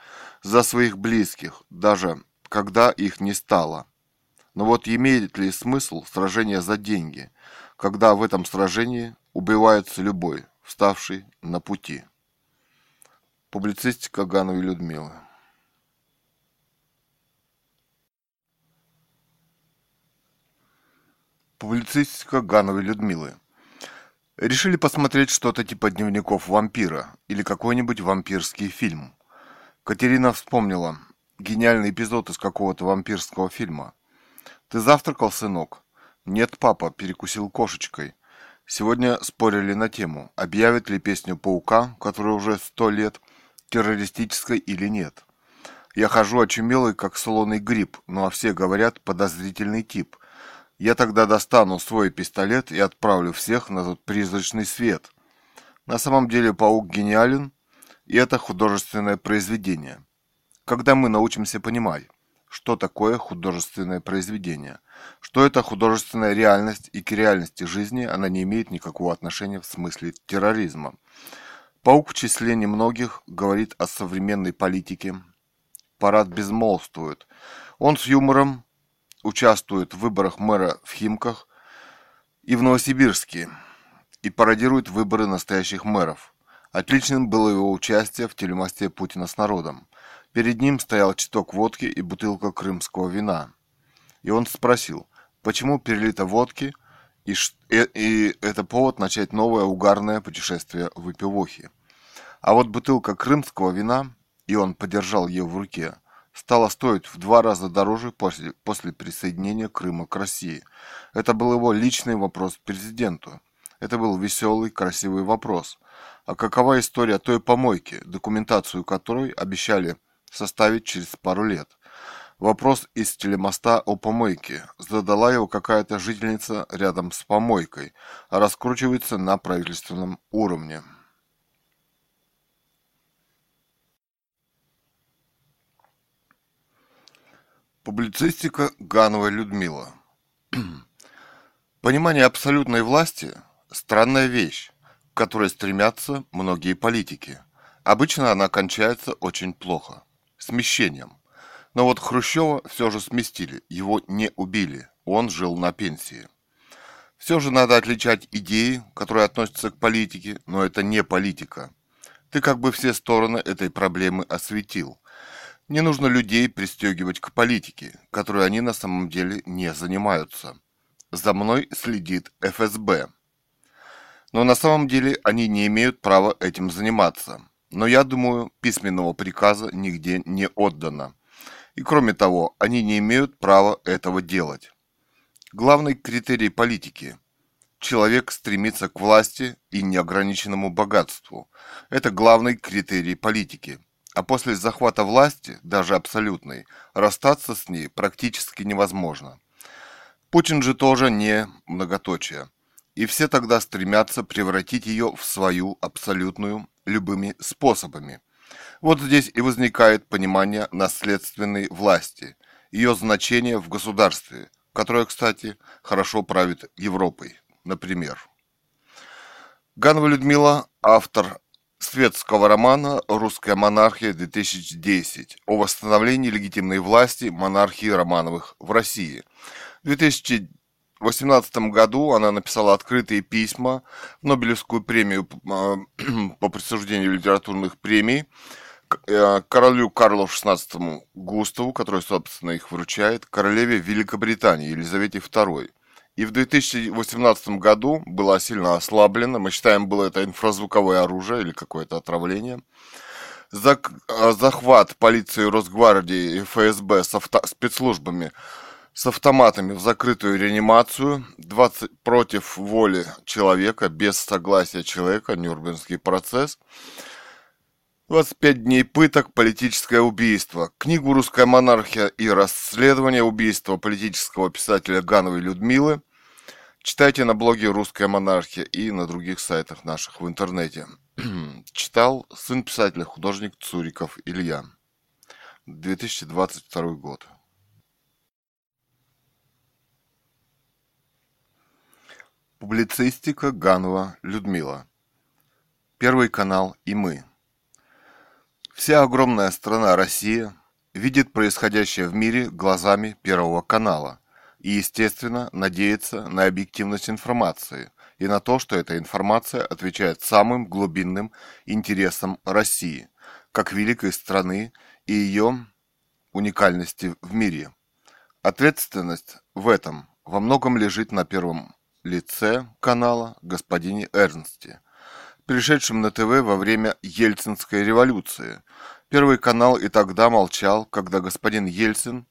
за 0.42 0.64
своих 0.64 0.98
близких, 0.98 1.62
даже 1.70 2.24
когда 2.48 2.90
их 2.90 3.20
не 3.20 3.34
стало. 3.34 3.86
Но 4.54 4.64
вот 4.64 4.88
имеет 4.88 5.38
ли 5.38 5.52
смысл 5.52 6.04
сражение 6.12 6.60
за 6.60 6.76
деньги, 6.76 7.30
когда 7.76 8.16
в 8.16 8.22
этом 8.24 8.44
сражении 8.44 9.14
убивается 9.32 10.02
любой, 10.02 10.44
вставший 10.60 11.24
на 11.40 11.60
пути? 11.60 12.02
Публицистика 13.50 14.24
Гановой 14.24 14.62
Людмилы. 14.62 15.12
Публицистика 21.64 22.42
Гановой 22.42 22.82
Людмилы. 22.82 23.36
Решили 24.36 24.76
посмотреть 24.76 25.30
что-то 25.30 25.64
типа 25.64 25.90
дневников 25.90 26.46
вампира 26.46 27.16
или 27.26 27.42
какой-нибудь 27.42 28.02
вампирский 28.02 28.68
фильм. 28.68 29.14
Катерина 29.82 30.34
вспомнила 30.34 30.98
гениальный 31.38 31.88
эпизод 31.88 32.28
из 32.28 32.36
какого-то 32.36 32.84
вампирского 32.84 33.48
фильма. 33.48 33.94
«Ты 34.68 34.78
завтракал, 34.78 35.32
сынок?» 35.32 35.80
«Нет, 36.26 36.58
папа»,– 36.58 36.90
перекусил 36.98 37.48
кошечкой. 37.48 38.14
Сегодня 38.66 39.16
спорили 39.22 39.72
на 39.72 39.88
тему, 39.88 40.32
объявит 40.36 40.90
ли 40.90 40.98
песню 40.98 41.38
«Паука», 41.38 41.96
которая 41.98 42.34
уже 42.34 42.58
сто 42.58 42.90
лет, 42.90 43.22
террористической 43.70 44.58
или 44.58 44.86
нет. 44.88 45.24
Я 45.94 46.08
хожу 46.08 46.40
очумелый, 46.40 46.94
как 46.94 47.16
солоный 47.16 47.58
гриб, 47.58 47.96
ну 48.06 48.26
а 48.26 48.30
все 48.30 48.52
говорят 48.52 49.00
«подозрительный 49.00 49.82
тип». 49.82 50.18
Я 50.84 50.94
тогда 50.94 51.24
достану 51.24 51.78
свой 51.78 52.10
пистолет 52.10 52.70
и 52.70 52.78
отправлю 52.78 53.32
всех 53.32 53.70
на 53.70 53.84
тот 53.84 54.04
призрачный 54.04 54.66
свет. 54.66 55.10
На 55.86 55.96
самом 55.96 56.28
деле 56.28 56.52
паук 56.52 56.88
гениален, 56.88 57.52
и 58.04 58.18
это 58.18 58.36
художественное 58.36 59.16
произведение. 59.16 60.04
Когда 60.66 60.94
мы 60.94 61.08
научимся 61.08 61.58
понимать, 61.58 62.04
что 62.50 62.76
такое 62.76 63.16
художественное 63.16 64.02
произведение, 64.02 64.78
что 65.20 65.46
это 65.46 65.62
художественная 65.62 66.34
реальность 66.34 66.90
и 66.92 67.02
к 67.02 67.12
реальности 67.12 67.64
жизни 67.64 68.04
она 68.04 68.28
не 68.28 68.42
имеет 68.42 68.70
никакого 68.70 69.10
отношения 69.10 69.62
в 69.62 69.64
смысле 69.64 70.12
терроризма. 70.26 70.96
Паук 71.82 72.10
в 72.10 72.12
числе 72.12 72.54
немногих 72.56 73.22
говорит 73.26 73.74
о 73.78 73.86
современной 73.86 74.52
политике. 74.52 75.14
Парад 75.96 76.28
безмолвствует. 76.28 77.26
Он 77.78 77.96
с 77.96 78.04
юмором 78.04 78.64
участвует 79.24 79.94
в 79.94 79.98
выборах 79.98 80.38
мэра 80.38 80.78
в 80.84 80.92
Химках 80.92 81.48
и 82.42 82.54
в 82.54 82.62
Новосибирске 82.62 83.48
и 84.22 84.30
пародирует 84.30 84.88
выборы 84.88 85.26
настоящих 85.26 85.84
мэров– 85.84 86.30
Отличным 86.74 87.28
было 87.28 87.50
его 87.50 87.70
участие 87.70 88.26
в 88.26 88.34
телемосте 88.34 88.90
Путина 88.90 89.28
с 89.28 89.36
народом. 89.36 89.86
Перед 90.32 90.60
ним 90.60 90.80
стоял 90.80 91.14
читок 91.14 91.54
водки 91.54 91.84
и 91.84 92.02
бутылка 92.02 92.50
крымского 92.50 93.08
вина. 93.08 93.52
И 94.24 94.30
он 94.30 94.44
спросил, 94.44 95.06
почему 95.40 95.78
перелито 95.78 96.24
водки, 96.24 96.74
И, 97.24 97.36
и 97.70 98.36
это 98.40 98.64
повод 98.64 98.98
начать 98.98 99.32
новое 99.32 99.62
угарное 99.62 100.20
путешествие 100.20 100.90
в 100.96 101.12
Эпивохе. 101.12 101.70
А 102.40 102.54
вот 102.54 102.66
бутылка 102.66 103.14
крымского 103.14 103.70
вина, 103.70 104.10
и 104.48 104.56
он 104.56 104.74
подержал 104.74 105.28
ее 105.28 105.44
в 105.46 105.56
руке, 105.56 105.94
стала 106.34 106.68
стоить 106.68 107.06
в 107.06 107.16
два 107.16 107.40
раза 107.40 107.70
дороже 107.70 108.10
после, 108.10 108.52
после 108.64 108.92
присоединения 108.92 109.68
Крыма 109.68 110.06
к 110.06 110.16
России. 110.16 110.62
Это 111.14 111.32
был 111.32 111.54
его 111.54 111.72
личный 111.72 112.16
вопрос 112.16 112.58
президенту. 112.62 113.40
Это 113.80 113.96
был 113.96 114.18
веселый, 114.18 114.70
красивый 114.70 115.22
вопрос. 115.22 115.78
А 116.26 116.34
какова 116.34 116.80
история 116.80 117.18
той 117.18 117.40
помойки, 117.40 118.00
документацию 118.04 118.84
которой 118.84 119.30
обещали 119.30 119.96
составить 120.30 120.84
через 120.84 121.16
пару 121.20 121.44
лет? 121.44 121.78
Вопрос 122.38 122.88
из 122.94 123.16
телемоста 123.16 123.80
о 123.80 123.96
помойке. 123.96 124.66
Задала 124.78 125.32
его 125.32 125.46
какая-то 125.46 126.00
жительница 126.00 126.66
рядом 126.70 127.12
с 127.12 127.22
помойкой, 127.22 127.94
а 128.28 128.40
раскручивается 128.40 129.18
на 129.18 129.38
правительственном 129.38 130.18
уровне. 130.30 130.82
Публицистика 137.84 138.70
Ганова 138.78 139.28
Людмила. 139.28 139.92
Понимание 141.82 142.24
абсолютной 142.24 142.80
власти– 142.80 143.34
странная 143.70 144.24
вещь, 144.24 144.72
к 145.12 145.18
которой 145.18 145.50
стремятся 145.50 146.24
многие 146.32 146.72
политики. 146.72 147.40
Обычно 147.82 148.32
она 148.32 148.48
кончается 148.48 149.12
очень 149.12 149.52
плохо– 149.52 150.02
смещением. 150.38 151.18
Но 151.74 151.84
вот 151.84 151.98
Хрущева 151.98 152.66
все 152.66 152.90
же 152.90 153.02
сместили, 153.02 153.62
его 153.68 154.00
не 154.08 154.30
убили, 154.34 154.88
он 155.04 155.28
жил 155.28 155.54
на 155.58 155.70
пенсии. 155.74 156.26
Все 157.18 157.38
же 157.38 157.50
надо 157.50 157.76
отличать 157.76 158.28
идеи, 158.32 158.82
которые 158.94 159.26
относятся 159.26 159.70
к 159.70 159.76
политике, 159.76 160.40
но 160.46 160.64
это 160.64 160.82
не 160.82 161.04
политика. 161.04 161.70
Ты 162.30 162.40
как 162.40 162.60
бы 162.60 162.72
все 162.72 162.94
стороны 162.94 163.36
этой 163.36 163.68
проблемы 163.68 164.24
осветил– 164.24 164.98
не 165.68 165.80
нужно 165.80 166.06
людей 166.06 166.48
пристегивать 166.48 167.20
к 167.20 167.32
политике, 167.32 167.98
которой 168.10 168.46
они 168.46 168.60
на 168.60 168.74
самом 168.74 169.08
деле 169.08 169.42
не 169.46 169.72
занимаются. 169.72 170.58
За 171.10 171.32
мной 171.32 171.68
следит 171.72 172.32
ФСБ. 172.40 173.08
Но 174.32 174.44
на 174.44 174.54
самом 174.54 174.88
деле 174.88 175.18
они 175.24 175.48
не 175.48 175.66
имеют 175.66 176.00
права 176.00 176.36
этим 176.40 176.70
заниматься. 176.70 177.40
Но 177.70 177.86
я 177.86 178.04
думаю, 178.04 178.52
письменного 178.60 179.14
приказа 179.14 179.70
нигде 179.72 180.22
не 180.26 180.48
отдано. 180.48 181.14
И 181.76 181.82
кроме 181.82 182.12
того, 182.12 182.54
они 182.58 182.82
не 182.82 182.98
имеют 182.98 183.38
права 183.38 183.80
этого 183.84 184.20
делать. 184.20 184.70
Главный 185.52 185.94
критерий 185.94 186.50
политики– 186.50 187.16
человек 187.78 188.32
стремится 188.32 188.88
к 188.88 189.00
власти 189.00 189.56
и 189.70 189.82
неограниченному 189.82 190.70
богатству. 190.70 191.48
Это 191.90 192.10
главный 192.10 192.56
критерий 192.56 193.14
политики– 193.14 193.78
а 194.14 194.22
после 194.22 194.54
захвата 194.54 195.04
власти, 195.04 195.58
даже 195.62 195.96
абсолютной, 195.96 196.66
расстаться 196.94 197.54
с 197.54 197.68
ней 197.68 197.88
практически 197.88 198.62
невозможно. 198.62 199.40
Путин 200.30 200.62
же 200.62 200.74
тоже 200.74 201.10
не 201.10 201.46
многоточие. 201.66 202.48
И 202.94 203.06
все 203.06 203.26
тогда 203.26 203.60
стремятся 203.60 204.22
превратить 204.22 204.86
ее 204.86 205.14
в 205.16 205.24
свою 205.24 205.78
абсолютную 205.80 206.68
любыми 206.86 207.34
способами. 207.40 208.20
Вот 208.80 209.00
здесь 209.00 209.30
и 209.34 209.40
возникает 209.40 210.08
понимание 210.08 210.68
наследственной 210.70 211.66
власти, 211.70 212.36
ее 212.70 212.94
значение 212.94 213.58
в 213.58 213.68
государстве, 213.68 214.48
которое, 214.72 215.06
кстати, 215.06 215.56
хорошо 215.82 216.22
правит 216.22 216.70
Европой, 216.76 217.40
например. 217.64 218.28
Ганова 219.76 220.06
Людмила, 220.06 220.68
автор 220.82 221.40
светского 221.84 222.48
романа 222.48 223.02
«Русская 223.08 223.54
монархия-2010» 223.54 225.36
о 225.46 225.56
восстановлении 225.58 226.30
легитимной 226.30 226.78
власти 226.78 227.26
монархии 227.26 227.88
Романовых 227.88 228.56
в 228.58 228.70
России. 228.72 229.22
В 229.82 229.88
2018 229.88 231.56
году 231.70 232.12
она 232.12 232.32
написала 232.32 232.72
открытые 232.72 233.20
письма 233.20 233.82
в 234.22 234.26
Нобелевскую 234.26 234.82
премию 234.82 235.28
а, 235.50 235.76
по 236.40 236.48
присуждению 236.48 237.12
литературных 237.12 237.78
премий 237.78 238.24
э, 239.06 239.42
королю 239.48 239.90
Карлу 239.90 240.24
XVI 240.24 241.00
Густаву, 241.14 241.72
который, 241.72 242.02
собственно, 242.02 242.52
их 242.52 242.72
вручает, 242.72 243.26
королеве 243.26 243.78
Великобритании 243.78 244.70
Елизавете 244.70 245.18
II– 245.18 245.70
и 246.16 246.24
в 246.24 246.30
2018 246.30 247.48
году 247.58 248.02
была 248.06 248.38
сильно 248.38 248.76
ослаблена. 248.76 249.38
Мы 249.38 249.50
считаем, 249.50 249.88
было 249.88 250.06
это 250.06 250.22
инфразвуковое 250.22 251.02
оружие 251.02 251.42
или 251.42 251.52
какое-то 251.52 251.96
отравление. 251.96 252.60
А, 253.52 254.32
захват 254.32 254.96
полиции 254.96 255.44
Росгвардии 255.44 256.36
и 256.36 256.40
ФСБ 256.42 257.04
с 257.04 257.14
авто, 257.14 257.40
спецслужбами 257.44 258.32
с 258.92 259.06
автоматами 259.06 259.72
в 259.72 259.80
закрытую 259.80 260.38
реанимацию 260.38 261.24
20 261.38 261.90
против 262.02 262.56
воли 262.56 263.06
человека, 263.24 263.88
без 263.88 264.16
согласия 264.18 264.82
человека, 264.82 265.36
Нюрнбергский 265.36 265.98
процесс. 265.98 266.58
25 268.08 268.64
дней 268.64 268.84
пыток, 268.84 269.32
политическое 269.32 270.00
убийство. 270.00 270.70
Книгу 270.76 271.14
«Русская 271.14 271.46
монархия» 271.46 272.08
и 272.08 272.28
расследование 272.28 273.22
убийства 273.22 273.78
политического 273.78 274.50
писателя 274.50 275.00
Гановой 275.00 275.40
Людмилы 275.40 276.02
читайте 276.82 277.24
на 277.24 277.32
блоге 277.32 277.70
«Русская 277.70 278.06
монархия» 278.06 278.64
и 278.64 278.90
на 278.90 279.06
других 279.06 279.40
сайтах 279.40 279.84
наших 279.84 280.20
в 280.20 280.28
интернете. 280.28 280.86
Читал 281.72 282.26
сын 282.36 282.62
писателя, 282.62 283.04
художник 283.04 283.56
Цуриков 283.58 284.18
Илья. 284.26 284.64
2022 285.64 286.82
год. 286.96 287.26
Публицистика 292.58 293.50
Ганова 293.50 294.18
Людмила. 294.22 294.86
Первый 295.96 296.28
канал 296.28 296.76
и 296.84 296.94
мы. 296.94 297.24
Вся 298.74 299.02
огромная 299.02 299.52
страна 299.52 299.94
Россия 299.94 300.52
видит 300.94 301.32
происходящее 301.32 302.08
в 302.08 302.14
мире 302.14 302.50
глазами 302.50 303.16
Первого 303.22 303.62
канала 303.62 304.18
и, 304.58 304.70
естественно, 304.70 305.48
надеется 305.52 306.26
на 306.28 306.46
объективность 306.46 307.08
информации 307.08 307.92
и 308.18 308.26
на 308.26 308.40
то, 308.40 308.58
что 308.58 308.74
эта 308.74 308.98
информация 308.98 309.64
отвечает 309.64 310.22
самым 310.22 310.66
глубинным 310.66 311.30
интересам 311.66 312.40
России, 312.44 313.08
как 313.52 313.72
великой 313.72 314.12
страны 314.12 314.72
и 315.06 315.12
ее 315.12 315.66
уникальности 316.32 317.14
в 317.22 317.32
мире. 317.32 317.72
Ответственность 318.42 319.36
в 319.54 319.68
этом 319.68 320.08
во 320.24 320.40
многом 320.40 320.76
лежит 320.76 321.12
на 321.12 321.24
первом 321.24 321.76
лице 322.02 322.66
канала 322.80 323.38
господине 323.40 324.08
Эрнсте, 324.12 324.80
пришедшим 325.46 326.00
на 326.00 326.10
ТВ 326.10 326.42
во 326.42 326.56
время 326.56 326.96
Ельцинской 327.02 327.84
революции. 327.84 328.62
Первый 329.08 329.38
канал 329.38 329.76
и 329.76 329.88
тогда 329.88 330.30
молчал, 330.30 330.86
когда 330.86 331.20
господин 331.20 331.66
Ельцин 331.66 332.26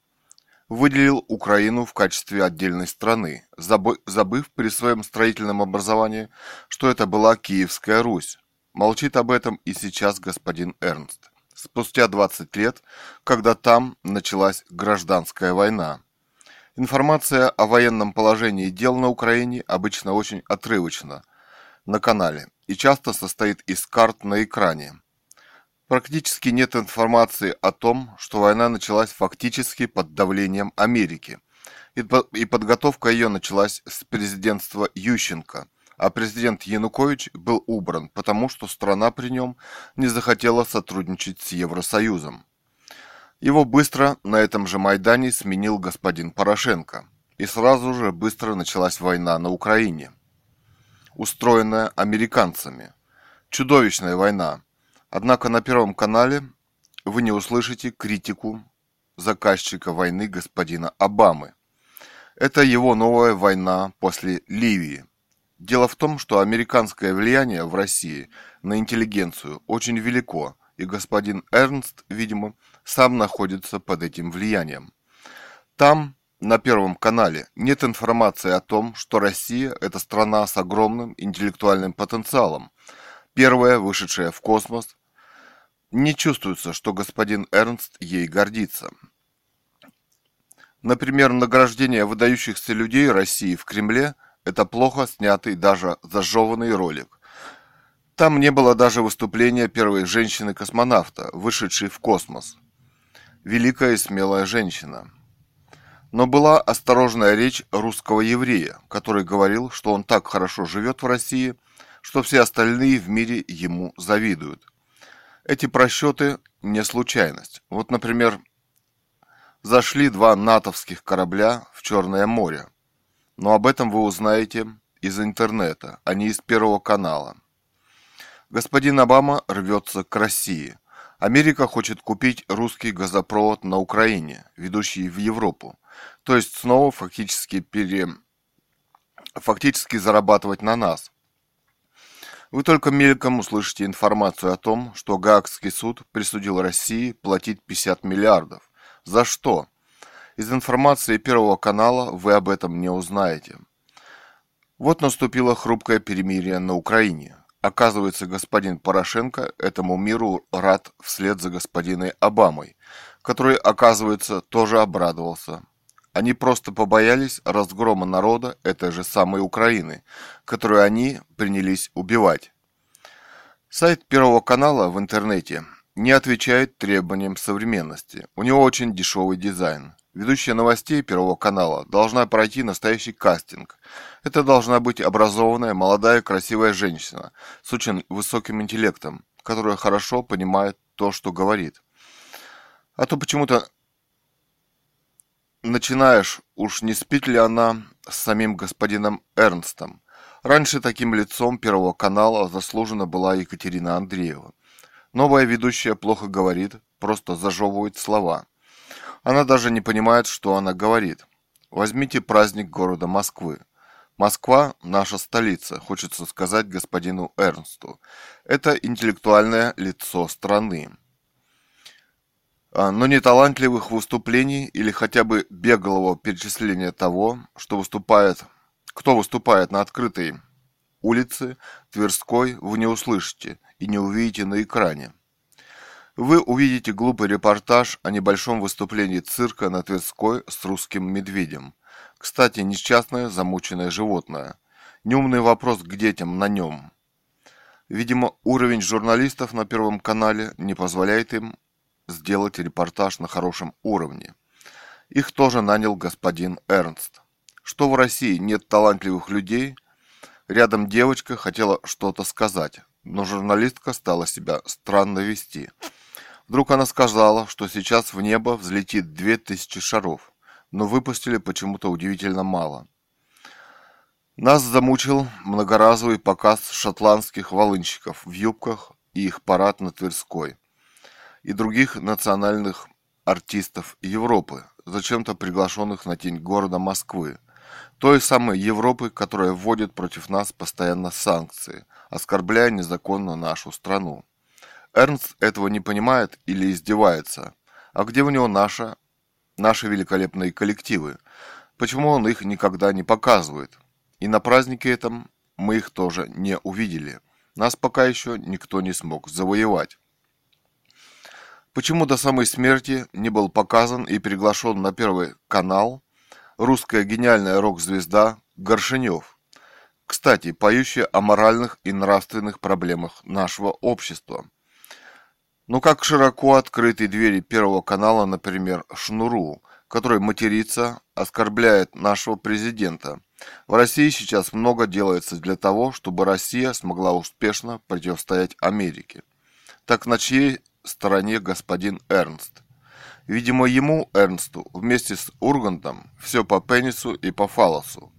выделил 0.68 1.24
Украину 1.28 1.86
в 1.86 1.94
качестве 1.94 2.44
отдельной 2.44 2.88
страны, 2.88 3.46
забыв 3.58 4.52
при 4.56 4.70
своем 4.70 5.04
строительном 5.04 5.62
образовании, 5.62 6.30
что 6.68 6.90
это 6.90 7.06
была 7.06 7.36
Киевская 7.36 8.02
Русь. 8.02 8.40
Молчит 8.74 9.16
об 9.16 9.30
этом 9.30 9.60
и 9.66 9.74
сейчас 9.74 10.20
господин 10.20 10.76
Эрнст. 10.82 11.32
Спустя 11.54 12.08
20 12.08 12.56
лет, 12.56 12.82
когда 13.24 13.54
там 13.54 13.96
началась 14.04 14.66
гражданская 14.72 15.54
война. 15.54 16.02
Информация 16.76 17.50
о 17.50 17.68
военном 17.68 18.14
положении 18.14 18.72
дел 18.72 18.96
на 18.96 19.08
Украине 19.10 19.64
обычно 19.68 20.14
очень 20.14 20.42
отрывочна 20.48 21.24
на 21.86 22.00
канале 22.00 22.48
и 22.68 22.76
часто 22.76 23.14
состоит 23.14 23.62
из 23.62 23.86
карт 23.86 24.24
на 24.24 24.44
экране. 24.44 24.94
Практически 25.88 26.50
нет 26.50 26.76
информации 26.76 27.56
о 27.62 27.72
том, 27.72 28.16
что 28.18 28.40
война 28.40 28.70
началась 28.70 29.12
фактически 29.12 29.86
под 29.86 30.14
давлением 30.14 30.72
Америки, 30.76 31.40
и 31.96 32.46
подготовка 32.46 33.10
ее 33.10 33.28
началась 33.28 33.84
с 33.86 34.04
президентства 34.04 34.90
Ющенко, 34.96 35.68
а 35.98 36.10
президент 36.10 36.64
Янукович 36.64 37.30
был 37.34 37.64
убран, 37.68 38.10
потому 38.10 38.50
что 38.50 38.68
страна 38.68 39.12
при 39.12 39.30
нем 39.30 39.58
не 39.96 40.08
захотела 40.08 40.64
сотрудничать 40.64 41.42
с 41.42 41.52
Евросоюзом. 41.52 42.46
Его 43.40 43.66
быстро 43.66 44.18
на 44.24 44.38
этом 44.38 44.66
же 44.66 44.80
Майдане 44.80 45.32
сменил 45.32 45.78
господин 45.78 46.32
Порошенко, 46.32 47.06
и 47.38 47.46
сразу 47.46 47.94
же 47.94 48.12
быстро 48.12 48.56
началась 48.56 49.02
война 49.02 49.38
на 49.38 49.50
Украине– 49.50 50.12
устроенная 51.16 51.90
американцами. 51.96 52.94
Чудовищная 53.50 54.16
война. 54.16 54.62
Однако 55.10 55.50
на 55.50 55.62
Первом 55.62 55.94
канале 55.94 56.44
вы 57.06 57.22
не 57.22 57.32
услышите 57.32 57.92
критику 57.92 58.64
заказчика 59.18 59.94
войны 59.94 60.28
господина 60.28 60.90
Обамы. 60.98 61.54
Это 62.36 62.62
его 62.64 62.96
новая 62.96 63.34
война 63.34 63.94
после 64.00 64.42
Ливии. 64.48 65.06
Дело 65.60 65.88
в 65.88 65.96
том, 65.96 66.18
что 66.18 66.40
американское 66.40 67.14
влияние 67.14 67.64
в 67.64 67.76
России 67.76 68.30
на 68.64 68.78
интеллигенцию 68.78 69.62
очень 69.68 69.98
велико, 69.98 70.58
и 70.78 70.86
господин 70.86 71.44
Эрнст, 71.52 72.04
видимо, 72.10 72.56
сам 72.84 73.18
находится 73.18 73.80
под 73.80 74.04
этим 74.04 74.32
влиянием. 74.32 74.92
Там, 75.76 76.16
на 76.44 76.58
Первом 76.58 76.96
канале, 76.96 77.48
нет 77.56 77.84
информации 77.84 78.52
о 78.52 78.60
том, 78.60 78.96
что 78.96 79.20
Россия– 79.20 79.74
это 79.82 79.98
страна 79.98 80.46
с 80.46 80.58
огромным 80.58 81.14
интеллектуальным 81.18 81.94
потенциалом, 81.94 82.72
первая, 83.34 83.80
вышедшая 83.80 84.32
в 84.32 84.42
космос. 84.42 84.98
Не 85.92 86.14
чувствуется, 86.14 86.74
что 86.74 86.92
господин 86.92 87.48
Эрнст 87.52 87.96
ей 88.02 88.28
гордится. 88.28 88.90
Например, 90.82 91.32
награждение 91.32 92.04
выдающихся 92.04 92.74
людей 92.74 93.10
России 93.10 93.56
в 93.56 93.64
Кремле– 93.64 94.16
это 94.44 94.66
плохо 94.66 95.08
снятый, 95.08 95.56
даже 95.56 95.98
зажеванный 96.04 96.76
ролик. 96.76 97.22
Там 98.16 98.42
не 98.42 98.52
было 98.52 98.76
даже 98.76 99.02
выступления 99.02 99.70
первой 99.70 100.04
женщины-космонавта, 100.04 101.30
вышедшей 101.32 101.88
в 101.88 102.00
космос. 102.00 102.58
Великая 103.46 103.94
и 103.94 103.98
смелая 103.98 104.46
женщина. 104.46 105.10
Но 106.14 106.28
была 106.28 106.62
осторожная 106.62 107.34
речь 107.34 107.64
русского 107.72 108.22
еврея, 108.22 108.78
который 108.88 109.24
говорил, 109.24 109.72
что 109.72 109.92
он 109.92 110.04
так 110.04 110.28
хорошо 110.28 110.66
живет 110.66 111.02
в 111.02 111.08
России, 111.08 111.56
что 112.02 112.22
все 112.22 112.42
остальные 112.42 113.00
в 113.00 113.10
мире 113.10 113.44
ему 113.48 113.96
завидуют. 113.98 114.64
Эти 115.44 115.66
просчеты 115.66 116.38
не 116.62 116.84
случайность. 116.84 117.64
Вот, 117.72 117.90
например, 117.90 118.40
зашли 119.64 120.10
два 120.10 120.36
натовских 120.36 121.04
корабля 121.04 121.66
в 121.74 121.82
Черное 121.82 122.28
море. 122.28 122.68
Но 123.36 123.54
об 123.54 123.66
этом 123.66 123.90
вы 123.90 124.02
узнаете 124.02 124.68
из 125.02 125.20
интернета, 125.20 126.00
а 126.04 126.14
не 126.14 126.28
из 126.28 126.40
Первого 126.42 126.78
канала. 126.78 127.38
Господин 128.52 129.00
Обама 129.00 129.44
рвется 129.48 130.04
к 130.04 130.16
России. 130.16 130.78
Америка 131.18 131.66
хочет 131.66 132.04
купить 132.04 132.46
русский 132.48 132.92
газопровод 132.92 133.64
на 133.64 133.78
Украине, 133.78 134.46
ведущий 134.56 135.10
в 135.10 135.18
Европу. 135.18 135.80
То 136.24 136.36
есть 136.36 136.56
снова 136.56 136.92
фактически 136.92 137.60
пере... 137.60 138.08
фактически 139.36 139.98
зарабатывать 139.98 140.62
на 140.62 140.76
нас. 140.76 141.12
Вы 142.52 142.64
только 142.64 142.92
мельком 142.92 143.40
услышите 143.40 143.84
информацию 143.84 144.54
о 144.54 144.58
том, 144.58 144.94
что 144.96 145.18
Гаагский 145.18 145.72
суд 145.72 146.04
присудил 146.12 146.62
России 146.62 147.12
платить 147.12 147.62
50 147.64 148.04
миллиардов. 148.04 148.72
За 149.06 149.26
что? 149.26 149.68
Из 150.38 150.52
информации 150.52 151.18
Первого 151.18 151.58
канала 151.58 152.12
вы 152.12 152.34
об 152.34 152.50
этом 152.50 152.80
не 152.80 152.90
узнаете. 152.90 153.58
Вот 154.78 155.02
наступило 155.02 155.56
хрупкое 155.56 156.00
перемирие 156.00 156.60
на 156.60 156.76
Украине. 156.76 157.38
Оказывается, 157.62 158.28
господин 158.28 158.78
Порошенко 158.78 159.54
этому 159.58 159.98
миру 159.98 160.46
рад 160.52 160.92
вслед 161.02 161.42
за 161.42 161.50
господиной 161.50 162.14
Обамой, 162.20 162.76
который, 163.22 163.56
оказывается, 163.56 164.42
тоже 164.42 164.80
обрадовался. 164.80 165.64
Они 166.14 166.34
просто 166.34 166.72
побоялись 166.72 167.42
разгрома 167.44 168.06
народа 168.06 168.58
этой 168.64 168.92
же 168.92 169.04
самой 169.04 169.42
Украины, 169.42 170.04
которую 170.46 170.84
они 170.84 171.20
принялись 171.36 171.90
убивать. 171.96 172.54
Сайт 173.70 174.06
Первого 174.08 174.40
канала 174.40 174.90
в 174.90 175.00
интернете 175.00 175.66
не 175.96 176.12
отвечает 176.12 176.78
требованиям 176.78 177.36
современности. 177.36 178.28
У 178.36 178.44
него 178.44 178.62
очень 178.62 178.96
дешевый 178.96 179.38
дизайн. 179.38 179.96
Ведущая 180.14 180.54
новостей 180.54 181.02
Первого 181.02 181.36
канала 181.36 181.84
должна 181.88 182.28
пройти 182.28 182.62
настоящий 182.62 183.14
кастинг. 183.14 183.80
Это 184.24 184.44
должна 184.44 184.80
быть 184.80 185.02
образованная, 185.02 185.74
молодая, 185.74 186.22
красивая 186.22 186.74
женщина 186.74 187.32
с 187.64 187.74
очень 187.74 188.06
высоким 188.10 188.62
интеллектом, 188.62 189.26
которая 189.42 189.76
хорошо 189.76 190.22
понимает 190.22 190.78
то, 190.94 191.12
что 191.12 191.32
говорит. 191.32 191.82
А 192.96 193.08
то 193.08 193.18
почему-то 193.18 193.68
начинаешь, 195.64 196.42
уж 196.56 196.82
не 196.82 196.94
спит 196.94 197.28
ли 197.28 197.38
она 197.38 197.82
с 198.08 198.16
самим 198.18 198.56
господином 198.56 199.22
Эрнстом. 199.36 200.02
Раньше 200.44 200.82
таким 200.82 201.14
лицом 201.14 201.58
Первого 201.58 201.94
канала 201.94 202.48
заслуженно 202.50 203.06
была 203.06 203.36
Екатерина 203.36 203.98
Андреева. 203.98 204.54
Новая 205.14 205.46
ведущая 205.46 205.96
плохо 205.96 206.28
говорит, 206.28 206.76
просто 207.00 207.36
зажевывает 207.36 207.98
слова– 207.98 208.46
она 209.24 209.46
даже 209.46 209.72
не 209.72 209.80
понимает, 209.80 210.28
что 210.28 210.56
она 210.56 210.74
говорит. 210.74 211.26
Возьмите 211.72 212.20
праздник 212.20 212.70
города 212.70 213.08
Москвы. 213.08 213.60
Москва– 214.18 214.76
наша 214.84 215.18
столица, 215.18 215.80
хочется 215.80 216.26
сказать 216.26 216.68
господину 216.68 217.34
Эрнсту. 217.38 218.00
Это 218.44 218.74
интеллектуальное 218.76 219.74
лицо 219.78 220.28
страны. 220.28 220.92
А, 222.74 222.92
но 222.92 223.08
не 223.08 223.20
талантливых 223.20 223.92
выступлений 223.92 224.66
или 224.66 224.92
хотя 224.92 225.24
бы 225.24 225.46
беглого 225.50 226.18
перечисления 226.18 226.92
того, 226.92 227.40
что 227.56 227.78
выступает, 227.78 228.44
кто 228.94 229.16
выступает 229.16 229.72
на 229.72 229.82
открытой 229.82 230.36
улице 231.02 231.58
Тверской, 231.92 232.56
вы 232.62 232.78
не 232.78 232.88
услышите 232.88 233.60
и 233.80 233.88
не 233.88 234.00
увидите 234.00 234.46
на 234.46 234.62
экране 234.62 235.14
вы 236.16 236.40
увидите 236.40 236.94
глупый 236.94 237.28
репортаж 237.28 238.00
о 238.04 238.12
небольшом 238.12 238.62
выступлении 238.62 239.20
цирка 239.20 239.70
на 239.70 239.82
Тверской 239.82 240.44
с 240.48 240.64
русским 240.64 241.12
медведем. 241.12 241.74
Кстати, 242.18 242.60
несчастное 242.60 243.30
замученное 243.30 243.90
животное. 243.90 244.60
Неумный 245.04 245.42
вопрос 245.42 245.80
к 245.80 245.96
детям 245.96 246.38
на 246.38 246.48
нем. 246.48 246.92
Видимо, 247.90 248.36
уровень 248.44 248.82
журналистов 248.82 249.54
на 249.54 249.66
Первом 249.66 250.00
канале 250.00 250.54
не 250.58 250.76
позволяет 250.76 251.34
им 251.34 251.56
сделать 252.14 252.60
репортаж 252.60 253.20
на 253.20 253.28
хорошем 253.28 253.74
уровне. 253.84 254.34
Их 255.10 255.32
тоже 255.32 255.62
нанял 255.62 255.96
господин 255.96 256.60
Эрнст. 256.68 257.22
Что 257.62 257.90
в 257.90 257.96
России 257.96 258.38
нет 258.38 258.68
талантливых 258.68 259.30
людей, 259.30 259.76
рядом 260.48 260.88
девочка 260.88 261.36
хотела 261.36 261.80
что-то 261.84 262.24
сказать, 262.24 262.82
но 263.04 263.26
журналистка 263.26 263.94
стала 263.94 264.28
себя 264.28 264.62
странно 264.66 265.20
вести– 265.20 265.70
Вдруг 266.48 266.72
она 266.72 266.86
сказала, 266.86 267.48
что 267.48 267.68
сейчас 267.68 268.14
в 268.14 268.22
небо 268.22 268.58
взлетит 268.58 269.14
две 269.14 269.38
тысячи 269.38 269.80
шаров, 269.80 270.34
но 270.72 270.88
выпустили 270.88 271.38
почему-то 271.38 271.90
удивительно 271.90 272.44
мало. 272.44 272.88
Нас 274.36 274.62
замучил 274.62 275.28
многоразовый 275.46 276.20
показ 276.20 276.70
шотландских 276.72 277.52
волынщиков 277.52 278.26
в 278.26 278.32
юбках 278.32 278.92
и 279.14 279.26
их 279.26 279.42
парад 279.42 279.80
на 279.80 279.92
Тверской 279.92 280.58
и 281.44 281.54
других 281.54 281.96
национальных 281.96 282.88
артистов 283.26 283.98
Европы, 284.02 284.66
зачем-то 284.86 285.36
приглашенных 285.36 286.06
на 286.06 286.18
тень 286.18 286.40
города 286.40 286.80
Москвы, 286.80 287.38
той 287.98 288.20
самой 288.22 288.60
Европы, 288.60 289.10
которая 289.10 289.52
вводит 289.52 289.94
против 289.94 290.30
нас 290.30 290.52
постоянно 290.52 291.12
санкции, 291.12 291.86
оскорбляя 292.10 292.70
незаконно 292.70 293.36
нашу 293.36 293.72
страну. 293.72 294.26
Эрнст 294.94 295.36
этого 295.40 295.68
не 295.68 295.80
понимает 295.80 296.40
или 296.46 296.72
издевается. 296.72 297.54
А 297.94 298.04
где 298.04 298.24
у 298.24 298.30
него 298.30 298.48
наша, 298.48 298.98
наши 299.58 299.88
великолепные 299.88 300.52
коллективы? 300.52 301.18
Почему 301.78 302.10
он 302.10 302.28
их 302.28 302.42
никогда 302.44 302.94
не 302.94 303.04
показывает? 303.04 303.78
И 304.20 304.28
на 304.28 304.40
празднике 304.40 304.92
этом 304.92 305.30
мы 305.58 305.78
их 305.78 305.90
тоже 305.90 306.28
не 306.30 306.58
увидели. 306.60 307.20
Нас 307.56 307.76
пока 307.76 308.06
еще 308.06 308.38
никто 308.38 308.82
не 308.82 308.94
смог 308.94 309.30
завоевать. 309.30 309.98
Почему 311.74 312.06
до 312.06 312.18
самой 312.18 312.46
смерти 312.46 313.08
не 313.14 313.30
был 313.30 313.50
показан 313.50 314.04
и 314.04 314.20
приглашен 314.20 314.80
на 314.84 314.94
первый 314.94 315.34
канал 315.48 316.04
русская 316.58 317.04
гениальная 317.04 317.60
рок-звезда 317.60 318.38
Горшинев? 318.58 319.40
Кстати, 320.06 320.52
поющая 320.52 321.10
о 321.12 321.22
моральных 321.22 321.80
и 321.84 321.92
нравственных 321.92 322.60
проблемах 322.60 323.24
нашего 323.24 323.72
общества. 323.72 324.46
Ну 325.66 325.82
как 325.82 326.04
широко 326.04 326.56
открыты 326.56 327.08
двери 327.08 327.40
Первого 327.40 327.82
канала, 327.82 328.26
например, 328.26 328.86
Шнуру, 328.94 329.64
который 329.88 330.20
матерится, 330.20 331.00
оскорбляет 331.16 331.96
нашего 331.96 332.36
президента. 332.36 333.20
В 333.66 333.74
России 333.74 334.10
сейчас 334.10 334.54
много 334.54 334.86
делается 334.86 335.38
для 335.38 335.56
того, 335.56 335.92
чтобы 335.92 336.26
Россия 336.26 336.74
смогла 336.74 337.14
успешно 337.14 337.82
противостоять 337.88 338.56
Америке. 338.62 339.24
Так 339.86 340.06
на 340.06 340.20
чьей 340.20 340.60
стороне 340.84 341.40
господин 341.40 342.00
Эрнст? 342.10 342.64
Видимо, 343.28 343.66
ему, 343.66 344.10
Эрнсту, 344.14 344.66
вместе 344.74 345.16
с 345.16 345.32
Ургантом, 345.40 346.12
все 346.20 346.44
по 346.44 346.60
пенису 346.62 347.14
и 347.14 347.32
по 347.32 347.48
фалосу. 347.48 348.12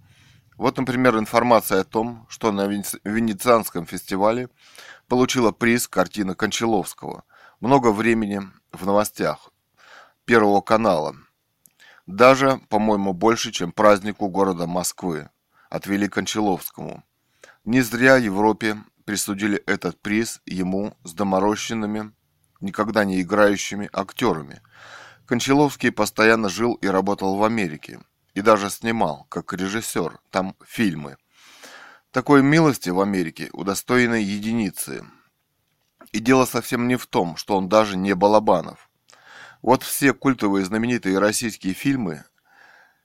Вот, 0.56 0.78
например, 0.78 1.18
информация 1.18 1.80
о 1.80 1.84
том, 1.84 2.26
что 2.28 2.52
на 2.52 2.66
Венецианском 2.66 3.86
фестивале 3.86 4.48
получила 5.08 5.52
приз 5.52 5.88
картина 5.88 6.34
Кончаловского– 6.34 7.24
много 7.64 7.92
времени 7.92 8.42
в 8.72 8.84
новостях 8.84 9.50
Первого 10.26 10.60
канала. 10.60 11.16
Даже, 12.06 12.60
по-моему, 12.68 13.14
больше, 13.14 13.52
чем 13.52 13.72
празднику 13.72 14.28
города 14.28 14.66
Москвы, 14.66 15.30
отвели 15.70 16.06
Кончаловскому. 16.06 17.04
Не 17.64 17.80
зря 17.80 18.16
Европе 18.16 18.76
присудили 19.06 19.56
этот 19.64 19.98
приз 19.98 20.42
ему 20.44 20.94
с 21.04 21.14
доморощенными, 21.14 22.12
никогда 22.64 23.04
не 23.04 23.20
играющими 23.20 23.88
актерами. 23.92 24.60
Кончаловский 25.26 25.92
постоянно 25.92 26.48
жил 26.48 26.74
и 26.74 26.86
работал 26.86 27.36
в 27.36 27.44
Америке, 27.44 28.00
и 28.34 28.40
даже 28.40 28.70
снимал, 28.70 29.26
как 29.28 29.52
режиссер, 29.52 30.18
там 30.30 30.56
фильмы. 30.66 31.16
Такой 32.10 32.42
милости 32.42 32.90
в 32.90 33.00
Америке 33.00 33.50
удостоены 33.52 34.16
единицы. 34.16 35.04
И 36.12 36.20
дело 36.20 36.44
совсем 36.44 36.86
не 36.88 36.96
в 36.96 37.06
том, 37.06 37.36
что 37.36 37.56
он 37.56 37.68
даже 37.68 37.96
не 37.96 38.14
Балабанов. 38.14 38.90
Вот 39.62 39.82
все 39.82 40.12
культовые 40.12 40.64
знаменитые 40.64 41.18
российские 41.18 41.74
фильмы 41.74 42.24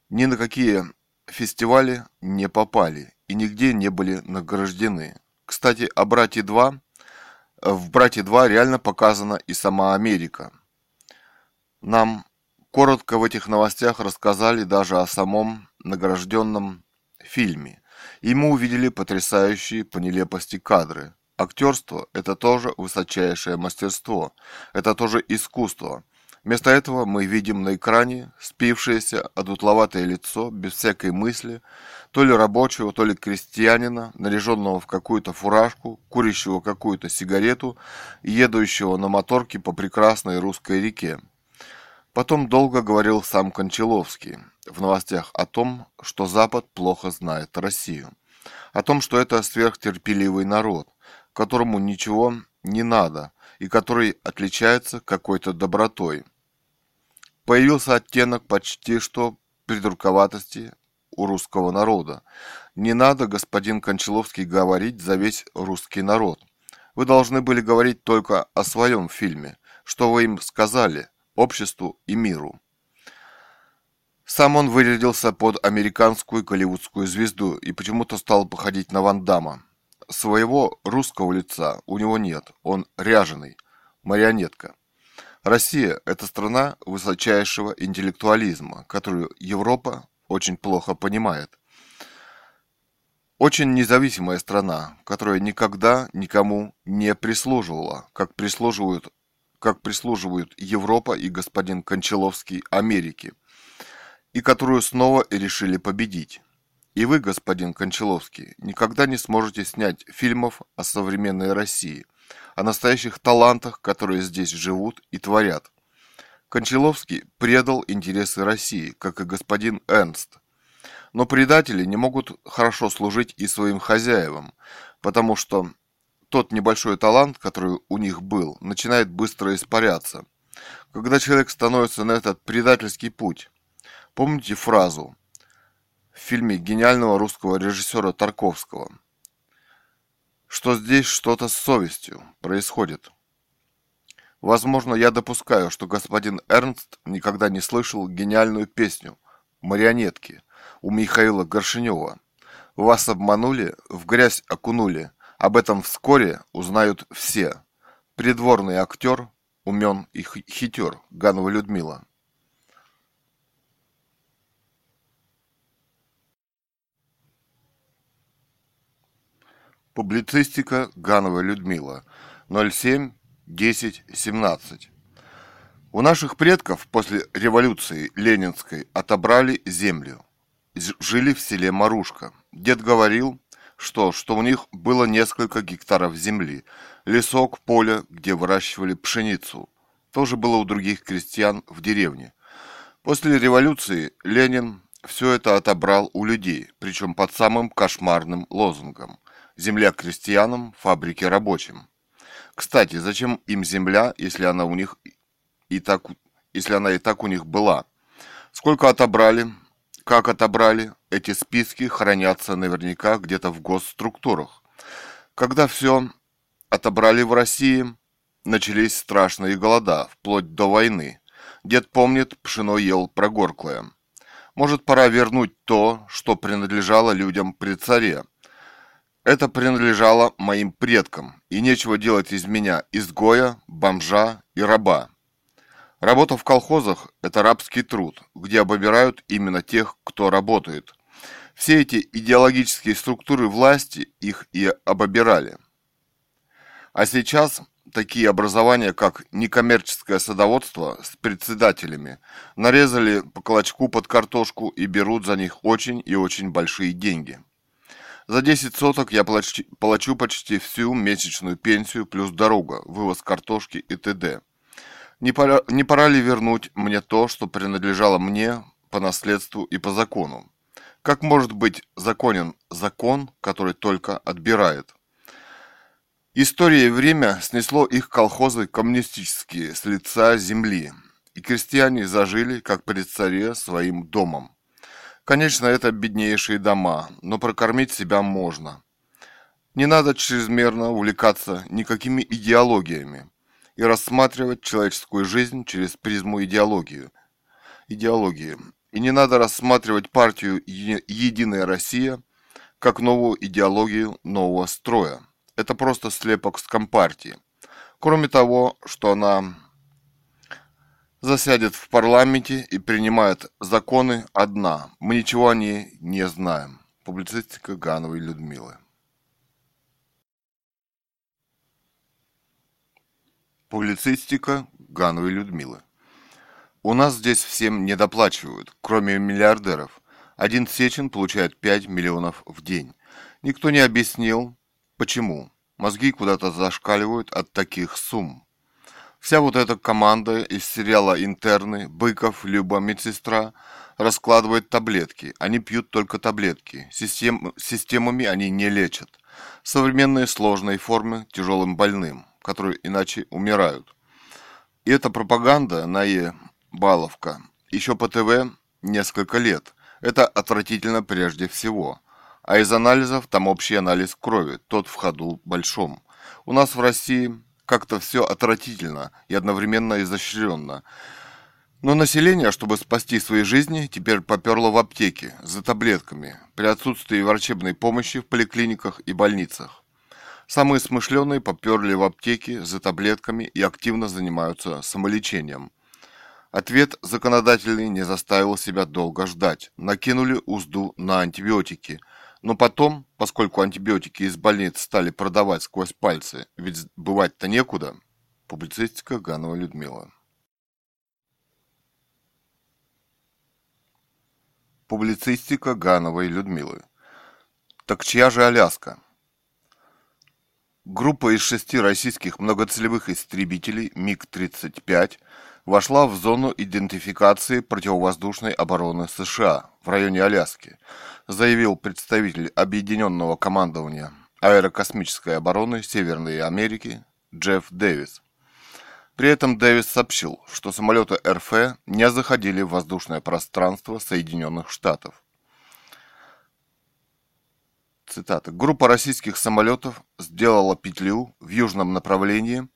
ни 0.09 0.25
на 0.25 0.37
какие 0.37 0.83
фестивали 1.27 2.03
не 2.21 2.49
попали 2.49 3.13
и 3.27 3.35
нигде 3.35 3.73
не 3.73 3.89
были 3.89 4.21
награждены. 4.25 5.15
Кстати, 5.45 5.89
о 5.95 6.05
«Брате 6.05 6.41
2» 6.41 6.79
в 7.61 7.89
«Брате 7.89 8.21
2» 8.21 8.47
реально 8.47 8.79
показана 8.79 9.35
и 9.35 9.53
сама 9.53 9.93
Америка. 9.93 10.51
Нам 11.81 12.25
коротко 12.71 13.17
в 13.17 13.23
этих 13.23 13.47
новостях 13.47 13.99
рассказали 13.99 14.63
даже 14.63 14.99
о 14.99 15.07
самом 15.07 15.69
награжденном 15.83 16.83
фильме. 17.21 17.81
И 18.21 18.33
мы 18.33 18.49
увидели 18.51 18.89
потрясающие 18.89 19.83
по 19.83 19.97
нелепости 19.97 20.57
кадры. 20.57 21.15
Актерство– 21.37 22.07
это 22.13 22.35
тоже 22.35 22.73
высочайшее 22.77 23.55
мастерство, 23.57 24.33
это 24.73 24.93
тоже 24.93 25.23
искусство. 25.27 26.03
Вместо 26.49 26.71
этого 26.71 27.05
мы 27.05 27.27
видим 27.27 27.61
на 27.61 27.75
экране 27.75 28.31
спившееся, 28.39 29.21
одутловатое 29.35 30.03
лицо, 30.05 30.49
без 30.49 30.73
всякой 30.73 31.11
мысли, 31.11 31.61
то 32.09 32.23
ли 32.23 32.33
рабочего, 32.33 32.91
то 32.91 33.05
ли 33.05 33.13
крестьянина, 33.13 34.11
наряженного 34.15 34.79
в 34.79 34.87
какую-то 34.87 35.31
фуражку, 35.31 35.99
курящего 36.09 36.59
какую-то 36.59 37.07
сигарету 37.07 37.77
и 38.23 38.31
едущего 38.31 38.97
на 38.97 39.09
моторке 39.09 39.59
по 39.59 39.73
прекрасной 39.73 40.39
русской 40.39 40.81
реке. 40.81 41.19
Потом 42.13 42.49
долго 42.49 42.81
говорил 42.81 43.21
сам 43.21 43.51
Кончаловский 43.51 44.39
в 44.65 44.81
новостях 44.81 45.29
о 45.35 45.45
том, 45.45 45.85
что 46.01 46.25
Запад 46.25 46.65
плохо 46.73 47.11
знает 47.11 47.55
Россию, 47.59 48.09
о 48.73 48.81
том, 48.81 49.01
что 49.01 49.19
это 49.19 49.43
сверхтерпеливый 49.43 50.45
народ, 50.45 50.87
которому 51.31 51.77
ничего 51.77 52.33
не 52.63 52.81
надо 52.81 53.33
и 53.59 53.67
который 53.67 54.17
отличается 54.23 54.99
какой-то 54.99 55.53
добротой. 55.53 56.23
Появился 57.49 57.95
оттенок 57.95 58.45
почти 58.45 58.99
что 58.99 59.39
придурковатости 59.65 60.71
у 61.09 61.25
русского 61.25 61.71
народа. 61.71 62.21
Не 62.75 62.93
надо, 62.93 63.25
господин 63.25 63.81
Кончаловский, 63.81 64.43
говорить 64.43 65.01
за 65.01 65.15
весь 65.15 65.45
русский 65.55 66.03
народ. 66.03 66.39
Вы 66.93 67.05
должны 67.05 67.41
были 67.41 67.61
говорить 67.61 68.03
только 68.03 68.43
о 68.53 68.63
своем 68.63 69.09
фильме, 69.09 69.57
что 69.83 70.13
вы 70.13 70.25
им 70.25 70.39
сказали, 70.39 71.09
обществу 71.33 71.99
и 72.05 72.13
миру. 72.13 72.61
Сам 74.25 74.55
он 74.55 74.69
вырядился 74.69 75.33
под 75.33 75.57
американскую 75.65 76.43
голливудскую 76.43 77.07
звезду 77.07 77.55
и 77.55 77.71
почему-то 77.71 78.19
стал 78.19 78.45
походить 78.47 78.91
на 78.91 79.01
Ван 79.01 79.25
Дамма. 79.25 79.63
Своего 80.07 80.79
русского 80.83 81.33
лица 81.33 81.81
у 81.87 81.97
него 81.97 82.19
нет, 82.19 82.51
он 82.61 82.85
ряженый, 82.95 83.57
марионетка. 84.03 84.75
Россия– 85.43 86.01
это 86.05 86.27
страна 86.27 86.75
высочайшего 86.85 87.73
интеллектуализма, 87.77 88.83
которую 88.89 89.31
Европа 89.39 90.09
очень 90.27 90.57
плохо 90.57 90.95
понимает. 90.95 91.57
Очень 93.37 93.73
независимая 93.73 94.37
страна, 94.37 94.97
которая 95.05 95.39
никогда 95.39 96.09
никому 96.11 96.75
не 96.83 97.15
прислуживала, 97.15 98.09
как 98.11 98.35
прислуживают, 98.35 99.13
как 99.59 99.81
прислуживают 99.81 100.53
Европа 100.57 101.13
и 101.17 101.29
господин 101.29 101.83
Кончаловский 101.83 102.61
Америки, 102.69 103.31
и 104.33 104.41
которую 104.41 104.81
снова 104.81 105.25
решили 105.29 105.77
победить. 105.77 106.41
И 106.95 107.05
вы, 107.05 107.19
господин 107.19 107.73
Кончаловский, 107.73 108.55
никогда 108.57 109.05
не 109.05 109.15
сможете 109.15 109.63
снять 109.63 110.03
фильмов 110.09 110.61
о 110.75 110.83
современной 110.83 111.53
России– 111.53 112.05
о 112.59 112.63
настоящих 112.63 113.19
талантах, 113.19 113.79
которые 113.79 114.21
здесь 114.21 114.49
живут 114.49 115.01
и 115.11 115.17
творят. 115.17 115.71
Кончаловский 116.49 117.23
предал 117.37 117.85
интересы 117.87 118.43
России, 118.43 118.91
как 118.91 119.21
и 119.21 119.23
господин 119.23 119.81
Эрнст. 119.87 120.39
Но 121.13 121.25
предатели 121.25 121.85
не 121.85 121.95
могут 121.95 122.37
хорошо 122.43 122.89
служить 122.89 123.33
и 123.37 123.47
своим 123.47 123.79
хозяевам, 123.79 124.53
потому 124.99 125.37
что 125.37 125.71
тот 126.27 126.51
небольшой 126.51 126.97
талант, 126.97 127.37
который 127.37 127.79
у 127.87 127.97
них 127.97 128.21
был, 128.21 128.57
начинает 128.59 129.09
быстро 129.09 129.55
испаряться. 129.55 130.25
Когда 130.91 131.17
человек 131.17 131.49
становится 131.49 132.03
на 132.03 132.11
этот 132.11 132.43
предательский 132.43 133.09
путь. 133.09 133.49
Помните 134.13 134.55
фразу 134.55 135.15
в 136.11 136.19
фильме 136.19 136.57
гениального 136.57 137.17
русского 137.17 137.55
режиссера 137.55 138.11
Тарковского– 138.11 138.91
что 140.49 140.75
здесь 140.75 141.05
что-то 141.05 141.47
с 141.47 141.53
совестью 141.53 142.23
происходит. 142.41 143.11
Возможно, 144.41 144.95
я 144.95 145.11
допускаю, 145.11 145.69
что 145.69 145.85
господин 145.85 146.41
Эрнст 146.49 146.99
никогда 147.05 147.49
не 147.49 147.61
слышал 147.61 148.07
гениальную 148.07 148.65
песню 148.65 149.19
«Марионетки» 149.61 150.41
у 150.81 150.89
Михаила 150.89 151.43
Горшинева. 151.43 152.19
Вас 152.75 153.07
обманули, 153.09 153.75
в 153.89 154.07
грязь 154.07 154.43
окунули. 154.47 155.11
Об 155.37 155.55
этом 155.55 155.83
вскоре 155.83 156.41
узнают 156.51 157.05
все. 157.11 157.63
Придворный 158.15 158.77
актер, 158.77 159.29
умен 159.65 160.07
и 160.13 160.23
хитер, 160.23 160.99
Ганова 161.11 161.49
Людмила. 161.49 162.05
Публицистика 169.99 170.89
Ганова 170.95 171.41
Людмила 171.41 172.05
07 172.47 173.11
10 173.47 174.03
17 174.13 174.91
У 175.91 176.01
наших 176.01 176.37
предков 176.37 176.87
после 176.87 177.25
революции 177.33 178.09
Ленинской 178.15 178.87
отобрали 178.93 179.61
землю. 179.65 180.25
Жили 181.01 181.33
в 181.33 181.41
селе 181.41 181.73
Марушка. 181.73 182.31
Дед 182.53 182.81
говорил, 182.81 183.41
что, 183.75 184.13
что 184.13 184.37
у 184.37 184.41
них 184.41 184.67
было 184.71 185.03
несколько 185.03 185.61
гектаров 185.61 186.15
земли, 186.15 186.63
лесок, 187.03 187.59
поле, 187.59 188.03
где 188.09 188.35
выращивали 188.35 188.93
пшеницу. 188.93 189.67
Тоже 190.13 190.37
было 190.37 190.55
у 190.55 190.63
других 190.63 191.03
крестьян 191.03 191.61
в 191.67 191.81
деревне. 191.81 192.31
После 193.03 193.37
революции 193.37 194.13
Ленин 194.23 194.81
все 195.05 195.33
это 195.33 195.57
отобрал 195.57 196.09
у 196.13 196.23
людей, 196.23 196.69
причем 196.79 197.13
под 197.13 197.33
самым 197.33 197.69
кошмарным 197.69 198.47
лозунгом– 198.49 199.19
Земля 199.59 199.91
крестьянам, 199.91 200.73
фабрики 200.79 201.25
рабочим. 201.25 201.89
Кстати, 202.55 202.95
зачем 202.95 203.41
им 203.45 203.65
земля, 203.65 204.13
если 204.17 204.45
она 204.45 204.63
у 204.63 204.73
них 204.73 204.95
и 205.67 205.81
так, 205.81 206.03
если 206.53 206.75
она 206.75 206.93
и 206.93 206.97
так 206.97 207.23
у 207.25 207.27
них 207.27 207.45
была? 207.45 207.83
Сколько 208.53 208.87
отобрали, 208.87 209.51
как 210.05 210.29
отобрали, 210.29 210.93
эти 211.09 211.33
списки 211.33 211.89
хранятся 211.89 212.55
наверняка 212.55 213.17
где-то 213.17 213.51
в 213.51 213.59
госструктурах. 213.59 214.63
Когда 215.35 215.67
все 215.67 216.09
отобрали 216.69 217.23
в 217.23 217.33
России, 217.33 217.83
начались 218.45 218.97
страшные 218.97 219.57
голода, 219.57 220.07
вплоть 220.09 220.55
до 220.55 220.71
войны. 220.71 221.19
Дед 221.65 221.91
помнит, 221.91 222.41
пшено 222.41 222.77
ел 222.77 223.09
прогорклое. 223.09 223.91
Может, 224.55 224.85
пора 224.85 225.09
вернуть 225.09 225.53
то, 225.65 226.05
что 226.07 226.37
принадлежало 226.37 227.11
людям 227.11 227.51
при 227.51 227.75
царе, 227.75 228.23
это 229.23 229.49
принадлежало 229.49 230.33
моим 230.37 230.71
предкам, 230.71 231.41
и 231.49 231.61
нечего 231.61 231.97
делать 231.97 232.31
из 232.31 232.45
меня 232.45 232.83
изгоя, 232.91 233.61
бомжа 233.67 234.41
и 234.55 234.61
раба. 234.61 235.09
Работа 235.99 236.37
в 236.37 236.43
колхозах– 236.43 237.11
это 237.21 237.43
рабский 237.43 237.83
труд, 237.83 238.23
где 238.33 238.61
обобирают 238.61 239.23
именно 239.27 239.61
тех, 239.61 239.97
кто 240.05 240.29
работает. 240.29 240.93
Все 241.53 241.81
эти 241.81 242.07
идеологические 242.13 242.95
структуры 242.95 243.49
власти 243.49 244.13
их 244.21 244.47
и 244.53 244.73
обобирали. 244.85 245.57
А 246.93 247.05
сейчас 247.05 247.61
такие 247.93 248.29
образования, 248.29 248.93
как 248.93 249.25
некоммерческое 249.33 250.19
садоводство 250.19 250.99
с 251.03 251.17
председателями, 251.17 252.19
нарезали 252.55 253.19
по 253.19 253.41
клочку 253.41 253.89
под 253.89 254.07
картошку 254.07 254.69
и 254.69 254.85
берут 254.85 255.25
за 255.25 255.35
них 255.35 255.65
очень 255.65 256.01
и 256.05 256.15
очень 256.15 256.51
большие 256.51 256.93
деньги– 256.93 257.39
за 258.29 258.43
10 258.43 258.75
соток 258.75 259.11
я 259.11 259.23
плачу, 259.23 259.63
плачу 259.79 260.15
почти 260.15 260.59
всю 260.59 260.93
месячную 260.93 261.57
пенсию 261.57 262.05
плюс 262.05 262.29
дорога, 262.29 262.83
вывоз 262.85 263.23
картошки 263.23 263.79
и 263.79 263.95
т.д. 263.95 264.41
Не 265.19 265.31
пора, 265.31 265.61
не 265.67 265.83
пора 265.83 266.09
ли 266.09 266.21
вернуть 266.21 266.69
мне 266.75 267.01
то, 267.01 267.27
что 267.27 267.47
принадлежало 267.47 268.19
мне 268.19 268.63
по 268.91 268.99
наследству 268.99 269.63
и 269.63 269.79
по 269.79 269.91
закону. 269.93 270.51
Как 271.01 271.23
может 271.23 271.53
быть 271.53 271.81
законен 271.95 272.53
закон, 272.69 273.31
который 273.41 273.73
только 273.73 274.19
отбирает? 274.19 274.93
История 276.35 276.85
и 276.85 276.91
время 276.91 277.39
снесло 277.41 277.87
их 277.87 278.09
колхозы 278.09 278.67
коммунистические 278.67 279.73
с 279.73 279.85
лица 279.85 280.37
земли, 280.37 280.93
и 281.33 281.41
крестьяне 281.41 282.05
зажили, 282.05 282.59
как 282.59 282.83
при 282.83 283.01
царе, 283.01 283.55
своим 283.55 284.05
домом. 284.05 284.51
Конечно, 285.29 285.67
это 285.67 285.91
беднейшие 285.91 286.57
дома, 286.57 287.07
но 287.21 287.37
прокормить 287.37 287.91
себя 287.91 288.23
можно. 288.23 288.81
Не 289.75 289.85
надо 289.85 290.15
чрезмерно 290.15 290.89
увлекаться 290.89 291.63
никакими 291.69 292.23
идеологиями 292.27 293.29
и 293.75 293.83
рассматривать 293.83 294.61
человеческую 294.63 295.25
жизнь 295.25 295.65
через 295.65 295.95
призму 295.95 296.43
идеологии. 296.43 297.11
идеологии. 297.87 298.57
И 298.91 298.99
не 298.99 299.11
надо 299.11 299.37
рассматривать 299.37 300.09
партию 300.09 300.63
«Единая 300.65 301.67
Россия» 301.67 302.19
как 302.79 302.99
новую 302.99 303.37
идеологию 303.45 304.17
нового 304.23 304.65
строя. 304.65 305.21
Это 305.55 305.75
просто 305.75 306.09
слепок 306.09 306.57
с 306.57 306.63
компартии. 306.63 307.37
Кроме 307.99 308.29
того, 308.29 308.79
что 308.83 309.11
она 309.11 309.43
засядет 311.21 311.75
в 311.75 311.89
парламенте 311.89 312.61
и 312.61 312.79
принимает 312.79 313.51
законы 313.59 314.25
одна. 314.33 314.91
Мы 314.99 315.17
ничего 315.17 315.49
о 315.49 315.55
ней 315.55 315.97
не 315.99 316.27
знаем. 316.27 316.79
Публицистика 317.03 317.75
Гановой 317.75 318.19
Людмилы. 318.19 318.77
Публицистика 323.67 324.67
Гановой 324.77 325.31
Людмилы. 325.31 325.81
У 326.81 326.93
нас 326.93 327.15
здесь 327.15 327.43
всем 327.43 327.85
недоплачивают, 327.85 328.75
кроме 328.81 329.19
миллиардеров. 329.19 330.01
Один 330.37 330.65
Сечин 330.65 331.09
получает 331.09 331.59
5 331.59 331.87
миллионов 331.87 332.41
в 332.45 332.61
день. 332.61 332.93
Никто 333.41 333.69
не 333.69 333.79
объяснил, 333.79 334.55
почему. 334.95 335.51
Мозги 335.77 336.11
куда-то 336.11 336.51
зашкаливают 336.51 337.31
от 337.31 337.51
таких 337.51 337.97
сумм. 337.97 338.45
Вся 339.19 339.41
вот 339.41 339.55
эта 339.55 339.77
команда 339.77 340.39
из 340.39 340.65
сериала 340.65 341.21
«Интерны», 341.23 341.89
Быков, 341.89 342.45
Люба, 342.45 342.79
медсестра 342.79 343.53
раскладывает 343.97 344.69
таблетки. 344.69 345.33
Они 345.39 345.59
пьют 345.59 345.91
только 345.91 346.19
таблетки. 346.19 346.87
Систем, 346.91 347.53
системами 347.57 348.25
они 348.25 348.49
не 348.49 348.69
лечат. 348.69 349.09
Современные 349.61 350.25
сложные 350.25 350.77
формы 350.77 351.27
тяжелым 351.33 351.75
больным, 351.75 352.25
которые 352.41 352.79
иначе 352.81 353.25
умирают. 353.29 353.93
И 354.85 354.91
эта 354.91 355.09
пропаганда 355.09 355.85
на 355.85 356.03
Е 356.03 356.33
Баловка. 356.71 357.41
Еще 357.71 357.95
по 357.95 358.07
ТВ 358.07 358.51
несколько 358.81 359.37
лет. 359.37 359.75
Это 359.99 360.25
отвратительно 360.25 361.03
прежде 361.03 361.49
всего. 361.49 361.99
А 362.41 362.57
из 362.57 362.71
анализов 362.71 363.27
там 363.27 363.47
общий 363.47 363.75
анализ 363.75 364.15
крови, 364.19 364.59
тот 364.67 364.87
в 364.87 364.95
ходу 364.95 365.41
большом. 365.43 366.01
У 366.45 366.53
нас 366.53 366.73
в 366.73 366.79
России 366.79 367.37
как-то 367.69 367.99
все 367.99 368.23
отвратительно 368.23 369.11
и 369.27 369.35
одновременно 369.35 370.01
изощренно. 370.01 370.83
Но 371.83 371.93
население, 371.93 372.51
чтобы 372.51 372.77
спасти 372.77 373.19
свои 373.19 373.43
жизни, 373.43 373.85
теперь 373.85 374.21
поперло 374.21 374.71
в 374.71 374.77
аптеки 374.77 375.35
за 375.43 375.61
таблетками 375.61 376.39
при 376.55 376.65
отсутствии 376.65 377.21
врачебной 377.21 377.75
помощи 377.75 378.21
в 378.21 378.25
поликлиниках 378.25 379.01
и 379.05 379.13
больницах. 379.13 379.83
Самые 380.47 380.79
смышленые 380.79 381.41
поперли 381.41 381.93
в 381.93 382.01
аптеки 382.01 382.57
за 382.57 382.79
таблетками 382.79 383.43
и 383.43 383.61
активно 383.61 384.07
занимаются 384.07 384.81
самолечением. 384.81 385.71
Ответ 386.51 386.97
законодательный 387.03 387.87
не 387.89 388.03
заставил 388.03 388.57
себя 388.57 388.85
долго 388.85 389.27
ждать. 389.27 389.71
Накинули 389.77 390.41
узду 390.47 390.95
на 390.97 391.21
антибиотики– 391.21 391.99
но 392.41 392.55
потом, 392.55 393.05
поскольку 393.17 393.61
антибиотики 393.61 394.23
из 394.23 394.37
больниц 394.37 394.79
стали 394.79 395.09
продавать 395.09 395.63
сквозь 395.63 395.93
пальцы, 395.93 396.47
ведь 396.57 396.87
бывать-то 396.95 397.47
некуда, 397.47 397.95
публицистика 398.47 399.19
Ганова 399.19 399.55
Людмила. 399.55 400.11
Публицистика 404.87 405.75
Гановой 405.75 406.29
Людмилы. 406.29 406.83
Так 407.85 408.03
чья 408.03 408.31
же 408.31 408.43
Аляска? 408.43 408.99
Группа 410.83 411.35
из 411.35 411.41
шести 411.41 411.79
российских 411.79 412.39
многоцелевых 412.39 413.09
истребителей 413.09 413.91
МиГ-35 413.93 415.19
вошла 415.69 416.07
в 416.07 416.15
зону 416.15 416.51
идентификации 416.57 417.59
противовоздушной 417.59 418.51
обороны 418.53 419.07
США 419.07 419.69
в 419.83 419.89
районе 419.89 420.23
Аляски, 420.23 420.77
заявил 421.27 421.75
представитель 421.75 422.47
Объединенного 422.55 423.35
командования 423.35 424.11
аэрокосмической 424.41 425.37
обороны 425.37 425.83
Северной 425.83 426.41
Америки 426.41 427.05
Джефф 427.35 427.67
Дэвис. 427.69 428.23
При 429.15 429.29
этом 429.29 429.59
Дэвис 429.59 429.85
сообщил, 429.85 430.39
что 430.51 430.71
самолеты 430.71 431.19
РФ 431.27 431.77
не 431.85 432.09
заходили 432.09 432.63
в 432.63 432.69
воздушное 432.69 433.21
пространство 433.21 433.99
Соединенных 433.99 434.71
Штатов. 434.71 435.23
Цитата. 438.07 438.49
Группа 438.49 438.87
российских 438.87 439.37
самолетов 439.37 440.01
сделала 440.17 440.75
петлю 440.75 441.35
в 441.39 441.49
южном 441.49 441.93
направлении, 441.93 442.67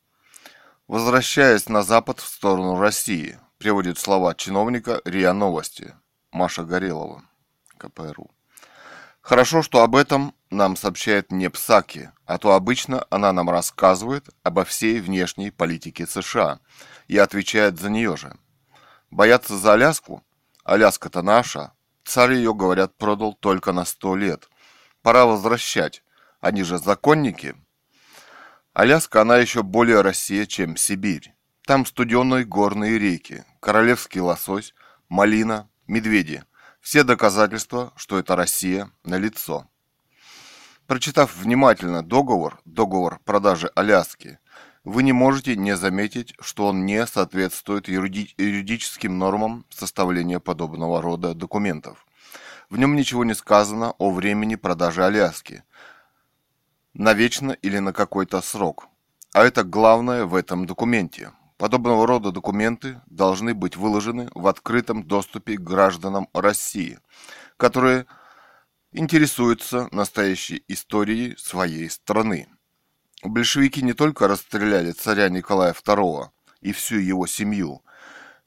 возвращаясь 0.88 1.70
на 1.70 1.84
запад 1.84 2.20
в 2.20 2.28
сторону 2.28 2.80
России, 2.80 3.40
приводит 3.58 3.98
слова 3.98 4.36
чиновника 4.36 5.02
РИА 5.06 5.34
Новости 5.34 5.94
Маша 6.32 6.64
Горелова, 6.64 7.24
КПРУ. 7.78 8.30
Хорошо, 9.22 9.62
что 9.62 9.84
об 9.84 9.96
этом 9.96 10.36
нам 10.50 10.76
сообщает 10.76 11.32
не 11.32 11.50
Псаки, 11.50 12.12
а 12.26 12.38
то 12.38 12.52
обычно 12.52 13.08
она 13.10 13.32
нам 13.32 13.50
рассказывает 13.50 14.28
обо 14.44 14.66
всей 14.66 15.00
внешней 15.00 15.50
политике 15.50 16.06
США 16.06 16.60
и 17.08 17.18
отвечает 17.18 17.80
за 17.80 17.90
нее 17.90 18.18
же. 18.18 18.36
Бояться 19.12 19.58
за 19.58 19.74
Аляску? 19.74 20.24
Аляска-то 20.66 21.22
наша. 21.22 21.72
Царь 22.04 22.34
ее, 22.34 22.54
говорят, 22.54 22.98
продал 22.98 23.34
только 23.34 23.72
на 23.72 23.86
сто 23.86 24.16
лет. 24.16 24.50
Пора 25.02 25.26
возвращать. 25.26 26.04
Они 26.42 26.64
же 26.64 26.78
законники. 26.78 27.56
Аляска, 28.74 29.22
она 29.22 29.38
еще 29.38 29.62
более 29.62 30.02
Россия, 30.02 30.48
чем 30.48 30.78
Сибирь. 30.78 31.36
Там 31.68 31.86
студеные 31.86 32.44
горные 32.44 32.98
реки, 32.98 33.44
королевский 33.60 34.20
лосось, 34.20 34.74
малина, 35.10 35.70
медведи. 35.86 36.44
Все 36.82 37.04
доказательства, 37.04 37.94
что 37.96 38.18
это 38.18 38.36
Россия, 38.36 38.90
налицо. 39.04 39.68
Прочитав 40.88 41.36
внимательно 41.36 42.02
договор, 42.02 42.60
договор 42.66 43.20
продажи 43.24 43.70
Аляски, 43.76 44.40
вы 44.84 45.04
не 45.04 45.14
можете 45.14 45.56
не 45.56 45.78
заметить, 45.78 46.34
что 46.42 46.66
он 46.66 46.84
не 46.86 47.06
соответствует 47.06 47.88
юриди 47.88 48.34
юридическим 48.38 49.20
нормам 49.20 49.66
составления 49.70 50.40
подобного 50.40 51.00
рода 51.00 51.36
документов. 51.36 52.08
В 52.72 52.78
нем 52.78 52.96
ничего 52.96 53.24
не 53.24 53.36
сказано 53.36 53.92
о 54.00 54.10
времени 54.10 54.56
продажи 54.56 55.06
Аляски. 55.06 55.64
Навечно 56.94 57.52
или 57.52 57.80
на 57.80 57.92
какой-то 57.92 58.42
срок. 58.42 58.88
А 59.34 59.44
это 59.44 59.64
главное 59.64 60.26
в 60.26 60.36
этом 60.36 60.68
документе. 60.68 61.32
Подобного 61.58 62.06
рода 62.06 62.32
документы 62.32 63.02
должны 63.08 63.56
быть 63.56 63.76
выложены 63.76 64.30
в 64.36 64.46
открытом 64.46 65.04
доступе 65.04 65.56
гражданам 65.56 66.30
России, 66.34 67.00
которые 67.58 68.06
интересуются 68.92 69.88
настоящей 69.92 70.64
историей 70.68 71.36
своей 71.38 71.90
страны. 71.90 72.48
Большевики 73.24 73.82
не 73.82 73.94
только 73.94 74.28
расстреляли 74.28 74.92
царя 74.92 75.30
Николая 75.30 75.74
II 75.74 76.30
и 76.62 76.74
всю 76.74 76.98
его 76.98 77.26
семью, 77.26 77.82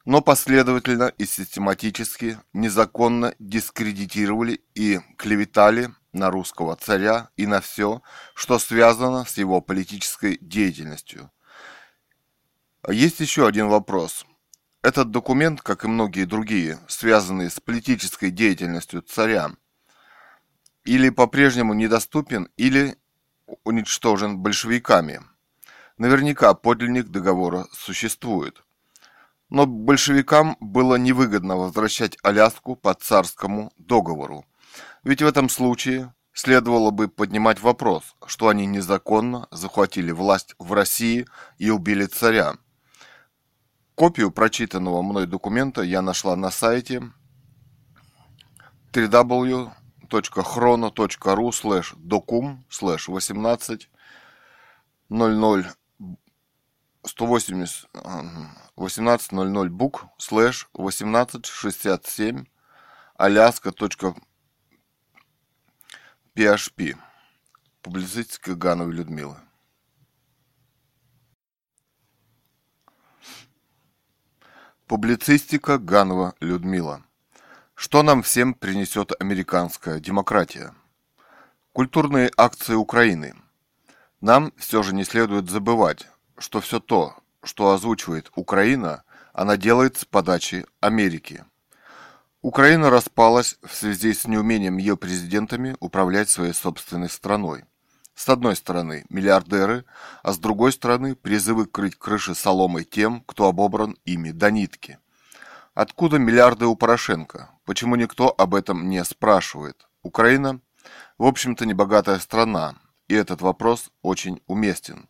но 0.05 0.20
последовательно 0.20 1.12
и 1.18 1.27
систематически 1.27 2.39
незаконно 2.52 3.35
дискредитировали 3.40 4.60
и 4.77 5.01
клеветали 5.16 5.90
на 6.16 6.30
русского 6.30 6.76
царя 6.76 7.30
и 7.36 7.47
на 7.47 7.60
все, 7.60 8.02
что 8.34 8.59
связано 8.59 9.24
с 9.24 9.36
его 9.38 9.60
политической 9.60 10.38
деятельностью. 10.40 11.30
Есть 12.88 13.20
еще 13.20 13.47
один 13.47 13.68
вопрос. 13.68 14.26
Этот 14.82 15.10
документ, 15.10 15.62
как 15.62 15.84
и 15.84 15.88
многие 15.88 16.24
другие, 16.24 16.78
связанные 16.88 17.51
с 17.51 17.60
политической 17.60 18.30
деятельностью 18.30 19.02
царя, 19.02 19.51
или 20.84 21.10
по-прежнему 21.10 21.74
недоступен, 21.74 22.48
или 22.56 22.97
уничтожен 23.64 24.38
большевиками. 24.38 25.20
Наверняка 25.98 26.55
подлинник 26.55 27.09
договора 27.09 27.66
существует. 27.72 28.62
Но 29.48 29.66
большевикам 29.66 30.56
было 30.60 30.97
невыгодно 30.97 31.56
возвращать 31.56 32.18
Аляску 32.22 32.76
по 32.76 32.94
царскому 32.94 33.72
договору. 33.78 34.44
Ведь 35.07 35.23
в 35.23 35.27
этом 35.27 35.49
случае 35.49 36.12
следовало 36.33 36.91
бы 36.91 37.07
поднимать 37.07 37.61
вопрос, 37.61 38.16
что 38.27 38.49
они 38.49 38.66
незаконно 38.66 39.47
захватили 39.53 40.11
власть 40.11 40.57
в 40.59 40.73
России 40.73 41.28
и 41.59 41.70
убили 41.70 42.07
царя. 42.07 42.57
Копию 43.95 44.33
прочитанного 44.33 45.03
мной 45.03 45.28
документа 45.28 45.83
я 45.83 46.03
нашла 46.03 46.35
на 46.35 46.51
сайте 46.51 47.09
www.hrono.ru 48.93 51.53
слэш 51.53 51.95
докум 51.97 52.65
слэш 52.69 53.07
18 53.07 53.89
00 55.09 55.66
180 57.05 57.89
18.00 58.77 59.69
бук 59.69 60.07
слэш 60.19 60.69
1867 60.73 62.45
аляска.php 66.37 66.97
Публицистика 67.83 68.55
Гановой 68.55 68.93
Людмилы. 68.93 69.37
Публицистика 74.87 75.79
Ганова 75.79 76.35
Людмила. 76.41 77.03
Что 77.75 78.03
нам 78.03 78.23
всем 78.23 78.55
принесет 78.55 79.13
американская 79.21 79.99
демократия? 79.99 80.75
Культурные 81.73 82.31
акции 82.37 82.75
Украины. 82.75 83.35
Нам 84.21 84.53
все 84.57 84.83
же 84.83 84.95
не 84.95 85.05
следует 85.05 85.49
забывать, 85.51 86.07
что 86.39 86.61
все 86.61 86.81
то, 86.81 87.17
что 87.43 87.71
озвучивает 87.71 88.31
Украина, 88.35 89.05
она 89.33 89.57
делает 89.57 89.97
с 89.97 90.05
подачи 90.05 90.67
Америки. 90.81 91.45
Украина 92.47 92.90
распалась 92.90 93.59
в 93.64 93.74
связи 93.74 94.14
с 94.14 94.24
неумением 94.24 94.77
ее 94.77 94.97
президентами 94.97 95.74
управлять 95.81 96.31
своей 96.31 96.52
собственной 96.52 97.10
страной. 97.10 97.64
С 98.14 98.28
одной 98.28 98.55
стороны 98.55 99.05
миллиардеры, 99.09 99.85
а 100.23 100.32
с 100.32 100.39
другой 100.39 100.70
стороны 100.70 101.16
призывы 101.16 101.66
крыть 101.66 101.97
крыши 101.97 102.36
соломой 102.36 102.85
тем, 102.85 103.24
кто 103.27 103.48
обобран 103.48 103.97
ими 104.05 104.31
до 104.31 104.52
нитки. 104.52 105.01
Откуда 105.74 106.20
миллиарды 106.20 106.66
у 106.66 106.77
Порошенко? 106.77 107.51
Почему 107.64 107.97
никто 107.97 108.32
об 108.39 108.55
этом 108.55 108.89
не 108.89 109.02
спрашивает? 109.02 109.89
Украина, 110.05 110.60
в 111.18 111.24
общем-то, 111.24 111.66
небогатая 111.66 112.20
страна, 112.20 112.77
и 113.09 113.14
этот 113.16 113.40
вопрос 113.40 113.90
очень 114.02 114.40
уместен. 114.47 115.09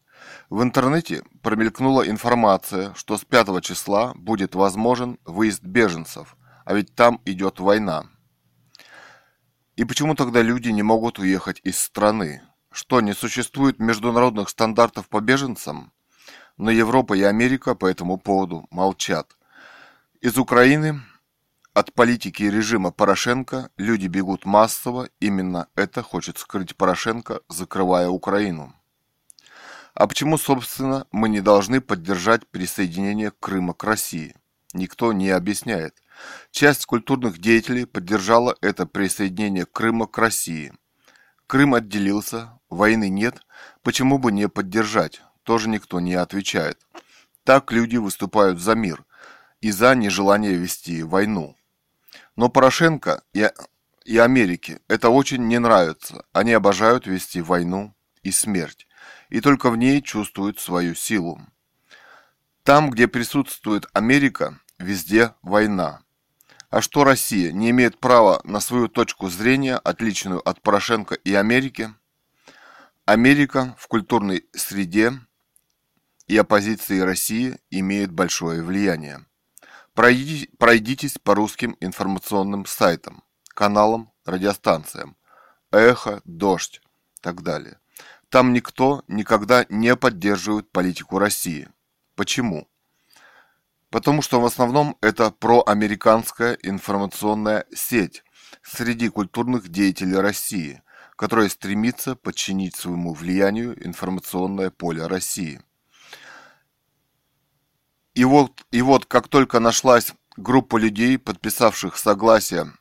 В 0.49 0.63
интернете 0.63 1.23
промелькнула 1.43 2.09
информация, 2.09 2.95
что 2.95 3.19
с 3.19 3.27
5 3.27 3.63
числа 3.63 4.15
будет 4.15 4.55
возможен 4.55 5.19
выезд 5.27 5.63
беженцев, 5.63 6.35
а 6.67 6.75
ведь 6.75 6.95
там 6.95 7.23
идет 7.25 7.61
война. 7.61 8.07
И 9.77 9.85
почему 9.85 10.15
тогда 10.15 10.43
люди 10.43 10.69
не 10.71 10.83
могут 10.83 11.19
уехать 11.19 11.61
из 11.63 11.79
страны? 11.79 12.43
Что, 12.73 13.01
не 13.01 13.15
существует 13.15 13.79
международных 13.79 14.49
стандартов 14.49 15.09
по 15.09 15.21
беженцам? 15.21 15.93
Но 16.57 16.71
Европа 16.71 17.15
и 17.15 17.23
Америка 17.23 17.75
по 17.75 17.87
этому 17.87 18.19
поводу 18.19 18.67
молчат. 18.71 19.37
Из 20.21 20.37
Украины 20.39 21.03
от 21.73 21.93
политики 21.93 22.43
и 22.43 22.51
режима 22.51 22.91
Порошенко 22.91 23.71
люди 23.77 24.09
бегут 24.09 24.45
массово, 24.45 25.09
именно 25.21 25.69
это 25.77 26.03
хочет 26.03 26.39
скрыть 26.39 26.75
Порошенко, 26.75 27.43
закрывая 27.49 28.09
Украину. 28.09 28.75
А 29.95 30.09
почему, 30.09 30.37
собственно, 30.37 31.07
мы 31.13 31.29
не 31.29 31.41
должны 31.41 31.81
поддержать 31.81 32.49
присоединение 32.49 33.31
Крыма 33.31 33.73
к 33.73 33.85
России? 33.85 34.35
Никто 34.73 35.13
не 35.13 35.31
объясняет. 35.31 35.95
Часть 36.51 36.87
культурных 36.87 37.39
деятелей 37.39 37.85
поддержала 37.85 38.57
это 38.61 38.87
присоединение 38.87 39.67
Крыма 39.67 40.07
к 40.07 40.19
России. 40.19 40.73
Крым 41.47 41.75
отделился, 41.75 42.59
войны 42.69 43.09
нет, 43.09 43.43
почему 43.83 44.19
бы 44.19 44.33
не 44.33 44.49
поддержать? 44.49 45.23
Тоже 45.43 45.69
никто 45.69 46.01
не 46.01 46.15
отвечает. 46.15 46.79
Так 47.45 47.71
люди 47.71 47.97
выступают 47.97 48.61
за 48.61 48.75
мир 48.75 49.05
и 49.61 49.71
за 49.71 49.95
нежелание 49.95 50.55
вести 50.55 51.03
войну. 51.03 51.57
Но 52.35 52.49
Порошенко 52.49 53.23
и, 53.33 53.49
и 54.05 54.19
Америке 54.19 54.81
это 54.89 55.11
очень 55.11 55.47
не 55.47 55.59
нравится. 55.59 56.25
Они 56.33 56.53
обожают 56.53 57.07
вести 57.07 57.41
войну 57.41 57.95
и 58.23 58.33
смерть 58.33 58.87
и 59.29 59.41
только 59.41 59.71
в 59.71 59.77
ней 59.77 60.03
чувствуют 60.03 60.61
свою 60.61 60.95
силу. 60.95 61.41
Там, 62.63 62.91
где 62.91 63.09
присутствует 63.09 63.87
Америка, 63.93 64.59
везде 64.79 65.35
война. 65.43 66.01
А 66.77 66.83
что 66.83 67.05
Россия 67.05 67.53
не 67.53 67.71
имеет 67.71 67.99
права 67.99 68.43
на 68.45 68.61
свою 68.61 68.89
точку 68.89 69.31
зрения, 69.31 69.77
отличную 69.77 70.47
от 70.47 70.61
Порошенко 70.61 71.15
и 71.15 71.33
Америки? 71.33 71.95
Америка 73.07 73.75
в 73.79 73.89
культурной 73.89 74.45
среде 74.53 75.15
и 76.27 76.37
оппозиции 76.37 76.99
России 76.99 77.57
имеет 77.71 78.13
большое 78.13 78.63
влияние. 78.63 79.25
Пройдите, 79.95 80.51
пройдитесь 80.59 81.17
по 81.17 81.35
русским 81.35 81.79
информационным 81.81 82.67
сайтам, 82.67 83.25
каналам, 83.49 84.13
радиостанциям, 84.27 85.17
эхо, 85.73 86.21
дождь 86.27 86.83
и 87.17 87.21
так 87.23 87.43
далее. 87.43 87.79
Там 88.29 88.53
никто 88.53 89.03
никогда 89.09 89.65
не 89.71 89.97
поддерживает 89.97 90.71
политику 90.71 91.19
России. 91.19 91.71
Почему? 92.17 92.69
Потому 93.97 94.21
что 94.21 94.43
в 94.43 94.45
основном 94.45 94.99
это 95.01 95.31
проамериканская 95.31 96.59
информационная 96.63 97.65
сеть 97.75 98.25
среди 98.63 99.09
культурных 99.09 99.71
деятелей 99.71 100.19
России, 100.19 100.83
которая 101.17 101.49
стремится 101.49 102.15
подчинить 102.15 102.77
своему 102.77 103.15
влиянию 103.15 103.75
информационное 103.87 104.69
поле 104.69 105.07
России. 105.07 105.63
И 108.13 108.27
вот, 108.27 108.67
и 108.71 108.83
вот 108.83 109.07
как 109.07 109.29
только 109.29 109.61
нашлась 109.61 110.13
группа 110.37 110.77
людей, 110.77 111.17
подписавших 111.17 111.97
согласие 111.97 112.75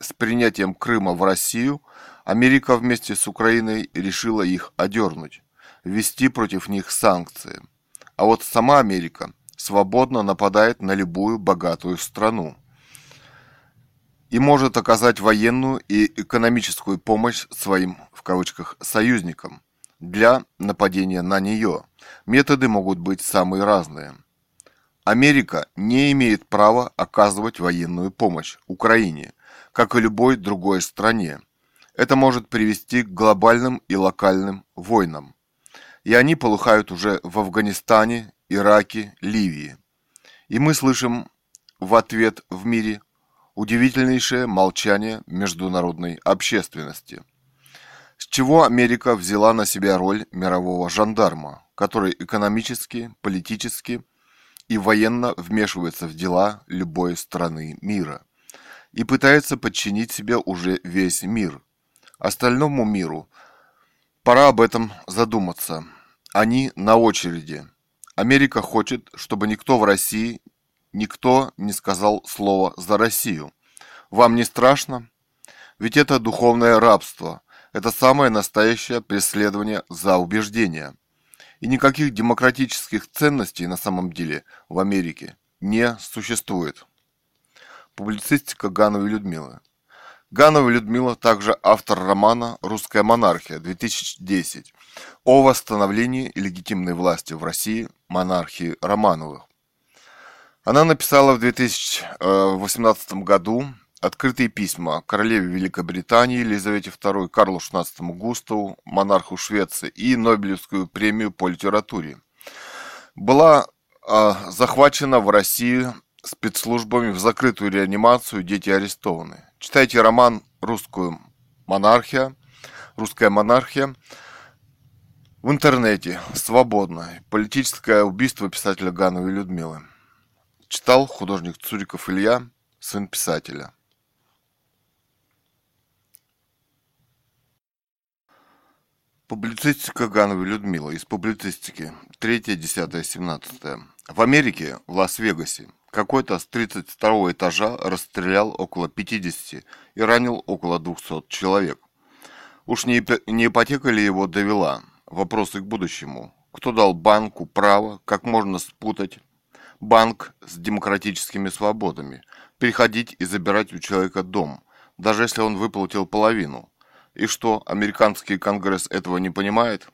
с 0.00 0.12
принятием 0.12 0.74
Крыма 0.74 1.12
в 1.12 1.22
Россию, 1.22 1.82
Америка 2.24 2.76
вместе 2.76 3.14
с 3.14 3.28
Украиной 3.28 3.88
решила 3.94 4.42
их 4.42 4.72
одернуть, 4.76 5.44
ввести 5.84 6.26
против 6.26 6.66
них 6.66 6.90
санкции. 6.90 7.62
А 8.16 8.24
вот 8.24 8.42
сама 8.42 8.80
Америка 8.80 9.32
свободно 9.62 10.22
нападает 10.22 10.82
на 10.82 10.94
любую 10.94 11.38
богатую 11.38 11.98
страну 11.98 12.56
и 14.30 14.38
может 14.38 14.76
оказать 14.76 15.20
военную 15.20 15.80
и 15.88 16.06
экономическую 16.20 16.98
помощь 16.98 17.46
своим, 17.50 17.98
в 18.12 18.22
кавычках, 18.22 18.76
союзникам 18.80 19.62
для 20.00 20.44
нападения 20.58 21.22
на 21.22 21.38
нее. 21.38 21.84
Методы 22.26 22.66
могут 22.68 22.98
быть 22.98 23.20
самые 23.20 23.64
разные. 23.64 24.14
Америка 25.04 25.68
не 25.76 26.12
имеет 26.12 26.48
права 26.48 26.92
оказывать 26.96 27.60
военную 27.60 28.10
помощь 28.10 28.58
Украине, 28.66 29.32
как 29.72 29.94
и 29.94 30.00
любой 30.00 30.36
другой 30.36 30.80
стране– 30.80 31.40
это 31.94 32.16
может 32.16 32.48
привести 32.48 33.02
к 33.02 33.08
глобальным 33.08 33.82
и 33.88 33.96
локальным 33.96 34.64
войнам. 34.74 35.34
И 36.04 36.14
они 36.14 36.34
полыхают 36.34 36.90
уже 36.90 37.20
в 37.22 37.38
Афганистане, 37.38 38.31
Ираке, 38.54 39.14
Ливии. 39.20 39.76
И 40.48 40.58
мы 40.58 40.74
слышим 40.74 41.28
в 41.80 41.94
ответ 41.94 42.42
в 42.50 42.66
мире 42.66 43.00
удивительнейшее 43.54 44.46
молчание 44.46 45.22
международной 45.26 46.20
общественности. 46.24 47.22
С 48.16 48.26
чего 48.26 48.64
Америка 48.64 49.16
взяла 49.16 49.52
на 49.52 49.66
себя 49.66 49.98
роль 49.98 50.26
мирового 50.30 50.88
жандарма, 50.88 51.66
который 51.74 52.14
экономически, 52.18 53.14
политически 53.20 54.04
и 54.68 54.78
военно 54.78 55.34
вмешивается 55.36 56.06
в 56.06 56.14
дела 56.14 56.62
любой 56.66 57.16
страны 57.16 57.76
мира 57.80 58.24
и 58.92 59.04
пытается 59.04 59.56
подчинить 59.56 60.12
себе 60.12 60.36
уже 60.36 60.80
весь 60.84 61.22
мир– 61.22 61.62
остальному 62.22 62.84
миру. 62.84 63.28
Пора 64.22 64.48
об 64.48 64.60
этом 64.60 64.92
задуматься. 65.08 65.84
Они 66.32 66.70
на 66.76 66.96
очереди. 66.96 67.66
Америка 68.14 68.60
хочет, 68.60 69.08
чтобы 69.14 69.46
никто 69.46 69.78
в 69.78 69.84
России, 69.84 70.42
никто 70.92 71.52
не 71.56 71.72
сказал 71.72 72.22
слово 72.26 72.74
за 72.76 72.98
Россию. 72.98 73.52
Вам 74.10 74.34
не 74.34 74.44
страшно? 74.44 75.08
Ведь 75.78 75.96
это 75.96 76.18
духовное 76.18 76.78
рабство. 76.78 77.40
Это 77.72 77.90
самое 77.90 78.30
настоящее 78.30 79.00
преследование 79.00 79.82
за 79.88 80.18
убеждения. 80.18 80.94
И 81.60 81.66
никаких 81.66 82.12
демократических 82.12 83.10
ценностей 83.10 83.66
на 83.66 83.78
самом 83.78 84.12
деле 84.12 84.44
в 84.68 84.78
Америке 84.78 85.36
не 85.60 85.96
существует. 85.98 86.84
Публицистика 87.94 88.68
Гановой 88.68 89.08
Людмилы. 89.08 89.60
Ганова 90.30 90.68
Людмила 90.68 91.14
также 91.14 91.56
автор 91.62 91.98
романа 91.98 92.58
«Русская 92.62 93.02
монархия» 93.02 93.58
2010 93.58 94.74
о 95.24 95.42
восстановлении 95.42 96.32
легитимной 96.34 96.94
власти 96.94 97.32
в 97.34 97.44
России 97.44 97.88
монархии 98.08 98.76
Романовых. 98.80 99.42
Она 100.64 100.84
написала 100.84 101.34
в 101.34 101.40
2018 101.40 103.14
году 103.14 103.66
открытые 104.00 104.48
письма 104.48 105.02
королеве 105.02 105.46
Великобритании 105.46 106.38
Елизавете 106.38 106.90
II, 106.90 107.28
Карлу 107.28 107.58
XVI 107.58 107.86
Густаву, 108.14 108.76
монарху 108.84 109.36
Швеции 109.36 109.88
и 109.88 110.16
Нобелевскую 110.16 110.86
премию 110.86 111.30
по 111.30 111.48
литературе. 111.48 112.18
Была 113.14 113.66
э, 114.08 114.34
захвачена 114.50 115.20
в 115.20 115.30
России 115.30 115.92
спецслужбами 116.24 117.10
в 117.10 117.18
закрытую 117.18 117.70
реанимацию 117.70 118.42
дети 118.42 118.70
арестованы. 118.70 119.44
Читайте 119.58 120.00
роман 120.00 120.42
«Русскую 120.60 121.18
монархия», 121.66 122.34
«Русская 122.96 123.30
монархия» 123.30 123.94
в 125.42 125.50
интернете, 125.50 126.20
свободно. 126.34 127.08
Политическое 127.28 128.04
убийство 128.04 128.48
писателя 128.48 128.92
Гановой 128.92 129.32
Людмилы. 129.32 129.82
Читал 130.68 131.06
художник 131.06 131.58
Цуриков 131.58 132.08
Илья, 132.08 132.48
сын 132.78 133.08
писателя. 133.08 133.74
Публицистика 139.26 140.08
Гановой 140.08 140.46
Людмилы 140.46 140.94
из 140.94 141.04
публицистики. 141.04 141.92
3, 142.20 142.40
10, 142.56 143.04
17. 143.04 143.62
В 144.08 144.22
Америке, 144.22 144.78
в 144.86 144.94
Лас-Вегасе, 144.94 145.68
какой-то 145.90 146.38
с 146.38 146.46
32 146.46 147.32
этажа 147.32 147.76
расстрелял 147.78 148.54
около 148.56 148.88
50 148.88 149.64
и 149.96 150.00
ранил 150.02 150.44
около 150.46 150.78
200 150.78 151.24
человек. 151.28 151.80
Уж 152.66 152.86
не, 152.86 152.98
ипотека 152.98 153.90
ли 153.90 154.04
его 154.04 154.28
довела? 154.28 154.84
Вопросы 155.12 155.60
к 155.60 155.64
будущему. 155.64 156.34
Кто 156.52 156.72
дал 156.72 156.94
банку 156.94 157.44
право, 157.44 158.00
как 158.06 158.24
можно 158.24 158.58
спутать 158.58 159.18
банк 159.78 160.34
с 160.40 160.56
демократическими 160.56 161.50
свободами, 161.50 162.22
приходить 162.56 163.14
и 163.18 163.26
забирать 163.26 163.74
у 163.74 163.78
человека 163.78 164.22
дом, 164.22 164.64
даже 164.96 165.24
если 165.24 165.42
он 165.42 165.58
выплатил 165.58 166.06
половину? 166.06 166.72
И 167.12 167.26
что, 167.26 167.62
американский 167.66 168.38
конгресс 168.38 168.86
этого 168.88 169.18
не 169.18 169.28
понимает? 169.28 169.86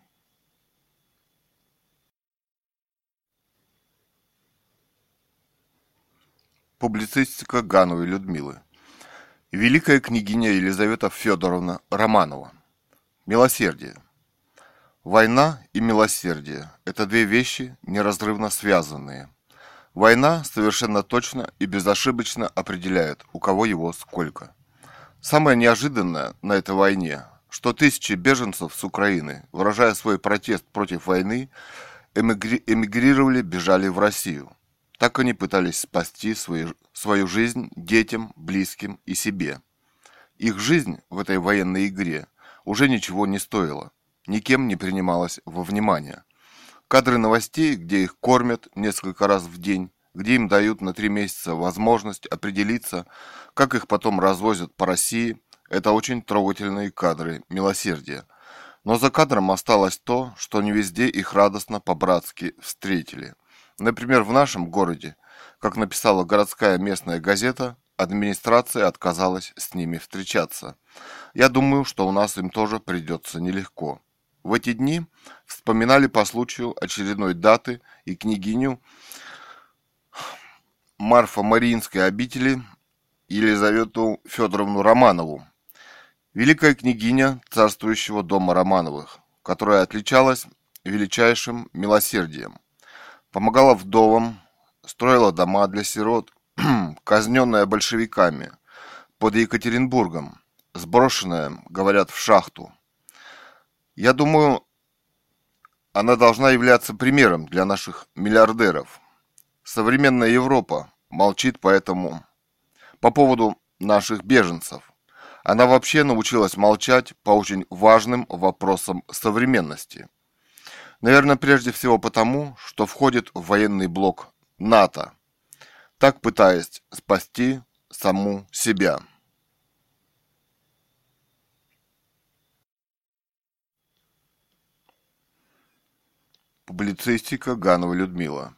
Публицистика 6.79 7.63
Гановой 7.63 8.07
Людмилы. 8.07 8.61
Великая 9.51 9.99
княгиня 9.99 10.53
Елизавета 10.53 11.11
Федоровна 11.11 11.81
Романова. 11.91 12.53
Милосердие. 13.27 13.97
Война 15.09 15.63
и 15.73 15.81
милосердие– 15.81 16.71
это 16.85 17.07
две 17.07 17.25
вещи, 17.25 17.79
неразрывно 17.81 18.51
связанные. 18.51 19.31
Война 19.95 20.45
совершенно 20.45 21.03
точно 21.03 21.51
и 21.59 21.65
безошибочно 21.65 22.47
определяет, 22.49 23.25
у 23.33 23.39
кого 23.39 23.65
его 23.65 23.95
сколько. 23.95 24.55
Самое 25.23 25.57
неожиданное 25.57 26.35
на 26.43 26.53
этой 26.53 26.75
войне, 26.75 27.25
что 27.49 27.73
тысячи 27.73 28.13
беженцев 28.13 28.75
с 28.75 28.85
Украины, 28.85 29.49
выражая 29.51 29.95
свой 29.95 30.19
протест 30.19 30.67
против 30.67 31.07
войны, 31.07 31.49
эмигрировали, 32.15 33.41
бежали 33.41 33.89
в 33.89 33.99
Россию– 33.99 34.55
так 34.99 35.19
они 35.21 35.33
пытались 35.33 35.81
спасти 35.81 36.35
свою, 36.35 36.75
свою 36.93 37.27
жизнь 37.27 37.71
детям, 37.77 38.35
близким 38.37 39.01
и 39.07 39.15
себе. 39.15 39.63
Их 40.37 40.59
жизнь 40.59 40.99
в 41.09 41.19
этой 41.19 41.39
военной 41.39 41.87
игре 41.87 42.27
уже 42.67 42.91
ничего 42.91 43.27
не 43.27 43.39
стоила, 43.39 43.93
никем 44.29 44.69
не 44.69 44.77
принималась 44.77 45.41
во 45.45 45.63
внимание. 45.63 46.25
Кадры 46.87 47.19
новостей, 47.19 47.77
где 47.77 48.05
их 48.05 48.19
кормят 48.19 48.69
несколько 48.75 49.27
раз 49.27 49.43
в 49.43 49.59
день, 49.59 49.91
где 50.15 50.37
им 50.37 50.49
дают 50.49 50.81
на 50.81 50.95
три 50.95 51.09
месяца 51.09 51.55
возможность 51.55 52.27
определиться, 52.27 53.07
как 53.55 53.75
их 53.75 53.89
потом 53.89 54.21
развозят 54.21 54.75
по 54.77 54.87
России, 54.87 55.41
это 55.69 55.93
очень 55.93 56.23
трогательные 56.23 56.91
кадры 56.91 57.43
милосердия. 57.49 58.25
Но 58.85 58.97
за 58.99 59.11
кадром 59.11 59.51
осталось 59.51 59.99
то, 59.99 60.33
что 60.37 60.63
не 60.63 60.73
везде 60.73 61.09
их 61.09 61.35
радостно 61.35 61.81
по-братски 61.81 62.55
встретили– 62.61 63.35
Например, 63.79 64.25
в 64.25 64.33
нашем 64.33 64.71
городе, 64.71 65.17
как 65.61 65.77
написала 65.77 66.25
городская 66.25 66.79
местная 66.79 67.21
газета, 67.21 67.77
администрация 67.97 68.89
отказалась 68.89 69.53
с 69.57 69.73
ними 69.73 69.99
встречаться. 69.99 70.77
Я 71.33 71.49
думаю, 71.49 71.85
что 71.85 72.07
у 72.07 72.11
нас 72.11 72.37
им 72.39 72.51
тоже 72.51 72.81
придется 72.81 73.41
нелегко. 73.41 74.01
В 74.49 74.55
эти 74.55 74.73
дни 74.73 75.05
вспоминали 75.45 76.07
по 76.07 76.25
случаю 76.25 76.75
очередной 76.83 77.35
даты 77.35 77.83
и 78.07 78.17
княгиню 78.17 78.81
Марфа 80.97 81.43
Мариинской 81.43 82.07
обители 82.07 82.63
Елизавету 83.29 84.23
Федоровну 84.27 84.81
Романову, 84.81 85.47
великая 86.33 86.75
княгиня 86.75 87.43
царствующего 87.51 88.23
дома 88.23 88.55
Романовых, 88.55 89.19
которая 89.43 89.83
отличалась 89.83 90.47
величайшим 90.83 91.69
милосердием– 91.75 92.59
помогала 93.31 93.75
вдовам, 93.75 94.41
строила 94.87 95.31
дома 95.31 95.67
для 95.67 95.85
сирот, 95.85 96.33
казненная 97.05 97.67
большевиками 97.67 98.53
под 99.19 99.35
Екатеринбургом, 99.35 100.41
сброшенная, 100.73 101.53
говорят, 101.69 102.09
в 102.09 102.19
шахту. 102.19 102.73
Я 104.01 104.13
думаю, 104.13 104.65
она 105.93 106.15
должна 106.15 106.51
являться 106.51 106.95
примером 106.95 107.47
для 107.47 107.65
наших 107.65 108.07
миллиардеров. 108.15 109.01
Современная 109.65 110.29
Европа 110.29 110.93
молчит 111.11 111.59
поэтому 111.59 112.25
по 113.01 113.11
поводу 113.11 113.61
наших 113.81 114.23
беженцев. 114.23 114.93
Она 115.43 115.67
вообще 115.67 116.05
научилась 116.05 116.57
молчать 116.57 117.15
по 117.25 117.31
очень 117.31 117.67
важным 117.71 118.25
вопросам 118.29 119.03
современности– 119.11 120.09
Наверное, 121.01 121.37
прежде 121.37 121.71
всего 121.71 121.97
потому, 121.99 122.57
что 122.59 122.85
входит 122.85 123.31
в 123.33 123.47
военный 123.47 123.87
блок 123.87 124.33
НАТО, 124.59 125.13
так 125.97 126.21
пытаясь 126.21 126.83
спасти 126.91 127.61
саму 127.89 128.49
себя. 128.51 128.99
Публицистика 136.69 137.57
Ганова 137.57 137.95
Людмила. 137.95 138.55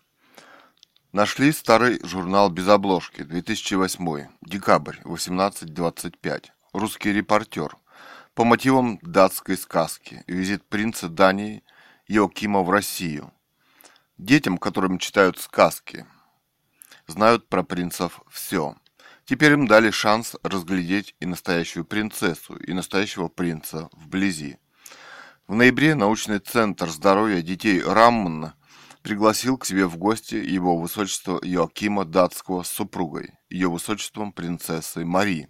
Нашли 1.12 1.52
старый 1.52 2.04
журнал 2.04 2.50
без 2.50 2.66
обложки, 2.66 3.22
2008, 3.22 4.26
декабрь, 4.40 4.96
18.25. 5.04 6.46
Русский 6.72 7.12
репортер. 7.12 7.76
По 8.34 8.42
мотивам 8.42 8.98
датской 9.02 9.56
сказки. 9.56 10.24
Визит 10.26 10.64
принца 10.64 11.08
Дании– 11.08 11.62
Иокима 12.08 12.64
в 12.64 12.70
Россию. 12.70 13.32
Детям, 14.18 14.58
которым 14.58 14.98
читают 14.98 15.38
сказки, 15.38 16.04
знают 17.06 17.48
про 17.48 17.62
принцев 17.62 18.22
все. 18.28 18.74
Теперь 19.24 19.52
им 19.52 19.68
дали 19.68 19.92
шанс 19.92 20.34
разглядеть 20.42 21.14
и 21.20 21.26
настоящую 21.26 21.84
принцессу, 21.84 22.56
и 22.56 22.72
настоящего 22.72 23.28
принца 23.28 23.88
вблизи. 23.92 24.58
В 25.50 25.56
ноябре 25.56 25.96
научный 25.96 26.38
центр 26.38 26.88
здоровья 26.88 27.42
детей 27.42 27.82
Раммана 27.82 28.54
пригласил 29.02 29.58
к 29.58 29.66
себе 29.66 29.86
в 29.86 29.96
гости 29.96 30.36
его 30.36 30.76
высочество 30.76 31.40
Иоакима 31.42 32.04
Датского 32.04 32.62
с 32.62 32.68
супругой, 32.68 33.30
ее 33.48 33.68
высочеством 33.68 34.32
принцессой 34.32 35.04
Мари. 35.04 35.48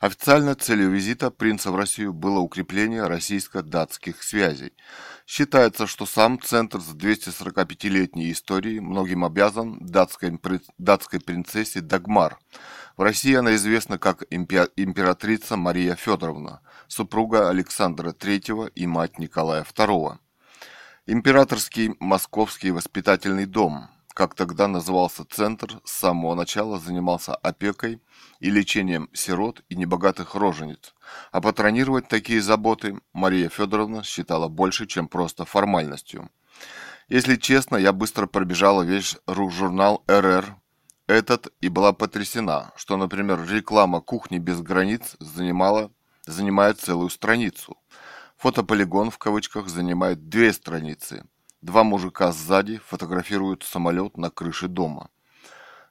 Официальной 0.00 0.56
целью 0.56 0.90
визита 0.90 1.30
принца 1.30 1.70
в 1.70 1.76
Россию 1.76 2.12
было 2.12 2.40
укрепление 2.40 3.06
российско-датских 3.06 4.20
связей. 4.24 4.72
Считается, 5.26 5.86
что 5.86 6.06
сам 6.06 6.42
центр 6.42 6.80
с 6.80 6.92
245-летней 6.92 8.32
историей 8.32 8.80
многим 8.80 9.24
обязан 9.24 9.78
датской, 9.78 10.40
датской 10.76 11.20
принцессе 11.20 11.80
Дагмар. 11.80 12.36
В 12.96 13.02
России 13.02 13.34
она 13.34 13.54
известна 13.54 13.98
как 13.98 14.24
императрица 14.30 15.56
Мария 15.56 15.94
Федоровна, 15.94 16.60
супруга 16.88 17.48
Александра 17.48 18.10
III 18.10 18.72
и 18.74 18.86
мать 18.86 19.18
Николая 19.18 19.64
II. 19.64 20.18
Императорский 21.06 21.94
Московский 21.98 22.70
воспитательный 22.70 23.46
дом– 23.46 23.88
как 24.20 24.34
тогда 24.34 24.68
назывался 24.68 25.24
центр, 25.24 25.80
с 25.84 25.92
самого 25.92 26.34
начала 26.34 26.78
занимался 26.78 27.34
опекой 27.34 28.02
и 28.40 28.50
лечением 28.50 29.08
сирот 29.12 29.62
и 29.68 29.76
небогатых 29.76 30.34
рожениц, 30.34 30.94
а 31.32 31.40
патронировать 31.40 32.08
такие 32.08 32.42
заботы 32.42 33.00
Мария 33.12 33.48
Федоровна 33.48 34.02
считала 34.02 34.48
больше, 34.48 34.86
чем 34.86 35.08
просто 35.08 35.44
формальностью. 35.44 36.30
Если 37.08 37.36
честно, 37.36 37.76
я 37.76 37.92
быстро 37.92 38.26
пробежала 38.26 38.82
весь 38.82 39.16
журнал 39.26 40.04
РР, 40.06 40.56
этот 41.10 41.52
и 41.60 41.68
была 41.68 41.92
потрясена, 41.92 42.72
что, 42.76 42.96
например, 42.96 43.46
реклама 43.48 44.00
«Кухни 44.00 44.38
без 44.38 44.60
границ» 44.60 45.16
занимала, 45.20 45.90
занимает 46.26 46.80
целую 46.80 47.10
страницу. 47.10 47.76
Фотополигон 48.36 49.10
в 49.10 49.18
кавычках 49.18 49.68
занимает 49.68 50.28
две 50.28 50.52
страницы– 50.52 51.24
Два 51.62 51.84
мужика 51.84 52.32
сзади 52.32 52.78
фотографируют 52.78 53.64
самолет 53.64 54.16
на 54.16 54.30
крыше 54.30 54.66
дома. 54.66 55.10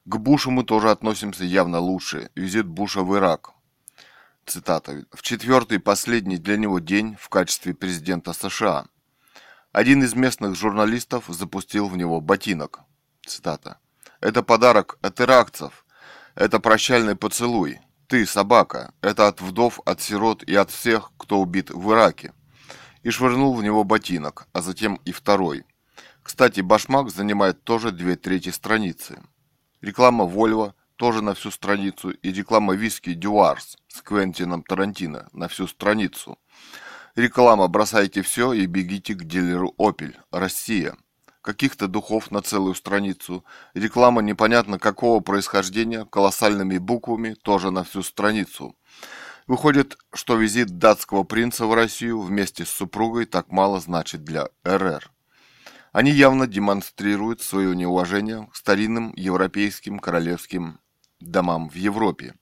К 0.06 0.18
Бушу 0.18 0.50
мы 0.50 0.64
тоже 0.64 0.90
относимся 0.90 1.44
явно 1.44 1.80
лучше. 1.80 2.32
Визит 2.34 2.66
Буша 2.66 3.02
в 3.04 3.16
Ирак. 3.16 3.52
Цитата. 4.48 5.06
В 5.12 5.22
четвертый 5.22 5.80
последний 5.80 6.38
для 6.38 6.58
него 6.58 6.80
день 6.80 7.16
в 7.20 7.30
качестве 7.30 7.76
президента 7.76 8.34
США. 8.34 8.88
Один 9.72 10.02
из 10.02 10.16
местных 10.16 10.56
журналистов 10.56 11.26
запустил 11.28 11.88
в 11.88 11.96
него 11.96 12.20
ботинок. 12.20 12.80
Цитата. 13.24 13.78
Это 14.22 14.44
подарок 14.44 14.98
от 15.02 15.22
иракцев. 15.22 15.86
Это 16.36 16.60
прощальный 16.60 17.16
поцелуй. 17.16 17.80
Ты, 18.08 18.26
собака, 18.26 18.94
это 19.02 19.28
от 19.28 19.40
вдов, 19.40 19.80
от 19.86 20.02
сирот 20.02 20.44
и 20.44 20.56
от 20.56 20.72
всех, 20.72 21.12
кто 21.18 21.40
убит 21.40 21.70
в 21.70 21.92
Ираке. 21.92 22.34
И 23.04 23.12
швырнул 23.12 23.56
в 23.56 23.64
него 23.64 23.84
ботинок, 23.84 24.48
а 24.52 24.62
затем 24.62 24.96
и 25.06 25.12
второй. 25.12 25.64
Кстати, 26.22 26.62
башмак 26.62 27.10
занимает 27.10 27.64
тоже 27.64 27.92
две 27.92 28.16
трети 28.16 28.50
страницы. 28.50 29.22
Реклама 29.82 30.26
Volvo 30.26 30.74
тоже 30.98 31.22
на 31.22 31.34
всю 31.34 31.50
страницу 31.50 32.10
и 32.10 32.34
реклама 32.34 32.76
виски 32.76 33.14
Дюарс 33.14 33.78
с 33.88 34.02
Квентином 34.02 34.64
Тарантино 34.64 35.30
на 35.32 35.48
всю 35.48 35.66
страницу. 35.66 36.38
Реклама 37.16 37.68
«Бросайте 37.70 38.22
все 38.22 38.52
и 38.52 38.66
бегите 38.66 39.14
к 39.14 39.24
дилеру 39.24 39.74
Opel. 39.80 40.16
Россия» 40.32 40.98
каких-то 41.50 41.88
духов 41.88 42.30
на 42.30 42.44
целую 42.44 42.76
страницу, 42.76 43.44
реклама 43.74 44.22
непонятно 44.22 44.78
какого 44.78 45.20
происхождения, 45.20 46.06
колоссальными 46.06 46.78
буквами, 46.78 47.34
тоже 47.34 47.72
на 47.72 47.84
всю 47.84 48.04
страницу. 48.04 48.76
Выходит, 49.48 49.98
что 50.14 50.36
визит 50.36 50.78
датского 50.78 51.24
принца 51.24 51.66
в 51.66 51.74
Россию 51.74 52.22
вместе 52.22 52.66
с 52.66 52.70
супругой 52.70 53.26
так 53.26 53.52
мало 53.52 53.80
значит 53.80 54.24
для 54.24 54.50
РР. 54.64 55.10
Они 55.92 56.12
явно 56.12 56.46
демонстрируют 56.46 57.42
свое 57.42 57.76
неуважение 57.76 58.48
к 58.52 58.56
старинным 58.56 59.12
европейским 59.16 59.98
королевским 59.98 60.80
домам 61.20 61.68
в 61.68 61.74
Европе. 61.74 62.36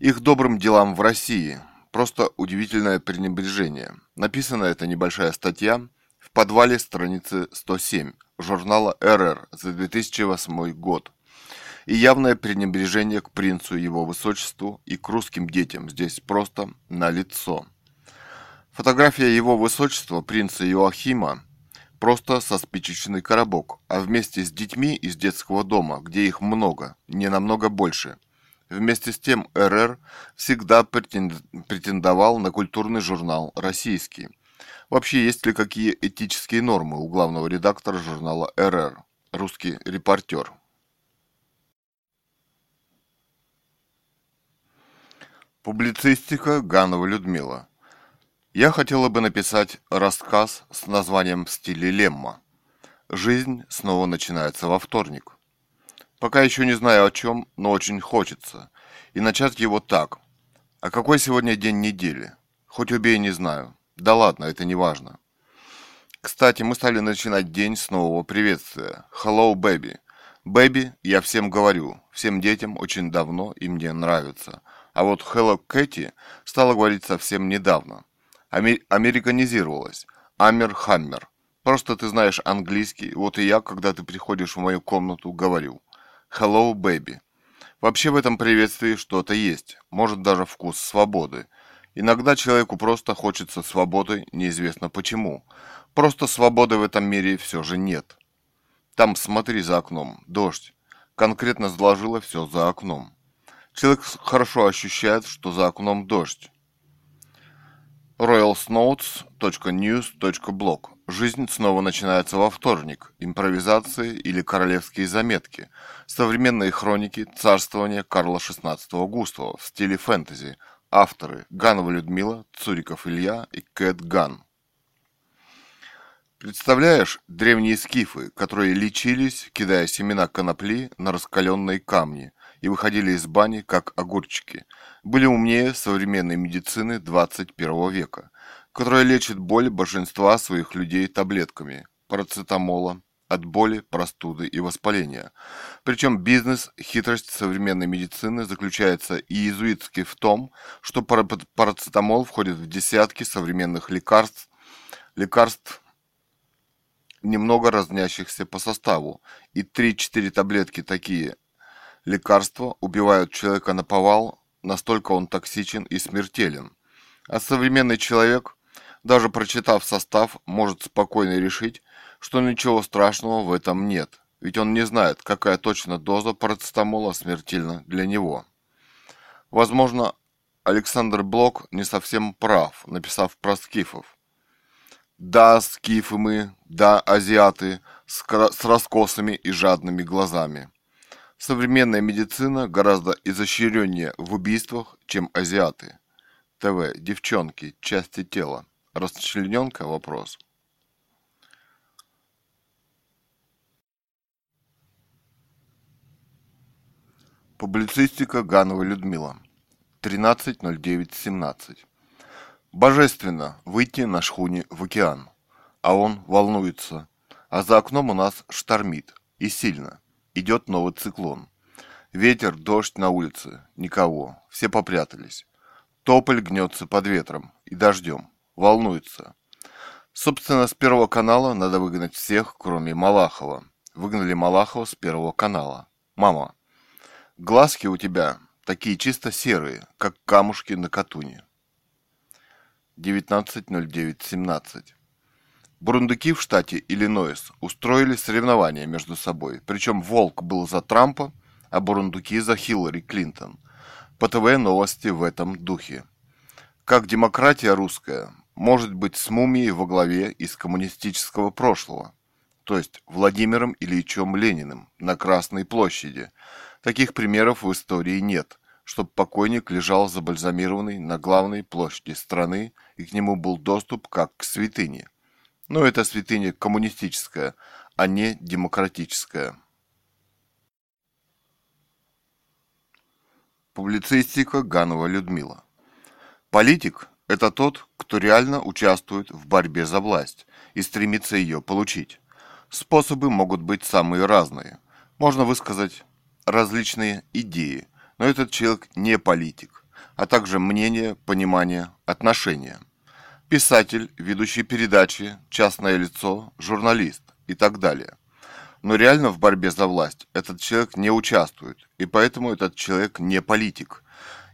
Их 0.00 0.18
добрым 0.18 0.58
делам 0.58 0.96
в 0.96 1.00
России. 1.02 1.60
Просто 1.92 2.30
удивительное 2.36 2.98
пренебрежение. 2.98 3.94
Написана 4.16 4.64
эта 4.64 4.88
небольшая 4.88 5.30
статья– 5.30 5.86
в 6.28 6.32
подвале 6.32 6.78
страницы 6.78 7.48
107 7.52 8.12
журнала 8.38 8.96
РР 9.00 9.48
за 9.50 9.72
2008 9.72 10.72
год. 10.72 11.10
И 11.86 11.94
явное 11.94 12.36
пренебрежение 12.36 13.22
к 13.22 13.30
принцу 13.30 13.76
его 13.76 14.04
высочеству 14.04 14.82
и 14.84 14.98
к 14.98 15.08
русским 15.08 15.48
детям 15.48 15.88
здесь 15.88 16.20
просто 16.20 16.68
на 16.90 17.10
лицо. 17.10 17.66
Фотография 18.72 19.34
его 19.34 19.56
высочества, 19.56 20.20
принца 20.20 20.70
Иоахима, 20.70 21.44
просто 21.98 22.40
со 22.40 22.58
спичечный 22.58 23.22
коробок, 23.22 23.78
а 23.88 24.00
вместе 24.00 24.44
с 24.44 24.52
детьми 24.52 24.94
из 24.96 25.16
детского 25.16 25.64
дома, 25.64 26.00
где 26.02 26.26
их 26.26 26.42
много, 26.42 26.96
не 27.08 27.30
намного 27.30 27.70
больше. 27.70 28.18
Вместе 28.68 29.12
с 29.12 29.18
тем 29.18 29.48
РР 29.54 29.98
всегда 30.36 30.84
претендовал 30.84 32.38
на 32.38 32.50
культурный 32.50 33.00
журнал 33.00 33.50
«Российский», 33.56 34.28
Вообще, 34.90 35.22
есть 35.24 35.44
ли 35.44 35.52
какие 35.52 35.96
этические 36.00 36.62
нормы 36.62 36.98
у 36.98 37.08
главного 37.08 37.46
редактора 37.46 37.98
журнала 37.98 38.50
РР, 38.56 39.02
русский 39.32 39.78
репортер? 39.84 40.54
Публицистика 45.62 46.62
Ганова 46.62 47.04
Людмила. 47.04 47.68
Я 48.54 48.72
хотела 48.72 49.10
бы 49.10 49.20
написать 49.20 49.78
рассказ 49.90 50.64
с 50.70 50.86
названием 50.86 51.44
«В 51.44 51.50
стиле 51.50 51.90
Лемма». 51.90 52.40
Жизнь 53.10 53.64
снова 53.68 54.06
начинается 54.06 54.68
во 54.68 54.78
вторник. 54.78 55.36
Пока 56.18 56.40
еще 56.40 56.64
не 56.64 56.72
знаю 56.72 57.04
о 57.04 57.10
чем, 57.10 57.46
но 57.58 57.72
очень 57.72 58.00
хочется. 58.00 58.70
И 59.12 59.20
начать 59.20 59.60
его 59.60 59.80
так. 59.80 60.18
А 60.80 60.90
какой 60.90 61.18
сегодня 61.18 61.56
день 61.56 61.80
недели? 61.80 62.32
Хоть 62.66 62.90
убей, 62.90 63.18
не 63.18 63.30
знаю. 63.30 63.77
Да 63.98 64.14
ладно, 64.14 64.44
это 64.44 64.64
не 64.64 64.76
важно. 64.76 65.18
Кстати, 66.20 66.62
мы 66.62 66.76
стали 66.76 67.00
начинать 67.00 67.50
день 67.50 67.74
с 67.76 67.90
нового 67.90 68.22
приветствия. 68.22 69.06
Hello, 69.24 69.54
baby. 69.54 69.96
Baby, 70.46 70.92
я 71.02 71.20
всем 71.20 71.50
говорю, 71.50 72.00
всем 72.12 72.40
детям 72.40 72.78
очень 72.78 73.10
давно 73.10 73.52
и 73.56 73.68
мне 73.68 73.92
нравится. 73.92 74.62
А 74.94 75.02
вот 75.02 75.22
Hello 75.22 75.60
Kitty 75.68 76.12
стало 76.44 76.74
говорить 76.74 77.04
совсем 77.04 77.48
недавно. 77.48 78.04
Амер- 78.50 78.82
американизировалась. 78.88 80.06
Амер 80.36 80.74
Хаммер. 80.74 81.28
Просто 81.64 81.96
ты 81.96 82.06
знаешь 82.08 82.40
английский, 82.44 83.12
вот 83.14 83.36
и 83.36 83.46
я, 83.46 83.60
когда 83.60 83.92
ты 83.92 84.04
приходишь 84.04 84.54
в 84.56 84.60
мою 84.60 84.80
комнату, 84.80 85.32
говорю. 85.32 85.82
Hello, 86.30 86.72
baby. 86.72 87.18
Вообще 87.80 88.10
в 88.10 88.16
этом 88.16 88.38
приветствии 88.38 88.94
что-то 88.94 89.34
есть, 89.34 89.76
может 89.90 90.22
даже 90.22 90.44
вкус 90.46 90.78
свободы. 90.78 91.46
Иногда 91.94 92.36
человеку 92.36 92.76
просто 92.76 93.14
хочется 93.14 93.62
свободы, 93.62 94.26
неизвестно 94.32 94.88
почему. 94.88 95.44
Просто 95.94 96.26
свободы 96.26 96.76
в 96.76 96.82
этом 96.82 97.04
мире 97.04 97.36
все 97.36 97.62
же 97.62 97.76
нет. 97.76 98.16
Там 98.94 99.16
смотри 99.16 99.60
за 99.62 99.76
окном, 99.78 100.22
дождь. 100.26 100.74
Конкретно 101.14 101.68
заложило 101.68 102.20
все 102.20 102.46
за 102.46 102.68
окном. 102.68 103.14
Человек 103.74 104.02
хорошо 104.02 104.66
ощущает, 104.66 105.26
что 105.26 105.52
за 105.52 105.66
окном 105.66 106.06
дождь. 106.06 106.50
royalsnotes.news.blog 108.18 110.86
Жизнь 111.08 111.48
снова 111.48 111.80
начинается 111.80 112.36
во 112.36 112.50
вторник. 112.50 113.14
Импровизации 113.18 114.14
или 114.14 114.42
королевские 114.42 115.08
заметки. 115.08 115.70
Современные 116.06 116.70
хроники 116.70 117.24
царствования 117.36 118.02
Карла 118.02 118.38
XVI 118.38 118.78
Густава 119.06 119.56
в 119.56 119.64
стиле 119.64 119.96
фэнтези– 119.96 120.58
Авторы 120.90 121.44
Ганова 121.50 121.90
Людмила, 121.90 122.46
Цуриков 122.54 123.06
Илья 123.06 123.46
и 123.52 123.60
Кэт 123.60 124.00
Ган. 124.00 124.44
Представляешь, 126.38 127.20
древние 127.28 127.76
скифы, 127.76 128.30
которые 128.30 128.72
лечились, 128.72 129.50
кидая 129.52 129.86
семена 129.86 130.28
конопли 130.28 130.90
на 130.96 131.12
раскаленные 131.12 131.78
камни 131.78 132.32
и 132.62 132.68
выходили 132.68 133.10
из 133.10 133.26
бани, 133.26 133.60
как 133.60 133.92
огурчики, 133.96 134.64
были 135.02 135.26
умнее 135.26 135.74
современной 135.74 136.36
медицины 136.36 136.98
21 136.98 137.90
века, 137.90 138.30
которая 138.72 139.02
лечит 139.02 139.38
боль 139.38 139.68
большинства 139.68 140.38
своих 140.38 140.74
людей 140.74 141.06
таблетками 141.06 141.86
парацетамола, 142.06 143.02
от 143.28 143.44
боли, 143.44 143.80
простуды 143.80 144.46
и 144.46 144.58
воспаления. 144.60 145.32
Причем 145.84 146.18
бизнес, 146.18 146.70
хитрость 146.80 147.30
современной 147.30 147.86
медицины 147.86 148.44
заключается 148.44 149.18
и 149.18 149.34
иезуитски 149.34 150.02
в 150.02 150.14
том, 150.16 150.50
что 150.80 151.02
парацетамол 151.02 152.24
входит 152.24 152.56
в 152.56 152.66
десятки 152.66 153.24
современных 153.24 153.90
лекарств, 153.90 154.48
лекарств 155.14 155.82
немного 157.22 157.70
разнящихся 157.70 158.46
по 158.46 158.58
составу, 158.58 159.22
и 159.52 159.62
3-4 159.62 160.30
таблетки 160.30 160.82
такие 160.82 161.36
лекарства 162.04 162.76
убивают 162.80 163.32
человека 163.32 163.74
на 163.74 163.84
повал, 163.84 164.42
настолько 164.62 165.12
он 165.12 165.26
токсичен 165.26 165.82
и 165.84 165.98
смертелен. 165.98 166.74
А 167.28 167.40
современный 167.40 167.98
человек, 167.98 168.56
даже 169.02 169.28
прочитав 169.28 169.84
состав, 169.84 170.38
может 170.46 170.82
спокойно 170.82 171.38
решить, 171.38 171.82
что 172.18 172.40
ничего 172.40 172.82
страшного 172.82 173.42
в 173.42 173.52
этом 173.52 173.88
нет, 173.88 174.20
ведь 174.40 174.58
он 174.58 174.74
не 174.74 174.84
знает, 174.86 175.22
какая 175.22 175.58
точно 175.58 175.98
доза 175.98 176.32
парацетамола 176.32 177.12
смертельна 177.12 177.82
для 177.86 178.06
него. 178.06 178.44
Возможно, 179.50 180.14
Александр 180.64 181.22
Блок 181.22 181.66
не 181.70 181.84
совсем 181.84 182.34
прав, 182.34 182.86
написав 182.86 183.36
про 183.38 183.56
скифов. 183.56 184.18
Да, 185.16 185.60
скифы 185.60 186.18
мы, 186.18 186.54
да, 186.66 187.00
азиаты, 187.00 187.80
с, 188.06 188.24
с 188.26 188.64
раскосыми 188.64 189.32
и 189.32 189.50
жадными 189.50 190.02
глазами. 190.02 190.70
Современная 191.38 192.00
медицина 192.00 192.68
гораздо 192.68 193.16
изощреннее 193.24 194.12
в 194.18 194.34
убийствах, 194.34 194.96
чем 195.06 195.30
азиаты. 195.32 195.98
ТВ. 196.58 196.94
Девчонки. 196.96 197.76
Части 197.80 198.24
тела. 198.24 198.66
Расчлененка? 198.92 199.86
Вопрос. 199.86 200.38
Публицистика 207.58 208.44
Ганова 208.44 208.84
Людмила. 208.84 209.36
13.09.17. 210.02 211.78
Божественно 212.70 213.60
выйти 213.64 214.02
на 214.02 214.22
шхуне 214.22 214.64
в 214.70 214.84
океан. 214.84 215.28
А 215.82 215.96
он 215.96 216.22
волнуется. 216.28 217.08
А 217.50 217.64
за 217.64 217.78
окном 217.78 218.10
у 218.10 218.14
нас 218.14 218.44
штормит. 218.48 219.12
И 219.40 219.48
сильно. 219.48 219.98
Идет 220.34 220.68
новый 220.68 220.92
циклон. 220.92 221.48
Ветер, 222.12 222.54
дождь 222.54 222.96
на 222.96 223.08
улице. 223.08 223.66
Никого. 223.74 224.40
Все 224.48 224.68
попрятались. 224.68 225.44
Тополь 226.04 226.40
гнется 226.40 226.86
под 226.86 227.08
ветром 227.08 227.52
и 227.64 227.74
дождем. 227.74 228.30
Волнуется. 228.54 229.34
Собственно, 230.12 230.68
с 230.68 230.74
Первого 230.74 231.08
канала 231.08 231.54
надо 231.54 231.80
выгнать 231.80 232.14
всех, 232.14 232.54
кроме 232.56 232.94
Малахова. 232.94 233.64
Выгнали 233.96 234.34
Малахова 234.34 234.84
с 234.84 234.94
Первого 234.94 235.32
канала. 235.32 235.88
Мама, 236.14 236.54
Глазки 237.40 237.86
у 237.86 237.96
тебя 237.96 238.40
такие 238.64 238.96
чисто 238.96 239.30
серые, 239.30 239.86
как 239.96 240.16
камушки 240.24 240.72
на 240.72 240.90
катуне. 240.90 241.44
19.09.17 242.96 244.82
Бурундуки 245.78 246.32
в 246.32 246.42
штате 246.42 246.82
Иллинойс 246.88 247.52
устроили 247.60 248.16
соревнования 248.16 248.86
между 248.86 249.14
собой, 249.14 249.60
причем 249.64 250.02
Волк 250.02 250.42
был 250.42 250.66
за 250.66 250.80
Трампа, 250.80 251.32
а 251.70 251.78
Бурундуки 251.78 252.40
за 252.40 252.56
Хиллари 252.56 253.02
Клинтон. 253.02 253.60
по 254.18 254.28
ТВ 254.28 254.58
новости 254.58 255.06
в 255.06 255.22
этом 255.22 255.56
духе. 255.64 256.02
Как 256.84 257.06
демократия 257.06 257.74
русская 257.74 258.32
может 258.56 258.92
быть 258.92 259.14
с 259.14 259.30
мумией 259.30 259.70
во 259.70 259.86
главе 259.86 260.32
из 260.32 260.56
коммунистического 260.56 261.50
прошлого, 261.50 262.12
то 262.68 262.76
есть 262.76 263.00
Владимиром 263.06 263.76
Ильичем 263.80 264.36
Лениным 264.36 264.90
на 264.98 265.16
Красной 265.16 265.64
площади. 265.64 266.30
Таких 266.80 267.12
примеров 267.12 267.62
в 267.62 267.72
истории 267.72 268.20
нет, 268.20 268.58
чтобы 268.84 269.10
покойник 269.10 269.70
лежал 269.70 270.08
забальзамированный 270.08 270.98
на 270.98 271.18
главной 271.18 271.64
площади 271.64 272.12
страны 272.12 272.72
и 272.96 273.04
к 273.04 273.12
нему 273.12 273.36
был 273.36 273.58
доступ 273.58 274.08
как 274.08 274.36
к 274.36 274.44
святыне. 274.44 275.08
Но 275.66 275.84
это 275.84 276.04
святыня 276.04 276.52
коммунистическая, 276.52 277.54
а 277.96 278.06
не 278.06 278.36
демократическая. 278.40 279.56
Публицистика 283.74 284.62
Ганова 284.62 285.06
Людмила. 285.06 285.64
Политик– 286.50 287.08
это 287.28 287.50
тот, 287.50 287.88
кто 287.96 288.18
реально 288.18 288.62
участвует 288.62 289.30
в 289.30 289.46
борьбе 289.46 289.84
за 289.84 290.00
власть 290.00 290.46
и 290.74 290.82
стремится 290.82 291.36
ее 291.36 291.60
получить. 291.60 292.20
Способы 292.70 293.30
могут 293.30 293.60
быть 293.62 293.84
самые 293.84 294.26
разные. 294.26 294.78
Можно 295.18 295.44
высказать 295.44 296.04
различные 296.50 297.24
идеи, 297.32 297.88
но 298.18 298.26
этот 298.26 298.50
человек 298.50 298.88
не 298.96 299.18
политик, 299.18 299.84
а 300.16 300.26
также 300.26 300.58
мнение, 300.58 301.14
понимание, 301.14 301.90
отношения. 302.06 302.78
Писатель, 303.48 304.10
ведущий 304.18 304.62
передачи, 304.62 305.38
частное 305.50 305.96
лицо, 305.96 306.52
журналист 306.58 307.22
и 307.46 307.54
так 307.54 307.78
далее– 307.78 308.16
но 308.82 308.94
реально 308.94 309.30
в 309.30 309.38
борьбе 309.38 309.70
за 309.70 309.86
власть 309.86 310.28
этот 310.34 310.60
человек 310.60 310.96
не 310.96 311.10
участвует, 311.10 311.88
и 311.98 312.06
поэтому 312.06 312.52
этот 312.52 312.74
человек 312.74 313.18
не 313.18 313.42
политик. 313.42 314.04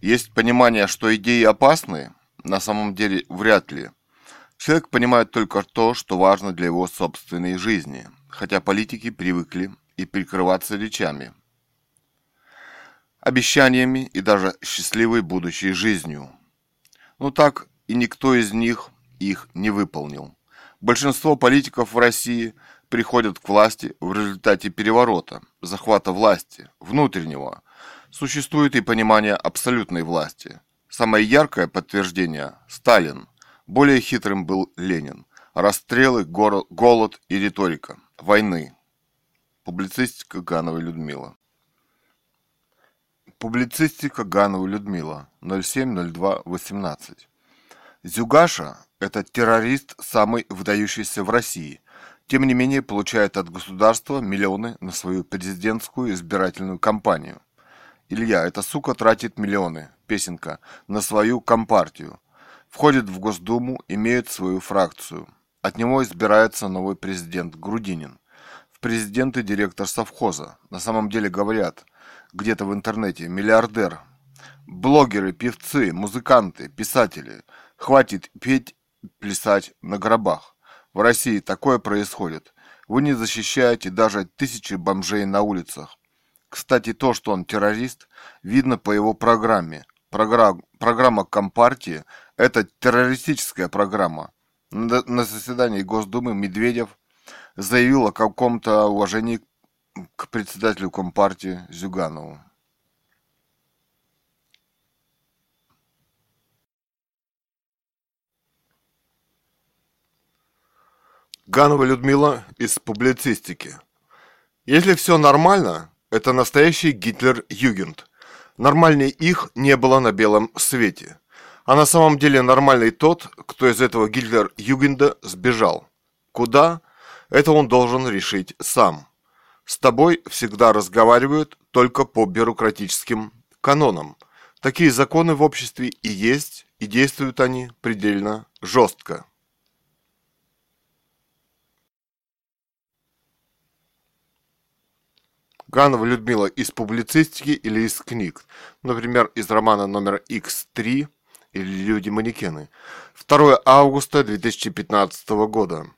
Есть 0.00 0.32
понимание, 0.32 0.86
что 0.86 1.14
идеи 1.14 1.44
опасны, 1.44 2.12
на 2.42 2.60
самом 2.60 2.94
деле 2.94 3.24
вряд 3.28 3.72
ли. 3.72 3.90
Человек 4.56 4.88
понимает 4.88 5.30
только 5.30 5.62
то, 5.62 5.94
что 5.94 6.18
важно 6.18 6.52
для 6.52 6.66
его 6.66 6.86
собственной 6.86 7.56
жизни, 7.56 8.06
хотя 8.28 8.60
политики 8.60 9.10
привыкли 9.10 9.70
и 9.96 10.06
прикрываться 10.06 10.76
речами, 10.76 11.32
обещаниями 13.24 14.10
и 14.12 14.20
даже 14.20 14.54
счастливой 14.62 15.22
будущей 15.22 15.72
жизнью. 15.72 16.30
Но 17.18 17.30
так 17.30 17.68
и 17.88 17.94
никто 17.94 18.34
из 18.34 18.52
них 18.52 18.90
их 19.18 19.48
не 19.54 19.70
выполнил. 19.70 20.36
Большинство 20.80 21.36
политиков 21.36 21.92
в 21.92 21.98
России– 21.98 22.54
приходят 22.94 23.40
к 23.40 23.48
власти 23.48 23.96
в 23.98 24.12
результате 24.12 24.70
переворота, 24.70 25.42
захвата 25.60 26.12
власти, 26.12 26.68
внутреннего. 26.78 27.62
Существует 28.10 28.76
и 28.76 28.80
понимание 28.80 29.34
абсолютной 29.34 30.04
власти. 30.04 30.60
Самое 30.88 31.24
яркое 31.24 31.66
подтверждение– 31.66 32.54
Сталин. 32.68 33.26
Более 33.66 34.00
хитрым 34.00 34.46
был 34.46 34.72
Ленин. 34.76 35.26
Расстрелы, 35.54 36.24
голод 36.24 37.20
и 37.28 37.36
риторика. 37.36 37.98
Войны. 38.16 38.76
Публицистика 39.64 40.40
Гановой 40.40 40.82
Людмила. 40.82 41.36
Публицистика 43.44 44.24
Гановой 44.24 44.70
Людмила. 44.70 45.28
07.02.18. 45.42 47.26
Зюгаша– 48.02 48.78
это 49.00 49.22
террорист, 49.22 49.94
самый 50.00 50.46
выдающийся 50.48 51.22
в 51.22 51.28
России– 51.28 51.82
тем 52.26 52.44
не 52.44 52.54
менее 52.54 52.80
получает 52.80 53.36
от 53.36 53.50
государства 53.50 54.20
миллионы 54.20 54.78
на 54.80 54.92
свою 54.92 55.24
президентскую 55.24 56.14
избирательную 56.14 56.78
кампанию. 56.78 57.42
Илья, 58.08 58.46
эта 58.46 58.62
сука 58.62 58.94
тратит 58.94 59.38
миллионы, 59.38 59.90
песенка, 60.06 60.58
на 60.88 61.02
свою 61.02 61.42
компартию. 61.42 62.18
Входит 62.70 63.10
в 63.10 63.18
Госдуму, 63.18 63.78
имеет 63.88 64.30
свою 64.30 64.60
фракцию. 64.60 65.28
От 65.60 65.76
него 65.76 66.02
избирается 66.02 66.68
новый 66.68 66.96
президент 66.96 67.56
Грудинин. 67.56 68.18
В 68.72 68.80
президенты 68.80 69.42
директор 69.42 69.86
совхоза. 69.86 70.56
На 70.70 70.80
самом 70.80 71.10
деле 71.10 71.28
говорят, 71.28 71.84
где-то 72.34 72.66
в 72.66 72.74
интернете, 72.74 73.28
миллиардер. 73.28 74.00
Блогеры, 74.66 75.32
певцы, 75.32 75.92
музыканты, 75.92 76.68
писатели. 76.68 77.42
Хватит 77.76 78.30
петь, 78.40 78.74
плясать 79.20 79.72
на 79.82 79.98
гробах. 79.98 80.56
В 80.92 81.00
России 81.00 81.40
такое 81.40 81.78
происходит. 81.78 82.52
Вы 82.88 83.02
не 83.02 83.12
защищаете 83.12 83.90
даже 83.90 84.24
тысячи 84.24 84.74
бомжей 84.74 85.24
на 85.24 85.42
улицах. 85.42 85.96
Кстати, 86.48 86.92
то, 86.92 87.14
что 87.14 87.32
он 87.32 87.44
террорист, 87.44 88.08
видно 88.42 88.78
по 88.78 88.92
его 88.92 89.14
программе. 89.14 89.84
Программа, 90.10 90.60
программа 90.78 91.24
Компартии– 91.24 92.04
это 92.36 92.64
террористическая 92.78 93.68
программа. 93.68 94.30
На 94.70 95.24
заседании 95.24 95.82
Госдумы 95.82 96.34
Медведев 96.34 96.98
заявил 97.56 98.06
о 98.06 98.12
каком-то 98.12 98.86
уважении 98.86 99.38
к 99.38 99.42
председателю 100.34 100.90
Компартии 100.90 101.60
Зюганову. 101.68 102.40
Ганова 111.46 111.84
Людмила 111.84 112.44
из 112.56 112.80
публицистики. 112.80 113.78
Если 114.66 114.94
все 114.94 115.18
нормально, 115.18 115.92
это 116.10 116.32
настоящий 116.32 116.90
Гитлер-Югент. 116.90 118.08
Нормальней 118.56 119.10
их 119.10 119.50
не 119.54 119.76
было 119.76 120.00
на 120.00 120.10
белом 120.10 120.50
свете. 120.56 121.20
А 121.64 121.76
на 121.76 121.86
самом 121.86 122.18
деле 122.18 122.42
нормальный 122.42 122.90
тот, 122.90 123.28
кто 123.46 123.68
из 123.68 123.80
этого 123.80 124.08
Гитлер-Югенда 124.08 125.16
сбежал. 125.22 125.86
Куда? 126.32 126.80
Это 127.30 127.52
он 127.52 127.68
должен 127.68 128.08
решить 128.08 128.56
сам. 128.60 129.06
С 129.64 129.78
тобой 129.78 130.22
всегда 130.26 130.72
разговаривают 130.72 131.58
только 131.70 132.04
по 132.04 132.26
бюрократическим 132.26 133.32
канонам. 133.60 134.16
Такие 134.60 134.90
законы 134.90 135.34
в 135.34 135.42
обществе 135.42 135.88
и 135.88 136.08
есть, 136.08 136.66
и 136.78 136.86
действуют 136.86 137.40
они 137.40 137.70
предельно 137.80 138.46
жестко. 138.60 139.26
Ганова 145.68 146.04
Людмила 146.04 146.46
из 146.46 146.70
публицистики 146.70 147.50
или 147.50 147.80
из 147.80 147.98
книг. 148.00 148.44
Например, 148.82 149.32
из 149.34 149.50
романа 149.50 149.88
номер 149.88 150.22
X3 150.28 151.08
или 151.52 151.84
«Люди-манекены». 151.84 152.68
2 153.26 153.60
августа 153.64 154.22
2015 154.22 155.28
года. 155.48 155.90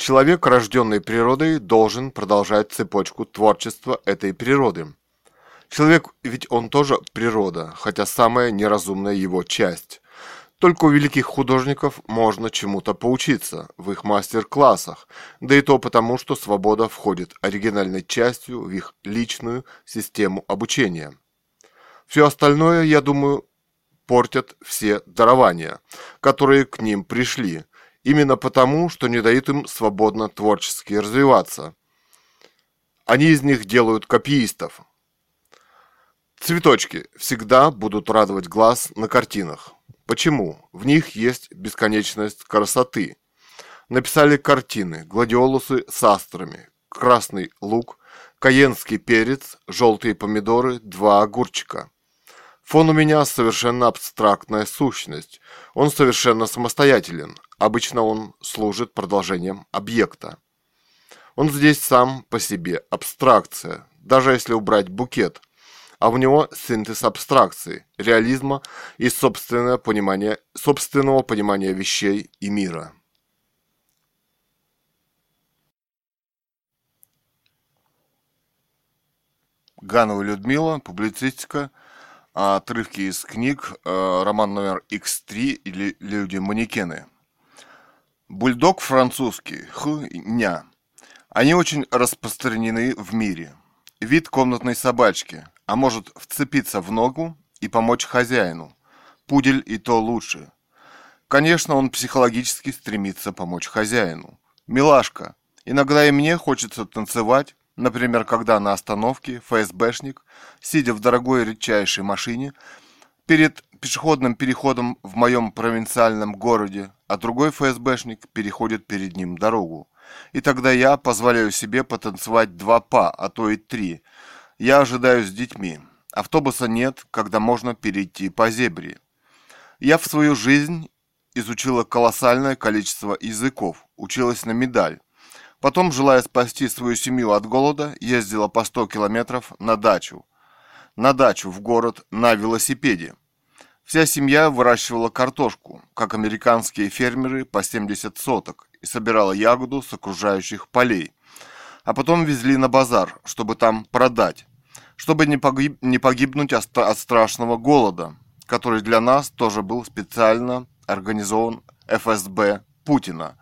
Человек, 0.00 0.46
рожденный 0.46 1.02
природой, 1.02 1.58
должен 1.58 2.10
продолжать 2.10 2.72
цепочку 2.72 3.26
творчества 3.26 4.00
этой 4.06 4.32
природы. 4.32 4.94
Человек 5.68 6.08
ведь 6.22 6.46
он 6.48 6.70
тоже 6.70 6.96
природа, 7.12 7.74
хотя 7.76 8.06
самая 8.06 8.50
неразумная 8.50 9.12
его 9.12 9.42
часть. 9.42 10.00
Только 10.58 10.86
у 10.86 10.88
великих 10.88 11.26
художников 11.26 12.00
можно 12.06 12.48
чему-то 12.48 12.94
поучиться 12.94 13.68
в 13.76 13.92
их 13.92 14.02
мастер-классах, 14.02 15.06
да 15.40 15.54
и 15.54 15.60
то 15.60 15.78
потому, 15.78 16.16
что 16.16 16.34
свобода 16.34 16.88
входит 16.88 17.34
оригинальной 17.42 18.02
частью 18.02 18.62
в 18.62 18.70
их 18.70 18.94
личную 19.04 19.66
систему 19.84 20.46
обучения. 20.48 21.12
Все 22.06 22.24
остальное, 22.26 22.84
я 22.84 23.02
думаю, 23.02 23.44
портят 24.06 24.56
все 24.64 25.02
дарования, 25.04 25.78
которые 26.20 26.64
к 26.64 26.80
ним 26.80 27.04
пришли, 27.04 27.64
именно 28.02 28.36
потому, 28.36 28.88
что 28.88 29.08
не 29.08 29.22
дают 29.22 29.48
им 29.48 29.66
свободно 29.66 30.28
творчески 30.28 30.94
развиваться. 30.94 31.74
Они 33.04 33.26
из 33.26 33.42
них 33.42 33.64
делают 33.64 34.06
копиистов. 34.06 34.82
Цветочки 36.38 37.06
всегда 37.16 37.70
будут 37.70 38.08
радовать 38.08 38.48
глаз 38.48 38.90
на 38.96 39.08
картинах. 39.08 39.72
Почему? 40.06 40.68
В 40.72 40.86
них 40.86 41.10
есть 41.10 41.52
бесконечность 41.52 42.44
красоты. 42.44 43.16
Написали 43.88 44.36
картины, 44.36 45.04
гладиолусы 45.04 45.84
с 45.88 46.02
астрами, 46.02 46.68
красный 46.88 47.50
лук, 47.60 47.98
каенский 48.38 48.98
перец, 48.98 49.58
желтые 49.66 50.14
помидоры, 50.14 50.78
два 50.78 51.22
огурчика. 51.22 51.90
Фон 52.62 52.88
у 52.88 52.92
меня 52.92 53.24
совершенно 53.24 53.88
абстрактная 53.88 54.64
сущность. 54.64 55.40
Он 55.74 55.90
совершенно 55.90 56.46
самостоятелен. 56.46 57.36
Обычно 57.58 58.02
он 58.02 58.34
служит 58.40 58.94
продолжением 58.94 59.66
объекта. 59.72 60.38
Он 61.36 61.50
здесь 61.50 61.80
сам 61.80 62.22
по 62.28 62.38
себе 62.38 62.82
абстракция, 62.90 63.86
даже 63.98 64.32
если 64.32 64.52
убрать 64.52 64.88
букет– 64.88 65.40
а 66.00 66.10
в 66.10 66.18
него 66.18 66.48
синтез 66.52 67.04
абстракции, 67.04 67.86
реализма 67.98 68.62
и 68.96 69.10
собственное 69.10 69.76
понимание, 69.76 70.38
собственного 70.54 71.22
понимания 71.22 71.74
вещей 71.74 72.30
и 72.40 72.48
мира. 72.48 72.94
Ганова 79.82 80.22
Людмила, 80.22 80.78
публицистика, 80.78 81.70
отрывки 82.32 83.02
из 83.02 83.24
книг, 83.24 83.74
э, 83.84 84.22
роман 84.24 84.54
номер 84.54 84.82
X3 84.90 85.52
или 85.52 85.96
«Люди-манекены». 86.00 87.06
Бульдог 88.28 88.80
французский, 88.80 89.64
х-ня. 89.72 90.64
Они 91.28 91.54
очень 91.54 91.86
распространены 91.90 92.94
в 92.94 93.12
мире. 93.14 93.54
Вид 94.00 94.28
комнатной 94.28 94.76
собачки, 94.76 95.46
а 95.66 95.76
может 95.76 96.10
вцепиться 96.16 96.80
в 96.80 96.90
ногу 96.92 97.36
и 97.60 97.68
помочь 97.68 98.04
хозяину. 98.04 98.76
Пудель 99.26 99.62
и 99.66 99.78
то 99.78 100.00
лучше. 100.00 100.52
Конечно, 101.28 101.74
он 101.74 101.90
психологически 101.90 102.70
стремится 102.70 103.32
помочь 103.32 103.66
хозяину. 103.66 104.40
Милашка. 104.66 105.34
Иногда 105.64 106.06
и 106.06 106.10
мне 106.10 106.36
хочется 106.36 106.86
танцевать, 106.86 107.54
например, 107.80 108.24
когда 108.24 108.60
на 108.60 108.72
остановке 108.72 109.40
ФСБшник, 109.40 110.24
сидя 110.60 110.94
в 110.94 111.00
дорогой 111.00 111.44
редчайшей 111.44 112.04
машине, 112.04 112.52
перед 113.26 113.62
пешеходным 113.80 114.34
переходом 114.34 114.98
в 115.02 115.16
моем 115.16 115.52
провинциальном 115.52 116.34
городе, 116.34 116.92
а 117.08 117.16
другой 117.16 117.50
ФСБшник 117.50 118.28
переходит 118.32 118.86
перед 118.86 119.16
ним 119.16 119.38
дорогу. 119.38 119.88
И 120.32 120.40
тогда 120.40 120.70
я 120.70 120.96
позволяю 120.96 121.50
себе 121.50 121.84
потанцевать 121.84 122.56
два 122.56 122.80
па, 122.80 123.10
а 123.10 123.28
то 123.28 123.48
и 123.48 123.56
три. 123.56 124.02
Я 124.58 124.80
ожидаю 124.80 125.24
с 125.24 125.30
детьми. 125.30 125.80
Автобуса 126.12 126.68
нет, 126.68 127.06
когда 127.10 127.40
можно 127.40 127.74
перейти 127.74 128.28
по 128.28 128.50
зебре. 128.50 128.98
Я 129.78 129.96
в 129.96 130.04
свою 130.04 130.34
жизнь 130.34 130.90
изучила 131.34 131.84
колоссальное 131.84 132.56
количество 132.56 133.16
языков, 133.20 133.86
училась 133.96 134.44
на 134.44 134.50
медаль. 134.50 135.00
Потом, 135.60 135.92
желая 135.92 136.22
спасти 136.22 136.68
свою 136.68 136.96
семью 136.96 137.32
от 137.32 137.44
голода, 137.44 137.94
ездила 138.00 138.48
по 138.48 138.64
100 138.64 138.86
километров 138.86 139.52
на 139.58 139.76
дачу. 139.76 140.24
На 140.96 141.12
дачу, 141.12 141.50
в 141.50 141.60
город, 141.60 142.06
на 142.10 142.34
велосипеде. 142.34 143.14
Вся 143.84 144.06
семья 144.06 144.50
выращивала 144.50 145.10
картошку, 145.10 145.82
как 145.94 146.14
американские 146.14 146.88
фермеры 146.88 147.44
по 147.44 147.62
70 147.62 148.16
соток, 148.16 148.68
и 148.80 148.86
собирала 148.86 149.32
ягоду 149.32 149.82
с 149.82 149.92
окружающих 149.92 150.68
полей. 150.68 151.12
А 151.84 151.92
потом 151.92 152.24
везли 152.24 152.56
на 152.56 152.68
базар, 152.68 153.20
чтобы 153.24 153.54
там 153.54 153.84
продать, 153.84 154.46
чтобы 154.96 155.26
не, 155.26 155.36
погиб, 155.36 155.76
не 155.82 155.98
погибнуть 155.98 156.52
от, 156.52 156.78
от 156.78 156.98
страшного 156.98 157.56
голода, 157.56 158.16
который 158.46 158.80
для 158.80 159.00
нас 159.00 159.30
тоже 159.30 159.62
был 159.62 159.84
специально 159.84 160.66
организован 160.86 161.62
ФСБ 161.86 162.64
Путина. 162.84 163.36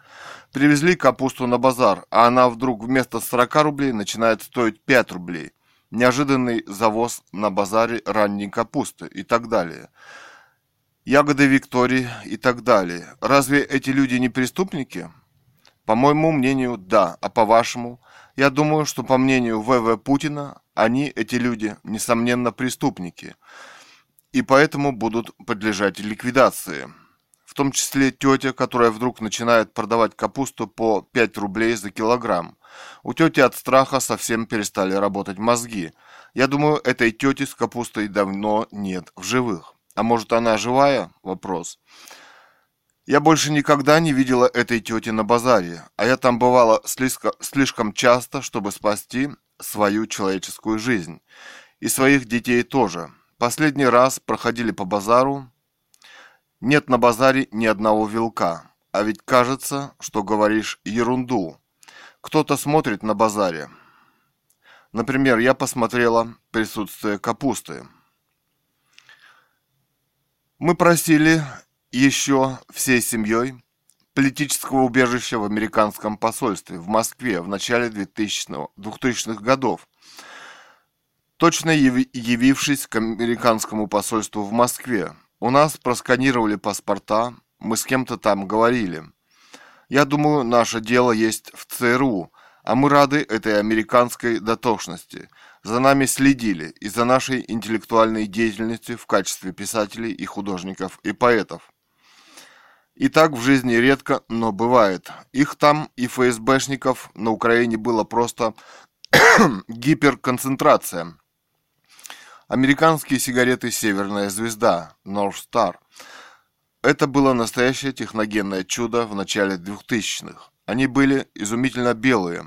Привезли 0.52 0.96
капусту 0.96 1.46
на 1.46 1.58
базар, 1.58 2.06
а 2.10 2.26
она 2.26 2.48
вдруг 2.48 2.84
вместо 2.84 3.20
40 3.20 3.54
рублей 3.62 3.92
начинает 3.92 4.42
стоить 4.42 4.80
5 4.80 5.12
рублей. 5.12 5.52
Неожиданный 5.90 6.64
завоз 6.66 7.22
на 7.32 7.50
базаре 7.50 8.02
ранней 8.04 8.50
капусты 8.50 9.06
и 9.06 9.22
так 9.22 9.48
далее 9.48 9.88
ягоды 11.08 11.46
Виктории 11.46 12.06
и 12.26 12.36
так 12.36 12.62
далее. 12.62 13.16
Разве 13.22 13.62
эти 13.62 13.88
люди 13.88 14.16
не 14.16 14.28
преступники? 14.28 15.10
По 15.86 15.94
моему 15.94 16.32
мнению, 16.32 16.76
да. 16.76 17.16
А 17.22 17.30
по 17.30 17.46
вашему? 17.46 17.98
Я 18.36 18.50
думаю, 18.50 18.84
что 18.84 19.02
по 19.02 19.16
мнению 19.16 19.62
ВВ 19.62 19.96
Путина, 20.02 20.60
они, 20.74 21.06
эти 21.06 21.36
люди, 21.36 21.76
несомненно, 21.82 22.52
преступники. 22.52 23.36
И 24.32 24.42
поэтому 24.42 24.92
будут 24.92 25.30
подлежать 25.46 25.98
ликвидации. 25.98 26.92
Том 27.58 27.72
числе 27.72 28.12
тетя, 28.12 28.52
которая 28.52 28.92
вдруг 28.92 29.20
начинает 29.20 29.74
продавать 29.74 30.14
капусту 30.14 30.68
по 30.68 31.02
5 31.02 31.38
рублей 31.38 31.74
за 31.74 31.90
килограмм. 31.90 32.56
У 33.02 33.14
тети 33.14 33.40
от 33.40 33.56
страха 33.56 33.98
совсем 33.98 34.46
перестали 34.46 34.94
работать 34.94 35.38
мозги. 35.38 35.90
Я 36.34 36.46
думаю, 36.46 36.76
этой 36.76 37.10
тети 37.10 37.44
с 37.44 37.56
капустой 37.56 38.06
давно 38.06 38.68
нет 38.70 39.10
в 39.16 39.24
живых. 39.24 39.74
А 39.96 40.04
может, 40.04 40.32
она 40.32 40.56
живая? 40.56 41.10
Вопрос. 41.24 41.80
Я 43.06 43.18
больше 43.18 43.50
никогда 43.50 43.98
не 43.98 44.12
видела 44.12 44.48
этой 44.54 44.78
тети 44.78 45.10
на 45.10 45.24
базаре, 45.24 45.82
а 45.96 46.06
я 46.06 46.16
там 46.16 46.38
бывала 46.38 46.80
слишком, 46.84 47.32
слишком 47.40 47.92
часто, 47.92 48.40
чтобы 48.40 48.70
спасти 48.70 49.30
свою 49.60 50.06
человеческую 50.06 50.78
жизнь. 50.78 51.20
И 51.80 51.88
своих 51.88 52.26
детей 52.26 52.62
тоже. 52.62 53.10
Последний 53.36 53.86
раз 53.86 54.20
проходили 54.20 54.70
по 54.70 54.84
базару. 54.84 55.50
Нет 56.60 56.88
на 56.88 56.98
базаре 56.98 57.48
ни 57.52 57.66
одного 57.66 58.06
вилка. 58.06 58.70
А 58.90 59.02
ведь 59.02 59.22
кажется, 59.24 59.94
что 60.00 60.24
говоришь 60.24 60.80
ерунду. 60.84 61.56
Кто-то 62.20 62.56
смотрит 62.56 63.02
на 63.02 63.14
базаре. 63.14 63.68
Например, 64.92 65.38
я 65.38 65.54
посмотрела 65.54 66.34
присутствие 66.50 67.18
капусты. 67.18 67.86
Мы 70.58 70.74
просили 70.74 71.44
еще 71.92 72.58
всей 72.70 73.00
семьей 73.00 73.62
политического 74.14 74.80
убежища 74.80 75.38
в 75.38 75.44
американском 75.44 76.18
посольстве 76.18 76.78
в 76.78 76.88
Москве 76.88 77.40
в 77.40 77.46
начале 77.46 77.88
2000-х 77.88 79.40
годов. 79.40 79.86
Точно 81.36 81.70
явившись 81.70 82.88
к 82.88 82.96
американскому 82.96 83.86
посольству 83.86 84.42
в 84.42 84.50
Москве, 84.50 85.14
у 85.40 85.50
нас 85.50 85.76
просканировали 85.76 86.56
паспорта, 86.56 87.34
мы 87.58 87.76
с 87.76 87.84
кем-то 87.84 88.16
там 88.16 88.46
говорили. 88.46 89.04
Я 89.88 90.04
думаю, 90.04 90.44
наше 90.44 90.80
дело 90.80 91.12
есть 91.12 91.50
в 91.54 91.66
ЦРУ, 91.66 92.32
а 92.62 92.74
мы 92.74 92.88
рады 92.88 93.18
этой 93.18 93.58
американской 93.58 94.40
дотошности– 94.40 95.28
за 95.62 95.80
нами 95.80 96.06
следили 96.06 96.74
и 96.80 96.88
за 96.88 97.04
нашей 97.04 97.44
интеллектуальной 97.46 98.26
деятельностью 98.26 98.96
в 98.96 99.06
качестве 99.06 99.52
писателей 99.52 100.12
и 100.12 100.24
художников 100.24 101.00
и 101.02 101.12
поэтов. 101.12 101.72
И 102.94 103.08
так 103.08 103.32
в 103.32 103.40
жизни 103.40 103.74
редко, 103.74 104.22
но 104.28 104.52
бывает. 104.52 105.10
Их 105.32 105.56
там 105.56 105.90
и 105.96 106.06
ФСБшников 106.06 107.10
на 107.14 107.30
Украине 107.30 107.76
было 107.76 108.04
просто 108.04 108.54
гиперконцентрация. 109.68 111.18
Американские 112.48 113.20
сигареты 113.20 113.70
«Северная 113.70 114.30
звезда» 114.30 114.96
North 115.04 115.34
Star. 115.52 115.74
Это 116.82 117.06
было 117.06 117.34
настоящее 117.34 117.92
техногенное 117.92 118.64
чудо 118.64 119.04
в 119.04 119.14
начале 119.14 119.56
2000-х. 119.56 120.50
Они 120.64 120.86
были 120.86 121.28
изумительно 121.34 121.92
белые 121.92 122.46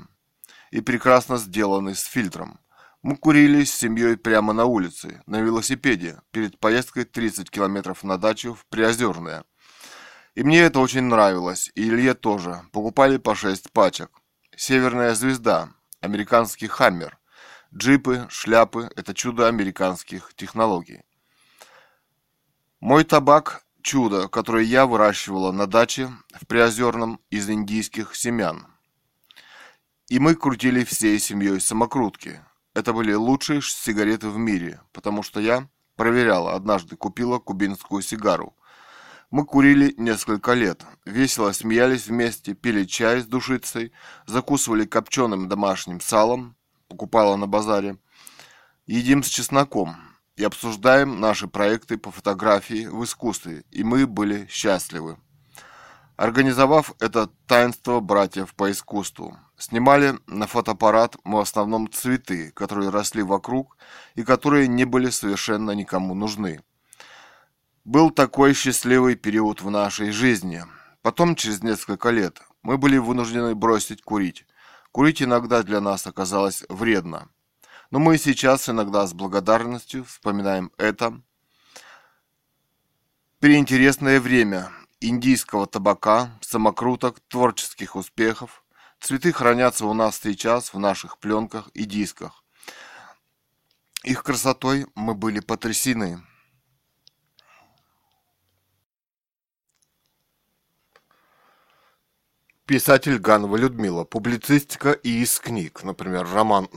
и 0.72 0.80
прекрасно 0.80 1.38
сделаны 1.38 1.94
с 1.94 2.02
фильтром. 2.02 2.58
Мы 3.02 3.14
курили 3.16 3.62
с 3.62 3.72
семьей 3.72 4.16
прямо 4.16 4.52
на 4.52 4.64
улице, 4.64 5.22
на 5.26 5.40
велосипеде, 5.40 6.20
перед 6.32 6.58
поездкой 6.58 7.04
30 7.04 7.48
километров 7.48 8.02
на 8.02 8.18
дачу 8.18 8.54
в 8.54 8.66
Приозерное. 8.66 9.44
И 10.34 10.42
мне 10.42 10.62
это 10.62 10.80
очень 10.80 11.02
нравилось, 11.02 11.70
и 11.76 11.88
Илье 11.88 12.14
тоже. 12.14 12.62
Покупали 12.72 13.18
по 13.18 13.36
6 13.36 13.70
пачек. 13.70 14.10
Северная 14.56 15.14
звезда, 15.14 15.68
американский 16.00 16.66
хаммер, 16.66 17.20
джипы, 17.74 18.26
шляпы– 18.30 18.90
это 18.96 19.14
чудо 19.14 19.48
американских 19.48 20.32
технологий. 20.34 21.02
Мой 22.80 23.04
табак– 23.04 23.64
чудо, 23.82 24.28
которое 24.28 24.64
я 24.64 24.86
выращивала 24.86 25.52
на 25.52 25.66
даче 25.66 26.10
в 26.40 26.46
Приозерном 26.46 27.20
из 27.30 27.48
индийских 27.50 28.14
семян. 28.14 28.66
И 30.08 30.18
мы 30.18 30.34
крутили 30.34 30.84
всей 30.84 31.18
семьей 31.18 31.60
самокрутки– 31.60 32.40
это 32.74 32.94
были 32.94 33.12
лучшие 33.12 33.60
сигареты 33.60 34.30
в 34.30 34.38
мире, 34.38 34.80
потому 34.92 35.22
что 35.22 35.40
я 35.40 35.68
проверяла, 35.96 36.54
однажды 36.54 36.96
купила 36.96 37.38
кубинскую 37.38 38.00
сигару. 38.02 38.56
Мы 39.30 39.44
курили 39.44 39.94
несколько 39.98 40.54
лет, 40.54 40.84
весело 41.04 41.52
смеялись 41.52 42.06
вместе, 42.06 42.54
пили 42.54 42.84
чай 42.84 43.20
с 43.20 43.26
душицей, 43.26 43.92
закусывали 44.26 44.86
копченым 44.86 45.48
домашним 45.48 46.00
салом, 46.00 46.56
покупала 46.92 47.36
на 47.36 47.46
базаре, 47.46 47.96
едим 48.86 49.22
с 49.22 49.28
чесноком 49.28 49.96
и 50.36 50.44
обсуждаем 50.44 51.20
наши 51.20 51.48
проекты 51.48 51.96
по 51.96 52.10
фотографии 52.10 52.86
в 52.86 53.02
искусстве, 53.02 53.64
и 53.70 53.82
мы 53.82 54.06
были 54.06 54.46
счастливы. 54.50 55.16
Организовав 56.16 56.92
это 57.00 57.30
таинство 57.46 58.00
братьев 58.00 58.54
по 58.54 58.70
искусству, 58.70 59.38
Снимали 59.56 60.18
на 60.26 60.48
фотоаппарат 60.48 61.16
мы 61.22 61.38
в 61.38 61.42
основном 61.42 61.88
цветы, 61.88 62.50
которые 62.50 62.90
росли 62.90 63.22
вокруг 63.22 63.76
и 64.16 64.24
которые 64.24 64.66
не 64.66 64.84
были 64.84 65.08
совершенно 65.08 65.70
никому 65.70 66.14
нужны. 66.14 66.62
Был 67.84 68.10
такой 68.10 68.54
счастливый 68.54 69.14
период 69.14 69.62
в 69.62 69.70
нашей 69.70 70.10
жизни. 70.10 70.64
Потом, 71.00 71.36
через 71.36 71.62
несколько 71.62 72.10
лет, 72.10 72.42
мы 72.62 72.76
были 72.76 72.98
вынуждены 72.98 73.54
бросить 73.54 74.02
курить. 74.02 74.46
Курить 74.92 75.22
иногда 75.22 75.62
для 75.62 75.80
нас 75.80 76.06
оказалось 76.06 76.64
вредно. 76.68 77.28
Но 77.90 77.98
мы 77.98 78.18
сейчас 78.18 78.68
иногда 78.68 79.06
с 79.06 79.12
благодарностью 79.12 80.04
вспоминаем 80.04 80.70
это. 80.78 81.20
Переинтересное 83.40 84.20
время 84.20 84.70
индийского 85.00 85.66
табака, 85.66 86.38
самокруток, 86.40 87.20
творческих 87.28 87.96
успехов, 87.96 88.62
Цветы 89.02 89.32
хранятся 89.32 89.86
у 89.86 89.94
нас 89.94 90.20
сейчас 90.22 90.72
в 90.72 90.78
наших 90.78 91.18
пленках 91.18 91.70
и 91.74 91.86
дисках. 91.86 92.44
Их 94.04 94.22
красотой 94.22 94.86
мы 94.94 95.14
были 95.14 95.40
потрясены. 95.40 96.22
Писатель 102.72 103.18
Ганова 103.18 103.58
Людмила. 103.58 104.04
Публицистика 104.04 104.92
и 104.92 105.20
из 105.22 105.38
книг. 105.38 105.82
Например, 105.82 106.26
роман 106.26 106.70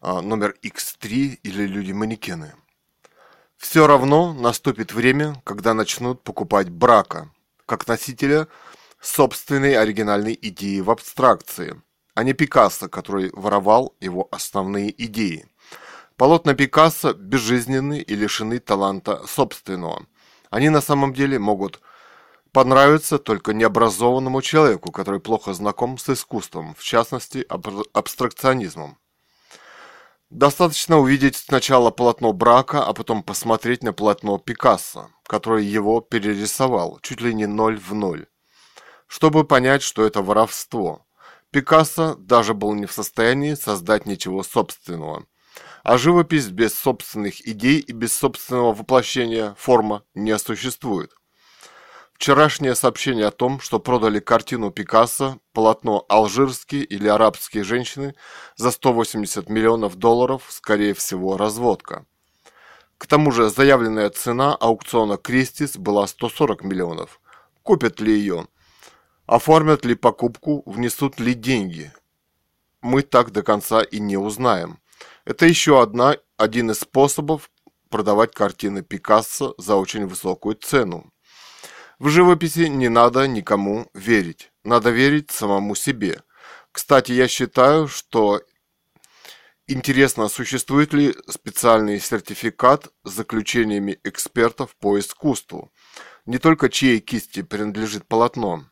а, 0.00 0.20
номер 0.20 0.54
X3 0.62 1.40
или 1.42 1.66
«Люди-манекены». 1.66 2.54
Все 3.56 3.88
равно 3.88 4.32
наступит 4.32 4.92
время, 4.92 5.42
когда 5.42 5.74
начнут 5.74 6.22
покупать 6.22 6.70
брака, 6.70 7.32
как 7.66 7.88
носителя 7.88 8.46
собственной 9.00 9.74
оригинальной 9.74 10.38
идеи 10.40 10.78
в 10.78 10.88
абстракции, 10.88 11.82
а 12.14 12.22
не 12.22 12.32
Пикассо, 12.32 12.88
который 12.88 13.30
воровал 13.32 13.96
его 13.98 14.28
основные 14.30 14.94
идеи. 15.06 15.48
Полотна 16.16 16.54
Пикассо 16.54 17.12
безжизненны 17.12 17.98
и 17.98 18.14
лишены 18.14 18.60
таланта 18.60 19.26
собственного. 19.26 20.06
Они 20.50 20.68
на 20.68 20.80
самом 20.80 21.12
деле 21.12 21.40
могут 21.40 21.80
понравиться 22.54 23.18
только 23.18 23.52
необразованному 23.52 24.40
человеку, 24.40 24.92
который 24.92 25.18
плохо 25.18 25.52
знаком 25.52 25.98
с 25.98 26.08
искусством, 26.08 26.76
в 26.78 26.84
частности 26.84 27.44
абстракционизмом. 27.92 28.96
Достаточно 30.30 30.98
увидеть 30.98 31.36
сначала 31.36 31.90
полотно 31.90 32.32
брака, 32.32 32.84
а 32.84 32.92
потом 32.94 33.24
посмотреть 33.24 33.82
на 33.82 33.92
полотно 33.92 34.38
Пикассо, 34.38 35.10
который 35.26 35.64
его 35.64 36.00
перерисовал, 36.00 37.00
чуть 37.02 37.20
ли 37.20 37.34
не 37.34 37.46
ноль 37.46 37.78
в 37.78 37.92
ноль, 37.92 38.26
чтобы 39.08 39.44
понять, 39.44 39.82
что 39.82 40.04
это 40.06 40.22
воровство. 40.22 41.04
Пикассо 41.50 42.14
даже 42.14 42.54
был 42.54 42.72
не 42.74 42.86
в 42.86 42.92
состоянии 42.92 43.54
создать 43.54 44.06
ничего 44.06 44.44
собственного. 44.44 45.26
А 45.82 45.98
живопись 45.98 46.46
без 46.46 46.72
собственных 46.78 47.46
идей 47.46 47.80
и 47.80 47.92
без 47.92 48.12
собственного 48.12 48.72
воплощения 48.72 49.54
форма 49.58 50.04
не 50.14 50.38
существует. 50.38 51.12
Вчерашнее 52.24 52.74
сообщение 52.74 53.26
о 53.26 53.30
том, 53.30 53.60
что 53.60 53.78
продали 53.78 54.18
картину 54.18 54.70
Пикассо, 54.70 55.40
полотно 55.52 56.06
«Алжирские» 56.08 56.82
или 56.82 57.06
«Арабские 57.06 57.64
женщины» 57.64 58.14
за 58.56 58.70
180 58.70 59.50
миллионов 59.50 59.96
долларов, 59.96 60.44
скорее 60.48 60.94
всего, 60.94 61.36
разводка. 61.36 62.06
К 62.96 63.06
тому 63.06 63.30
же 63.30 63.50
заявленная 63.50 64.08
цена 64.08 64.54
аукциона 64.54 65.18
«Кристис» 65.18 65.76
была 65.76 66.06
140 66.06 66.64
миллионов. 66.64 67.20
Купят 67.62 68.00
ли 68.00 68.14
ее? 68.14 68.48
Оформят 69.26 69.84
ли 69.84 69.94
покупку? 69.94 70.62
Внесут 70.64 71.20
ли 71.20 71.34
деньги? 71.34 71.92
Мы 72.80 73.02
так 73.02 73.32
до 73.32 73.42
конца 73.42 73.82
и 73.82 74.00
не 74.00 74.16
узнаем. 74.16 74.78
Это 75.26 75.44
еще 75.44 75.82
одна, 75.82 76.16
один 76.38 76.70
из 76.70 76.78
способов 76.78 77.50
продавать 77.90 78.32
картины 78.34 78.80
Пикассо 78.80 79.54
за 79.58 79.76
очень 79.76 80.06
высокую 80.06 80.54
цену. 80.54 81.10
В 81.98 82.08
живописи 82.08 82.68
не 82.68 82.88
надо 82.88 83.28
никому 83.28 83.88
верить. 83.94 84.50
Надо 84.64 84.90
верить 84.90 85.30
самому 85.30 85.74
себе. 85.74 86.22
Кстати, 86.72 87.12
я 87.12 87.28
считаю, 87.28 87.86
что 87.86 88.42
интересно, 89.68 90.28
существует 90.28 90.92
ли 90.92 91.14
специальный 91.28 92.00
сертификат 92.00 92.88
с 93.04 93.10
заключениями 93.10 93.98
экспертов 94.02 94.74
по 94.80 94.98
искусству. 94.98 95.72
Не 96.26 96.38
только 96.38 96.68
чьей 96.68 96.98
кисти 96.98 97.42
принадлежит 97.42 98.08
полотно, 98.08 98.64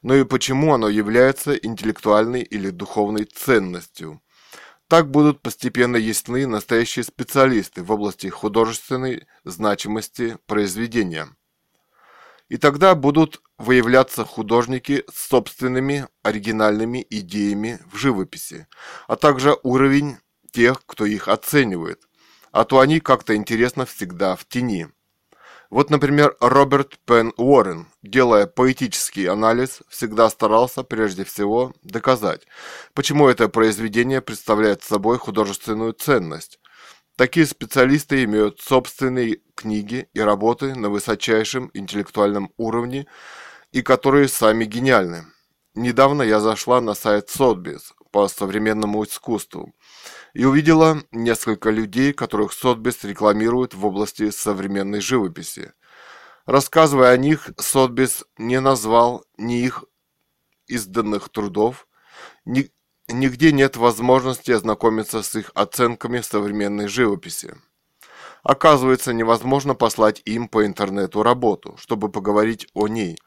но 0.00 0.14
и 0.14 0.24
почему 0.24 0.72
оно 0.72 0.88
является 0.88 1.54
интеллектуальной 1.54 2.42
или 2.42 2.70
духовной 2.70 3.24
ценностью. 3.24 4.22
Так 4.88 5.10
будут 5.10 5.42
постепенно 5.42 5.96
ясны 5.96 6.46
настоящие 6.46 7.04
специалисты 7.04 7.82
в 7.82 7.90
области 7.90 8.28
художественной 8.28 9.26
значимости 9.44 10.38
произведения. 10.46 11.28
И 12.48 12.56
тогда 12.56 12.94
будут 12.94 13.40
выявляться 13.58 14.24
художники 14.24 15.04
с 15.12 15.28
собственными 15.28 16.08
оригинальными 16.22 17.06
идеями 17.08 17.80
в 17.90 17.96
живописи, 17.96 18.66
а 19.08 19.16
также 19.16 19.56
уровень 19.62 20.18
тех, 20.52 20.84
кто 20.86 21.06
их 21.06 21.28
оценивает. 21.28 22.02
А 22.52 22.64
то 22.64 22.80
они 22.80 23.00
как-то 23.00 23.34
интересно 23.34 23.86
всегда 23.86 24.36
в 24.36 24.44
тени. 24.46 24.88
Вот, 25.70 25.90
например, 25.90 26.36
Роберт 26.38 26.98
Пен 27.04 27.32
Уоррен, 27.36 27.88
делая 28.02 28.46
поэтический 28.46 29.26
анализ, 29.26 29.80
всегда 29.88 30.30
старался 30.30 30.84
прежде 30.84 31.24
всего 31.24 31.72
доказать, 31.82 32.46
почему 32.92 33.26
это 33.28 33.48
произведение 33.48 34.20
представляет 34.20 34.84
собой 34.84 35.18
художественную 35.18 35.92
ценность, 35.94 36.60
Такие 37.16 37.46
специалисты 37.46 38.24
имеют 38.24 38.60
собственные 38.60 39.38
книги 39.54 40.08
и 40.14 40.20
работы 40.20 40.74
на 40.74 40.90
высочайшем 40.90 41.70
интеллектуальном 41.72 42.52
уровне 42.56 43.06
и 43.70 43.82
которые 43.82 44.26
сами 44.26 44.64
гениальны. 44.64 45.24
Недавно 45.76 46.22
я 46.22 46.40
зашла 46.40 46.80
на 46.80 46.94
сайт 46.94 47.30
Сотбис 47.30 47.94
по 48.10 48.26
современному 48.26 49.04
искусству 49.04 49.72
и 50.32 50.44
увидела 50.44 51.02
несколько 51.12 51.70
людей, 51.70 52.12
которых 52.12 52.52
Сотбис 52.52 53.04
рекламирует 53.04 53.74
в 53.74 53.86
области 53.86 54.30
современной 54.30 55.00
живописи. 55.00 55.72
Рассказывая 56.46 57.12
о 57.12 57.16
них, 57.16 57.50
Сотбис 57.58 58.24
не 58.38 58.60
назвал 58.60 59.24
ни 59.38 59.62
их 59.62 59.84
изданных 60.66 61.28
трудов, 61.28 61.86
ни 62.44 62.70
Нигде 63.08 63.52
нет 63.52 63.76
возможности 63.76 64.50
ознакомиться 64.50 65.22
с 65.22 65.34
их 65.34 65.50
оценками 65.54 66.20
современной 66.20 66.88
живописи. 66.88 67.54
Оказывается, 68.42 69.12
невозможно 69.12 69.74
послать 69.74 70.22
им 70.24 70.48
по 70.48 70.64
интернету 70.64 71.22
работу, 71.22 71.76
чтобы 71.78 72.10
поговорить 72.10 72.66
о 72.72 72.88
ней. 72.88 73.18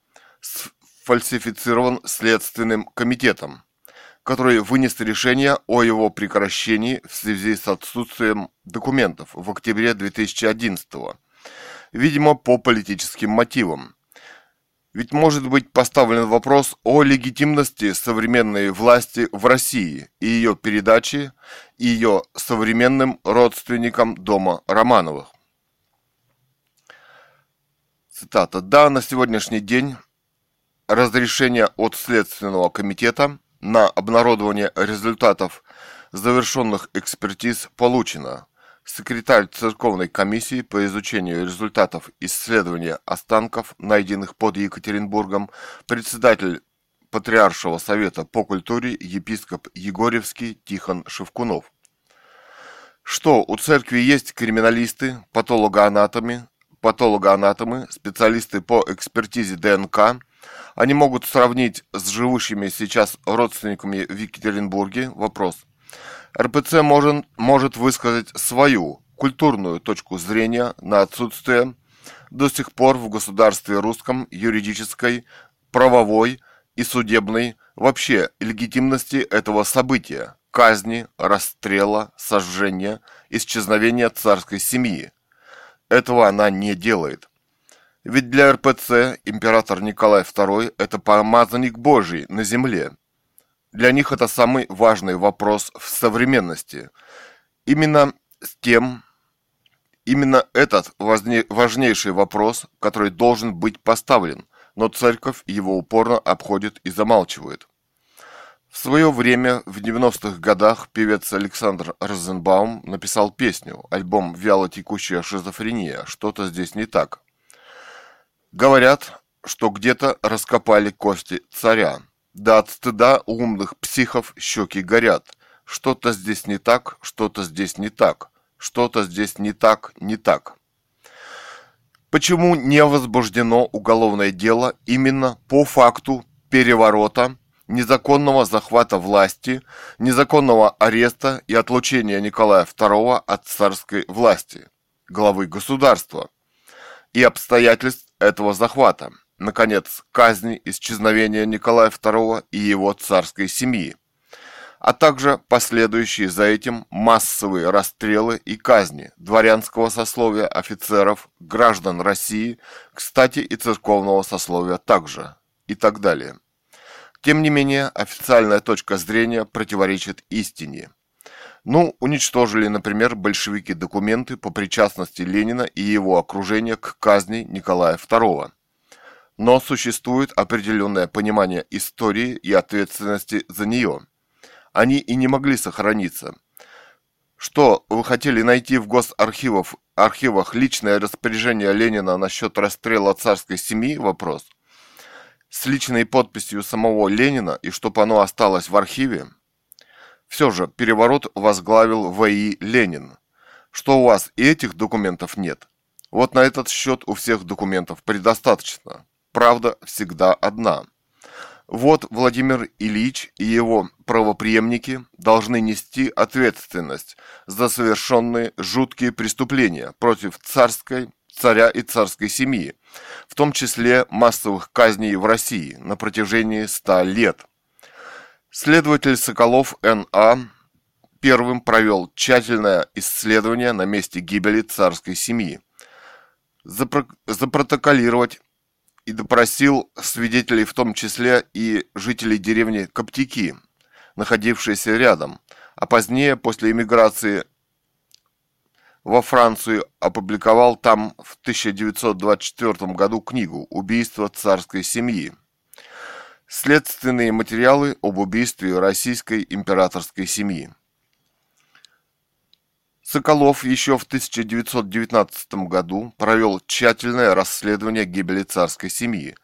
сфальсифицирован 0.40 2.01
Следственным 2.05 2.85
комитетом 2.94 3.62
который 4.22 4.60
вынес 4.60 5.01
решение 5.01 5.56
о 5.66 5.82
его 5.82 6.10
прекращении 6.10 7.01
в 7.09 7.14
связи 7.14 7.56
с 7.56 7.66
отсутствием 7.66 8.51
документов 8.64 9.30
в 9.32 9.51
октябре 9.51 9.94
2011 9.94 10.86
видимо, 11.93 12.35
по 12.35 12.59
политическим 12.59 13.30
мотивам. 13.30 13.94
Ведь 14.99 15.12
может 15.12 15.49
быть 15.49 15.70
поставлен 15.70 16.27
вопрос 16.27 16.77
о 16.83 17.05
легитимности 17.05 17.93
современной 17.93 18.73
власти 18.73 19.29
в 19.31 19.47
России 19.47 20.11
и 20.19 20.27
ее 20.27 20.57
передачи 20.57 21.31
ее 21.77 22.25
современным 22.35 23.20
родственникам 23.23 24.16
дома 24.16 24.62
Романовых. 24.66 25.29
Цитата. 28.11 28.61
Да, 28.61 28.91
на 28.91 29.01
сегодняшний 29.01 29.61
день 29.61 29.95
разрешение 30.89 31.69
от 31.77 31.95
Следственного 31.95 32.69
комитета 32.69 33.39
на 33.61 33.87
обнародование 33.87 34.73
результатов 34.75 35.62
завершенных 36.11 36.91
экспертиз 36.93 37.69
получено. 37.77 38.49
Секретарь 38.90 39.48
Церковной 39.52 40.09
комиссии 40.09 40.62
по 40.62 40.85
изучению 40.86 41.44
результатов 41.44 42.09
исследования 42.20 42.98
останков, 43.05 43.74
найденных 43.77 44.35
под 44.35 44.56
Екатеринбургом, 44.56 45.51
председатель 45.86 46.62
Патриаршего 47.10 47.77
совета 47.77 48.24
по 48.24 48.44
культуре 48.47 48.97
епископ 48.98 49.69
Егорьевский 49.74 50.59
Тихон 50.65 51.05
Шевкунов. 51.06 51.70
Что 53.02 53.44
у 53.47 53.56
церкви 53.59 53.98
есть 53.98 54.32
криминалисты, 54.32 55.23
патологоанатомы, 55.32 56.48
патологоанатомы, 56.81 57.89
специалисты 57.90 58.62
по 58.62 58.82
экспертизе 58.89 59.56
ДНК, 59.56 60.16
они 60.74 60.94
могут 60.94 61.27
сравнить 61.27 61.85
с 61.93 62.09
живущими 62.09 62.69
сейчас 62.69 63.19
родственниками 63.27 64.06
в 64.09 64.16
Екатеринбурге 64.16 65.10
вопрос. 65.10 65.68
РПЦ 66.37 66.83
может, 66.83 67.25
может 67.37 67.77
высказать 67.77 68.29
свою 68.37 69.03
культурную 69.17 69.81
точку 69.81 70.19
зрения 70.19 70.75
на 70.81 71.03
отсутствие 71.03 71.75
до 72.31 72.49
сих 72.49 72.73
пор 72.73 72.97
в 72.97 73.09
государстве 73.09 73.81
русском 73.81 74.27
юридической, 74.31 75.25
правовой 75.71 76.41
и 76.77 76.85
судебной 76.85 77.57
вообще 77.77 78.31
легитимности 78.41 79.17
этого 79.17 79.65
события– 79.65 80.37
казни, 80.51 81.07
расстрела, 81.19 82.13
сожжения, 82.17 83.01
исчезновения 83.31 84.11
царской 84.11 84.59
семьи. 84.59 85.13
Этого 85.89 86.29
она 86.29 86.51
не 86.51 86.75
делает. 86.75 87.29
Ведь 88.05 88.31
для 88.31 88.53
РПЦ 88.53 89.19
император 89.25 89.83
Николай 89.83 90.23
II– 90.23 90.75
это 90.79 90.99
помазанник 90.99 91.79
Божий 91.79 92.27
на 92.29 92.45
земле. 92.45 92.93
Для 93.73 93.93
них 93.93 94.12
это 94.12 94.28
самый 94.28 94.66
важный 94.69 95.16
вопрос 95.16 95.70
в 95.78 95.89
современности. 95.89 96.90
Именно 97.66 98.15
с 98.40 98.57
тем, 98.61 99.05
именно 100.05 100.47
этот 100.55 100.93
важнейший 100.99 102.12
вопрос, 102.12 102.66
который 102.81 103.11
должен 103.11 103.55
быть 103.55 103.81
поставлен, 103.81 104.47
но 104.74 104.89
церковь 104.89 105.43
его 105.47 105.77
упорно 105.77 106.19
обходит 106.19 106.81
и 106.85 106.90
замалчивает. 106.90 107.69
В 108.70 108.77
свое 108.77 109.11
время, 109.11 109.62
в 109.66 109.78
90-х 109.81 110.39
годах, 110.39 110.89
певец 110.93 111.32
Александр 111.32 111.95
Розенбаум 112.01 112.82
написал 112.85 113.31
песню, 113.31 113.85
альбом 113.90 114.35
«Вяло 114.35 114.69
текущая 114.69 115.23
шизофрения. 115.23 116.05
Что-то 116.07 116.47
здесь 116.47 116.74
не 116.74 116.86
так». 116.86 117.20
Говорят, 118.53 119.20
что 119.45 119.70
где-то 119.70 120.19
раскопали 120.23 120.90
кости 120.90 121.43
царя. 121.51 122.01
Да 122.35 122.59
от 122.59 122.71
стыда 122.71 123.23
у 123.27 123.43
умных 123.43 123.77
психов 123.79 124.35
щеки 124.39 124.83
горят. 124.83 125.37
Что-то 125.65 126.13
здесь 126.13 126.47
не 126.47 126.59
так, 126.59 126.99
что-то 127.01 127.45
здесь 127.45 127.79
не 127.79 127.91
так, 127.91 128.31
что-то 128.57 129.05
здесь 129.05 129.39
не 129.39 129.53
так, 129.53 129.93
не 130.01 130.17
так. 130.17 130.57
Почему 132.11 132.55
не 132.55 132.83
возбуждено 132.85 133.67
уголовное 133.67 134.31
дело 134.31 134.75
именно 134.87 135.39
по 135.47 135.65
факту 135.65 136.25
переворота, 136.49 137.37
незаконного 137.67 138.47
захвата 138.47 138.97
власти, 138.97 139.61
незаконного 139.99 140.71
ареста 140.71 141.43
и 141.47 141.55
отлучения 141.55 142.21
Николая 142.21 142.65
II 142.65 143.23
от 143.27 143.47
царской 143.47 144.05
власти, 144.09 144.69
главы 145.07 145.47
государства, 145.47 146.31
и 147.13 147.23
обстоятельств 147.23 148.07
этого 148.19 148.55
захвата, 148.55 149.13
наконец, 149.39 150.05
казни, 150.12 150.60
исчезновения 150.65 151.47
Николая 151.47 151.90
II 151.90 152.44
и 152.51 152.59
его 152.59 152.93
царской 152.93 153.48
семьи, 153.48 153.97
а 154.78 154.93
также 154.93 155.40
последующие 155.48 156.28
за 156.28 156.44
этим 156.44 156.86
массовые 156.90 157.70
расстрелы 157.70 158.40
и 158.44 158.56
казни 158.56 159.10
дворянского 159.16 159.89
сословия 159.89 160.47
офицеров, 160.47 161.28
граждан 161.40 162.01
России, 162.01 162.59
кстати, 162.93 163.40
и 163.40 163.56
церковного 163.56 164.23
сословия 164.23 164.78
также, 164.78 165.36
и 165.66 165.74
так 165.74 166.01
далее. 166.01 166.39
Тем 167.20 167.43
не 167.43 167.51
менее, 167.51 167.89
официальная 167.89 168.60
точка 168.60 168.97
зрения 168.97 169.44
противоречит 169.44 170.24
истине. 170.31 170.90
Ну, 171.65 171.97
уничтожили, 171.98 172.69
например, 172.69 173.16
большевики 173.16 173.74
документы 173.74 174.36
по 174.36 174.51
причастности 174.51 175.23
Ленина 175.23 175.62
и 175.62 175.82
его 175.82 176.16
окружения 176.19 176.77
к 176.77 176.97
казни 177.01 177.44
Николая 177.48 177.97
II. 177.97 178.52
Но 179.39 179.60
существует 179.60 180.32
определенное 180.32 181.06
понимание 181.06 181.65
истории 181.70 182.32
и 182.36 182.52
ответственности 182.52 183.44
за 183.48 183.66
нее. 183.66 184.01
Они 184.73 184.98
и 184.98 185.15
не 185.15 185.28
могли 185.28 185.56
сохраниться. 185.56 186.35
Что, 187.36 187.86
вы 187.89 188.05
хотели 188.05 188.43
найти 188.43 188.78
в 188.78 188.86
госархивах 188.86 189.74
архивах 189.94 190.55
личное 190.55 191.01
распоряжение 191.01 191.73
Ленина 191.73 192.19
насчет 192.19 192.59
расстрела 192.59 193.15
царской 193.15 193.56
семьи? 193.56 193.97
Вопрос 193.97 194.44
с 195.51 195.66
личной 195.66 196.05
подписью 196.05 196.62
самого 196.62 197.09
Ленина 197.09 197.59
и 197.62 197.70
чтобы 197.70 198.02
оно 198.02 198.20
осталось 198.20 198.69
в 198.69 198.77
архиве? 198.77 199.27
Все 200.27 200.51
же 200.51 200.69
переворот 200.69 201.31
возглавил 201.35 202.10
В.И. 202.10 202.59
Ленин. 202.60 203.16
Что 203.70 203.98
у 203.98 204.05
вас 204.05 204.31
и 204.36 204.47
этих 204.47 204.74
документов 204.74 205.36
нет? 205.36 205.69
Вот 206.10 206.35
на 206.35 206.40
этот 206.40 206.69
счет 206.69 207.02
у 207.06 207.15
всех 207.15 207.44
документов 207.44 208.02
предостаточно. 208.02 209.06
Правда 209.39 209.78
всегда 209.85 210.35
одна. 210.35 210.82
Вот 211.69 212.06
Владимир 212.10 212.70
Ильич 212.81 213.32
и 213.39 213.44
его 213.44 213.89
правопреемники 214.05 215.05
должны 215.16 215.60
нести 215.60 216.09
ответственность 216.09 217.16
за 217.47 217.69
совершенные 217.69 218.52
жуткие 218.56 219.12
преступления 219.12 219.94
против 220.01 220.40
царской 220.40 221.10
царя 221.32 221.70
и 221.70 221.82
царской 221.82 222.28
семьи, 222.28 222.74
в 223.28 223.36
том 223.36 223.52
числе 223.52 224.06
массовых 224.10 224.73
казней 224.73 225.15
в 225.15 225.24
России 225.24 225.77
на 225.77 225.94
протяжении 225.94 226.66
ста 226.66 227.05
лет. 227.05 227.47
Следователь 228.51 229.16
Соколов 229.16 229.77
Н.А. 229.82 230.36
первым 231.20 231.60
провел 231.60 232.10
тщательное 232.16 232.89
исследование 232.97 233.70
на 233.70 233.85
месте 233.85 234.19
гибели 234.19 234.62
царской 234.62 235.15
семьи. 235.15 235.60
Запро 236.65 237.06
запротоколировать 237.28 238.40
и 239.09 239.12
допросил 239.12 239.90
свидетелей, 239.98 240.64
в 240.64 240.74
том 240.74 240.93
числе 240.93 241.47
и 241.55 241.89
жителей 241.94 242.36
деревни 242.36 242.85
Коптики, 242.93 243.56
находившиеся 244.16 244.98
рядом, 244.98 245.40
а 245.76 245.86
позднее, 245.86 246.36
после 246.36 246.72
эмиграции 246.72 247.44
во 249.05 249.22
Францию 249.22 249.86
опубликовал 249.98 250.76
там 250.76 251.14
в 251.16 251.39
1924 251.40 252.93
году 252.93 253.22
книгу 253.22 253.66
«Убийство 253.70 254.28
царской 254.28 254.82
семьи». 254.82 255.32
Следственные 256.47 257.32
материалы 257.32 257.97
об 258.02 258.18
убийстве 258.18 258.78
российской 258.78 259.47
императорской 259.48 260.26
семьи. 260.26 260.68
Соколов 263.10 263.64
еще 263.64 263.97
в 263.97 264.02
1919 264.02 265.55
году 265.66 266.12
провел 266.18 266.60
тщательное 266.60 267.35
расследование 267.35 268.05
гибели 268.05 268.43
царской 268.43 268.90
семьи. 268.90 269.35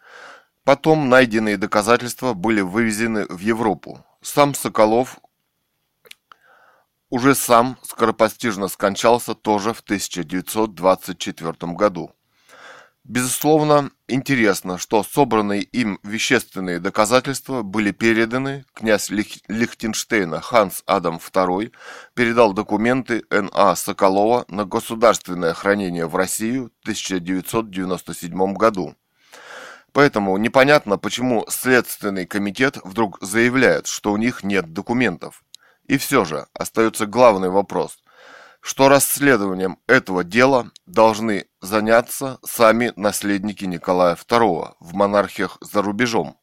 Потом 0.65 1.09
найденные 1.09 1.57
доказательства 1.57 2.35
были 2.35 2.61
вывезены 2.61 3.25
в 3.27 3.39
Европу. 3.39 4.05
Сам 4.21 4.55
Соколов 4.55 5.19
уже 7.09 7.35
сам 7.35 7.79
скоропостижно 7.85 8.69
скончался 8.69 9.35
тоже 9.35 9.73
в 9.73 9.81
1924 9.81 11.73
году. 11.73 12.13
Безусловно, 13.05 13.91
интересно, 14.09 14.79
что 14.79 15.03
собранные 15.03 15.61
им 15.61 16.01
вещественные 16.03 16.79
доказательства 16.79 17.61
были 17.61 17.91
переданы, 17.91 18.65
князь 18.73 19.11
Лихтенштейна 19.11 20.41
Ханс 20.41 20.83
Адам 20.87 21.17
II 21.17 21.71
передал 22.15 22.55
документы 22.55 23.25
Н.А. 23.29 23.77
Соколова 23.77 24.47
на 24.49 24.65
государственное 24.65 25.53
хранение 25.53 26.07
в 26.07 26.17
Россию 26.17 26.73
в 26.81 26.85
1997 26.85 28.55
году. 28.55 28.97
Поэтому 29.93 30.39
непонятно, 30.39 30.97
почему 30.97 31.45
Следственный 31.51 32.25
комитет 32.25 32.79
вдруг 32.85 33.19
заявляет, 33.21 33.87
что 33.87 34.13
у 34.13 34.17
них 34.17 34.43
нет 34.43 34.73
документов. 34.73 35.45
И 35.87 35.99
все 35.99 36.25
же 36.25 36.47
остается 36.55 37.05
главный 37.05 37.51
вопрос, 37.51 37.99
что 38.65 38.89
расследованием 38.89 39.79
этого 39.87 40.25
дела 40.25 40.71
должны 40.87 41.45
заняться 41.61 42.39
сами 42.43 42.95
наследники 42.97 43.67
Николая 43.67 44.17
II 44.17 44.73
в 44.81 44.95
монархиях 44.95 45.59
за 45.61 45.83
рубежом. 45.83 46.39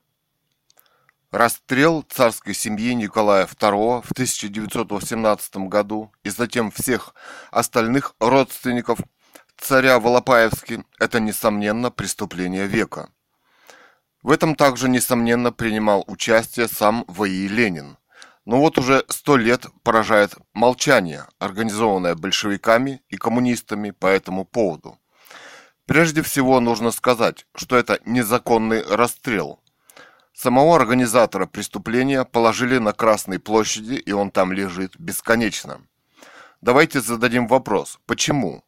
Расстрел 1.32 2.04
царской 2.04 2.54
семьи 2.54 2.94
Николая 2.94 3.46
II 3.46 4.04
в 4.04 4.12
1918 4.12 5.56
году 5.68 6.14
и 6.24 6.30
затем 6.30 6.72
всех 6.72 7.14
остальных 7.52 8.16
родственников 8.20 9.00
царя 9.58 10.00
Волопаевски– 10.00 10.86
это, 11.00 11.20
несомненно, 11.20 11.92
преступление 11.92 12.68
века. 12.68 13.10
В 14.26 14.32
этом 14.32 14.56
также, 14.56 14.90
несомненно, 14.90 15.52
принимал 15.52 16.04
участие 16.08 16.68
сам 16.68 17.06
В.И. 17.08 17.48
Ленин. 17.48 18.00
Но 18.44 18.58
вот 18.58 18.80
уже 18.80 19.06
сто 19.08 19.38
лет 19.38 19.68
поражает 19.84 20.34
молчание, 20.56 21.28
организованное 21.38 22.16
большевиками 22.16 23.04
и 23.10 23.18
коммунистами 23.18 23.92
по 23.92 24.08
этому 24.08 24.44
поводу. 24.44 24.98
Прежде 25.86 26.24
всего 26.24 26.60
нужно 26.60 26.90
сказать, 26.90 27.46
что 27.54 27.78
это 27.78 28.00
незаконный 28.04 28.82
расстрел. 28.82 29.60
Самого 30.34 30.76
организатора 30.76 31.46
преступления 31.46 32.26
положили 32.26 32.80
на 32.80 32.94
Красной 32.94 33.38
площади, 33.38 33.94
и 33.94 34.12
он 34.12 34.32
там 34.32 34.52
лежит 34.52 35.00
бесконечно. 35.00 35.82
Давайте 36.62 37.00
зададим 37.00 37.46
вопрос, 37.46 38.00
почему 38.08 38.64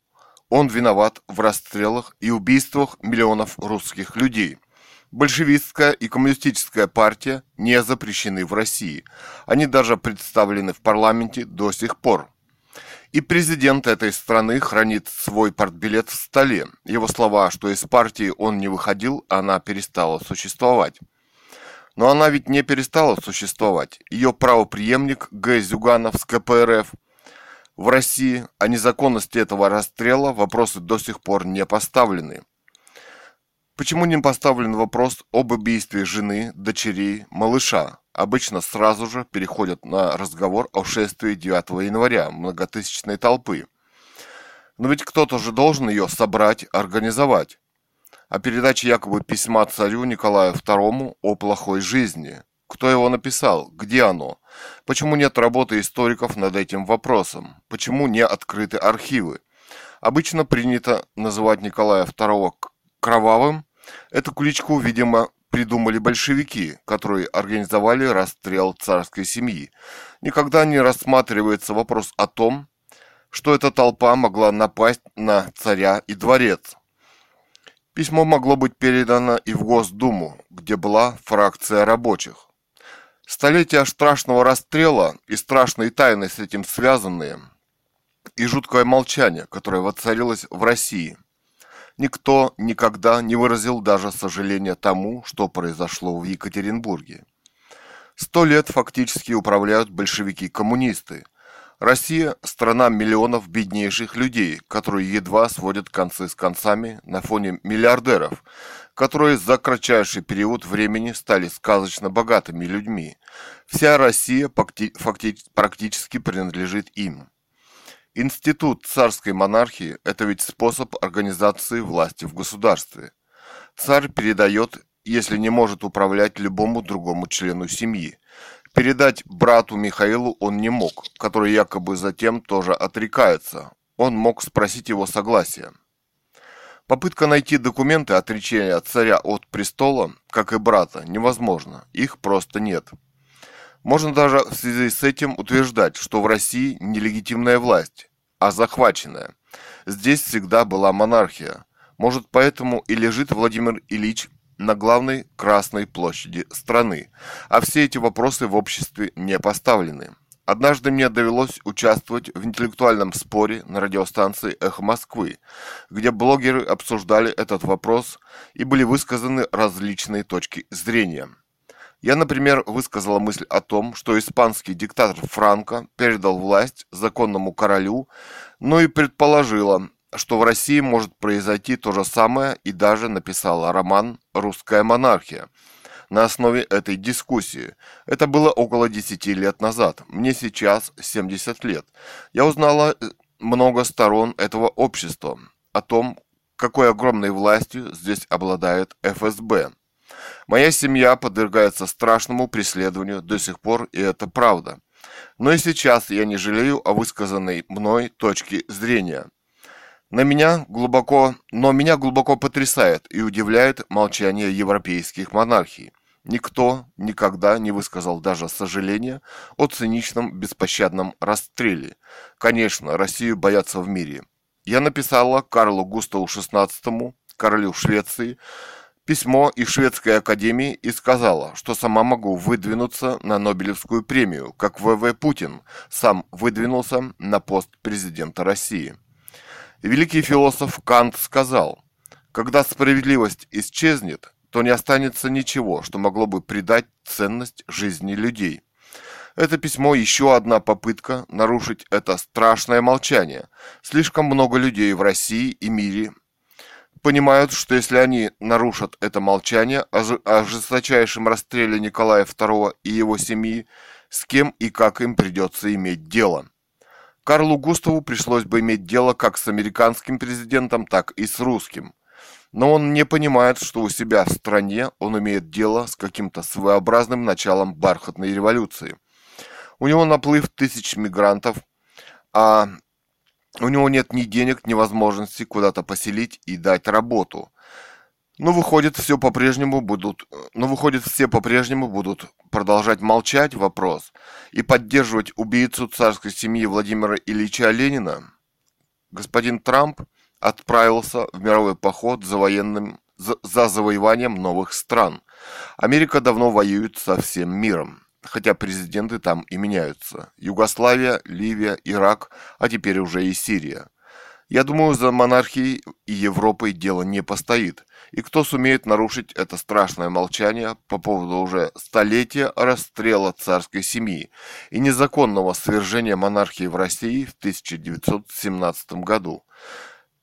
он 0.50 0.68
виноват 0.68 1.24
в 1.28 1.40
расстрелах 1.40 2.16
и 2.20 2.30
убийствах 2.30 2.98
миллионов 3.02 3.58
русских 3.58 4.16
людей– 4.16 4.60
Большевистская 5.12 5.92
и 5.92 6.10
коммунистическая 6.10 6.88
партия 6.88 7.44
не 7.58 7.82
запрещены 7.82 8.46
в 8.46 8.54
России. 8.54 9.06
Они 9.46 9.66
даже 9.66 9.96
представлены 9.96 10.74
в 10.74 10.82
парламенте 10.82 11.46
до 11.46 11.72
сих 11.72 11.98
пор. 11.98 12.30
И 13.14 13.22
президент 13.22 13.88
этой 13.88 14.12
страны 14.12 14.60
хранит 14.60 15.08
свой 15.08 15.54
портбилет 15.54 16.10
в 16.10 16.16
столе. 16.16 16.68
Его 16.84 17.08
слова, 17.08 17.50
что 17.52 17.70
из 17.70 17.82
партии 17.86 18.34
он 18.38 18.58
не 18.58 18.68
выходил, 18.68 19.26
она 19.30 19.60
перестала 19.62 20.20
существовать. 20.20 21.00
Но 21.96 22.10
она 22.10 22.30
ведь 22.30 22.50
не 22.50 22.62
перестала 22.62 23.16
существовать. 23.16 24.00
Ее 24.10 24.34
правоприемник 24.34 25.30
Г. 25.32 25.62
Зюганов 25.62 26.16
с 26.16 26.26
КПРФ 26.26 26.92
в 27.78 27.88
России 27.88 28.46
о 28.60 28.68
незаконности 28.68 29.38
этого 29.38 29.70
расстрела 29.70 30.34
вопросы 30.34 30.82
до 30.82 30.98
сих 30.98 31.22
пор 31.22 31.46
не 31.46 31.66
поставлены. 31.66 32.44
Почему 33.78 34.06
не 34.06 34.18
поставлен 34.18 34.76
вопрос 34.76 35.24
об 35.32 35.52
убийстве 35.52 36.04
жены, 36.04 36.52
дочерей, 36.56 37.28
малыша? 37.30 38.00
Обычно 38.12 38.62
сразу 38.62 39.06
же 39.06 39.24
переходят 39.30 39.86
на 39.86 40.18
разговор 40.18 40.68
о 40.74 40.84
шествии 40.84 41.36
9 41.36 41.86
января 41.86 42.32
многотысячной 42.32 43.18
толпы. 43.18 43.68
Но 44.80 44.90
ведь 44.90 45.04
кто-то 45.04 45.38
же 45.38 45.52
должен 45.52 45.90
ее 45.90 46.10
собрать, 46.10 46.66
организовать. 46.74 47.60
А 48.30 48.40
передача 48.40 48.88
якобы 48.88 49.22
письма 49.22 49.64
царю 49.68 50.06
Николаю 50.06 50.54
II 50.54 51.16
о 51.22 51.36
плохой 51.36 51.80
жизни. 51.80 52.42
Кто 52.66 52.90
его 52.90 53.10
написал? 53.10 53.70
Где 53.70 54.06
оно? 54.06 54.40
Почему 54.88 55.16
нет 55.16 55.38
работы 55.38 55.80
историков 55.80 56.36
над 56.36 56.56
этим 56.56 56.84
вопросом? 56.84 57.58
Почему 57.70 58.08
не 58.08 58.22
открыты 58.22 58.78
архивы? 58.78 59.40
Обычно 60.02 60.46
принято 60.46 61.06
называть 61.16 61.62
Николая 61.62 62.06
II 62.06 62.54
кровавым, 63.08 63.64
Эту 64.12 64.34
кличку, 64.34 64.80
видимо, 64.80 65.30
придумали 65.50 65.98
большевики, 65.98 66.78
которые 66.84 67.28
организовали 67.28 68.06
расстрел 68.06 68.74
царской 68.74 69.24
семьи. 69.24 69.72
Никогда 70.22 70.66
не 70.66 70.80
рассматривается 70.82 71.74
вопрос 71.74 72.14
о 72.18 72.28
том, 72.28 72.68
что 73.30 73.56
эта 73.56 73.72
толпа 73.72 74.14
могла 74.18 74.52
напасть 74.52 75.00
на 75.16 75.50
царя 75.56 76.02
и 76.08 76.16
дворец. 76.16 76.76
Письмо 77.94 78.26
могло 78.26 78.58
быть 78.58 78.78
передано 78.78 79.38
и 79.38 79.54
в 79.54 79.64
Госдуму, 79.64 80.38
где 80.50 80.76
была 80.76 81.18
фракция 81.24 81.86
рабочих. 81.86 82.50
Столетия 83.26 83.86
страшного 83.86 84.44
расстрела 84.44 85.16
и 85.28 85.38
страшные 85.38 85.92
тайны 85.92 86.28
с 86.28 86.40
этим 86.40 86.66
связанные, 86.66 87.40
и 88.36 88.46
жуткое 88.46 88.84
молчание, 88.84 89.48
которое 89.50 89.82
воцарилось 89.82 90.46
в 90.50 90.62
России– 90.62 91.18
Никто 91.98 92.54
никогда 92.58 93.22
не 93.24 93.36
выразил 93.36 93.82
даже 93.82 94.12
сожаления 94.12 94.76
тому, 94.76 95.24
что 95.26 95.48
произошло 95.48 96.20
в 96.20 96.24
Екатеринбурге. 96.24 97.26
Сто 98.16 98.46
лет 98.46 98.70
фактически 98.70 99.34
управляют 99.34 99.90
большевики-коммунисты. 99.90 101.24
Россия– 101.80 102.36
страна 102.44 102.90
миллионов 102.90 103.48
беднейших 103.48 104.16
людей, 104.16 104.60
которые 104.68 105.12
едва 105.12 105.48
сводят 105.50 105.90
концы 105.90 106.28
с 106.28 106.34
концами 106.34 107.00
на 107.04 107.22
фоне 107.22 107.60
миллиардеров, 107.64 108.44
которые 108.96 109.38
за 109.38 109.60
кратчайший 109.60 110.24
период 110.24 110.66
времени 110.66 111.12
стали 111.12 111.48
сказочно 111.48 112.10
богатыми 112.10 112.66
людьми. 112.66 113.18
Вся 113.68 113.98
Россия 113.98 114.50
практически 114.50 116.18
принадлежит 116.18 116.90
им. 116.96 117.30
Институт 118.20 118.84
царской 118.84 119.32
монархии– 119.32 120.00
это 120.04 120.26
ведь 120.26 120.42
способ 120.42 120.96
организации 121.04 121.82
власти 121.82 122.26
в 122.26 122.34
государстве. 122.34 123.12
Царь 123.76 124.10
передает, 124.10 124.80
если 125.06 125.38
не 125.38 125.52
может 125.52 125.84
управлять 125.84 126.40
любому 126.40 126.82
другому 126.82 127.28
члену 127.28 127.68
семьи. 127.68 128.18
Передать 128.74 129.22
брату 129.26 129.76
Михаилу 129.76 130.36
он 130.40 130.58
не 130.58 130.70
мог, 130.70 131.04
который 131.20 131.52
якобы 131.52 131.96
затем 131.96 132.42
тоже 132.42 132.74
отрекается. 132.74 133.74
Он 133.98 134.16
мог 134.16 134.42
спросить 134.42 134.90
его 134.90 135.06
согласия. 135.06 135.72
Попытка 136.88 137.28
найти 137.28 137.58
документы 137.58 138.16
отречения 138.16 138.80
царя 138.80 139.20
от 139.20 139.46
престола, 139.46 140.12
как 140.32 140.54
и 140.54 140.58
брата, 140.58 141.04
невозможно. 141.06 141.86
Их 141.94 142.18
просто 142.18 142.60
нет. 142.60 142.90
Можно 143.88 144.14
даже 144.14 144.40
в 144.40 144.54
связи 144.54 144.90
с 144.90 145.02
этим 145.04 145.34
утверждать, 145.38 145.96
что 145.96 146.22
в 146.22 146.28
России 146.28 146.78
нелегитимная 146.82 147.58
власть, 147.58 148.07
а 148.40 148.52
захваченная. 148.52 149.36
Здесь 149.86 150.22
всегда 150.22 150.66
была 150.66 150.94
монархия. 150.94 151.66
Может, 151.98 152.28
поэтому 152.30 152.84
и 152.88 152.96
лежит 152.96 153.32
Владимир 153.32 153.82
Ильич 153.88 154.30
на 154.58 154.76
главной 154.76 155.28
Красной 155.36 155.88
площади 155.88 156.46
страны, 156.52 157.12
а 157.50 157.62
все 157.62 157.86
эти 157.86 157.98
вопросы 157.98 158.48
в 158.48 158.56
обществе 158.56 159.12
не 159.16 159.40
поставлены. 159.40 160.16
Однажды 160.46 160.92
мне 160.92 161.10
довелось 161.10 161.60
участвовать 161.66 162.30
в 162.34 162.46
интеллектуальном 162.46 163.12
споре 163.12 163.64
на 163.66 163.82
радиостанции 163.82 164.56
«Эхо 164.62 164.82
Москвы», 164.82 165.40
где 165.90 166.12
блогеры 166.12 166.64
обсуждали 166.64 167.30
этот 167.32 167.64
вопрос 167.64 168.18
и 168.54 168.64
были 168.64 168.84
высказаны 168.84 169.46
различные 169.52 170.24
точки 170.24 170.66
зрения– 170.72 171.30
я, 172.02 172.16
например, 172.16 172.64
высказала 172.66 173.20
мысль 173.20 173.46
о 173.50 173.62
том, 173.62 173.96
что 173.96 174.18
испанский 174.18 174.74
диктатор 174.74 175.26
Франко 175.28 175.88
передал 175.96 176.38
власть 176.38 176.86
законному 176.92 177.54
королю, 177.54 178.08
но 178.60 178.82
и 178.82 178.88
предположила, 178.88 179.90
что 180.16 180.38
в 180.38 180.44
России 180.44 180.80
может 180.80 181.16
произойти 181.18 181.76
то 181.76 181.92
же 181.92 182.06
самое 182.06 182.58
и 182.64 182.72
даже 182.72 183.10
написала 183.10 183.72
роман 183.72 184.20
«Русская 184.34 184.84
монархия» 184.84 185.50
на 186.10 186.24
основе 186.24 186.62
этой 186.64 186.96
дискуссии. 186.96 187.76
Это 188.06 188.28
было 188.28 188.52
около 188.52 188.90
10 188.90 189.26
лет 189.28 189.62
назад. 189.62 190.04
Мне 190.08 190.34
сейчас 190.34 190.94
70 191.00 191.64
лет. 191.66 191.86
Я 192.32 192.46
узнала 192.46 192.96
э, 193.00 193.10
много 193.40 193.84
сторон 193.84 194.34
этого 194.38 194.68
общества, 194.68 195.38
о 195.74 195.82
том, 195.82 196.18
какой 196.56 196.90
огромной 196.90 197.30
властью 197.30 197.94
здесь 197.94 198.26
обладает 198.30 198.96
ФСБ. 199.04 199.72
Моя 200.48 200.72
семья 200.72 201.16
подвергается 201.16 201.88
страшному 201.88 202.48
преследованию 202.48 203.22
до 203.22 203.40
сих 203.40 203.60
пор, 203.60 203.86
и 203.92 204.02
это 204.02 204.28
правда. 204.28 204.80
Но 205.38 205.52
и 205.52 205.58
сейчас 205.58 206.10
я 206.10 206.26
не 206.26 206.38
жалею 206.38 206.88
о 206.88 206.94
высказанной 206.94 207.66
мной 207.70 208.10
точке 208.10 208.64
зрения. 208.68 209.28
На 210.10 210.22
меня 210.22 210.66
глубоко, 210.70 211.36
но 211.52 211.72
меня 211.74 211.98
глубоко 211.98 212.38
потрясает 212.38 213.06
и 213.10 213.22
удивляет 213.22 213.82
молчание 213.90 214.52
европейских 214.52 215.34
монархий. 215.34 215.92
Никто 216.24 216.86
никогда 216.98 217.58
не 217.58 217.72
высказал 217.72 218.20
даже 218.20 218.50
сожаления 218.50 219.22
о 219.56 219.68
циничном 219.68 220.40
беспощадном 220.40 221.14
расстреле. 221.22 221.96
Конечно, 222.38 222.98
Россию 222.98 223.38
боятся 223.38 223.80
в 223.80 223.88
мире. 223.88 224.24
Я 224.66 224.82
написала 224.82 225.42
Карлу 225.42 225.86
Густаву 225.86 226.26
XVI, 226.26 227.14
королю 227.38 227.72
Швеции, 227.72 228.38
письмо 229.08 229.50
из 229.56 229.70
Шведской 229.70 230.18
академии 230.18 230.74
и 230.74 230.92
сказала, 230.92 231.56
что 231.56 231.74
сама 231.74 232.04
могу 232.04 232.36
выдвинуться 232.36 233.20
на 233.24 233.40
Нобелевскую 233.40 234.04
премию, 234.04 234.52
как 234.52 234.82
В.В. 234.82 235.14
Путин 235.14 235.62
сам 235.90 236.26
выдвинулся 236.32 237.14
на 237.18 237.40
пост 237.40 237.70
президента 237.82 238.44
России. 238.44 238.98
Великий 239.82 240.22
философ 240.22 240.82
Кант 240.84 241.16
сказал, 241.16 241.86
когда 242.34 242.66
справедливость 242.66 243.48
исчезнет, 243.50 244.34
то 244.50 244.62
не 244.62 244.70
останется 244.70 245.30
ничего, 245.30 245.84
что 245.84 245.98
могло 245.98 246.28
бы 246.28 246.42
придать 246.42 246.86
ценность 247.06 247.64
жизни 247.68 248.14
людей. 248.14 248.62
Это 249.38 249.58
письмо 249.58 249.96
еще 249.96 250.36
одна 250.36 250.60
попытка 250.60 251.24
нарушить 251.30 251.86
это 251.92 252.18
страшное 252.18 252.82
молчание. 252.82 253.48
Слишком 253.82 254.26
много 254.26 254.58
людей 254.58 254.92
в 254.92 255.02
России 255.02 255.52
и 255.52 255.70
мире 255.70 256.12
понимают, 257.02 257.52
что 257.52 257.76
если 257.76 257.98
они 257.98 258.32
нарушат 258.40 258.98
это 259.00 259.20
молчание 259.20 259.86
о 259.92 260.44
жесточайшем 260.44 261.28
расстреле 261.28 261.80
Николая 261.80 262.26
II 262.26 262.76
и 262.84 262.90
его 262.90 263.18
семьи, 263.18 263.68
с 264.10 264.26
кем 264.26 264.56
и 264.60 264.70
как 264.70 265.02
им 265.02 265.16
придется 265.16 265.74
иметь 265.74 266.08
дело. 266.08 266.48
Карлу 267.24 267.58
Густаву 267.58 268.02
пришлось 268.02 268.46
бы 268.46 268.62
иметь 268.62 268.86
дело 268.86 269.14
как 269.14 269.38
с 269.38 269.48
американским 269.48 270.18
президентом, 270.18 270.88
так 270.88 271.12
и 271.12 271.28
с 271.28 271.40
русским. 271.40 271.94
Но 272.54 272.72
он 272.72 272.94
не 272.94 273.06
понимает, 273.06 273.60
что 273.62 273.82
у 273.82 273.90
себя 273.90 274.24
в 274.24 274.32
стране 274.32 274.92
он 275.00 275.20
имеет 275.20 275.50
дело 275.50 275.86
с 275.88 275.96
каким-то 275.96 276.42
своеобразным 276.42 277.26
началом 277.26 277.76
бархатной 277.76 278.34
революции. 278.34 278.98
У 279.80 279.88
него 279.88 280.06
наплыв 280.06 280.48
тысяч 280.48 280.96
мигрантов, 280.96 281.58
а 282.34 282.70
у 283.60 283.70
него 283.70 283.90
нет 283.90 284.14
ни 284.14 284.24
денег, 284.24 284.66
ни 284.66 284.74
возможности 284.74 285.44
куда-то 285.44 285.84
поселить 285.84 286.42
и 286.46 286.58
дать 286.58 286.88
работу. 286.88 287.52
Но 288.38 288.52
выходит, 288.52 288.98
все 288.98 289.18
по-прежнему 289.18 289.82
будут, 289.82 290.26
но 290.54 290.68
выходит, 290.68 291.04
все 291.04 291.28
по-прежнему 291.28 291.88
будут 291.88 292.28
продолжать 292.52 293.02
молчать 293.02 293.56
вопрос 293.56 294.14
и 294.52 294.62
поддерживать 294.62 295.32
убийцу 295.36 295.88
царской 295.88 296.32
семьи 296.32 296.66
Владимира 296.68 297.16
Ильича 297.26 297.72
Ленина. 297.72 298.32
Господин 299.10 299.60
Трамп 299.60 300.02
отправился 300.40 301.26
в 301.34 301.42
мировой 301.42 301.76
поход 301.76 302.24
за 302.24 302.38
военным 302.38 303.00
за 303.18 303.68
завоеванием 303.68 304.36
новых 304.36 304.74
стран. 304.74 305.22
Америка 305.78 306.22
давно 306.22 306.52
воюет 306.52 306.98
со 306.98 307.20
всем 307.20 307.50
миром, 307.56 308.04
хотя 308.24 308.54
президенты 308.54 309.20
там 309.20 309.42
и 309.50 309.58
меняются. 309.58 310.32
Югославия, 310.38 311.22
Ливия, 311.26 311.78
Ирак, 311.84 312.32
а 312.60 312.70
теперь 312.70 313.00
уже 313.00 313.26
и 313.26 313.34
Сирия. 313.34 313.90
Я 314.50 314.64
думаю, 314.64 314.94
за 314.94 315.12
монархией 315.12 315.84
и 316.06 316.14
Европой 316.14 316.72
дело 316.72 317.04
не 317.04 317.22
постоит. 317.22 317.84
И 318.12 318.22
кто 318.22 318.46
сумеет 318.46 318.86
нарушить 318.86 319.34
это 319.34 319.58
страшное 319.58 320.10
молчание 320.10 320.78
по 320.88 320.98
поводу 320.98 321.38
уже 321.38 321.72
столетия 321.76 322.54
расстрела 322.56 323.34
царской 323.34 323.84
семьи 323.84 324.30
и 324.70 324.80
незаконного 324.80 325.52
свержения 325.52 326.16
монархии 326.16 326.68
в 326.68 326.78
России 326.78 327.26
в 327.26 327.34
1917 327.34 328.94
году? 328.94 329.44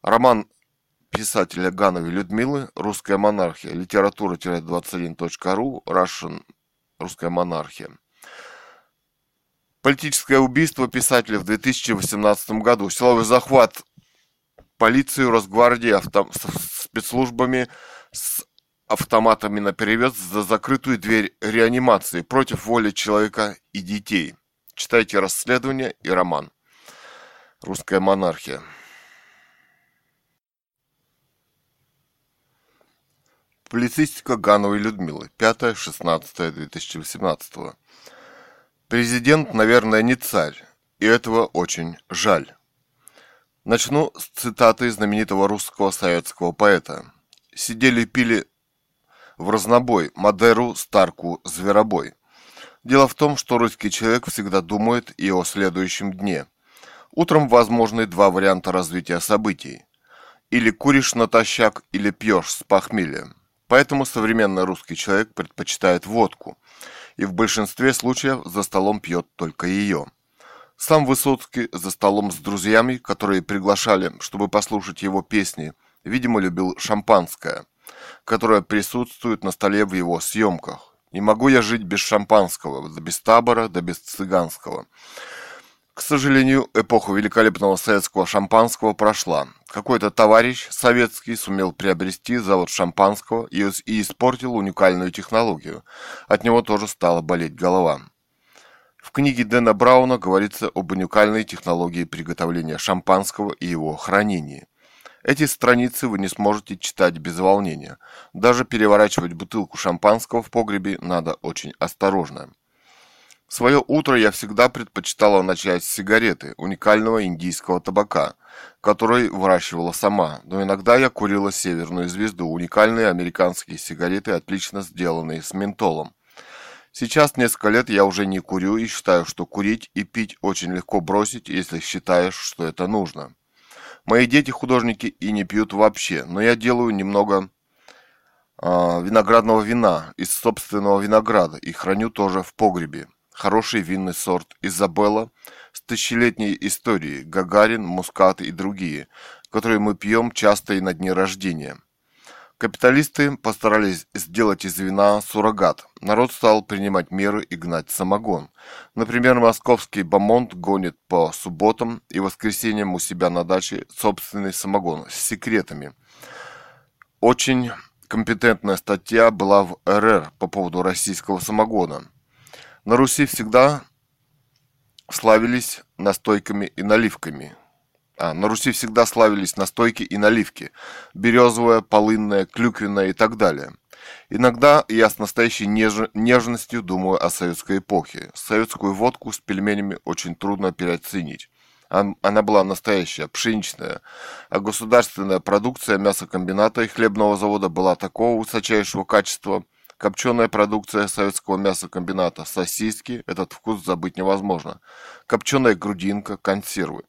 Роман 0.03 0.47
писателя 1.11 1.71
Гановой 1.71 2.11
Людмилы 2.11 2.71
«Русская 2.75 3.19
монархия. 3.19 3.73
Литература-21.ру. 3.73 5.83
Russian. 5.87 6.43
Русская 7.05 7.29
монархия». 7.29 7.91
Политическое 9.83 10.39
убийство 10.39 10.89
писателя 10.89 11.39
в 11.39 11.45
2018 11.45 12.63
году. 12.63 12.89
Силовой 12.89 13.27
захват 13.27 13.83
полицию, 14.79 15.31
Росгвардии, 15.31 15.91
авто, 15.91 16.31
спецслужбами 16.83 17.69
с 18.11 18.43
автоматами 18.87 19.61
на 19.61 19.75
перевес 19.75 20.15
за 20.17 20.43
закрытую 20.43 20.97
дверь 20.99 21.37
реанимации 21.43 22.23
против 22.23 22.65
воли 22.65 22.91
человека 22.91 23.59
и 23.73 23.81
детей. 23.81 24.35
Читайте 24.75 25.19
расследование 25.19 25.95
и 26.03 26.09
роман. 26.09 26.51
Русская 27.61 28.01
монархия. 28.01 28.63
Публицистика 33.69 34.37
Гановой 34.37 34.79
Людмилы. 34.79 35.31
5-16-2018. 35.39 37.75
Президент, 38.89 39.55
наверное, 39.55 40.03
не 40.03 40.17
царь, 40.17 40.63
и 40.99 41.07
этого 41.07 41.47
очень 41.47 41.97
жаль. 42.11 42.55
Начну 43.65 44.13
с 44.17 44.29
цитаты 44.29 44.91
знаменитого 44.91 45.49
русского 45.49 45.91
советского 45.91 46.53
поэта. 46.53 47.11
«Сидели 47.55 48.05
пили 48.05 48.47
в 49.39 49.49
разнобой 49.49 50.13
Мадеру, 50.15 50.75
Старку, 50.75 51.41
Зверобой». 51.45 52.13
Дело 52.85 53.09
в 53.09 53.15
том, 53.15 53.39
что 53.39 53.57
русский 53.57 53.91
человек 53.91 54.31
всегда 54.31 54.61
думает 54.61 55.19
и 55.19 55.33
о 55.33 55.45
следующем 55.45 56.13
дне. 56.13 56.45
Утром 57.11 57.49
возможны 57.49 58.07
два 58.07 58.31
варианта 58.31 58.73
развития 58.73 59.21
событий. 59.21 59.87
Или 60.51 60.71
куришь 60.71 61.15
натощак, 61.15 61.83
или 61.93 62.11
пьешь 62.11 62.51
с 62.51 62.63
похмелья. 62.63 63.33
Поэтому 63.69 64.05
современный 64.05 64.65
русский 64.65 64.97
человек 64.97 65.35
предпочитает 65.35 66.07
водку. 66.07 66.59
И 67.17 67.25
в 67.25 67.33
большинстве 67.33 67.93
случаев 67.93 68.43
за 68.45 68.63
столом 68.63 69.01
пьет 69.01 69.27
только 69.37 69.67
ее. 69.67 70.07
Сам 70.77 71.07
Высоцкий 71.07 71.69
за 71.73 71.91
столом 71.91 72.31
с 72.33 72.37
друзьями, 72.37 72.97
которые 72.97 73.43
приглашали, 73.43 74.13
чтобы 74.21 74.49
послушать 74.49 75.03
его 75.03 75.23
песни, 75.23 75.73
видимо, 76.03 76.41
любил 76.41 76.75
шампанское, 76.79 77.65
которое 78.25 78.61
присутствует 78.61 79.45
на 79.45 79.53
столе 79.53 79.85
в 79.85 79.95
его 79.95 80.21
съемках. 80.21 80.95
Не 81.13 81.21
могу 81.21 81.49
я 81.49 81.63
жить 81.63 81.85
без 81.85 82.01
шампанского, 82.01 82.89
да 82.89 83.01
без 83.01 83.21
табора, 83.21 83.69
да 83.69 83.81
без 83.81 83.99
цыганского. 83.99 84.87
К 85.95 86.01
сожалению, 86.01 86.69
эпоха 86.75 87.13
великолепного 87.13 87.77
советского 87.77 88.27
шампанского 88.27 88.95
прошла. 88.95 89.47
Какой-то 89.69 90.11
товарищ 90.11 90.67
советский 90.71 91.37
сумел 91.37 91.73
приобрести 91.73 92.37
завод 92.37 92.69
шампанского 92.69 93.47
и 93.47 93.63
испортил 94.01 94.57
уникальную 94.57 95.13
технологию. 95.13 95.85
От 96.27 96.43
него 96.43 96.63
тоже 96.63 96.89
стала 96.89 97.21
болеть 97.21 97.55
голова. 97.55 98.01
В 98.97 99.13
книге 99.13 99.45
Дэна 99.45 99.73
Брауна 99.73 100.19
говорится 100.19 100.69
об 100.75 100.91
уникальной 100.91 101.45
технологии 101.45 102.03
приготовления 102.03 102.77
шампанского 102.77 103.53
и 103.53 103.67
его 103.67 103.95
хранении. 103.95 104.67
Эти 105.23 105.47
страницы 105.47 106.09
вы 106.09 106.19
не 106.19 106.29
сможете 106.29 106.77
читать 106.77 107.19
без 107.19 107.39
волнения. 107.39 107.99
Даже 108.33 108.65
переворачивать 108.65 109.35
бутылку 109.35 109.77
шампанского 109.77 110.43
в 110.43 110.51
погребе 110.51 110.99
надо 111.01 111.35
очень 111.35 111.73
осторожно. 111.79 112.51
Свое 113.55 113.81
утро 113.87 114.19
я 114.19 114.33
всегда 114.33 114.69
предпочитала 114.69 115.41
начать 115.43 115.85
с 115.85 115.89
сигареты, 115.89 116.55
уникального 116.57 117.25
индийского 117.25 117.81
табака, 117.81 118.35
который 118.81 119.29
выращивала 119.29 119.93
сама, 119.93 120.41
но 120.43 120.61
иногда 120.61 120.97
я 120.97 121.09
курила 121.09 121.53
северную 121.53 122.09
звезду, 122.09 122.49
уникальные 122.49 123.07
американские 123.07 123.79
сигареты, 123.79 124.33
отлично 124.33 124.83
сделанные 124.83 125.41
с 125.41 125.55
ментолом. 125.55 126.15
Сейчас 126.91 127.37
несколько 127.37 127.69
лет 127.69 127.91
я 127.91 128.05
уже 128.05 128.27
не 128.27 128.41
курю 128.41 128.77
и 128.77 128.89
считаю, 128.89 129.25
что 129.25 129.47
курить 129.47 129.89
и 129.95 130.03
пить 130.03 130.37
очень 130.41 130.73
легко 130.73 131.01
бросить, 131.01 131.49
если 131.49 131.79
считаешь, 131.79 132.35
что 132.35 132.67
это 132.67 132.89
нужно. 132.89 133.37
Мои 134.05 134.27
дети 134.27 134.51
художники 134.51 135.07
и 135.07 135.31
не 135.31 135.45
пьют 135.45 135.73
вообще, 135.73 136.25
но 136.25 136.41
я 136.41 136.57
делаю 136.57 136.93
немного 136.93 137.51
э, 138.61 138.67
виноградного 138.67 139.63
вина 139.63 140.13
из 140.17 140.33
собственного 140.33 141.01
винограда 141.01 141.57
и 141.59 141.71
храню 141.71 142.11
тоже 142.11 142.43
в 142.43 142.53
погребе. 142.55 143.07
Хороший 143.35 143.81
винный 143.81 144.15
сорт 144.15 144.55
Изабелла 144.63 145.29
с 145.73 145.83
тысячелетней 145.83 146.57
историей, 146.61 147.25
Гагарин, 147.25 147.85
Мускат 147.85 148.41
и 148.41 148.53
другие, 148.53 149.09
которые 149.51 149.81
мы 149.81 149.97
пьем 149.97 150.31
часто 150.31 150.75
и 150.75 150.81
на 150.81 150.95
дни 150.95 151.11
рождения. 151.11 151.77
Капиталисты 152.59 153.37
постарались 153.37 154.07
сделать 154.15 154.65
из 154.65 154.79
вина 154.79 155.21
суррогат. 155.21 155.85
Народ 156.01 156.31
стал 156.31 156.63
принимать 156.63 157.11
меры 157.11 157.43
и 157.43 157.57
гнать 157.57 157.91
самогон. 157.91 158.51
Например, 158.95 159.41
московский 159.41 160.05
бомонд 160.05 160.55
гонит 160.55 160.97
по 161.09 161.33
субботам 161.33 162.03
и 162.11 162.21
воскресеньям 162.21 162.95
у 162.95 163.01
себя 163.01 163.31
на 163.31 163.43
даче 163.43 163.85
собственный 163.91 164.53
самогон 164.53 165.07
с 165.11 165.15
секретами. 165.15 165.93
Очень 167.19 167.73
компетентная 168.07 168.77
статья 168.77 169.33
была 169.33 169.65
в 169.65 169.79
РР 169.85 170.31
по 170.39 170.47
поводу 170.47 170.85
российского 170.85 171.41
самогона. 171.41 172.05
На 172.85 172.97
Руси 172.97 173.27
всегда 173.27 173.85
славились 175.11 175.83
настойками 175.97 176.67
и 176.67 176.83
наливками– 176.83 177.57
а, 178.17 178.33
на 178.33 178.49
Руси 178.49 178.71
всегда 178.71 179.07
славились 179.07 179.57
настойки 179.57 180.03
и 180.05 180.17
наливки. 180.17 180.71
Березовая, 181.15 181.81
полынная, 181.81 182.47
клюквенная 182.47 183.09
и 183.09 183.13
так 183.13 183.37
далее. 183.37 183.73
Иногда 184.31 184.85
я 184.89 185.11
с 185.11 185.19
настоящей 185.19 185.67
неж... 185.67 185.95
нежностью 186.15 186.83
думаю 186.83 187.25
о 187.25 187.31
советской 187.31 187.79
эпохе. 187.79 188.31
Советскую 188.35 188.95
водку 188.95 189.33
с 189.33 189.41
пельменями 189.41 189.99
очень 190.05 190.37
трудно 190.37 190.73
переоценить. 190.73 191.51
Она 191.89 192.43
была 192.43 192.65
настоящая, 192.65 193.29
пшеничная, 193.29 194.01
а 194.49 194.59
государственная 194.59 195.39
продукция 195.39 195.99
мясокомбината 195.99 196.83
и 196.83 196.89
хлебного 196.89 197.37
завода 197.37 197.69
была 197.69 197.95
такого 197.95 198.41
высочайшего 198.41 199.05
качества. 199.05 199.65
Копченая 200.05 200.49
продукция 200.49 201.09
советского 201.09 201.57
мясокомбината, 201.57 202.45
сосиски, 202.45 203.25
этот 203.27 203.55
вкус 203.55 203.83
забыть 203.83 204.19
невозможно. 204.19 204.83
Копченая 205.27 205.75
грудинка, 205.75 206.37
консервы. 206.37 207.05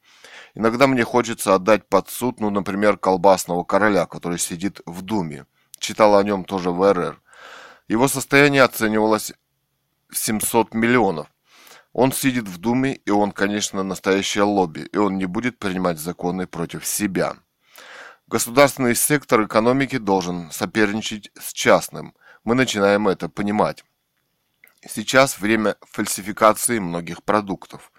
Иногда 0.54 0.88
мне 0.88 1.04
хочется 1.04 1.54
отдать 1.54 1.90
под 1.90 2.10
суд, 2.10 2.40
ну, 2.40 2.50
например, 2.52 2.96
колбасного 2.96 3.66
короля, 3.66 4.06
который 4.06 4.40
сидит 4.40 4.80
в 4.86 5.02
Думе. 5.02 5.46
Читал 5.78 6.18
о 6.18 6.24
нем 6.24 6.46
тоже 6.46 6.72
в 6.72 6.90
РР. 6.90 7.22
Его 7.90 8.08
состояние 8.08 8.64
оценивалось 8.64 9.34
в 10.08 10.18
700 10.18 10.74
миллионов. 10.74 11.28
Он 11.92 12.14
сидит 12.14 12.48
в 12.48 12.60
Думе, 12.60 12.94
и 12.94 13.12
он, 13.12 13.34
конечно, 13.34 13.84
настоящее 13.84 14.46
лобби, 14.46 14.88
и 14.94 14.96
он 14.96 15.18
не 15.18 15.26
будет 15.26 15.60
принимать 15.60 16.00
законы 16.00 16.48
против 16.48 16.86
себя. 16.86 17.36
Государственный 18.28 18.96
сектор 18.96 19.44
экономики 19.44 19.98
должен 19.98 20.50
соперничать 20.50 21.30
с 21.38 21.52
частным. 21.52 22.16
Мы 22.46 22.54
начинаем 22.54 23.08
это 23.08 23.28
понимать. 23.28 23.84
Сейчас 24.88 25.40
время 25.40 25.78
фальсификации 25.82 26.78
многих 26.78 27.24
продуктов. 27.24 27.92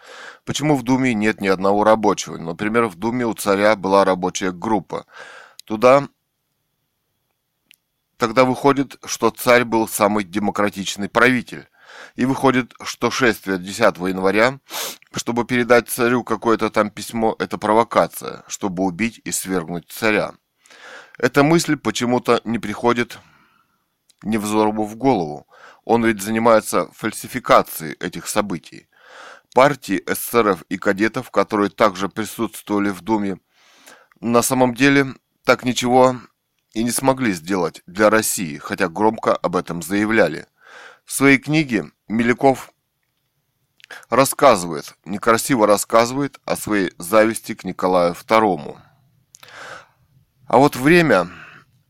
Почему 0.44 0.77
в 0.77 0.85
Думе 0.85 1.14
нет 1.14 1.40
ни 1.40 1.48
одного 1.48 1.82
рабочего? 1.82 2.39
Например, 2.39 2.86
в 2.86 2.94
Думе 2.94 3.27
у 3.27 3.35
царя 3.35 3.74
была 3.74 4.05
рабочая 4.05 4.52
группа. 4.52 5.05
Туда 5.64 6.09
тогда 8.18 8.44
выходит, 8.44 8.98
что 9.05 9.31
царь 9.31 9.64
был 9.64 9.89
самый 9.89 10.23
демократичный 10.23 11.09
правитель. 11.09 11.68
И 12.14 12.24
выходит, 12.24 12.73
что 12.85 13.10
шествие 13.10 13.59
10 13.59 13.81
января, 13.98 14.60
чтобы 15.12 15.44
передать 15.44 15.89
царю 15.89 16.23
какое-то 16.23 16.70
там 16.70 16.90
письмо, 16.90 17.35
это 17.40 17.59
провокация, 17.59 18.44
чтобы 18.47 18.85
убить 18.85 19.20
и 19.24 19.32
свергнуть 19.32 19.90
царя. 19.90 20.35
Эта 21.18 21.43
мысль 21.43 21.77
почему-то 21.77 22.40
не 22.44 22.60
приходит 22.60 23.18
Невзорову 24.27 24.85
в 24.85 24.97
голову. 24.97 25.47
Он 25.85 26.05
ведь 26.05 26.20
занимается 26.20 26.90
фальсификацией 26.93 27.94
этих 27.94 28.27
событий. 28.27 28.89
Партии 29.55 30.03
эсеров 30.07 30.62
и 30.69 30.77
кадетов, 30.77 31.31
которые 31.31 31.70
также 31.70 32.09
присутствовали 32.09 32.90
в 32.90 33.01
Думе, 33.01 33.39
на 34.20 34.43
самом 34.43 34.74
деле 34.74 35.15
так 35.44 35.65
ничего 35.65 36.16
и 36.74 36.82
не 36.82 36.90
смогли 36.90 37.32
сделать 37.32 37.82
для 37.86 38.11
России, 38.11 38.59
хотя 38.59 38.89
громко 38.89 39.35
об 39.35 39.57
этом 39.57 39.82
заявляли. 39.82 40.47
В 41.05 41.12
своей 41.12 41.39
книге 41.39 41.93
Миляков 42.09 42.73
рассказывает, 44.11 44.94
некрасиво 45.05 45.66
рассказывает 45.66 46.40
о 46.44 46.57
своей 46.57 46.93
зависти 46.98 47.55
к 47.55 47.65
Николаю 47.65 48.15
II. 48.15 48.77
А 50.48 50.59
вот 50.59 50.77
время 50.77 51.28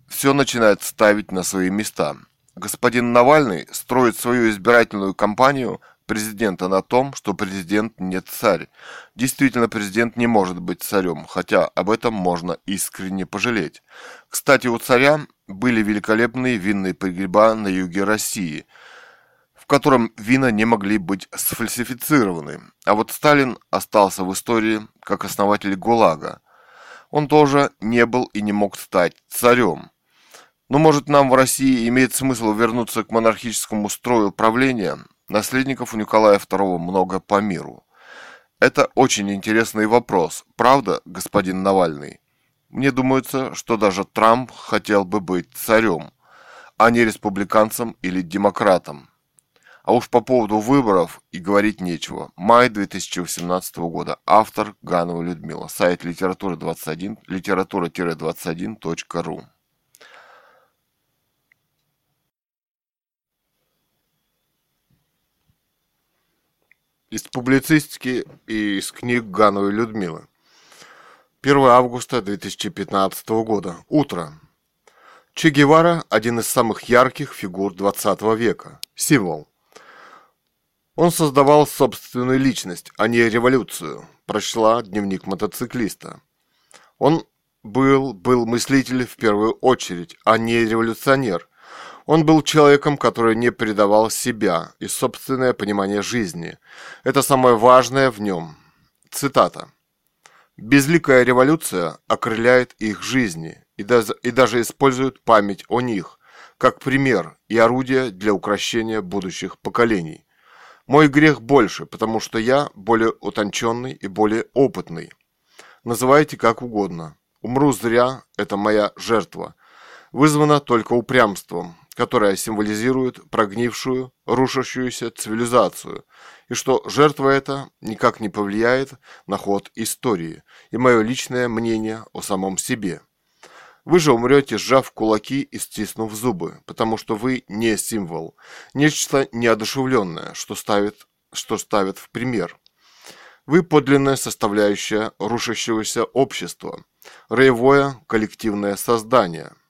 все 0.09 0.33
начинает 0.33 0.83
ставить 0.83 1.33
на 1.33 1.43
свои 1.43 1.71
места. 1.71 2.17
Господин 2.55 3.13
Навальный 3.13 3.69
строит 3.71 4.19
свою 4.19 4.49
избирательную 4.51 5.15
кампанию 5.15 5.81
президента 6.07 6.69
на 6.69 6.83
том, 6.83 7.13
что 7.15 7.35
президент 7.35 8.01
не 8.01 8.21
царь. 8.21 8.69
Действительно, 9.15 9.69
президент 9.69 10.17
не 10.17 10.27
может 10.27 10.61
быть 10.61 10.83
царем, 10.83 11.27
хотя 11.29 11.67
об 11.67 11.91
этом 11.91 12.15
можно 12.15 12.59
искренне 12.65 13.27
пожалеть. 13.27 13.83
Кстати, 14.29 14.69
у 14.69 14.79
царя 14.79 15.27
были 15.47 15.83
великолепные 15.83 16.57
винные 16.57 16.95
погреба 16.95 17.55
на 17.55 17.69
юге 17.69 18.05
России, 18.05 18.67
в 19.55 19.67
котором 19.67 20.13
вина 20.17 20.51
не 20.51 20.65
могли 20.65 20.99
быть 20.99 21.29
сфальсифицированы. 21.35 22.61
А 22.85 22.95
вот 22.95 23.11
Сталин 23.11 23.59
остался 23.71 24.25
в 24.25 24.33
истории 24.33 24.87
как 25.01 25.25
основатель 25.25 25.75
ГУЛАГа. 25.75 26.41
Он 27.11 27.29
тоже 27.29 27.71
не 27.81 28.07
был 28.07 28.25
и 28.33 28.43
не 28.43 28.53
мог 28.53 28.79
стать 28.79 29.17
царем. 29.29 29.91
Но 30.69 30.79
может 30.79 31.09
нам 31.09 31.31
в 31.31 31.35
России 31.35 31.89
имеет 31.89 32.15
смысл 32.15 32.53
вернуться 32.53 33.05
к 33.05 33.11
монархическому 33.11 33.89
строю 33.89 34.33
правления– 34.33 34.99
Наследников 35.29 35.93
у 35.93 35.97
Николая 35.97 36.39
II 36.39 36.79
много 36.79 37.19
по 37.19 37.41
миру. 37.41 37.85
Это 38.61 38.89
очень 38.95 39.33
интересный 39.33 39.89
вопрос, 39.89 40.45
правда, 40.55 41.01
господин 41.05 41.65
Навальный? 41.65 42.21
Мне 42.69 42.93
думается, 42.93 43.53
что 43.55 43.77
даже 43.77 44.05
Трамп 44.05 44.53
хотел 44.53 45.05
бы 45.05 45.21
быть 45.21 45.53
царем, 45.53 46.13
а 46.77 46.93
не 46.93 47.05
республиканцем 47.05 47.97
или 48.03 48.23
демократом. 48.23 49.11
А 49.83 49.95
уж 49.95 50.09
по 50.09 50.21
поводу 50.21 50.59
выборов 50.59 51.21
и 51.33 51.41
говорить 51.41 51.81
нечего. 51.81 52.31
Май 52.37 52.69
2018 52.69 53.79
года. 53.79 54.21
Автор 54.27 54.77
Ганова 54.83 55.23
Людмила. 55.23 55.67
Сайт 55.67 56.05
литература21, 56.05 57.17
литература-21.ру. 57.27 59.45
Из 67.09 67.23
публицистики 67.23 68.25
и 68.49 68.79
из 68.79 68.91
книг 68.91 69.27
Гановой 69.27 69.71
Людмилы. 69.71 70.27
1 71.41 71.57
августа 71.59 72.21
2015 72.21 73.29
года. 73.45 73.77
Утро. 73.89 74.33
Че 75.33 75.51
Гевара– 75.51 76.03
один 76.11 76.41
из 76.41 76.49
самых 76.49 76.83
ярких 76.89 77.33
фигур 77.33 77.73
20 77.75 78.23
века. 78.37 78.81
Символ. 78.97 79.47
Он 80.97 81.13
создавал 81.13 81.69
собственную 81.69 82.41
личность, 82.41 82.91
а 82.99 83.07
не 83.07 83.21
революцию. 83.29 84.05
Прочла 84.25 84.83
дневник 84.83 85.29
мотоциклиста. 85.29 86.21
Он 86.99 87.25
был, 87.63 88.15
был 88.15 88.47
мыслитель 88.47 89.07
в 89.07 89.15
первую 89.15 89.53
очередь, 89.53 90.17
а 90.25 90.39
не 90.39 90.59
революционер– 90.65 91.49
он 92.07 92.25
был 92.25 92.43
человеком, 92.43 92.97
который 92.97 93.35
не 93.35 93.51
предавал 93.51 94.11
себя 94.11 94.73
и 94.79 94.87
собственное 94.87 95.53
понимание 95.53 96.03
жизни. 96.03 96.57
Это 97.03 97.21
самое 97.21 97.57
важное 97.57 98.11
в 98.11 98.21
нем. 98.21 98.57
Цитата. 99.11 99.69
«Безликая 100.57 101.25
революция 101.25 101.99
окрыляет 102.07 102.73
их 102.79 103.03
жизни 103.03 103.63
и 103.77 103.83
даже, 103.83 104.61
использует 104.63 105.23
память 105.23 105.65
о 105.69 105.81
них, 105.81 106.19
как 106.57 106.81
пример 106.81 107.37
и 107.49 107.59
орудие 107.59 108.11
для 108.11 108.33
укрощения 108.33 109.03
будущих 109.03 109.59
поколений. 109.59 110.25
Мой 110.87 111.09
грех 111.09 111.43
больше, 111.43 111.85
потому 111.85 112.21
что 112.21 112.39
я 112.39 112.71
более 112.75 113.13
утонченный 113.21 113.93
и 113.93 114.07
более 114.07 114.47
опытный. 114.55 115.11
Называйте 115.85 116.39
как 116.39 116.63
угодно. 116.63 117.19
Умру 117.43 117.73
зря, 117.73 118.23
это 118.39 118.57
моя 118.57 118.93
жертва. 118.97 119.57
Вызвана 120.13 120.61
только 120.61 120.95
упрямством, 120.95 121.77
которая 121.97 122.37
символизирует 122.37 123.31
прогнившую, 123.31 124.13
рушащуюся 124.27 125.11
цивилизацию, 125.11 126.05
и 126.49 126.55
что 126.55 126.83
жертва 126.85 127.31
эта 127.31 127.71
никак 127.81 128.21
не 128.21 128.29
повлияет 128.29 128.93
на 129.27 129.39
ход 129.39 129.71
истории 129.75 130.43
и 130.71 130.77
мое 130.77 131.01
личное 131.01 131.49
мнение 131.49 132.05
о 132.13 132.21
самом 132.21 132.59
себе. 132.59 133.01
Вы 133.87 133.99
же 133.99 134.13
умрете, 134.13 134.59
сжав 134.59 134.93
кулаки 134.93 135.41
и 135.41 135.59
стиснув 135.59 136.13
зубы, 136.13 136.61
потому 136.67 136.99
что 136.99 137.15
вы 137.15 137.45
не 137.49 137.79
символ, 137.79 138.37
нечто 138.75 139.29
неодушевленное, 139.33 140.35
что 140.35 140.55
ставит, 140.55 141.07
что 141.33 141.57
ставит 141.57 141.97
в 141.97 142.11
пример. 142.11 142.59
Вы 143.47 143.63
подлинная 143.63 144.17
составляющая 144.17 145.13
рушащегося 145.19 146.05
общества, 146.05 146.85
роевое 147.31 147.97
коллективное 148.07 148.77
создание– 148.77 149.55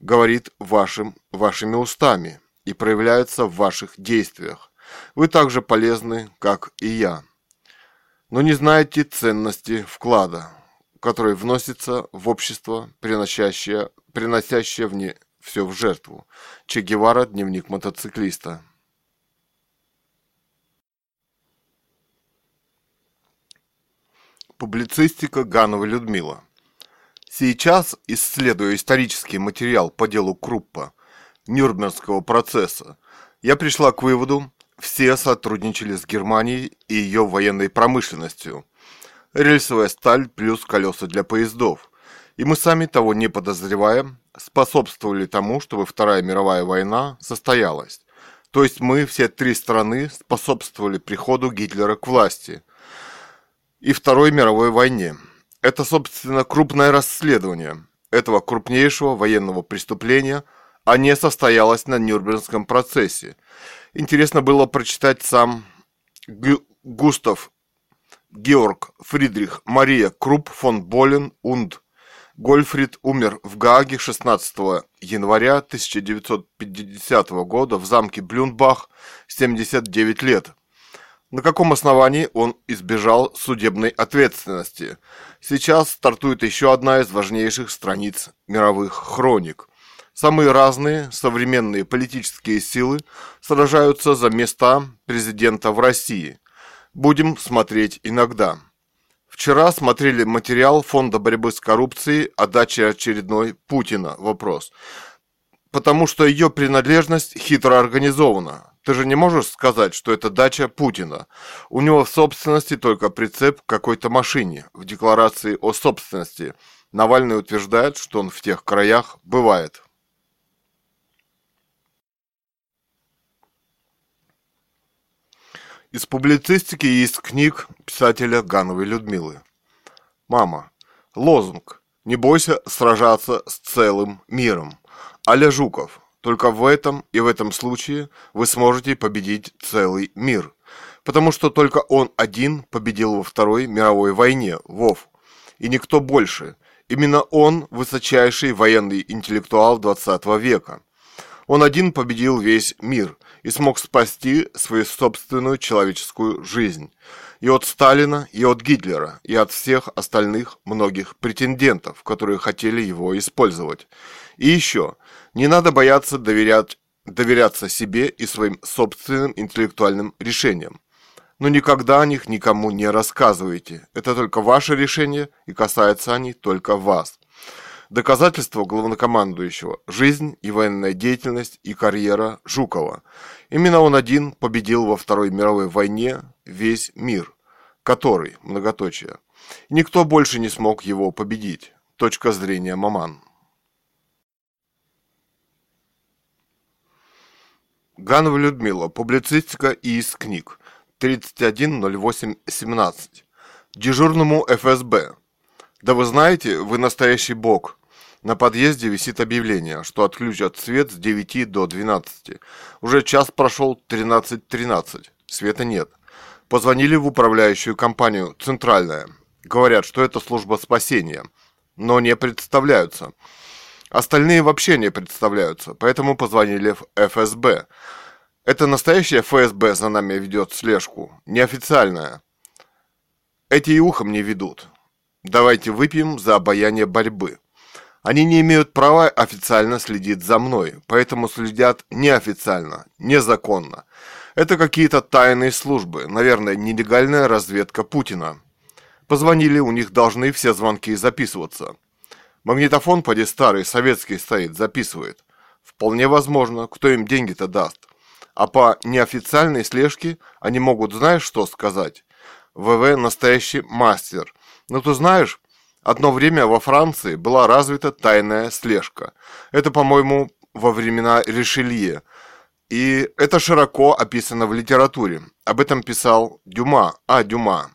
говорит 0.00 0.50
вашим, 0.58 1.16
вашими 1.32 1.74
устами 1.74 2.40
и 2.64 2.72
проявляется 2.72 3.46
в 3.46 3.56
ваших 3.56 3.94
действиях. 3.96 4.72
Вы 5.14 5.28
так 5.28 5.50
же 5.50 5.62
полезны, 5.62 6.30
как 6.38 6.72
и 6.80 6.86
я. 6.86 7.24
Но 8.30 8.42
не 8.42 8.52
знаете 8.52 9.04
ценности 9.04 9.82
вклада, 9.82 10.50
который 11.00 11.34
вносится 11.34 12.06
в 12.12 12.28
общество, 12.28 12.90
приносящее, 13.00 13.90
приносящее 14.12 14.88
в 14.88 14.94
не 14.94 15.16
все 15.40 15.64
в 15.64 15.72
жертву. 15.72 16.26
Че 16.66 16.80
Гевара, 16.80 17.24
дневник 17.24 17.68
мотоциклиста. 17.68 18.62
Публицистика 24.56 25.44
Ганова 25.44 25.84
Людмила. 25.84 26.45
Сейчас, 27.38 27.94
исследуя 28.06 28.74
исторический 28.74 29.36
материал 29.36 29.90
по 29.90 30.08
делу 30.08 30.34
Круппа, 30.34 30.94
Нюрнбергского 31.46 32.22
процесса, 32.22 32.96
я 33.42 33.56
пришла 33.56 33.92
к 33.92 34.02
выводу, 34.02 34.50
все 34.78 35.18
сотрудничали 35.18 35.96
с 35.96 36.06
Германией 36.06 36.78
и 36.88 36.94
ее 36.94 37.26
военной 37.26 37.68
промышленностью. 37.68 38.64
Рельсовая 39.34 39.88
сталь 39.88 40.30
плюс 40.30 40.64
колеса 40.64 41.06
для 41.08 41.24
поездов. 41.24 41.90
И 42.38 42.44
мы 42.44 42.56
сами, 42.56 42.86
того 42.86 43.12
не 43.12 43.28
подозревая, 43.28 44.16
способствовали 44.38 45.26
тому, 45.26 45.60
чтобы 45.60 45.84
Вторая 45.84 46.22
мировая 46.22 46.64
война 46.64 47.18
состоялась. 47.20 48.00
То 48.50 48.62
есть 48.62 48.80
мы, 48.80 49.04
все 49.04 49.28
три 49.28 49.52
страны, 49.52 50.08
способствовали 50.08 50.96
приходу 50.96 51.50
Гитлера 51.50 51.96
к 51.96 52.06
власти 52.06 52.62
и 53.80 53.92
Второй 53.92 54.30
мировой 54.30 54.70
войне. 54.70 55.16
Это, 55.66 55.84
собственно, 55.84 56.44
крупное 56.44 56.92
расследование 56.92 57.88
этого 58.12 58.38
крупнейшего 58.38 59.16
военного 59.16 59.62
преступления, 59.62 60.44
а 60.84 60.96
не 60.96 61.16
состоялось 61.16 61.88
на 61.88 61.98
Нюрнбергском 61.98 62.66
процессе. 62.66 63.34
Интересно 63.92 64.42
было 64.42 64.66
прочитать 64.66 65.24
сам 65.24 65.64
Г 66.28 66.58
Густав 66.84 67.50
Георг 68.30 68.92
Фридрих 69.00 69.62
Мария 69.64 70.10
Крупп 70.10 70.50
фон 70.50 70.84
Болен 70.84 71.32
und 71.44 71.78
Гольфрид 72.36 73.00
умер 73.02 73.40
в 73.42 73.58
Гааге 73.58 73.98
16 73.98 74.56
января 75.00 75.56
1950 75.56 77.30
года 77.30 77.76
в 77.76 77.84
замке 77.84 78.22
Блюнбах, 78.22 78.88
79 79.26 80.22
лет. 80.22 80.52
На 81.36 81.42
каком 81.42 81.70
основании 81.70 82.30
он 82.32 82.56
избежал 82.66 83.30
судебной 83.36 83.90
ответственности? 83.90 84.96
Сейчас 85.38 85.90
стартует 85.90 86.42
еще 86.42 86.72
одна 86.72 87.00
из 87.00 87.10
важнейших 87.10 87.70
страниц 87.70 88.30
мировых 88.48 88.94
хроник. 88.94 89.68
Самые 90.14 90.50
разные 90.50 91.12
современные 91.12 91.84
политические 91.84 92.58
силы 92.58 93.00
сражаются 93.42 94.14
за 94.14 94.30
места 94.30 94.84
президента 95.04 95.72
в 95.72 95.78
России. 95.78 96.38
Будем 96.94 97.36
смотреть 97.36 98.00
иногда. 98.02 98.58
Вчера 99.28 99.72
смотрели 99.72 100.24
материал 100.24 100.80
Фонда 100.80 101.18
борьбы 101.18 101.52
с 101.52 101.60
коррупцией 101.60 102.32
о 102.38 102.46
даче 102.46 102.86
очередной 102.86 103.52
Путина. 103.52 104.14
Вопрос. 104.16 104.72
Потому 105.70 106.06
что 106.06 106.24
ее 106.24 106.48
принадлежность 106.48 107.38
хитро 107.38 107.78
организована. 107.78 108.72
Ты 108.86 108.94
же 108.94 109.04
не 109.04 109.16
можешь 109.16 109.48
сказать, 109.48 109.94
что 109.94 110.12
это 110.12 110.30
дача 110.30 110.68
Путина. 110.68 111.26
У 111.70 111.80
него 111.80 112.04
в 112.04 112.08
собственности 112.08 112.76
только 112.76 113.10
прицеп 113.10 113.60
к 113.60 113.66
какой-то 113.66 114.10
машине. 114.10 114.66
В 114.72 114.84
декларации 114.84 115.58
о 115.60 115.72
собственности 115.72 116.54
Навальный 116.92 117.36
утверждает, 117.36 117.96
что 117.96 118.20
он 118.20 118.30
в 118.30 118.40
тех 118.40 118.62
краях 118.62 119.18
бывает. 119.24 119.82
Из 125.90 126.06
публицистики 126.06 126.86
из 126.86 127.18
книг 127.18 127.66
писателя 127.86 128.40
Гановой 128.40 128.84
Людмилы. 128.84 129.42
Мама. 130.28 130.70
Лозунг. 131.16 131.82
Не 132.04 132.14
бойся 132.14 132.60
сражаться 132.66 133.42
с 133.46 133.58
целым 133.58 134.22
миром. 134.28 134.78
Аля 135.26 135.50
Жуков. 135.50 136.05
Только 136.26 136.50
в 136.50 136.66
этом 136.66 137.04
и 137.12 137.20
в 137.20 137.28
этом 137.28 137.52
случае 137.52 138.10
вы 138.34 138.46
сможете 138.46 138.96
победить 138.96 139.54
целый 139.60 140.10
мир. 140.16 140.52
Потому 141.04 141.30
что 141.30 141.50
только 141.50 141.78
он 141.78 142.10
один 142.16 142.64
победил 142.64 143.14
во 143.14 143.22
Второй 143.22 143.68
мировой 143.68 144.12
войне, 144.12 144.58
Вов. 144.64 145.08
И 145.60 145.68
никто 145.68 146.00
больше. 146.00 146.56
Именно 146.88 147.20
он 147.20 147.68
высочайший 147.70 148.54
военный 148.54 149.04
интеллектуал 149.06 149.78
20 149.78 150.26
века. 150.40 150.80
Он 151.46 151.62
один 151.62 151.92
победил 151.92 152.38
весь 152.38 152.74
мир 152.80 153.16
и 153.42 153.50
смог 153.50 153.78
спасти 153.78 154.48
свою 154.54 154.84
собственную 154.84 155.58
человеческую 155.58 156.42
жизнь. 156.44 156.92
И 157.40 157.48
от 157.48 157.64
Сталина, 157.64 158.28
и 158.32 158.44
от 158.44 158.62
Гитлера, 158.62 159.20
и 159.22 159.36
от 159.36 159.52
всех 159.52 159.88
остальных 159.94 160.58
многих 160.64 161.16
претендентов, 161.16 162.02
которые 162.02 162.38
хотели 162.38 162.80
его 162.80 163.16
использовать. 163.16 163.86
И 164.36 164.48
еще, 164.48 164.96
не 165.34 165.46
надо 165.46 165.70
бояться 165.70 166.18
доверять, 166.18 166.78
доверяться 167.04 167.68
себе 167.68 168.08
и 168.08 168.26
своим 168.26 168.58
собственным 168.64 169.32
интеллектуальным 169.36 170.14
решениям. 170.18 170.80
Но 171.38 171.48
никогда 171.48 172.00
о 172.00 172.06
них 172.06 172.28
никому 172.28 172.70
не 172.70 172.88
рассказывайте. 172.88 173.86
Это 173.94 174.14
только 174.14 174.40
ваше 174.40 174.74
решение, 174.74 175.28
и 175.44 175.52
касаются 175.52 176.14
они 176.14 176.32
только 176.32 176.76
вас. 176.76 177.20
Доказательство 177.90 178.64
главнокомандующего– 178.64 179.78
жизнь 179.86 180.36
и 180.42 180.50
военная 180.50 180.92
деятельность 180.92 181.60
и 181.62 181.72
карьера 181.72 182.40
Жукова. 182.44 183.04
Именно 183.48 183.78
он 183.78 183.94
один 183.94 184.32
победил 184.32 184.86
во 184.86 184.96
Второй 184.96 185.30
мировой 185.30 185.68
войне 185.68 186.22
весь 186.44 186.90
мир, 186.96 187.32
который, 187.84 188.38
многоточие, 188.42 189.18
никто 189.70 190.04
больше 190.04 190.40
не 190.40 190.48
смог 190.48 190.82
его 190.82 191.12
победить. 191.12 191.74
Точка 191.94 192.32
зрения 192.32 192.74
Маман. 192.74 193.22
Ганова 197.96 198.36
Людмила. 198.36 198.88
Публицистика 198.88 199.70
и 199.70 199.98
из 199.98 200.16
книг. 200.16 200.58
310817. 200.98 203.24
Дежурному 203.74 204.44
ФСБ. 204.48 205.14
Да 205.82 205.94
вы 205.94 206.04
знаете, 206.04 206.58
вы 206.58 206.78
настоящий 206.78 207.34
бог. 207.34 207.78
На 208.22 208.34
подъезде 208.34 208.88
висит 208.88 209.20
объявление, 209.20 209.82
что 209.84 210.04
отключат 210.04 210.56
свет 210.56 210.90
с 210.90 210.94
9 210.94 211.50
до 211.50 211.66
12. 211.66 212.40
Уже 212.80 213.02
час 213.02 213.30
прошел 213.30 213.80
13.13. 213.88 214.42
.13. 214.48 215.04
Света 215.26 215.64
нет. 215.64 215.90
Позвонили 216.48 216.96
в 216.96 217.06
управляющую 217.06 217.76
компанию 217.76 218.34
«Центральная». 218.38 219.08
Говорят, 219.44 219.84
что 219.84 220.02
это 220.02 220.18
служба 220.18 220.56
спасения. 220.56 221.24
Но 221.76 222.00
не 222.00 222.16
представляются. 222.16 223.12
Остальные 223.90 224.42
вообще 224.42 224.78
не 224.78 224.90
представляются, 224.90 225.74
поэтому 225.74 226.16
позвонили 226.16 226.72
в 226.72 226.84
ФСБ. 226.96 227.66
Это 228.44 228.66
настоящая 228.66 229.22
ФСБ 229.22 229.74
за 229.74 229.88
нами 229.88 230.14
ведет 230.14 230.52
слежку, 230.52 231.20
неофициальная. 231.26 232.22
Эти 233.50 233.70
и 233.70 233.80
ухом 233.80 234.10
не 234.10 234.22
ведут. 234.22 234.68
Давайте 235.28 235.72
выпьем 235.72 236.20
за 236.20 236.36
обаяние 236.36 236.86
борьбы. 236.86 237.40
Они 238.04 238.24
не 238.24 238.40
имеют 238.42 238.72
права 238.72 239.08
официально 239.08 239.80
следить 239.80 240.22
за 240.22 240.38
мной, 240.38 240.76
поэтому 240.86 241.28
следят 241.28 241.84
неофициально, 241.90 242.86
незаконно. 243.00 243.86
Это 244.36 244.56
какие-то 244.56 245.00
тайные 245.00 245.50
службы, 245.50 246.06
наверное, 246.06 246.54
нелегальная 246.54 247.26
разведка 247.26 247.82
Путина. 247.82 248.40
Позвонили, 249.08 249.58
у 249.58 249.72
них 249.72 249.90
должны 249.90 250.30
все 250.30 250.54
звонки 250.54 250.94
записываться. 250.94 251.74
Магнитофон 252.44 253.02
поди 253.02 253.24
старый, 253.24 253.64
советский 253.64 254.18
стоит, 254.18 254.56
записывает. 254.56 255.24
Вполне 255.64 256.06
возможно, 256.06 256.68
кто 256.68 256.88
им 256.88 257.04
деньги-то 257.04 257.48
даст. 257.48 257.88
А 258.36 258.46
по 258.46 258.78
неофициальной 258.84 259.64
слежке 259.64 260.18
они 260.38 260.60
могут, 260.60 260.92
знаешь, 260.92 261.24
что 261.24 261.46
сказать? 261.46 262.04
ВВ 262.54 262.96
настоящий 262.96 263.62
мастер. 263.62 264.32
Но 264.68 264.80
ты 264.80 264.94
знаешь, 264.94 265.40
одно 265.82 266.10
время 266.12 266.46
во 266.46 266.58
Франции 266.58 267.14
была 267.14 267.46
развита 267.46 267.92
тайная 267.92 268.50
слежка. 268.50 269.12
Это, 269.52 269.70
по-моему, 269.70 270.28
во 270.54 270.72
времена 270.72 271.22
Ришелье. 271.24 272.02
И 272.68 273.08
это 273.16 273.38
широко 273.38 273.92
описано 273.92 274.46
в 274.46 274.52
литературе. 274.52 275.22
Об 275.44 275.60
этом 275.60 275.82
писал 275.82 276.40
Дюма, 276.44 276.96
а 277.06 277.22
Дюма. 277.22 277.70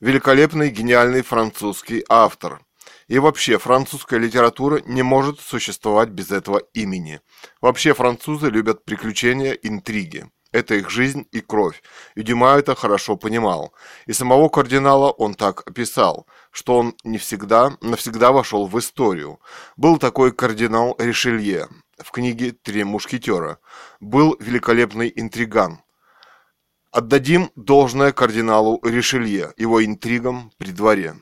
Великолепный, 0.00 0.70
гениальный 0.70 1.22
французский 1.22 2.04
автор. 2.08 2.60
И 3.06 3.18
вообще, 3.18 3.58
французская 3.58 4.18
литература 4.18 4.80
не 4.86 5.02
может 5.02 5.40
существовать 5.40 6.08
без 6.08 6.30
этого 6.30 6.62
имени. 6.72 7.20
Вообще, 7.60 7.92
французы 7.92 8.48
любят 8.48 8.86
приключения, 8.86 9.52
интриги. 9.52 10.30
Это 10.54 10.76
их 10.76 10.88
жизнь 10.88 11.26
и 11.32 11.40
кровь. 11.40 11.82
И 12.14 12.22
Дюма 12.22 12.56
это 12.56 12.76
хорошо 12.76 13.16
понимал. 13.16 13.74
И 14.06 14.12
самого 14.12 14.48
кардинала 14.48 15.10
он 15.10 15.34
так 15.34 15.68
описал, 15.68 16.28
что 16.52 16.78
он 16.78 16.94
не 17.02 17.18
всегда, 17.18 17.76
навсегда 17.80 18.30
вошел 18.30 18.68
в 18.68 18.78
историю. 18.78 19.40
Был 19.76 19.98
такой 19.98 20.30
кардинал 20.30 20.94
Ришелье 21.00 21.66
в 21.98 22.12
книге 22.12 22.52
«Три 22.52 22.84
мушкетера». 22.84 23.58
Был 23.98 24.36
великолепный 24.38 25.12
интриган. 25.16 25.80
Отдадим 26.92 27.50
должное 27.56 28.12
кардиналу 28.12 28.78
Ришелье, 28.84 29.54
его 29.56 29.84
интригам 29.84 30.52
при 30.56 30.70
дворе. 30.70 31.16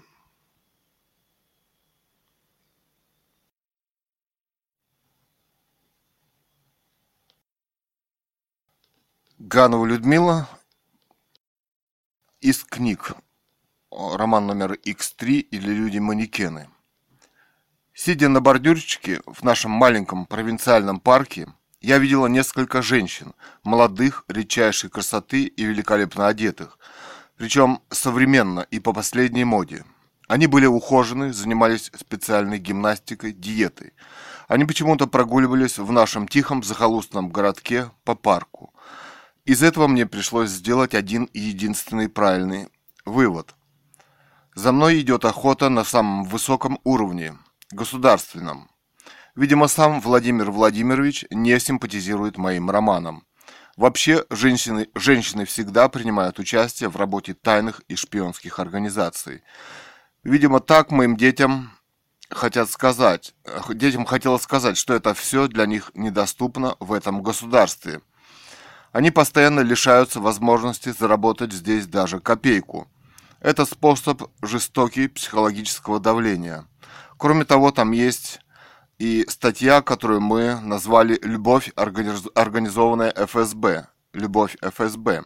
Ганова 9.44 9.84
Людмила 9.84 10.48
из 12.40 12.62
книг. 12.62 13.16
Роман 13.90 14.46
номер 14.46 14.74
X3 14.74 15.40
или 15.40 15.68
«Люди-манекены». 15.72 16.68
Сидя 17.92 18.28
на 18.28 18.40
бордюрчике 18.40 19.20
в 19.26 19.42
нашем 19.42 19.72
маленьком 19.72 20.26
провинциальном 20.26 21.00
парке, 21.00 21.48
я 21.80 21.98
видела 21.98 22.28
несколько 22.28 22.82
женщин, 22.82 23.34
молодых, 23.64 24.24
редчайшей 24.28 24.90
красоты 24.90 25.42
и 25.42 25.64
великолепно 25.64 26.28
одетых, 26.28 26.78
причем 27.36 27.80
современно 27.90 28.60
и 28.70 28.78
по 28.78 28.92
последней 28.92 29.44
моде. 29.44 29.84
Они 30.28 30.46
были 30.46 30.66
ухожены, 30.66 31.32
занимались 31.32 31.90
специальной 31.96 32.60
гимнастикой, 32.60 33.32
диетой. 33.32 33.92
Они 34.46 34.64
почему-то 34.64 35.08
прогуливались 35.08 35.78
в 35.78 35.90
нашем 35.90 36.28
тихом 36.28 36.62
захолустном 36.62 37.30
городке 37.30 37.90
по 38.04 38.14
парку– 38.14 38.71
из 39.44 39.62
этого 39.62 39.88
мне 39.88 40.06
пришлось 40.06 40.50
сделать 40.50 40.94
один 40.94 41.28
единственный 41.32 42.08
правильный 42.08 42.68
вывод. 43.04 43.54
За 44.54 44.70
мной 44.70 45.00
идет 45.00 45.24
охота 45.24 45.68
на 45.68 45.82
самом 45.82 46.24
высоком 46.24 46.78
уровне, 46.84 47.36
государственном. 47.72 48.70
Видимо, 49.34 49.66
сам 49.66 50.00
Владимир 50.00 50.50
Владимирович 50.50 51.24
не 51.30 51.58
симпатизирует 51.58 52.36
моим 52.36 52.70
романам. 52.70 53.26
Вообще, 53.76 54.26
женщины, 54.30 54.88
женщины 54.94 55.44
всегда 55.44 55.88
принимают 55.88 56.38
участие 56.38 56.90
в 56.90 56.96
работе 56.96 57.34
тайных 57.34 57.80
и 57.88 57.96
шпионских 57.96 58.60
организаций. 58.60 59.42
Видимо, 60.22 60.60
так 60.60 60.90
моим 60.90 61.16
детям 61.16 61.72
хотят 62.30 62.70
сказать, 62.70 63.34
детям 63.70 64.04
хотелось 64.04 64.42
сказать, 64.42 64.76
что 64.76 64.94
это 64.94 65.14
все 65.14 65.48
для 65.48 65.66
них 65.66 65.90
недоступно 65.94 66.76
в 66.78 66.92
этом 66.92 67.22
государстве– 67.24 68.02
они 68.92 69.10
постоянно 69.10 69.60
лишаются 69.60 70.20
возможности 70.20 70.90
заработать 70.90 71.52
здесь 71.52 71.86
даже 71.86 72.20
копейку. 72.20 72.88
Это 73.40 73.64
способ 73.64 74.22
жестокий 74.42 75.08
психологического 75.08 75.98
давления. 75.98 76.66
Кроме 77.16 77.44
того, 77.44 77.72
там 77.72 77.92
есть 77.92 78.40
и 78.98 79.24
статья, 79.28 79.80
которую 79.80 80.20
мы 80.20 80.60
назвали 80.60 81.18
«Любовь, 81.22 81.72
организованная 81.74 83.12
ФСБ». 83.16 83.88
«Любовь 84.12 84.56
ФСБ». 84.60 85.24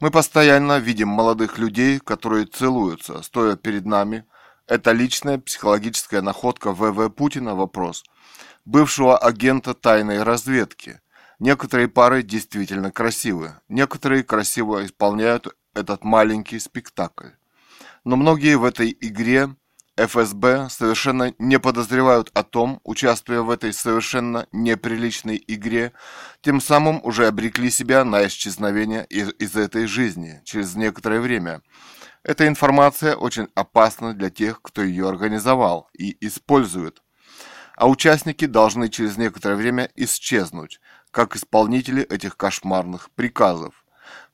Мы 0.00 0.10
постоянно 0.10 0.78
видим 0.78 1.08
молодых 1.08 1.58
людей, 1.58 2.00
которые 2.00 2.46
целуются, 2.46 3.22
стоя 3.22 3.56
перед 3.56 3.86
нами. 3.86 4.24
Это 4.66 4.92
личная 4.92 5.38
психологическая 5.38 6.20
находка 6.20 6.72
ВВ 6.72 7.10
Путина 7.10 7.54
вопрос, 7.54 8.04
бывшего 8.64 9.16
агента 9.16 9.72
тайной 9.74 10.24
разведки– 10.24 11.00
Некоторые 11.38 11.86
пары 11.86 12.24
действительно 12.24 12.90
красивы, 12.90 13.54
некоторые 13.68 14.24
красиво 14.24 14.84
исполняют 14.84 15.46
этот 15.72 16.02
маленький 16.02 16.58
спектакль. 16.58 17.28
Но 18.04 18.16
многие 18.16 18.56
в 18.56 18.64
этой 18.64 18.96
игре 19.00 19.54
ФСБ 19.96 20.68
совершенно 20.68 21.34
не 21.38 21.60
подозревают 21.60 22.30
о 22.34 22.42
том, 22.42 22.80
участвуя 22.82 23.42
в 23.42 23.50
этой 23.50 23.72
совершенно 23.72 24.46
неприличной 24.50 25.42
игре, 25.46 25.92
тем 26.40 26.60
самым 26.60 27.00
уже 27.04 27.26
обрекли 27.28 27.70
себя 27.70 28.04
на 28.04 28.26
исчезновение 28.26 29.06
из, 29.06 29.32
из 29.38 29.54
этой 29.54 29.86
жизни 29.86 30.40
через 30.44 30.74
некоторое 30.74 31.20
время. 31.20 31.62
Эта 32.24 32.48
информация 32.48 33.14
очень 33.14 33.48
опасна 33.54 34.12
для 34.12 34.30
тех, 34.30 34.60
кто 34.60 34.82
ее 34.82 35.08
организовал 35.08 35.88
и 35.96 36.16
использует. 36.20 37.02
А 37.76 37.88
участники 37.88 38.44
должны 38.44 38.88
через 38.88 39.16
некоторое 39.16 39.54
время 39.54 39.88
исчезнуть, 39.94 40.80
как 41.10 41.36
исполнители 41.36 42.02
этих 42.02 42.36
кошмарных 42.36 43.10
приказов. 43.10 43.84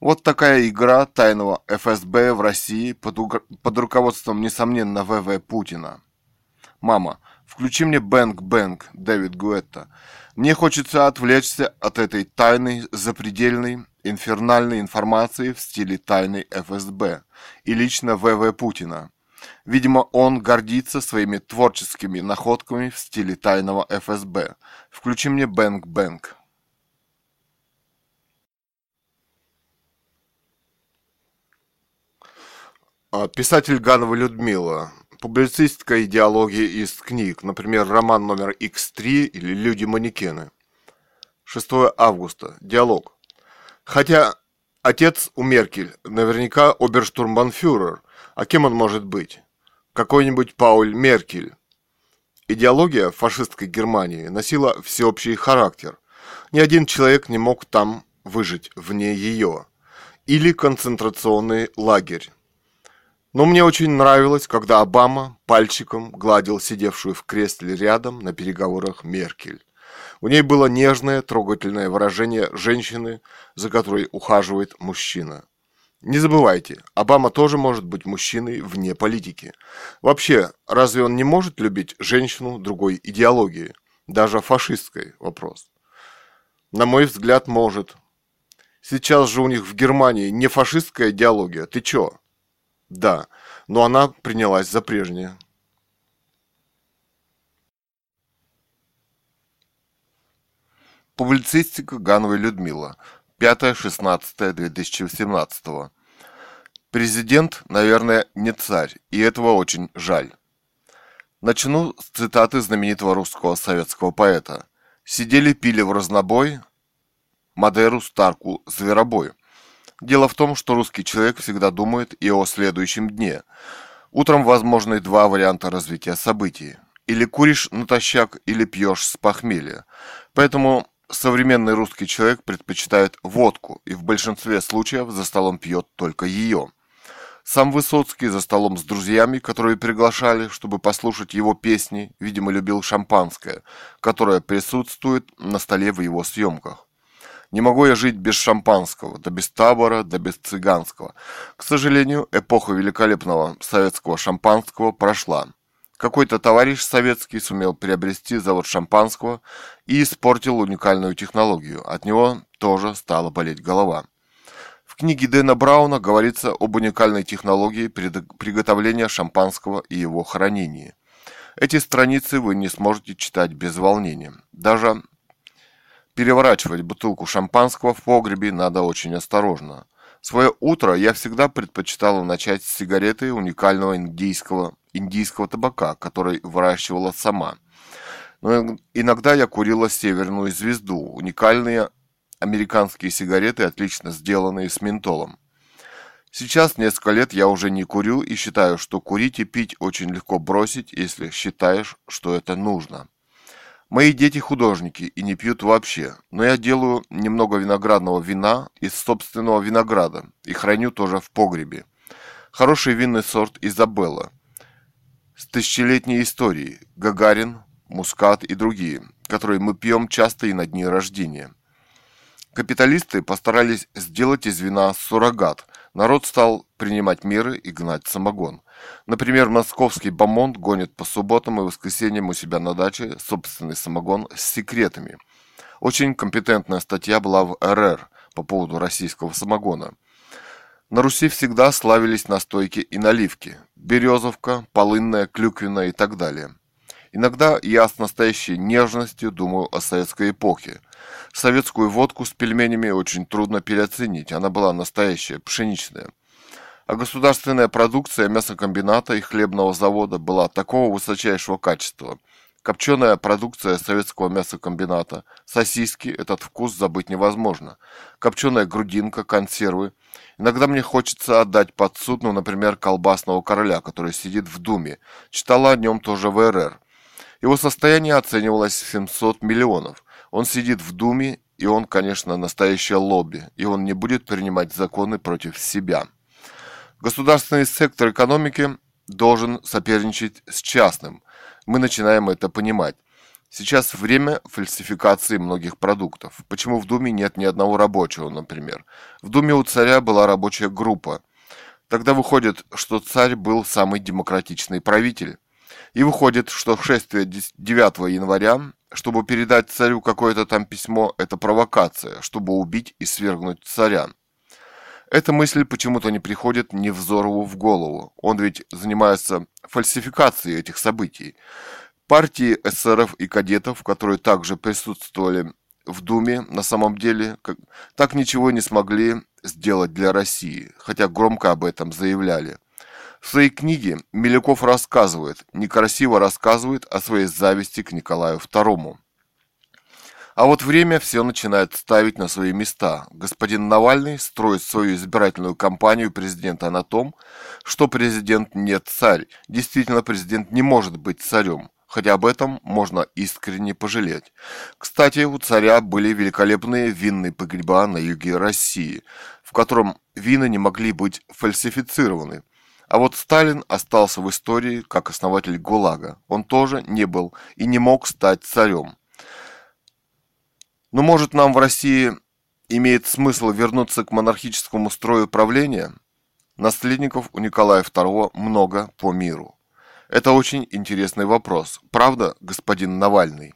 Вот 0.01 0.23
такая 0.23 0.69
игра 0.69 1.07
тайного 1.07 1.63
ФСБ 1.69 2.35
в 2.35 2.41
России 2.41 2.93
под, 2.93 3.19
под 3.63 3.79
руководством, 3.79 4.41
несомненно, 4.41 5.05
ВВ 5.05 5.41
Путина. 5.41 6.03
Мама, 6.81 7.19
включи 7.47 7.85
мне 7.85 8.01
Бэнк 8.01 8.43
Бэнк, 8.43 8.87
Дэвид 8.93 9.37
Гуэтта. 9.37 9.89
Мне 10.37 10.55
хочется 10.55 11.07
отвлечься 11.07 11.69
от 11.81 11.99
этой 11.99 12.25
тайной, 12.25 12.87
запредельной, 12.93 13.87
инфернальной 14.03 14.81
информации 14.81 15.53
в 15.53 15.61
стиле 15.61 15.97
тайной 15.97 16.47
ФСБ 16.51 17.23
и 17.65 17.75
лично 17.75 18.17
ВВ 18.17 18.53
Путина. 18.53 19.11
Видимо, 19.65 20.01
он 20.13 20.41
гордится 20.41 21.01
своими 21.01 21.39
творческими 21.39 22.21
находками 22.21 22.91
в 22.91 22.99
стиле 22.99 23.35
тайного 23.35 23.87
ФСБ. 23.89 24.57
Включи 24.91 25.29
мне 25.29 25.47
Бэнк 25.47 25.87
Бэнк. 25.87 26.37
А, 32.21 33.04
писатель 33.35 33.79
Ганова 33.79 34.15
Людмила. 34.15 34.93
Публицистика 35.21 36.05
идеология 36.05 36.67
из 36.67 36.93
книг, 36.95 37.45
например, 37.45 37.87
роман 37.89 38.27
номер 38.27 38.51
X3 38.59 39.27
или 39.27 39.55
Люди-манекены. 39.55 40.51
6 41.45 41.71
августа. 41.97 42.57
Диалог. 42.61 43.17
Хотя 43.85 44.35
отец 44.83 45.31
у 45.37 45.45
Меркель 45.45 45.95
наверняка 46.03 46.73
оберштурмбанфюрер, 46.73 48.03
а 48.35 48.45
кем 48.47 48.65
он 48.65 48.75
может 48.75 49.05
быть? 49.05 49.41
Какой-нибудь 49.93 50.57
Пауль 50.57 50.93
Меркель. 50.93 51.55
Идеология 52.49 53.11
фашистской 53.11 53.69
Германии 53.69 54.27
носила 54.27 54.83
всеобщий 54.83 55.37
характер. 55.37 55.99
Ни 56.51 56.59
один 56.59 56.85
человек 56.85 57.29
не 57.29 57.39
мог 57.39 57.65
там 57.65 58.05
выжить 58.25 58.71
вне 58.75 59.15
ее. 59.15 59.67
Или 60.27 60.53
концентрационный 60.53 61.71
лагерь. 61.77 62.34
Но 63.35 63.47
мне 63.47 63.65
очень 63.65 63.91
нравилось, 63.91 64.47
когда 64.47 64.81
Обама 64.81 65.39
пальчиком 65.47 66.13
гладил 66.13 66.61
сидевшую 66.61 67.17
в 67.17 67.25
кресле 67.25 67.75
рядом 67.75 68.21
на 68.21 68.33
переговорах 68.33 69.03
Меркель. 69.03 69.65
У 70.21 70.29
ней 70.29 70.43
было 70.43 70.67
нежное, 70.67 71.21
трогательное 71.21 71.91
выражение 71.91 72.49
женщины, 72.53 73.21
за 73.57 73.71
которой 73.71 74.09
ухаживает 74.13 74.79
мужчина. 74.79 75.45
Не 76.01 76.19
забывайте, 76.19 76.81
Обама 76.95 77.31
тоже 77.31 77.59
может 77.59 77.85
быть 77.85 78.07
мужчиной 78.07 78.61
вне 78.61 78.95
политики. 78.95 79.53
Вообще, 80.01 80.53
разве 80.69 81.03
он 81.03 81.17
не 81.17 81.25
может 81.25 81.59
любить 81.59 81.97
женщину 81.99 82.61
другой 82.61 83.01
идеологии? 83.03 83.75
Даже 84.07 84.41
фашистской 84.43 85.15
вопрос. 85.19 85.71
На 86.71 86.87
мой 86.87 87.07
взгляд, 87.07 87.49
может. 87.49 87.97
Сейчас 88.81 89.29
же 89.29 89.43
у 89.43 89.49
них 89.49 89.67
в 89.67 89.75
Германии 89.75 90.29
не 90.29 90.47
фашистская 90.47 91.11
идеология. 91.11 91.67
Ты 91.67 91.81
чё? 91.81 92.13
Да, 92.89 93.27
но 93.67 93.85
она 93.85 94.09
принялась 94.09 94.71
за 94.71 94.83
прежнее. 94.83 95.37
Публицистика 101.17 101.99
Гановой 101.99 102.39
Людмила. 102.39 102.97
5-16-2017. 103.39 105.91
Президент, 106.91 107.63
наверное, 107.69 108.27
не 108.35 108.53
царь, 108.53 108.97
и 109.11 109.21
этого 109.21 109.53
очень 109.53 109.91
жаль. 109.95 110.35
Начну 111.41 111.95
с 112.01 112.11
цитаты 112.11 112.61
знаменитого 112.61 113.15
русского 113.15 113.55
советского 113.55 114.11
поэта. 114.13 114.67
«Сидели, 115.05 115.53
пили 115.53 115.83
в 115.83 115.93
разнобой, 115.93 116.59
Мадеру, 117.55 118.01
Старку, 118.01 118.63
Зверобой». 118.67 119.35
Дело 120.01 120.29
в 120.29 120.35
том, 120.35 120.57
что 120.57 120.75
русский 120.75 121.05
человек 121.05 121.39
всегда 121.39 121.71
думает 121.71 122.15
и 122.21 122.31
о 122.31 122.45
следующем 122.47 123.11
дне. 123.11 123.43
Утром 124.11 124.45
возможны 124.45 125.01
два 125.01 125.29
варианта 125.29 125.71
развития 125.71 126.17
событий. 126.17 126.77
Или 127.07 127.25
куришь 127.25 127.69
натощак, 127.71 128.39
или 128.47 128.65
пьешь 128.65 129.05
с 129.05 129.17
похмелья. 129.17 129.85
Поэтому 130.33 130.87
современный 131.11 131.75
русский 131.75 132.07
человек 132.07 132.43
предпочитает 132.45 133.17
водку 133.23 133.83
и 133.85 133.95
в 133.95 134.03
большинстве 134.03 134.61
случаев 134.61 135.11
за 135.11 135.25
столом 135.25 135.59
пьет 135.59 135.87
только 135.97 136.27
ее. 136.27 136.73
Сам 137.45 137.73
Высоцкий 137.73 138.29
за 138.29 138.41
столом 138.41 138.79
с 138.79 138.85
друзьями, 138.85 139.39
которые 139.39 139.77
приглашали, 139.77 140.49
чтобы 140.49 140.79
послушать 140.79 141.35
его 141.35 141.53
песни, 141.53 142.11
видимо, 142.19 142.51
любил 142.51 142.81
шампанское, 142.81 143.63
которое 144.01 144.41
присутствует 144.41 145.29
на 145.39 145.59
столе 145.59 145.93
в 145.93 146.01
его 146.01 146.25
съемках. 146.25 146.89
Не 147.55 147.61
могу 147.61 147.87
я 147.87 147.95
жить 147.95 148.17
без 148.17 148.35
шампанского, 148.35 149.21
да 149.21 149.31
без 149.31 149.49
табора, 149.49 150.03
да 150.03 150.19
без 150.19 150.35
цыганского. 150.39 151.15
К 151.57 151.63
сожалению, 151.63 152.27
эпоха 152.33 152.73
великолепного 152.73 153.57
советского 153.61 154.17
шампанского 154.19 154.91
прошла. 154.91 155.47
Какой-то 155.97 156.41
товарищ 156.41 156.81
советский 156.81 157.39
сумел 157.39 157.73
приобрести 157.73 158.39
завод 158.39 158.67
шампанского 158.67 159.41
и 159.87 160.03
испортил 160.03 160.59
уникальную 160.59 161.15
технологию. 161.15 161.89
От 161.89 162.05
него 162.05 162.43
тоже 162.59 162.97
стала 162.97 163.31
болеть 163.31 163.63
голова. 163.63 164.07
В 164.85 164.97
книге 164.97 165.29
Дэна 165.29 165.55
Брауна 165.55 166.01
говорится 166.01 166.51
об 166.51 166.75
уникальной 166.75 167.23
технологии 167.23 167.87
приготовления 167.87 169.07
шампанского 169.07 169.85
и 169.89 169.97
его 169.97 170.25
хранения. 170.25 170.97
Эти 171.55 171.79
страницы 171.79 172.41
вы 172.41 172.57
не 172.57 172.69
сможете 172.69 173.15
читать 173.15 173.53
без 173.53 173.77
волнения. 173.77 174.35
Даже 174.51 175.05
Переворачивать 176.15 176.83
бутылку 176.83 177.27
шампанского 177.27 177.93
в 177.93 178.03
погребе 178.03 178.53
надо 178.53 178.83
очень 178.83 179.15
осторожно. 179.15 179.87
Свое 180.21 180.55
утро 180.61 180.95
я 180.95 181.13
всегда 181.13 181.49
предпочитала 181.49 182.23
начать 182.23 182.63
с 182.63 182.73
сигареты 182.73 183.33
уникального 183.33 183.97
индийского, 183.97 184.75
индийского 184.93 185.49
табака, 185.49 185.97
который 185.97 186.41
выращивала 186.45 187.11
сама. 187.11 187.59
Но 188.41 188.79
иногда 188.95 189.35
я 189.35 189.49
курила 189.49 189.91
северную 189.91 190.53
звезду, 190.53 190.99
уникальные 190.99 191.91
американские 192.39 193.11
сигареты, 193.11 193.65
отлично 193.65 194.13
сделанные 194.13 194.71
с 194.71 194.81
ментолом. 194.81 195.39
Сейчас 196.31 196.79
несколько 196.79 197.11
лет 197.11 197.33
я 197.33 197.49
уже 197.49 197.71
не 197.71 197.85
курю 197.85 198.23
и 198.23 198.35
считаю, 198.37 198.79
что 198.79 199.01
курить 199.01 199.41
и 199.41 199.45
пить 199.45 199.75
очень 199.79 200.11
легко 200.11 200.39
бросить, 200.39 200.93
если 200.93 201.31
считаешь, 201.31 201.97
что 202.09 202.35
это 202.35 202.55
нужно. 202.55 203.09
Мои 203.91 204.13
дети 204.13 204.39
художники 204.39 205.05
и 205.05 205.23
не 205.23 205.35
пьют 205.35 205.63
вообще, 205.63 206.17
но 206.31 206.45
я 206.45 206.57
делаю 206.57 207.05
немного 207.11 207.59
виноградного 207.59 208.21
вина 208.21 208.69
из 208.81 208.95
собственного 208.95 209.61
винограда 209.61 210.27
и 210.45 210.53
храню 210.53 210.91
тоже 210.91 211.21
в 211.21 211.31
погребе. 211.31 211.85
Хороший 212.51 212.95
винный 212.95 213.23
сорт 213.23 213.59
Изабелла 213.61 214.33
с 215.37 215.47
тысячелетней 215.47 216.23
историей, 216.23 216.79
Гагарин, 216.97 217.63
Мускат 217.89 218.45
и 218.45 218.55
другие, 218.55 219.03
которые 219.29 219.61
мы 219.61 219.75
пьем 219.75 220.09
часто 220.09 220.47
и 220.47 220.53
на 220.53 220.67
дни 220.67 220.87
рождения. 220.87 221.53
Капиталисты 222.55 223.21
постарались 223.21 223.89
сделать 223.95 224.47
из 224.47 224.61
вина 224.61 224.95
суррогат. 224.95 225.67
Народ 225.93 226.25
стал 226.25 226.67
принимать 226.77 227.25
меры 227.25 227.59
и 227.59 227.71
гнать 227.71 228.07
самогон. 228.07 228.63
Например, 229.07 229.49
московский 229.51 230.11
бомонд 230.11 230.57
гонит 230.57 230.97
по 230.97 231.05
субботам 231.05 231.61
и 231.61 231.65
воскресеньям 231.65 232.29
у 232.29 232.33
себя 232.33 232.59
на 232.59 232.75
даче 232.75 233.17
собственный 233.19 233.77
самогон 233.77 234.29
с 234.35 234.43
секретами. 234.43 235.19
Очень 235.81 236.15
компетентная 236.15 236.81
статья 236.81 237.21
была 237.21 237.45
в 237.45 237.57
РР 237.61 238.09
по 238.35 238.43
поводу 238.43 238.79
российского 238.79 239.33
самогона. 239.33 239.93
На 240.89 241.03
Руси 241.03 241.29
всегда 241.29 241.73
славились 241.73 242.29
настойки 242.29 242.81
и 242.81 242.99
наливки. 242.99 243.59
Березовка, 243.77 244.67
полынная, 244.73 245.27
клюквенная 245.27 245.89
и 245.89 245.93
так 245.93 246.17
далее. 246.17 246.55
Иногда 247.13 247.59
я 247.63 247.87
с 247.87 247.99
настоящей 247.99 248.57
нежностью 248.57 249.31
думаю 249.31 249.75
о 249.75 249.81
советской 249.81 250.31
эпохе. 250.31 250.81
Советскую 251.33 251.91
водку 251.91 252.25
с 252.25 252.33
пельменями 252.33 252.91
очень 252.91 253.27
трудно 253.27 253.61
переоценить, 253.61 254.33
она 254.33 254.51
была 254.51 254.73
настоящая, 254.73 255.39
пшеничная 255.39 256.11
а 256.87 256.97
государственная 256.97 257.69
продукция 257.69 258.29
мясокомбината 258.29 259.15
и 259.15 259.21
хлебного 259.21 259.73
завода 259.73 260.19
была 260.19 260.49
такого 260.49 260.93
высочайшего 260.93 261.57
качества. 261.57 262.19
Копченая 262.63 263.17
продукция 263.17 263.77
советского 263.77 264.29
мясокомбината, 264.29 265.25
сосиски, 265.45 266.09
этот 266.09 266.43
вкус 266.43 266.75
забыть 266.75 267.11
невозможно. 267.11 267.77
Копченая 268.19 268.65
грудинка, 268.65 269.23
консервы. 269.23 269.93
Иногда 270.39 270.67
мне 270.67 270.81
хочется 270.81 271.41
отдать 271.41 271.75
под 271.75 271.97
суд, 271.99 272.23
ну, 272.23 272.33
например, 272.33 272.77
колбасного 272.77 273.43
короля, 273.43 273.81
который 273.81 274.15
сидит 274.15 274.49
в 274.49 274.59
Думе. 274.59 274.99
Читала 275.31 275.73
о 275.73 275.77
нем 275.77 276.01
тоже 276.01 276.31
в 276.31 276.51
РР. 276.51 276.81
Его 277.43 277.59
состояние 277.59 278.15
оценивалось 278.15 278.81
в 278.81 278.91
700 278.91 279.43
миллионов. 279.43 280.03
Он 280.31 280.47
сидит 280.47 280.81
в 280.81 280.93
Думе, 280.93 281.41
и 281.59 281.67
он, 281.67 281.85
конечно, 281.85 282.39
настоящее 282.39 282.97
лобби, 282.97 283.45
и 283.57 283.67
он 283.67 283.85
не 283.85 283.93
будет 283.93 284.25
принимать 284.25 284.73
законы 284.73 285.19
против 285.19 285.59
себя. 285.59 286.09
Государственный 287.05 287.67
сектор 287.67 288.09
экономики 288.09 288.79
должен 289.09 289.63
соперничать 289.63 290.43
с 290.47 290.63
частным. 290.63 291.23
Мы 291.67 291.79
начинаем 291.79 292.31
это 292.31 292.49
понимать. 292.49 292.97
Сейчас 293.51 293.93
время 293.93 294.41
фальсификации 294.47 295.37
многих 295.37 295.77
продуктов. 295.77 296.41
Почему 296.49 296.81
в 296.81 296.87
Думе 296.87 297.13
нет 297.13 297.37
ни 297.37 297.45
одного 297.45 297.77
рабочего, 297.77 298.31
например? 298.31 298.87
В 299.21 299.29
Думе 299.29 299.53
у 299.53 299.63
царя 299.65 300.01
была 300.01 300.27
рабочая 300.27 300.71
группа. 300.71 301.21
Тогда 301.89 302.15
выходит, 302.15 302.65
что 302.75 303.01
царь 303.01 303.37
был 303.37 303.67
самый 303.67 304.01
демократичный 304.01 304.81
правитель. 304.81 305.37
И 305.93 306.05
выходит, 306.05 306.49
что 306.49 306.75
шествие 306.79 307.27
9 307.27 308.15
января, 308.15 308.73
чтобы 308.91 309.25
передать 309.25 309.69
царю 309.69 310.01
какое-то 310.01 310.47
там 310.47 310.65
письмо, 310.65 311.13
это 311.19 311.37
провокация, 311.37 312.23
чтобы 312.23 312.55
убить 312.55 312.95
и 312.99 313.05
свергнуть 313.05 313.63
царя. 313.63 314.09
Эта 315.11 315.33
мысль 315.33 315.65
почему-то 315.65 316.11
не 316.11 316.19
приходит 316.19 316.73
Невзорову 316.73 317.45
в 317.45 317.57
голову. 317.57 318.13
Он 318.17 318.39
ведь 318.39 318.65
занимается 318.73 319.47
фальсификацией 319.63 320.59
этих 320.59 320.79
событий. 320.79 321.37
Партии 322.07 322.59
эсеров 322.65 323.15
и 323.15 323.29
кадетов, 323.29 323.83
которые 323.83 324.19
также 324.19 324.57
присутствовали 324.57 325.53
в 325.87 326.01
Думе, 326.01 326.43
на 326.43 326.63
самом 326.63 326.97
деле 326.97 327.37
как, 327.43 327.57
так 327.95 328.15
ничего 328.15 328.51
не 328.51 328.61
смогли 328.61 329.17
сделать 329.43 329.93
для 329.93 330.13
России, 330.13 330.73
хотя 330.79 331.09
громко 331.09 331.51
об 331.51 331.65
этом 331.65 331.93
заявляли. 331.93 332.59
В 333.21 333.29
своей 333.29 333.51
книге 333.51 333.99
Миляков 334.13 334.63
рассказывает, 334.63 335.45
некрасиво 335.53 336.19
рассказывает 336.19 336.85
о 336.87 337.01
своей 337.01 337.27
зависти 337.27 337.83
к 337.83 337.93
Николаю 337.93 338.39
II. 338.39 338.97
А 340.35 340.47
вот 340.47 340.63
время 340.63 340.99
все 340.99 341.23
начинает 341.23 341.75
ставить 341.75 342.19
на 342.19 342.27
свои 342.27 342.53
места. 342.53 343.07
Господин 343.11 343.69
Навальный 343.69 344.19
строит 344.19 344.63
свою 344.63 344.97
избирательную 344.97 345.55
кампанию 345.55 346.11
президента 346.11 346.71
на 346.71 346.83
том, 346.83 347.15
что 347.65 347.87
президент 347.87 348.55
не 348.55 348.79
царь. 348.81 349.27
Действительно, 349.47 350.03
президент 350.03 350.51
не 350.51 350.63
может 350.63 350.97
быть 350.97 351.21
царем 351.21 351.71
хотя 351.95 352.15
об 352.15 352.27
этом 352.27 352.59
можно 352.65 353.07
искренне 353.15 353.73
пожалеть. 353.73 354.33
Кстати, 354.79 355.23
у 355.23 355.39
царя 355.39 355.81
были 355.81 356.13
великолепные 356.13 356.91
винные 356.91 357.31
погреба 357.31 357.87
на 357.87 357.99
юге 357.99 358.37
России, 358.37 359.05
в 359.45 359.53
котором 359.53 359.99
вина 360.17 360.49
не 360.49 360.59
могли 360.59 360.91
быть 360.91 361.23
фальсифицированы. 361.29 362.43
А 362.89 362.99
вот 362.99 363.15
Сталин 363.15 363.65
остался 363.69 364.21
в 364.21 364.29
истории 364.29 364.81
как 364.81 365.09
основатель 365.09 365.57
ГУЛАГа. 365.57 366.19
Он 366.27 366.43
тоже 366.43 366.83
не 366.83 367.05
был 367.05 367.33
и 367.55 367.65
не 367.65 367.79
мог 367.79 368.09
стать 368.09 368.43
царем. 368.43 368.97
Но 370.95 371.03
может 371.03 371.35
нам 371.35 371.53
в 371.53 371.59
России 371.59 372.13
имеет 372.69 373.05
смысл 373.09 373.51
вернуться 373.51 374.05
к 374.05 374.13
монархическому 374.13 374.91
строю 374.91 375.27
правления? 375.27 375.93
Наследников 376.57 377.31
у 377.33 377.41
Николая 377.41 377.83
II 377.83 378.31
много 378.35 378.93
по 378.97 379.13
миру. 379.13 379.59
Это 380.09 380.31
очень 380.31 380.69
интересный 380.71 381.25
вопрос. 381.25 381.81
Правда, 381.91 382.37
господин 382.39 383.01
Навальный? 383.01 383.55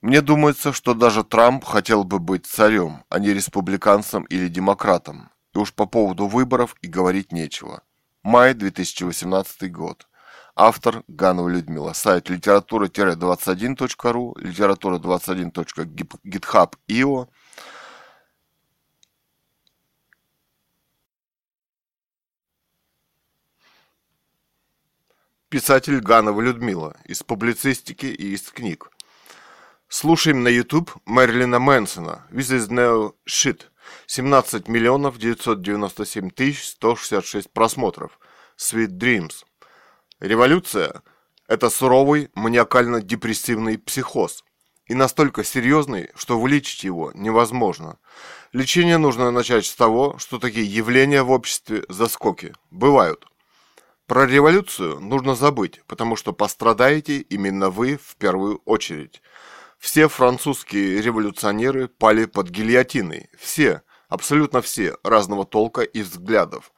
Мне 0.00 0.22
думается, 0.22 0.72
что 0.72 0.94
даже 0.94 1.24
Трамп 1.24 1.62
хотел 1.62 2.04
бы 2.04 2.18
быть 2.18 2.46
царем, 2.46 3.04
а 3.10 3.18
не 3.18 3.34
республиканцем 3.34 4.22
или 4.22 4.48
демократом. 4.48 5.28
И 5.52 5.58
уж 5.58 5.74
по 5.74 5.84
поводу 5.84 6.26
выборов 6.26 6.74
и 6.80 6.86
говорить 6.86 7.32
нечего. 7.32 7.82
Май 8.22 8.54
2018 8.54 9.70
год. 9.70 10.08
Автор 10.54 11.02
Ганова 11.08 11.48
Людмила. 11.48 11.92
Сайт 11.92 12.28
литература-21.ру, 12.28 14.36
литература21.github.io, 14.40 17.28
Писатель 25.50 26.00
Ганова 26.00 26.40
Людмила 26.40 26.96
из 27.04 27.24
публицистики 27.24 28.06
и 28.06 28.34
из 28.34 28.42
книг. 28.42 28.92
Слушаем 29.88 30.44
на 30.44 30.48
YouTube 30.48 30.92
Мэрилина 31.06 31.58
Мэнсона 31.58 32.24
«This 32.30 32.56
is 32.56 32.68
no 32.68 33.14
shit». 33.28 33.62
17 34.06 34.68
миллионов 34.68 35.18
997 35.18 36.30
тысяч 36.30 36.68
166 36.68 37.50
просмотров. 37.50 38.20
Sweet 38.56 38.96
Dreams. 38.96 39.44
Революция– 40.20 41.02
это 41.48 41.70
суровый 41.70 42.28
маниакально-депрессивный 42.34 43.78
психоз. 43.78 44.44
И 44.84 44.92
настолько 44.92 45.44
серьезный, 45.44 46.10
что 46.14 46.38
вылечить 46.38 46.84
его 46.84 47.10
невозможно. 47.14 47.98
Лечение 48.52 48.98
нужно 48.98 49.30
начать 49.30 49.64
с 49.64 49.74
того, 49.74 50.18
что 50.18 50.38
такие 50.38 50.66
явления 50.66 51.22
в 51.22 51.30
обществе 51.30 51.84
заскоки 51.88 52.52
бывают. 52.70 53.24
Про 54.06 54.26
революцию 54.26 55.00
нужно 55.00 55.34
забыть, 55.34 55.80
потому 55.86 56.16
что 56.16 56.34
пострадаете 56.34 57.20
именно 57.20 57.70
вы 57.70 57.96
в 57.96 58.16
первую 58.16 58.60
очередь. 58.66 59.22
Все 59.78 60.06
французские 60.06 61.00
революционеры 61.00 61.88
пали 61.88 62.26
под 62.26 62.50
гильотиной. 62.50 63.30
Все, 63.38 63.80
абсолютно 64.10 64.60
все, 64.60 64.98
разного 65.02 65.46
толка 65.46 65.80
и 65.80 66.02
взглядов. 66.02 66.72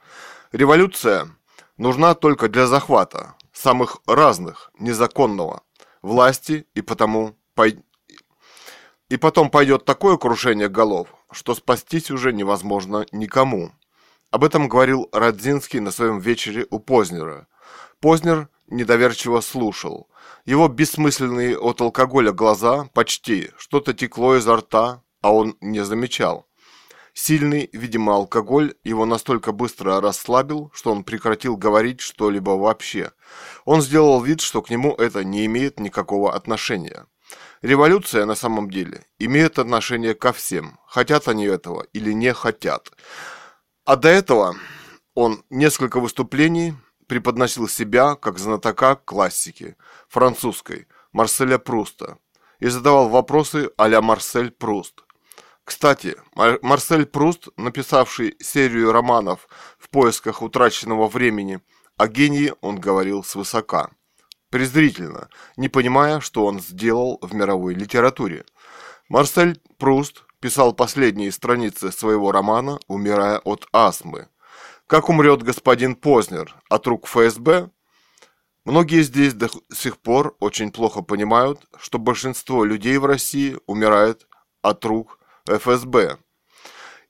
Революция 0.52 1.28
нужна 1.76 2.15
только 2.15 2.49
для 2.49 2.67
захвата, 2.67 3.34
самых 3.52 3.99
разных, 4.07 4.70
незаконного, 4.78 5.62
власти 6.02 6.67
и 6.75 6.83
потому 6.83 7.36
пой... 7.55 7.84
и 9.09 9.17
потом 9.17 9.51
пойдет 9.51 9.84
такое 9.84 10.17
крушение 10.17 10.68
голов, 10.68 11.09
что 11.31 11.55
спастись 11.55 12.10
уже 12.10 12.33
невозможно 12.33 13.07
никому. 13.12 13.73
Об 14.31 14.44
этом 14.44 14.68
говорил 14.68 15.09
Радзинский 15.12 15.81
на 15.81 15.91
своем 15.91 16.18
вечере 16.18 16.67
у 16.70 16.78
Познера. 16.78 17.47
Познер 18.01 18.49
недоверчиво 18.67 19.41
слушал. 19.41 20.09
Его 20.44 20.68
бессмысленные 20.68 21.59
от 21.59 21.81
алкоголя 21.81 22.33
глаза 22.33 22.89
почти 22.94 23.51
что-то 23.59 23.92
текло 23.92 24.36
изо 24.36 24.57
рта, 24.57 25.02
а 25.20 25.33
он 25.33 25.57
не 25.60 25.84
замечал. 25.84 26.47
Сильный, 27.15 27.68
видимо, 27.73 28.15
алкоголь 28.15 28.74
его 28.84 29.05
настолько 29.05 29.52
быстро 29.52 30.00
расслабил, 30.00 30.70
что 30.74 30.91
он 30.92 31.05
прекратил 31.05 31.57
говорить 31.57 32.00
что-либо 32.00 32.50
вообще. 32.50 33.12
Он 33.65 33.82
сделал 33.82 34.23
вид, 34.23 34.41
что 34.41 34.62
к 34.62 34.70
нему 34.70 34.94
это 34.94 35.23
не 35.23 35.44
имеет 35.44 35.78
никакого 35.78 36.34
отношения. 36.34 37.07
Революция 37.60 38.24
на 38.24 38.34
самом 38.34 38.70
деле 38.70 39.07
имеет 39.18 39.58
отношение 39.58 40.15
ко 40.15 40.32
всем, 40.32 40.78
хотят 40.86 41.28
они 41.28 41.44
этого 41.44 41.82
или 41.92 42.12
не 42.12 42.32
хотят. 42.32 42.91
А 43.84 43.97
до 43.97 44.08
этого 44.08 44.57
он 45.15 45.44
несколько 45.50 46.00
выступлений 46.00 46.74
преподносил 47.07 47.68
себя 47.68 48.16
как 48.16 48.39
знатока 48.39 48.97
классики 48.97 49.76
французской 50.08 50.89
Марселя 51.12 51.58
Пруста 51.58 52.18
и 52.58 52.68
задавал 52.68 53.08
вопросы 53.10 53.70
а-ля 53.76 54.00
Марсель 54.00 54.50
Пруст. 54.50 55.01
Кстати, 55.65 56.16
Марсель 56.34 57.07
Пруст, 57.07 57.49
написавший 57.57 58.36
серию 58.41 58.92
романов 58.92 59.49
в 59.78 59.91
поисках 59.91 60.42
утраченного 60.42 61.08
времени, 61.08 61.60
о 61.97 62.08
гении 62.08 62.52
он 62.60 62.81
говорил 62.81 63.23
свысока, 63.23 63.91
презрительно, 64.50 65.28
не 65.57 65.68
понимая, 65.68 66.20
что 66.20 66.47
он 66.47 66.60
сделал 66.60 67.18
в 67.23 67.32
мировой 67.34 67.74
литературе. 67.74 68.44
Марсель 69.08 69.60
Пруст 69.78 70.24
писал 70.41 70.73
последние 70.73 71.31
страницы 71.31 71.92
своего 71.92 72.32
романа, 72.32 72.81
умирая 72.89 73.39
от 73.39 73.68
астмы. 73.73 74.28
Как 74.89 75.08
умрет 75.08 75.44
господин 75.44 75.94
Познер 75.94 76.57
от 76.68 76.86
рук 76.89 77.07
ФСБ? 77.07 77.70
Многие 78.65 79.02
здесь 79.02 79.34
до 79.34 79.49
сих 79.73 79.99
пор 79.99 80.36
очень 80.41 80.73
плохо 80.73 81.02
понимают, 81.02 81.60
что 81.78 81.99
большинство 81.99 82.65
людей 82.65 82.99
в 82.99 83.07
России 83.07 83.58
умирает 83.66 84.26
от 84.60 84.84
рук 84.84 85.12
ФСБ. 85.12 85.22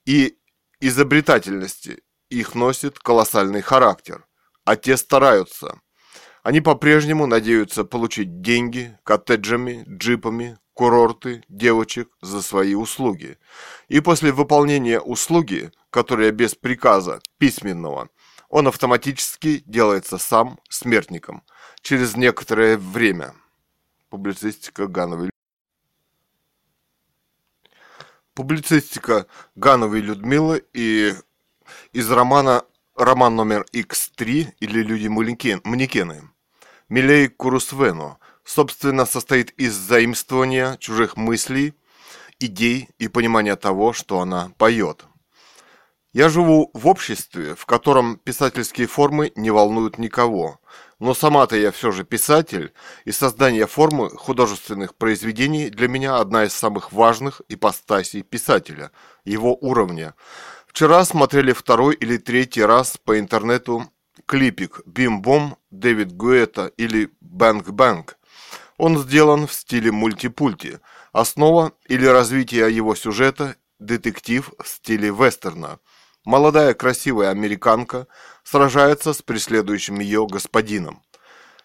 И 0.05 0.37
изобретательности 0.79 2.03
их 2.29 2.55
носит 2.55 2.99
колоссальный 2.99 3.61
характер, 3.61 4.25
а 4.65 4.75
те 4.75 4.97
стараются. 4.97 5.79
Они 6.41 6.59
по-прежнему 6.59 7.25
надеются 7.25 7.85
получить 7.85 8.41
деньги 8.41 8.97
коттеджами, 9.03 9.85
джипами, 9.87 10.57
курорты 10.73 11.43
девочек 11.47 12.09
за 12.21 12.41
свои 12.41 12.73
услуги. 12.73 13.37
И 13.87 14.01
после 14.01 14.31
выполнения 14.31 14.99
услуги, 14.99 15.71
которая 15.89 16.31
без 16.31 16.55
приказа 16.55 17.21
письменного, 17.37 18.09
он 18.49 18.67
автоматически 18.67 19.63
делается 19.65 20.17
сам 20.17 20.59
смертником 20.69 21.43
через 21.81 22.15
некоторое 22.15 22.77
время. 22.77 23.33
Публицистика 24.09 24.87
Гановой 24.87 25.32
Публицистика 28.33 29.27
Гановой 29.55 30.01
Людмилы 30.01 30.63
и 30.73 31.13
из 31.91 32.11
романа 32.11 32.65
роман 32.95 33.35
номер 33.35 33.65
X3 33.73 34.53
или 34.59 34.83
Люди 34.83 35.07
манекены. 35.07 36.29
Милей 36.89 37.27
Курусвену 37.27 38.19
собственно, 38.43 39.05
состоит 39.05 39.51
из 39.51 39.73
заимствования 39.73 40.77
чужих 40.77 41.17
мыслей, 41.17 41.73
идей 42.39 42.89
и 42.99 43.07
понимания 43.07 43.55
того, 43.55 43.93
что 43.93 44.19
она 44.19 44.51
поет. 44.57 45.05
Я 46.11 46.29
живу 46.29 46.69
в 46.73 46.87
обществе, 46.87 47.55
в 47.55 47.65
котором 47.65 48.17
писательские 48.17 48.87
формы 48.87 49.31
не 49.35 49.49
волнуют 49.49 49.97
никого. 49.97 50.59
Но 51.03 51.13
сама-то 51.13 51.57
я 51.57 51.73
все 51.73 51.91
же 51.91 52.05
писатель, 52.05 52.71
и 53.03 53.11
создание 53.11 53.67
формы 53.67 54.09
художественных 54.09 54.95
произведений 54.95 55.69
для 55.69 55.89
меня 55.89 56.15
одна 56.15 56.45
из 56.45 56.53
самых 56.53 56.93
важных 56.93 57.41
ипостасей 57.49 58.21
писателя, 58.21 58.89
его 59.25 59.53
уровня. 59.53 60.15
Вчера 60.65 61.03
смотрели 61.03 61.51
второй 61.51 61.95
или 61.95 62.15
третий 62.15 62.63
раз 62.63 62.97
по 63.03 63.19
интернету 63.19 63.91
клипик 64.25 64.79
«Бим-бом» 64.85 65.57
Дэвид 65.71 66.15
Гуэта 66.15 66.67
или 66.77 67.11
«Бэнк-бэнк». 67.19 68.15
Он 68.77 68.97
сделан 68.97 69.45
в 69.45 69.51
стиле 69.51 69.91
мультипульти. 69.91 70.79
Основа 71.11 71.73
или 71.85 72.05
развитие 72.05 72.73
его 72.73 72.95
сюжета– 72.95 73.57
детектив 73.77 74.53
в 74.57 74.65
стиле 74.65 75.09
вестерна– 75.09 75.79
Молодая 76.25 76.73
красивая 76.73 77.31
американка 77.31 78.07
сражается 78.43 79.13
с 79.13 79.21
преследующим 79.21 79.99
ее 79.99 80.25
господином. 80.25 81.03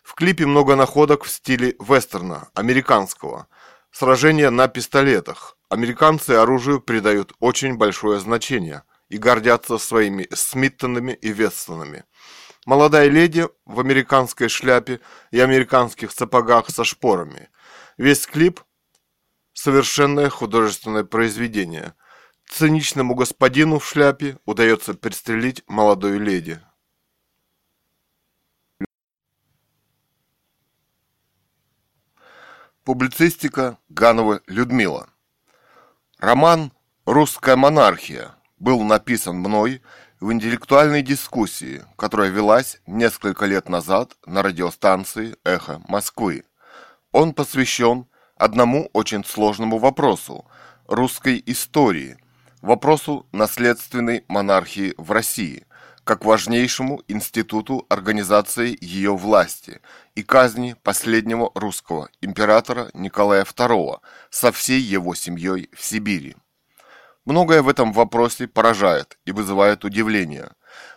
В 0.03 0.15
клипе 0.15 0.47
много 0.47 0.75
находок 0.75 1.25
в 1.25 1.31
стиле 1.31 1.77
вестерна, 1.79 2.49
американского. 2.55 3.47
Сражения 3.93 4.51
на 4.51 4.67
пистолетах. 4.67 5.57
Американцы 5.69 6.31
оружию 6.33 6.81
придают 6.81 7.35
очень 7.39 7.77
большое 7.77 8.19
значение 8.19 8.83
и 9.09 9.17
гордятся 9.17 9.79
своими 9.79 10.27
Смиттонами 10.35 11.13
и 11.13 11.33
Вестонами. 11.33 12.05
Молодая 12.67 13.09
леди 13.09 13.49
в 13.65 13.79
американской 13.79 14.49
шляпе 14.49 15.01
и 15.31 15.39
американских 15.39 16.11
сапогах 16.11 16.69
со 16.71 16.83
шпорами. 16.83 17.49
Весь 17.97 18.27
клип– 18.27 18.61
совершенное 19.53 20.31
художественное 20.31 21.05
произведение– 21.05 21.95
Циничному 22.49 23.15
господину 23.15 23.79
в 23.79 23.87
шляпе 23.87 24.39
удается 24.45 24.95
пристрелить 24.95 25.63
молодую 25.69 26.19
леди. 26.19 26.61
Публицистика 32.83 33.79
Ганова 33.91 34.41
Людмила 34.47 35.09
Роман 36.19 36.73
«Русская 37.05 37.55
монархия» 37.55 38.35
был 38.59 38.83
написан 38.83 39.37
мной 39.37 39.83
в 40.19 40.33
интеллектуальной 40.33 41.03
дискуссии, 41.03 41.85
которая 41.97 42.31
велась 42.31 42.81
несколько 42.87 43.45
лет 43.45 43.69
назад 43.69 44.17
на 44.25 44.43
радиостанции 44.43 45.37
«Эхо 45.45 45.81
Москвы». 45.87 46.45
Он 47.13 47.35
посвящен 47.35 48.07
одному 48.37 48.89
очень 48.95 49.25
сложному 49.25 49.79
вопросу– 49.79 50.45
русской 50.89 51.41
истории– 51.47 52.17
вопросу 52.63 53.27
наследственной 53.33 54.25
монархии 54.29 54.95
в 54.97 55.13
России, 55.13 55.67
как 56.05 56.25
важнейшему 56.25 57.03
институту 57.07 57.87
организации 57.89 58.77
ее 58.81 59.17
власти 59.17 59.81
и 60.15 60.23
казни 60.23 60.75
последнего 60.83 61.51
русского 61.55 62.09
императора 62.21 62.91
Николая 62.95 63.45
II 63.45 63.99
со 64.31 64.53
всей 64.53 64.81
его 64.81 65.15
семьей 65.15 65.69
в 65.75 65.85
Сибири. 65.85 66.37
Многое 67.25 67.61
в 67.61 67.69
этом 67.69 67.93
вопросе 67.93 68.49
поражает 68.49 69.19
и 69.27 69.33
вызывает 69.33 69.85
удивление. 69.85 70.53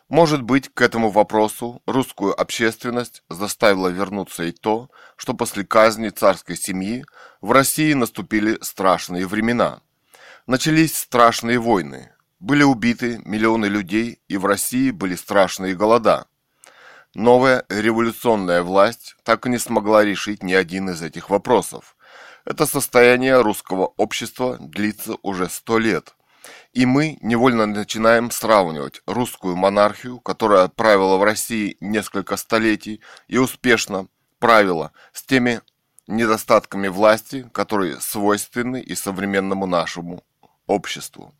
Может 0.08 0.44
быть, 0.44 0.74
к 0.74 0.82
этому 0.82 1.10
вопросу 1.10 1.82
русскую 1.86 2.40
общественность 2.40 3.24
заставило 3.30 3.90
вернуться 3.90 4.44
и 4.44 4.52
то, 4.52 4.90
что 5.18 5.34
после 5.34 5.66
казни 5.66 6.10
царской 6.10 6.56
семьи 6.56 7.04
в 7.42 7.52
России 7.52 7.94
наступили 7.94 8.58
страшные 8.62 9.28
времена– 9.28 9.82
Начались 10.48 10.98
страшные 10.98 11.60
войны. 11.60 12.14
Были 12.40 12.64
убиты 12.64 13.22
миллионы 13.26 13.68
людей, 13.68 14.20
и 14.28 14.38
в 14.38 14.46
России 14.48 14.90
были 14.90 15.16
страшные 15.16 15.76
голода. 15.76 16.26
Новая 17.14 17.64
революционная 17.70 18.64
власть 18.64 19.16
так 19.24 19.46
и 19.46 19.50
не 19.52 19.60
смогла 19.60 20.04
решить 20.04 20.42
ни 20.42 20.54
один 20.54 20.90
из 20.90 21.04
этих 21.04 21.30
вопросов. 21.30 21.96
Это 22.44 22.66
состояние 22.66 23.40
русского 23.40 23.94
общества 23.98 24.58
длится 24.60 25.14
уже 25.22 25.48
сто 25.48 25.78
лет. 25.78 26.16
И 26.74 26.88
мы 26.88 27.20
невольно 27.22 27.68
начинаем 27.68 28.32
сравнивать 28.32 29.04
русскую 29.06 29.56
монархию, 29.56 30.20
которая 30.20 30.70
правила 30.70 31.18
в 31.18 31.24
России 31.24 31.78
несколько 31.82 32.36
столетий 32.36 33.02
и 33.28 33.38
успешно 33.38 34.08
правила, 34.40 34.92
с 35.14 35.22
теми 35.22 35.62
недостатками 36.08 36.88
власти, 36.88 37.48
которые 37.54 38.02
свойственны 38.02 38.82
и 38.82 38.96
современному 38.96 39.68
нашему 39.68 40.24
обществу. 40.72 41.34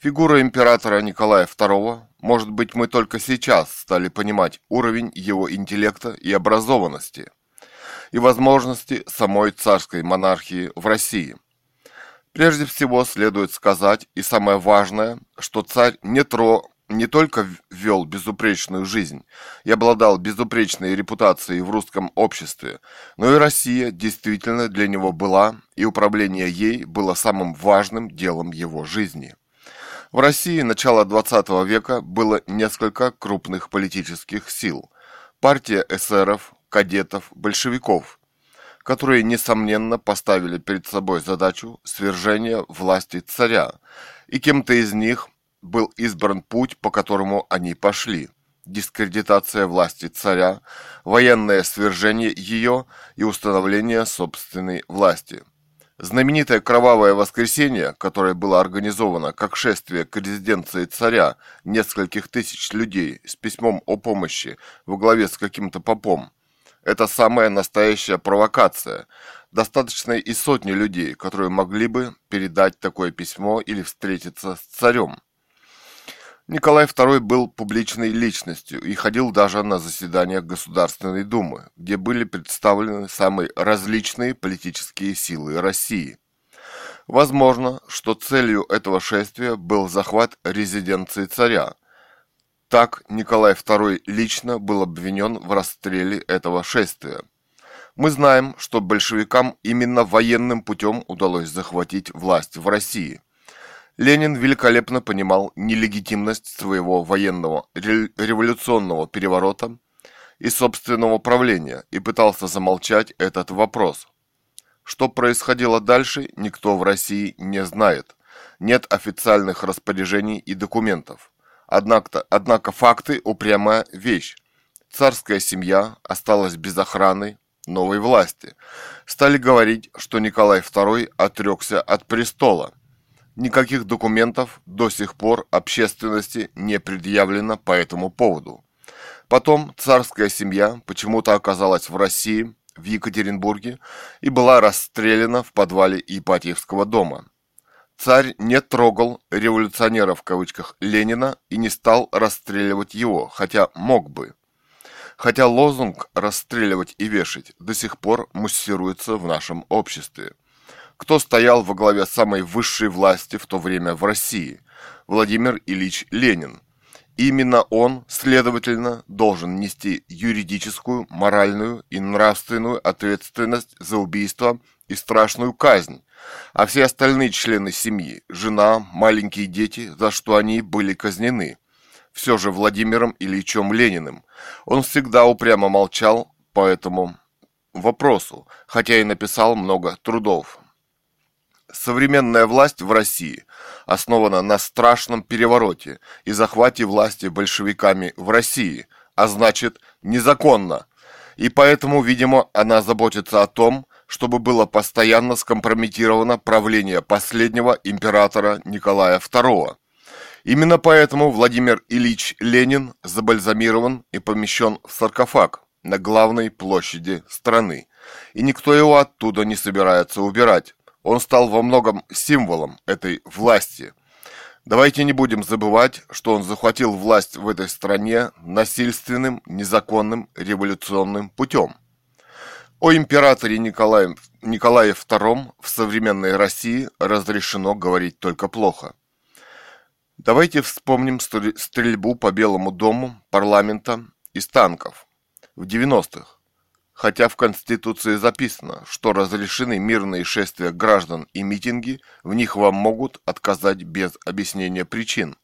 Фигура 0.00 0.40
императора 0.40 1.00
Николая 1.02 1.46
II, 1.46 2.00
может 2.20 2.50
быть, 2.50 2.74
мы 2.74 2.86
только 2.86 3.18
сейчас 3.18 3.74
стали 3.74 4.08
понимать 4.08 4.60
уровень 4.68 5.10
его 5.14 5.50
интеллекта 5.50 6.10
и 6.10 6.32
образованности 6.32 7.30
и 8.12 8.18
возможности 8.18 9.04
самой 9.06 9.50
царской 9.52 10.02
монархии 10.02 10.70
в 10.74 10.86
России. 10.86 11.36
Прежде 12.32 12.64
всего 12.64 13.04
следует 13.04 13.52
сказать, 13.52 14.06
и 14.14 14.22
самое 14.22 14.58
важное, 14.58 15.18
что 15.38 15.62
царь 15.62 15.98
не, 16.02 16.24
тро, 16.24 16.68
не 16.90 17.06
только 17.06 17.48
вел 17.70 18.04
безупречную 18.04 18.84
жизнь 18.84 19.24
и 19.64 19.70
обладал 19.70 20.18
безупречной 20.18 20.94
репутацией 20.94 21.62
в 21.62 21.70
русском 21.70 22.10
обществе, 22.14 22.80
но 23.16 23.34
и 23.34 23.38
Россия 23.38 23.90
действительно 23.90 24.68
для 24.68 24.88
него 24.88 25.12
была, 25.12 25.56
и 25.76 25.84
управление 25.84 26.50
ей 26.50 26.84
было 26.84 27.14
самым 27.14 27.54
важным 27.54 28.10
делом 28.10 28.50
его 28.50 28.84
жизни. 28.84 29.34
В 30.12 30.18
России 30.18 30.62
начала 30.62 31.04
XX 31.04 31.64
века 31.64 32.00
было 32.00 32.42
несколько 32.48 33.12
крупных 33.12 33.70
политических 33.70 34.50
сил. 34.50 34.90
Партия 35.38 35.86
эсеров, 35.88 36.52
кадетов, 36.68 37.28
большевиков, 37.32 38.18
которые, 38.82 39.22
несомненно, 39.22 39.98
поставили 39.98 40.58
перед 40.58 40.86
собой 40.86 41.20
задачу 41.20 41.78
свержения 41.84 42.64
власти 42.68 43.20
царя, 43.20 43.74
и 44.26 44.40
кем-то 44.40 44.72
из 44.74 44.92
них 44.92 45.28
был 45.62 45.86
избран 45.96 46.42
путь, 46.42 46.76
по 46.78 46.90
которому 46.90 47.46
они 47.50 47.74
пошли. 47.74 48.28
Дискредитация 48.66 49.66
власти 49.66 50.06
царя, 50.06 50.60
военное 51.04 51.62
свержение 51.62 52.32
ее 52.36 52.86
и 53.16 53.24
установление 53.24 54.06
собственной 54.06 54.84
власти. 54.88 55.42
Знаменитое 55.98 56.60
кровавое 56.60 57.14
воскресенье, 57.14 57.94
которое 57.98 58.34
было 58.34 58.60
организовано 58.60 59.32
как 59.32 59.56
шествие 59.56 60.06
к 60.06 60.16
резиденции 60.16 60.86
царя 60.86 61.36
нескольких 61.64 62.28
тысяч 62.28 62.72
людей 62.72 63.20
с 63.26 63.36
письмом 63.36 63.82
о 63.86 63.96
помощи 63.96 64.56
во 64.86 64.96
главе 64.96 65.28
с 65.28 65.36
каким-то 65.36 65.80
попом, 65.80 66.30
это 66.82 67.06
самая 67.06 67.50
настоящая 67.50 68.16
провокация. 68.18 69.06
Достаточно 69.52 70.12
и 70.12 70.32
сотни 70.32 70.72
людей, 70.72 71.14
которые 71.14 71.50
могли 71.50 71.86
бы 71.86 72.14
передать 72.28 72.80
такое 72.80 73.10
письмо 73.10 73.60
или 73.60 73.82
встретиться 73.82 74.56
с 74.56 74.60
царем. 74.60 75.18
Николай 76.50 76.86
II 76.86 77.20
был 77.20 77.46
публичной 77.46 78.08
личностью 78.08 78.82
и 78.82 78.94
ходил 78.94 79.30
даже 79.30 79.62
на 79.62 79.78
заседания 79.78 80.40
Государственной 80.40 81.22
Думы, 81.22 81.68
где 81.76 81.96
были 81.96 82.24
представлены 82.24 83.08
самые 83.08 83.50
различные 83.54 84.34
политические 84.34 85.14
силы 85.14 85.60
России. 85.60 86.18
Возможно, 87.06 87.78
что 87.86 88.14
целью 88.14 88.64
этого 88.68 88.98
шествия 88.98 89.54
был 89.54 89.88
захват 89.88 90.38
резиденции 90.42 91.26
царя. 91.26 91.74
Так 92.66 93.04
Николай 93.08 93.52
II 93.52 94.02
лично 94.06 94.58
был 94.58 94.82
обвинен 94.82 95.38
в 95.38 95.52
расстреле 95.52 96.18
этого 96.18 96.64
шествия. 96.64 97.20
Мы 97.94 98.10
знаем, 98.10 98.56
что 98.58 98.80
большевикам 98.80 99.56
именно 99.62 100.02
военным 100.02 100.62
путем 100.62 101.04
удалось 101.06 101.48
захватить 101.48 102.12
власть 102.12 102.56
в 102.56 102.66
России– 102.66 103.20
Ленин 104.00 104.34
великолепно 104.34 105.02
понимал 105.02 105.52
нелегитимность 105.56 106.46
своего 106.46 107.04
военного 107.04 107.66
революционного 107.74 109.06
переворота 109.06 109.76
и 110.38 110.48
собственного 110.48 111.18
правления 111.18 111.84
и 111.90 111.98
пытался 111.98 112.46
замолчать 112.46 113.12
этот 113.18 113.50
вопрос. 113.50 114.08
Что 114.84 115.10
происходило 115.10 115.82
дальше, 115.82 116.30
никто 116.36 116.78
в 116.78 116.82
России 116.82 117.34
не 117.36 117.62
знает. 117.66 118.16
Нет 118.58 118.86
официальных 118.88 119.64
распоряжений 119.64 120.38
и 120.38 120.54
документов. 120.54 121.30
Однако, 121.66 122.24
однако 122.30 122.72
факты– 122.72 123.20
упрямая 123.24 123.84
вещь. 123.92 124.36
Царская 124.90 125.40
семья 125.40 125.98
осталась 126.04 126.56
без 126.56 126.78
охраны 126.78 127.36
новой 127.66 127.98
власти. 127.98 128.54
Стали 129.04 129.36
говорить, 129.36 129.90
что 129.94 130.20
Николай 130.20 130.60
II 130.60 131.12
отрекся 131.18 131.82
от 131.82 132.06
престола– 132.06 132.72
Никаких 133.36 133.84
документов 133.84 134.60
до 134.66 134.90
сих 134.90 135.14
пор 135.14 135.46
общественности 135.50 136.50
не 136.54 136.80
предъявлено 136.80 137.56
по 137.56 137.72
этому 137.72 138.10
поводу. 138.10 138.64
Потом 139.28 139.72
царская 139.76 140.28
семья 140.28 140.80
почему-то 140.86 141.34
оказалась 141.34 141.88
в 141.88 141.96
России, 141.96 142.54
в 142.76 142.84
Екатеринбурге, 142.84 143.78
и 144.20 144.28
была 144.28 144.60
расстреляна 144.60 145.42
в 145.42 145.52
подвале 145.52 146.02
Ипатьевского 146.04 146.84
дома. 146.84 147.26
Царь 147.96 148.34
не 148.38 148.60
трогал 148.60 149.20
«революционера» 149.30 150.14
в 150.14 150.22
кавычках 150.22 150.76
Ленина 150.80 151.36
и 151.50 151.58
не 151.58 151.68
стал 151.68 152.08
расстреливать 152.12 152.94
его, 152.94 153.28
хотя 153.28 153.68
мог 153.74 154.10
бы. 154.10 154.34
Хотя 155.18 155.46
лозунг 155.46 156.08
«расстреливать 156.14 156.94
и 156.96 157.08
вешать» 157.08 157.52
до 157.58 157.74
сих 157.74 157.98
пор 157.98 158.28
муссируется 158.32 159.16
в 159.16 159.26
нашем 159.26 159.66
обществе. 159.68 160.32
Кто 161.00 161.18
стоял 161.18 161.62
во 161.62 161.74
главе 161.74 162.04
самой 162.04 162.42
высшей 162.42 162.88
власти 162.88 163.38
в 163.38 163.46
то 163.46 163.58
время 163.58 163.94
в 163.94 164.04
России? 164.04 164.60
Владимир 165.06 165.58
Ильич 165.64 166.04
Ленин. 166.10 166.60
Именно 167.16 167.62
он, 167.62 168.04
следовательно, 168.06 169.02
должен 169.08 169.56
нести 169.56 170.04
юридическую, 170.08 171.06
моральную 171.08 171.84
и 171.88 172.00
нравственную 172.00 172.86
ответственность 172.86 173.74
за 173.80 173.96
убийство 173.96 174.60
и 174.88 174.94
страшную 174.94 175.54
казнь, 175.54 176.02
а 176.52 176.66
все 176.66 176.84
остальные 176.84 177.30
члены 177.30 177.72
семьи, 177.72 178.22
жена, 178.28 178.80
маленькие 178.92 179.46
дети, 179.46 179.90
за 179.98 180.10
что 180.10 180.36
они 180.36 180.60
были 180.60 180.92
казнены. 180.92 181.56
Все 182.12 182.36
же 182.36 182.50
Владимиром 182.50 183.16
Ильичем 183.18 183.72
Лениным. 183.72 184.22
Он 184.66 184.82
всегда 184.82 185.24
упрямо 185.24 185.70
молчал 185.70 186.34
по 186.52 186.66
этому 186.66 187.16
вопросу, 187.72 188.46
хотя 188.66 189.00
и 189.00 189.04
написал 189.04 189.56
много 189.56 189.96
трудов. 190.02 190.59
Современная 191.72 192.46
власть 192.46 192.82
в 192.82 192.90
России 192.92 193.44
основана 193.86 194.42
на 194.42 194.58
страшном 194.58 195.22
перевороте 195.22 196.00
и 196.24 196.32
захвате 196.32 196.84
власти 196.84 197.26
большевиками 197.26 198.12
в 198.16 198.30
России, 198.30 198.86
а 199.14 199.28
значит 199.28 199.80
незаконно. 200.02 200.86
И 201.36 201.48
поэтому, 201.48 202.02
видимо, 202.02 202.48
она 202.52 202.82
заботится 202.82 203.42
о 203.42 203.46
том, 203.46 203.86
чтобы 204.06 204.38
было 204.40 204.66
постоянно 204.66 205.36
скомпрометировано 205.36 206.38
правление 206.38 207.00
последнего 207.00 207.78
императора 207.84 208.60
Николая 208.64 209.18
II. 209.20 209.76
Именно 210.44 210.78
поэтому 210.78 211.30
Владимир 211.30 211.82
Ильич 211.88 212.34
Ленин 212.40 212.94
забальзамирован 213.04 214.04
и 214.10 214.18
помещен 214.18 214.78
в 214.84 214.92
саркофаг 214.92 215.62
на 215.82 215.98
главной 215.98 216.50
площади 216.50 217.22
страны. 217.28 217.88
И 218.34 218.42
никто 218.42 218.74
его 218.74 218.96
оттуда 218.96 219.44
не 219.44 219.56
собирается 219.56 220.22
убирать. 220.22 220.74
Он 221.02 221.20
стал 221.20 221.48
во 221.48 221.62
многом 221.62 222.04
символом 222.12 222.78
этой 222.86 223.22
власти. 223.24 223.94
Давайте 224.66 225.04
не 225.04 225.12
будем 225.12 225.42
забывать, 225.42 226.02
что 226.10 226.34
он 226.34 226.42
захватил 226.42 226.92
власть 226.92 227.36
в 227.36 227.48
этой 227.48 227.68
стране 227.68 228.30
насильственным, 228.42 229.42
незаконным, 229.46 230.28
революционным 230.34 231.30
путем. 231.30 231.74
О 232.78 232.94
императоре 232.94 233.58
Николае, 233.58 234.14
Николае 234.42 234.92
II 234.92 235.52
в 235.60 235.68
современной 235.68 236.36
России 236.36 236.88
разрешено 236.98 237.74
говорить 237.74 238.18
только 238.18 238.48
плохо. 238.48 238.94
Давайте 240.18 240.60
вспомним 240.60 241.18
стрельбу 241.20 242.14
по 242.14 242.30
Белому 242.30 242.70
дому, 242.70 243.22
парламента 243.30 244.04
из 244.34 244.46
танков 244.48 245.06
в 245.56 245.64
90-х. 245.64 246.39
Хотя 247.00 247.30
в 247.30 247.36
Конституции 247.36 248.16
записано, 248.16 248.84
что 248.86 249.14
разрешены 249.14 249.78
мирные 249.78 250.22
шествия 250.22 250.70
граждан 250.70 251.26
и 251.32 251.42
митинги, 251.42 251.98
в 252.22 252.34
них 252.34 252.56
вам 252.56 252.74
могут 252.74 253.22
отказать 253.24 253.84
без 253.84 254.18
объяснения 254.26 254.84
причин. 254.84 255.38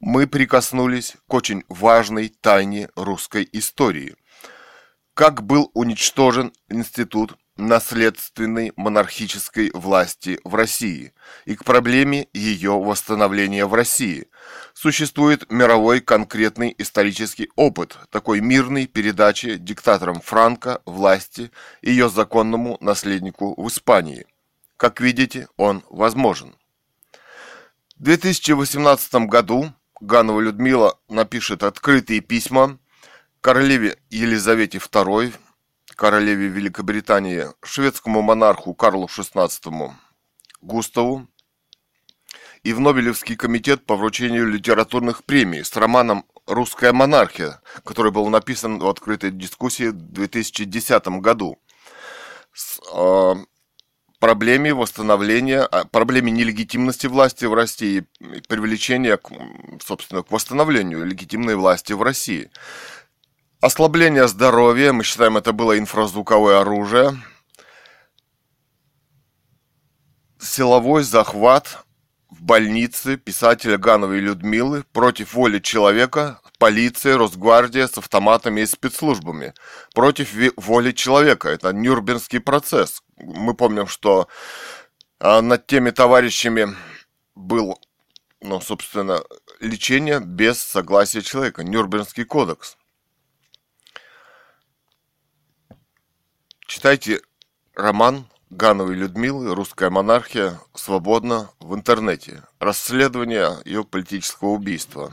Мы 0.00 0.26
прикоснулись 0.26 1.16
к 1.28 1.34
очень 1.34 1.62
важной 1.68 2.30
тайне 2.30 2.88
русской 2.96 3.48
истории– 3.52 4.16
как 5.14 5.42
был 5.42 5.70
уничтожен 5.74 6.52
институт 6.70 7.36
наследственной 7.60 8.72
монархической 8.76 9.70
власти 9.72 10.40
в 10.44 10.54
России 10.54 11.12
и 11.44 11.54
к 11.54 11.64
проблеме 11.64 12.28
ее 12.32 12.72
восстановления 12.72 13.66
в 13.66 13.74
России. 13.74 14.28
Существует 14.74 15.50
мировой 15.50 16.00
конкретный 16.00 16.74
исторический 16.78 17.50
опыт 17.56 17.96
такой 18.10 18.40
мирной 18.40 18.86
передачи 18.86 19.56
диктатором 19.56 20.20
Франко 20.20 20.82
власти 20.84 21.50
ее 21.82 22.08
законному 22.08 22.78
наследнику 22.80 23.54
в 23.60 23.68
Испании. 23.68 24.26
Как 24.76 25.00
видите, 25.00 25.48
он 25.56 25.84
возможен. 25.90 26.56
В 27.96 28.02
2018 28.02 29.26
году 29.26 29.72
Ганова 30.00 30.40
Людмила 30.40 30.98
напишет 31.08 31.62
открытые 31.62 32.20
письма 32.20 32.78
королеве 33.40 33.98
Елизавете 34.08 34.78
II, 34.78 35.34
королеве 36.00 36.48
Великобритании, 36.48 37.48
шведскому 37.62 38.22
монарху 38.22 38.72
Карлу 38.72 39.06
XVI 39.06 39.92
Густаву 40.62 41.28
и 42.62 42.72
в 42.72 42.80
Нобелевский 42.80 43.36
комитет 43.36 43.84
по 43.84 43.96
вручению 43.96 44.46
литературных 44.46 45.24
премий 45.24 45.62
с 45.62 45.76
романом 45.76 46.24
«Русская 46.46 46.94
монархия», 46.94 47.60
который 47.84 48.12
был 48.12 48.26
написан 48.28 48.78
в 48.78 48.88
открытой 48.88 49.30
дискуссии 49.30 49.88
в 49.88 49.92
2010 49.92 51.06
году. 51.20 51.58
С 52.54 52.80
э, 52.94 53.34
проблеме 54.20 54.72
восстановления, 54.72 55.60
а, 55.60 55.84
проблеме 55.84 56.32
нелегитимности 56.32 57.08
власти 57.08 57.44
в 57.44 57.52
России, 57.52 58.06
привлечения, 58.48 59.18
собственно, 59.84 60.22
к 60.22 60.30
восстановлению 60.30 61.04
легитимной 61.04 61.56
власти 61.56 61.92
в 61.92 62.02
России. 62.02 62.50
Ослабление 63.60 64.26
здоровья, 64.26 64.90
мы 64.94 65.04
считаем, 65.04 65.36
это 65.36 65.52
было 65.52 65.78
инфразвуковое 65.78 66.62
оружие. 66.62 67.22
Силовой 70.40 71.02
захват 71.02 71.84
в 72.30 72.42
больнице 72.42 73.18
писателя 73.18 73.76
Гановой 73.76 74.20
Людмилы 74.20 74.84
против 74.94 75.34
воли 75.34 75.58
человека, 75.58 76.40
полиция, 76.58 77.18
Росгвардия 77.18 77.86
с 77.86 77.98
автоматами 77.98 78.62
и 78.62 78.66
спецслужбами. 78.66 79.52
Против 79.94 80.34
воли 80.56 80.92
человека. 80.92 81.50
Это 81.50 81.74
Нюрнбергский 81.74 82.40
процесс. 82.40 83.02
Мы 83.18 83.52
помним, 83.52 83.88
что 83.88 84.28
а, 85.18 85.42
над 85.42 85.66
теми 85.66 85.90
товарищами 85.90 86.74
был, 87.34 87.78
ну, 88.40 88.58
собственно, 88.62 89.20
лечение 89.60 90.18
без 90.18 90.62
согласия 90.62 91.20
человека. 91.20 91.62
Нюрнбергский 91.62 92.24
кодекс. 92.24 92.78
Читайте 96.70 97.20
роман 97.74 98.26
Гановой 98.48 98.94
Людмилы 98.94 99.52
«Русская 99.56 99.90
монархия. 99.90 100.60
Свободно» 100.72 101.50
в 101.58 101.74
интернете. 101.74 102.44
Расследование 102.60 103.56
ее 103.64 103.82
политического 103.82 104.50
убийства. 104.50 105.12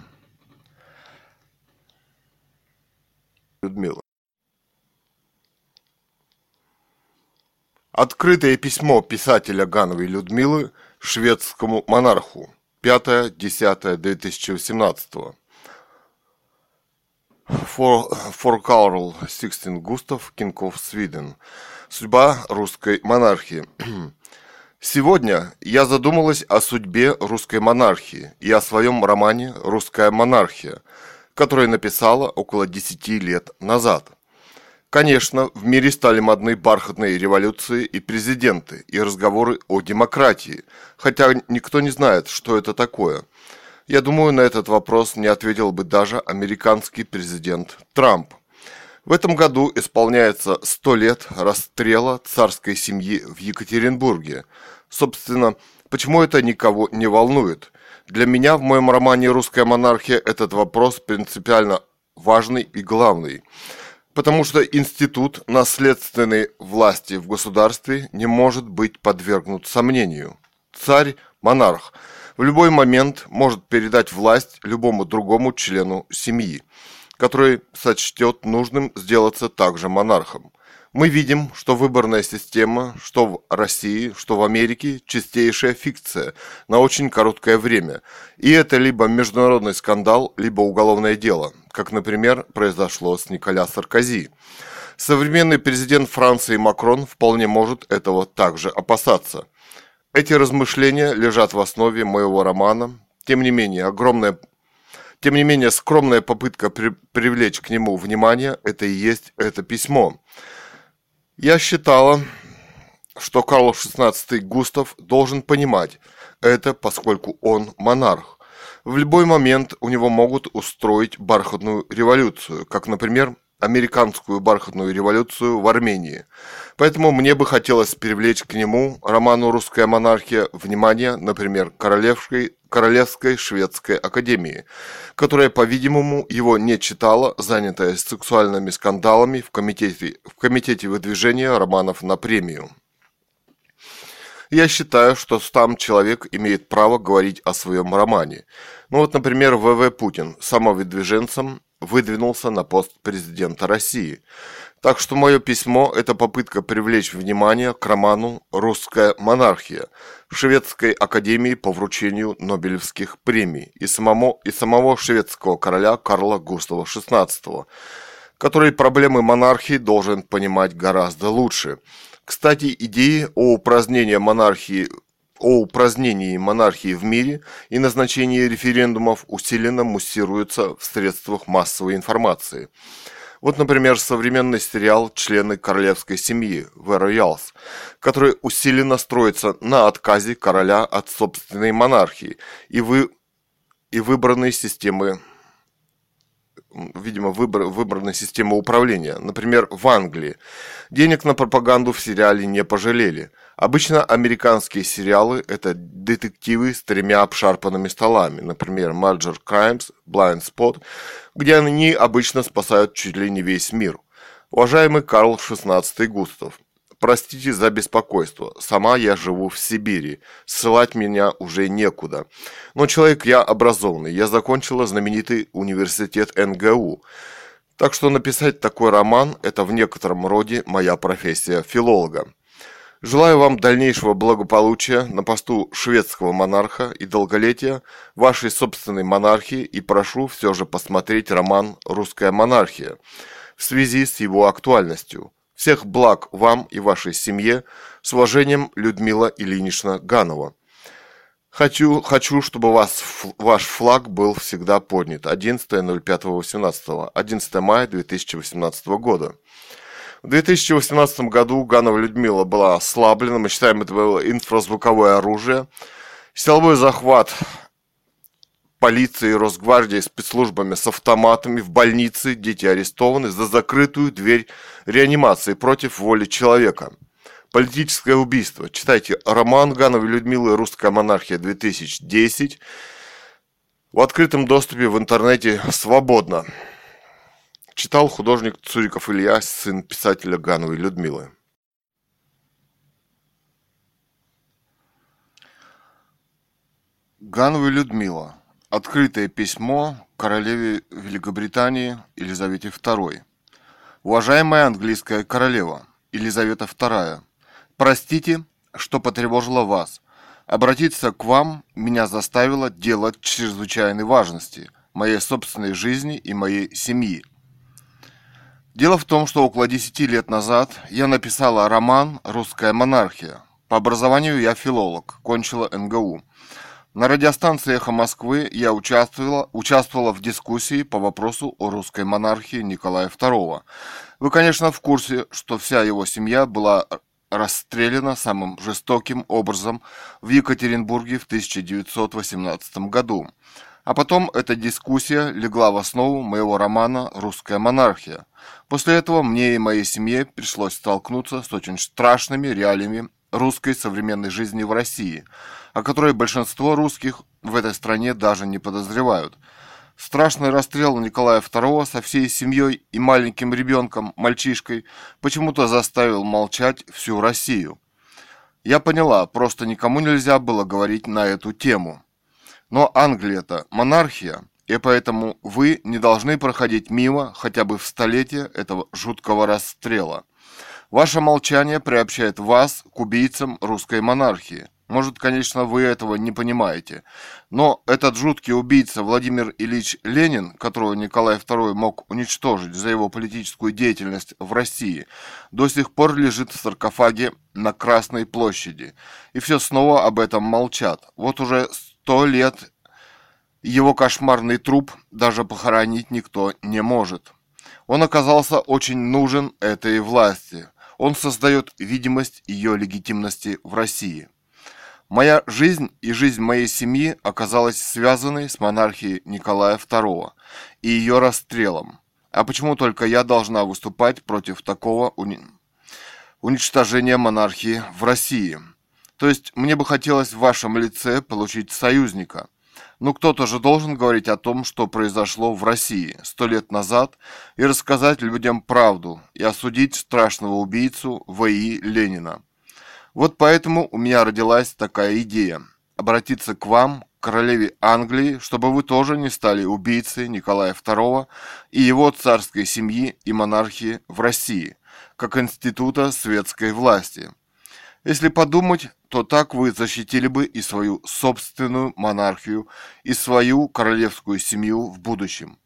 Людмила. 3.63 4.01
Открытое 7.91 8.55
письмо 8.57 9.01
писателя 9.01 9.65
Гановой 9.65 10.05
Людмилы 10.05 10.71
шведскому 10.99 11.83
монарху. 11.87 12.53
5-10-2018 12.83 15.33
For, 17.47 18.09
for 18.33 18.61
Carl 18.61 19.15
Sixteen 19.29 19.79
Густав, 19.79 20.33
of 20.37 20.75
Sweden. 20.75 21.35
Судьба 21.87 22.45
русской 22.49 22.99
монархии. 23.03 23.63
Сегодня 24.81 25.53
я 25.61 25.85
задумалась 25.85 26.43
о 26.49 26.59
судьбе 26.59 27.15
русской 27.21 27.61
монархии 27.61 28.33
и 28.41 28.51
о 28.51 28.59
своем 28.59 29.03
романе 29.05 29.53
«Русская 29.63 30.11
монархия», 30.11 30.81
который 31.35 31.67
написала 31.67 32.27
около 32.27 32.67
10 32.67 33.07
лет 33.23 33.49
назад. 33.61 34.09
Конечно, 34.89 35.49
в 35.53 35.65
мире 35.65 35.89
стали 35.91 36.19
модны 36.19 36.57
бархатные 36.57 37.17
революции 37.17 37.85
и 37.85 38.01
президенты, 38.01 38.83
и 38.89 38.99
разговоры 38.99 39.59
о 39.69 39.79
демократии, 39.79 40.65
хотя 40.97 41.33
никто 41.47 41.79
не 41.79 41.91
знает, 41.91 42.27
что 42.27 42.57
это 42.57 42.73
такое– 42.73 43.23
я 43.87 44.01
думаю, 44.01 44.33
на 44.33 44.41
этот 44.41 44.67
вопрос 44.67 45.15
не 45.15 45.27
ответил 45.27 45.71
бы 45.71 45.85
даже 45.85 46.19
американский 46.19 47.05
президент 47.05 47.77
Трамп. 47.93 48.33
В 49.05 49.13
этом 49.13 49.35
году 49.35 49.71
исполняется 49.73 50.59
100 50.61 50.95
лет 50.95 51.27
расстрела 51.29 52.17
царской 52.17 52.75
семьи 52.75 53.19
в 53.19 53.37
Екатеринбурге. 53.37 54.43
Собственно, 54.89 55.55
почему 55.89 56.21
это 56.21 56.41
никого 56.41 56.89
не 56.91 57.07
волнует? 57.07 57.71
Для 58.07 58.25
меня 58.25 58.57
в 58.57 58.61
моем 58.61 58.91
романе 58.91 59.29
«Русская 59.29 59.63
монархия» 59.63 60.17
этот 60.17 60.51
вопрос 60.51 60.99
принципиально 60.99 61.81
важный 62.17 62.63
и 62.63 62.81
главный. 62.81 63.43
Потому 64.13 64.43
что 64.43 64.61
институт 64.61 65.47
наследственной 65.47 66.49
власти 66.59 67.13
в 67.13 67.27
государстве 67.27 68.09
не 68.11 68.25
может 68.25 68.67
быть 68.67 68.99
подвергнут 68.99 69.65
сомнению. 69.65 70.37
Царь– 70.73 71.15
монарх– 71.41 71.93
в 72.37 72.43
любой 72.43 72.69
момент 72.69 73.25
может 73.29 73.67
передать 73.67 74.13
власть 74.13 74.59
любому 74.63 75.05
другому 75.05 75.51
члену 75.51 76.05
семьи, 76.11 76.61
который 77.17 77.61
сочтет 77.73 78.45
нужным 78.45 78.91
сделаться 78.95 79.49
также 79.49 79.89
монархом. 79.89 80.51
Мы 80.93 81.09
видим, 81.09 81.51
что 81.53 81.75
выборная 81.75 82.23
система, 82.23 82.95
что 83.01 83.25
в 83.25 83.43
России, 83.49 84.13
что 84.15 84.37
в 84.37 84.43
Америке, 84.43 85.01
чистейшая 85.05 85.73
фикция 85.73 86.33
на 86.67 86.79
очень 86.79 87.09
короткое 87.09 87.57
время. 87.57 88.01
И 88.37 88.51
это 88.51 88.77
либо 88.77 89.05
международный 89.05 89.73
скандал, 89.75 90.33
либо 90.37 90.61
уголовное 90.61 91.15
дело, 91.15 91.53
как, 91.71 91.91
например, 91.91 92.45
произошло 92.53 93.17
с 93.17 93.29
Николя 93.29 93.67
Саркози. 93.67 94.29
Современный 94.95 95.59
президент 95.59 96.09
Франции 96.09 96.57
Макрон 96.57 97.05
вполне 97.05 97.47
может 97.47 97.91
этого 97.91 98.25
также 98.25 98.69
опасаться. 98.69 99.45
Эти 100.17 100.33
размышления 100.33 101.13
лежат 101.13 101.53
в 101.53 101.59
основе 101.59 102.03
моего 102.03 102.41
романа. 102.41 102.99
Тем 103.25 103.43
не 103.43 103.51
менее, 103.51 103.85
огромная 103.85 104.39
тем 105.19 105.35
не 105.35 105.43
менее, 105.43 105.69
скромная 105.69 106.21
попытка 106.21 106.71
при, 106.71 106.89
привлечь 107.11 107.61
к 107.61 107.69
нему 107.69 107.95
внимание– 107.97 108.57
это 108.63 108.87
и 108.87 108.89
есть 108.89 109.33
это 109.37 109.61
письмо. 109.61 110.19
Я 111.37 111.59
считала, 111.59 112.19
что 113.15 113.43
Карл 113.43 113.69
XVI 113.69 114.39
Густав 114.39 114.95
должен 114.97 115.43
понимать 115.43 115.99
это, 116.41 116.73
поскольку 116.73 117.37
он 117.41 117.75
монарх. 117.77 118.39
В 118.85 118.97
любой 118.97 119.25
момент 119.25 119.75
у 119.81 119.89
него 119.89 120.09
могут 120.09 120.47
устроить 120.51 121.19
бархатную 121.19 121.85
революцию, 121.91 122.65
как, 122.65 122.87
например, 122.87 123.35
американскую 123.59 124.39
бархатную 124.39 124.93
революцию 124.93 125.59
в 125.59 125.67
Армении. 125.67 126.25
Поэтому 126.75 127.11
мне 127.11 127.33
бы 127.33 127.45
хотелось 127.45 127.95
привлечь 127.95 128.43
к 128.43 128.53
нему, 128.53 128.99
роману 129.01 129.51
«Русская 129.51 129.87
монархия», 129.87 130.47
внимание, 130.53 131.15
например, 131.15 131.71
Королевской, 131.71 132.55
Королевской 132.69 133.37
шведской 133.37 133.97
академии, 133.97 134.65
которая, 135.15 135.49
по-видимому, 135.49 136.25
его 136.29 136.57
не 136.57 136.77
читала, 136.79 137.33
занятая 137.37 137.95
сексуальными 137.95 138.69
скандалами 138.69 139.41
в 139.41 139.49
комитете, 139.49 140.17
в 140.23 140.35
комитете 140.35 140.87
выдвижения 140.87 141.57
романов 141.57 142.03
на 142.03 142.15
премию. 142.17 142.69
Я 144.49 144.67
считаю, 144.67 145.15
что 145.15 145.39
сам 145.39 145.75
человек 145.75 146.27
имеет 146.31 146.69
право 146.69 146.97
говорить 146.97 147.41
о 147.43 147.53
своем 147.53 147.93
романе. 147.93 148.45
Ну 148.89 148.99
вот, 148.99 149.13
например, 149.13 149.55
В.В. 149.55 149.89
Путин 149.91 150.37
самовыдвиженцем 150.39 151.61
выдвинулся 151.79 152.49
на 152.49 152.63
пост 152.63 152.91
президента 153.01 153.67
России. 153.67 154.21
Так 154.81 154.99
что 154.99 155.15
мое 155.15 155.39
письмо– 155.39 155.91
это 155.95 156.15
попытка 156.15 156.61
привлечь 156.61 157.13
внимание 157.13 157.73
к 157.73 157.85
роману 157.85 158.43
«Русская 158.51 159.15
монархия» 159.17 159.87
Шведской 160.29 160.91
академии 160.91 161.55
по 161.55 161.71
вручению 161.71 162.35
Нобелевских 162.39 163.17
премий 163.19 163.71
и 163.79 163.87
самому, 163.87 164.39
и 164.43 164.51
самого 164.51 164.97
шведского 164.97 165.57
короля 165.57 165.97
Карла 165.97 166.37
Густава 166.37 166.83
XVI, 166.83 167.65
который 168.37 168.71
проблемы 168.71 169.21
монархии 169.21 169.77
должен 169.77 170.21
понимать 170.21 170.75
гораздо 170.75 171.29
лучше. 171.29 171.79
Кстати, 172.23 172.75
идеи 172.77 173.29
о 173.35 173.53
упразднении 173.53 174.17
монархии 174.17 174.89
о 175.39 175.59
упразднении 175.59 176.37
монархии 176.37 176.93
в 176.93 177.03
мире 177.03 177.41
и 177.69 177.79
назначении 177.79 178.41
референдумов 178.41 179.25
усиленно 179.27 179.83
муссируются 179.83 180.75
в 180.75 180.83
средствах 180.83 181.47
массовой 181.47 181.95
информации. 181.95 182.69
Вот, 183.41 183.57
например, 183.57 183.99
современный 183.99 184.59
сериал 184.59 185.11
«Члены 185.13 185.57
королевской 185.57 186.17
семьи» 186.17 186.65
The 186.75 186.99
Royals, 186.99 187.53
который 187.99 188.35
усиленно 188.41 188.97
строится 188.97 189.55
на 189.61 189.87
отказе 189.87 190.35
короля 190.35 190.83
от 190.83 191.09
собственной 191.09 191.71
монархии 191.71 192.37
и, 192.69 192.81
вы, 192.81 193.09
и 193.91 193.99
выбранной 193.99 194.51
системы 194.51 195.19
видимо, 196.95 197.29
выбор, 197.29 197.63
выбранной 197.63 198.13
системы 198.13 198.57
управления. 198.57 199.17
Например, 199.19 199.67
в 199.71 199.87
Англии. 199.87 200.35
Денег 200.89 201.25
на 201.25 201.33
пропаганду 201.33 201.91
в 201.91 201.99
сериале 201.99 202.45
не 202.45 202.63
пожалели. 202.63 203.31
Обычно 203.55 204.03
американские 204.03 204.83
сериалы– 204.83 205.43
это 205.47 205.73
детективы 205.73 206.73
с 206.73 206.83
тремя 206.83 207.21
обшарпанными 207.21 207.87
столами. 207.87 208.41
Например, 208.41 208.91
Major 208.91 209.37
Crimes, 209.45 209.91
Blind 210.07 210.43
Spot, 210.43 210.81
где 211.35 211.55
они 211.55 211.91
обычно 211.91 212.43
спасают 212.43 212.93
чуть 212.93 213.17
ли 213.17 213.29
не 213.29 213.41
весь 213.41 213.73
мир. 213.73 213.97
Уважаемый 214.51 215.01
Карл 215.01 215.35
XVI 215.35 216.07
Густав– 216.07 216.59
Простите 216.99 217.53
за 217.53 217.69
беспокойство. 217.69 218.53
Сама 218.59 218.97
я 218.97 219.15
живу 219.15 219.49
в 219.49 219.59
Сибири. 219.59 220.19
Ссылать 220.47 220.95
меня 220.95 221.31
уже 221.37 221.69
некуда. 221.69 222.25
Но 222.73 222.87
человек 222.87 223.25
я 223.25 223.43
образованный. 223.43 224.11
Я 224.11 224.25
закончила 224.25 224.87
знаменитый 224.87 225.47
университет 225.53 226.35
НГУ. 226.35 227.03
Так 227.75 227.93
что 227.93 228.09
написать 228.09 228.59
такой 228.59 228.89
роман– 228.89 229.37
это 229.43 229.63
в 229.63 229.71
некотором 229.71 230.25
роде 230.25 230.63
моя 230.65 230.97
профессия 230.97 231.61
филолога. 231.61 232.33
Желаю 233.03 233.37
вам 233.37 233.59
дальнейшего 233.59 234.15
благополучия 234.15 235.03
на 235.03 235.21
посту 235.21 235.69
шведского 235.71 236.31
монарха 236.31 236.89
и 236.89 237.05
долголетия 237.05 237.83
вашей 238.15 238.49
собственной 238.49 239.03
монархии 239.03 239.61
и 239.61 239.81
прошу 239.81 240.25
все 240.25 240.55
же 240.55 240.65
посмотреть 240.65 241.29
роман 241.29 241.77
«Русская 241.85 242.31
монархия» 242.31 242.97
в 243.55 243.63
связи 243.63 244.07
с 244.07 244.19
его 244.19 244.47
актуальностью– 244.47 245.31
всех 245.57 245.85
благ 245.85 246.29
вам 246.31 246.67
и 246.69 246.79
вашей 246.79 247.13
семье. 247.13 247.65
С 248.01 248.13
уважением, 248.13 248.71
Людмила 248.75 249.25
Ильинична 249.25 249.99
Ганова. 249.99 250.53
Хочу, 251.49 252.01
хочу, 252.01 252.41
чтобы 252.43 252.71
вас, 252.71 253.03
ваш 253.39 253.65
флаг 253.65 254.07
был 254.07 254.35
всегда 254.35 254.79
поднят. 254.79 255.25
11.05.18. 255.25 257.11
11 257.13 257.55
мая 257.55 257.87
2018 257.87 258.87
года. 258.87 259.35
В 260.21 260.29
2018 260.29 261.21
году 261.21 261.63
Ганова 261.65 261.97
Людмила 261.97 262.43
была 262.43 262.75
ослаблена. 262.75 263.39
Мы 263.39 263.49
считаем, 263.49 263.81
это 263.81 263.93
было 263.95 264.19
инфразвуковое 264.19 265.17
оружие. 265.17 265.67
Силовой 266.35 266.75
захват 266.75 267.33
полицией, 268.79 269.35
Росгвардией, 269.35 270.01
спецслужбами 270.01 270.75
с 270.75 270.87
автоматами 270.87 271.61
в 271.61 271.69
больнице 271.69 272.35
дети 272.35 272.65
арестованы 272.65 273.29
за 273.29 273.47
закрытую 273.47 274.11
дверь 274.11 274.47
реанимации 274.85 275.53
против 275.53 275.99
воли 275.99 276.25
человека. 276.25 276.93
Политическое 277.51 278.15
убийство. 278.15 278.69
Читайте 278.69 279.17
роман 279.25 279.73
Гановой 279.73 280.09
Людмилы 280.09 280.55
«Русская 280.55 280.91
монархия-2010» 280.91 282.57
в 283.91 283.99
открытом 284.01 284.45
доступе 284.45 284.87
в 284.89 284.97
интернете 284.97 285.61
свободно. 285.71 286.45
Читал 287.73 288.07
художник 288.07 288.57
Цуриков 288.61 289.09
Илья, 289.09 289.39
сын 289.41 289.83
писателя 289.83 290.37
Гановой 290.37 290.77
Людмилы. 290.77 291.31
Ганова 297.19 297.67
Людмила. 297.67 298.35
Открытое 298.69 299.29
письмо 299.29 299.95
королеве 300.17 300.81
Великобритании 300.91 301.99
Елизавете 302.17 302.67
II. 302.67 303.21
Уважаемая 304.03 304.65
английская 304.65 305.23
королева 305.23 305.87
Елизавета 306.11 306.65
II, 306.65 307.21
простите, 307.77 308.43
что 308.75 308.99
потревожила 308.99 309.63
вас. 309.63 310.01
Обратиться 310.47 311.13
к 311.13 311.23
вам 311.23 311.63
меня 311.75 312.07
заставило 312.07 312.69
дело 312.69 313.13
чрезвычайной 313.21 314.03
важности 314.03 314.69
моей 314.93 315.21
собственной 315.21 315.71
жизни 315.71 316.17
и 316.17 316.33
моей 316.33 316.75
семьи. 316.75 317.23
Дело 318.75 318.97
в 318.97 319.05
том, 319.05 319.27
что 319.27 319.45
около 319.45 319.69
10 319.69 319.97
лет 320.01 320.29
назад 320.29 320.71
я 320.89 321.07
написала 321.07 321.69
роман 321.69 322.19
«Русская 322.25 322.73
монархия». 322.73 323.39
По 323.69 323.77
образованию 323.77 324.41
я 324.41 324.55
филолог, 324.55 325.19
кончила 325.23 325.69
НГУ. 325.71 326.21
На 326.97 327.07
радиостанции 327.07 327.75
«Эхо 327.75 327.91
Москвы» 327.91 328.49
я 328.51 328.73
участвовала, 328.73 329.51
участвовала 329.53 330.11
в 330.11 330.19
дискуссии 330.19 330.81
по 330.81 330.97
вопросу 330.97 331.53
о 331.59 331.69
русской 331.69 332.03
монархии 332.03 332.63
Николая 332.63 333.07
II. 333.07 333.61
Вы, 334.19 334.31
конечно, 334.31 334.71
в 334.71 334.81
курсе, 334.81 335.27
что 335.29 335.59
вся 335.59 335.83
его 335.83 336.07
семья 336.07 336.47
была 336.47 336.87
расстреляна 337.29 338.15
самым 338.15 338.57
жестоким 338.57 339.25
образом 339.27 339.83
в 340.21 340.29
Екатеринбурге 340.29 341.19
в 341.19 341.25
1918 341.25 342.77
году. 342.89 343.27
А 343.83 343.93
потом 343.93 344.31
эта 344.33 344.55
дискуссия 344.55 345.29
легла 345.29 345.69
в 345.69 345.77
основу 345.77 346.23
моего 346.23 346.57
романа 346.57 347.11
«Русская 347.13 347.59
монархия». 347.59 348.25
После 348.69 348.95
этого 348.95 349.21
мне 349.21 349.53
и 349.53 349.59
моей 349.59 349.83
семье 349.83 350.25
пришлось 350.25 350.73
столкнуться 350.73 351.43
с 351.43 351.53
очень 351.53 351.77
страшными 351.77 352.47
реалиями 352.47 353.09
русской 353.31 353.75
современной 353.75 354.29
жизни 354.29 354.63
в 354.63 354.71
России– 354.71 355.23
о 355.77 355.83
которой 355.83 356.13
большинство 356.13 356.73
русских 356.73 357.21
в 357.43 357.55
этой 357.55 357.71
стране 357.71 358.15
даже 358.15 358.47
не 358.47 358.57
подозревают. 358.57 359.37
Страшный 359.95 360.49
расстрел 360.49 360.97
Николая 360.97 361.39
II 361.39 361.85
со 361.85 362.01
всей 362.01 362.29
семьей 362.29 362.81
и 362.91 362.97
маленьким 362.97 363.53
ребенком, 363.53 364.11
мальчишкой, 364.15 364.85
почему-то 365.21 365.67
заставил 365.67 366.23
молчать 366.23 366.83
всю 366.91 367.21
Россию. 367.21 367.79
Я 368.63 368.79
поняла, 368.79 369.27
просто 369.27 369.67
никому 369.67 369.99
нельзя 369.99 370.39
было 370.39 370.63
говорить 370.63 371.05
на 371.05 371.27
эту 371.27 371.53
тему. 371.53 372.01
Но 372.71 372.89
Англия-то 372.95 373.67
монархия, 373.69 374.45
и 374.65 374.77
поэтому 374.77 375.37
вы 375.43 375.81
не 375.83 375.99
должны 375.99 376.39
проходить 376.39 376.89
мимо 376.89 377.35
хотя 377.35 377.65
бы 377.65 377.77
в 377.77 377.85
столетие 377.85 378.49
этого 378.55 378.87
жуткого 378.93 379.45
расстрела. 379.45 380.23
Ваше 380.89 381.19
молчание 381.19 381.81
приобщает 381.81 382.39
вас 382.39 382.83
к 382.93 382.99
убийцам 383.01 383.57
русской 383.59 383.99
монархии. 383.99 384.67
Может, 384.87 385.19
конечно, 385.19 385.65
вы 385.65 385.81
этого 385.81 386.15
не 386.15 386.31
понимаете. 386.31 387.03
Но 387.49 387.83
этот 387.87 388.15
жуткий 388.15 388.53
убийца 388.53 389.03
Владимир 389.03 389.53
Ильич 389.57 389.97
Ленин, 390.03 390.53
которого 390.53 390.93
Николай 390.93 391.35
II 391.35 391.73
мог 391.73 392.09
уничтожить 392.09 392.73
за 392.73 392.87
его 392.87 393.09
политическую 393.09 393.73
деятельность 393.73 394.33
в 394.39 394.53
России, 394.53 395.05
до 395.51 395.67
сих 395.67 395.93
пор 395.93 396.15
лежит 396.15 396.51
в 396.51 396.61
саркофаге 396.61 397.33
на 397.53 397.73
Красной 397.73 398.25
площади. 398.25 398.93
И 399.33 399.39
все 399.39 399.59
снова 399.59 400.05
об 400.05 400.19
этом 400.19 400.43
молчат. 400.43 401.03
Вот 401.17 401.41
уже 401.41 401.67
сто 401.73 402.25
лет 402.25 402.71
его 403.61 403.93
кошмарный 403.93 404.57
труп 404.57 404.93
даже 405.11 405.43
похоронить 405.43 406.11
никто 406.11 406.53
не 406.61 406.81
может. 406.81 407.33
Он 407.87 408.03
оказался 408.03 408.59
очень 408.59 408.97
нужен 408.97 409.51
этой 409.59 409.99
власти. 409.99 410.69
Он 410.97 411.15
создает 411.15 411.73
видимость 411.77 412.43
ее 412.47 412.77
легитимности 412.77 413.59
в 413.63 413.73
России. 413.73 414.29
Моя 415.09 415.43
жизнь 415.47 415.91
и 416.01 416.11
жизнь 416.11 416.41
моей 416.41 416.67
семьи 416.67 417.15
оказалась 417.23 417.81
связанной 417.81 418.49
с 418.49 418.59
монархией 418.59 419.21
Николая 419.23 419.77
II 419.77 420.31
и 420.81 420.89
ее 420.89 421.19
расстрелом. 421.19 421.99
А 422.31 422.43
почему 422.43 422.75
только 422.75 423.05
я 423.05 423.23
должна 423.23 423.63
выступать 423.63 424.23
против 424.23 424.61
такого 424.61 425.11
уни... 425.15 425.39
уничтожения 426.41 427.15
монархии 427.15 427.81
в 427.97 428.03
России? 428.03 428.59
То 429.15 429.29
есть 429.29 429.53
мне 429.55 429.75
бы 429.75 429.85
хотелось 429.85 430.33
в 430.33 430.39
вашем 430.39 430.77
лице 430.77 431.21
получить 431.21 431.71
союзника. 431.71 432.49
Ну 432.99 433.13
кто-то 433.13 433.45
же 433.45 433.59
должен 433.59 433.95
говорить 433.95 434.27
о 434.27 434.37
том, 434.37 434.63
что 434.63 434.87
произошло 434.87 435.53
в 435.53 435.63
России 435.63 436.17
сто 436.23 436.47
лет 436.47 436.71
назад, 436.71 437.17
и 437.55 437.65
рассказать 437.65 438.21
людям 438.21 438.61
правду, 438.61 439.21
и 439.33 439.43
осудить 439.43 439.95
страшного 439.95 440.55
убийцу 440.55 441.23
В.И. 441.27 441.79
Ленина. 441.81 442.41
Вот 443.13 443.37
поэтому 443.37 443.87
у 443.91 443.97
меня 443.97 444.23
родилась 444.23 444.73
такая 444.75 445.19
идея– 445.21 445.61
обратиться 445.97 446.55
к 446.55 446.65
вам, 446.65 447.03
королеве 447.19 447.75
Англии, 447.81 448.37
чтобы 448.39 448.71
вы 448.71 448.83
тоже 448.83 449.17
не 449.17 449.29
стали 449.29 449.65
убийцей 449.65 450.29
Николая 450.29 450.73
II 450.73 451.27
и 451.71 451.81
его 451.81 452.11
царской 452.11 452.65
семьи 452.65 453.17
и 453.25 453.33
монархии 453.33 453.99
в 454.07 454.21
России, 454.21 454.77
как 455.17 455.37
института 455.37 456.11
светской 456.11 456.71
власти. 456.71 457.31
Если 458.07 458.29
подумать, 458.29 458.87
то 459.09 459.23
так 459.23 459.53
вы 459.53 459.73
защитили 459.73 460.27
бы 460.27 460.45
и 460.45 460.61
свою 460.61 461.01
собственную 461.05 461.91
монархию, 461.97 462.69
и 463.03 463.11
свою 463.11 463.67
королевскую 463.67 464.39
семью 464.39 464.87
в 464.87 464.97
будущем. 464.97 465.59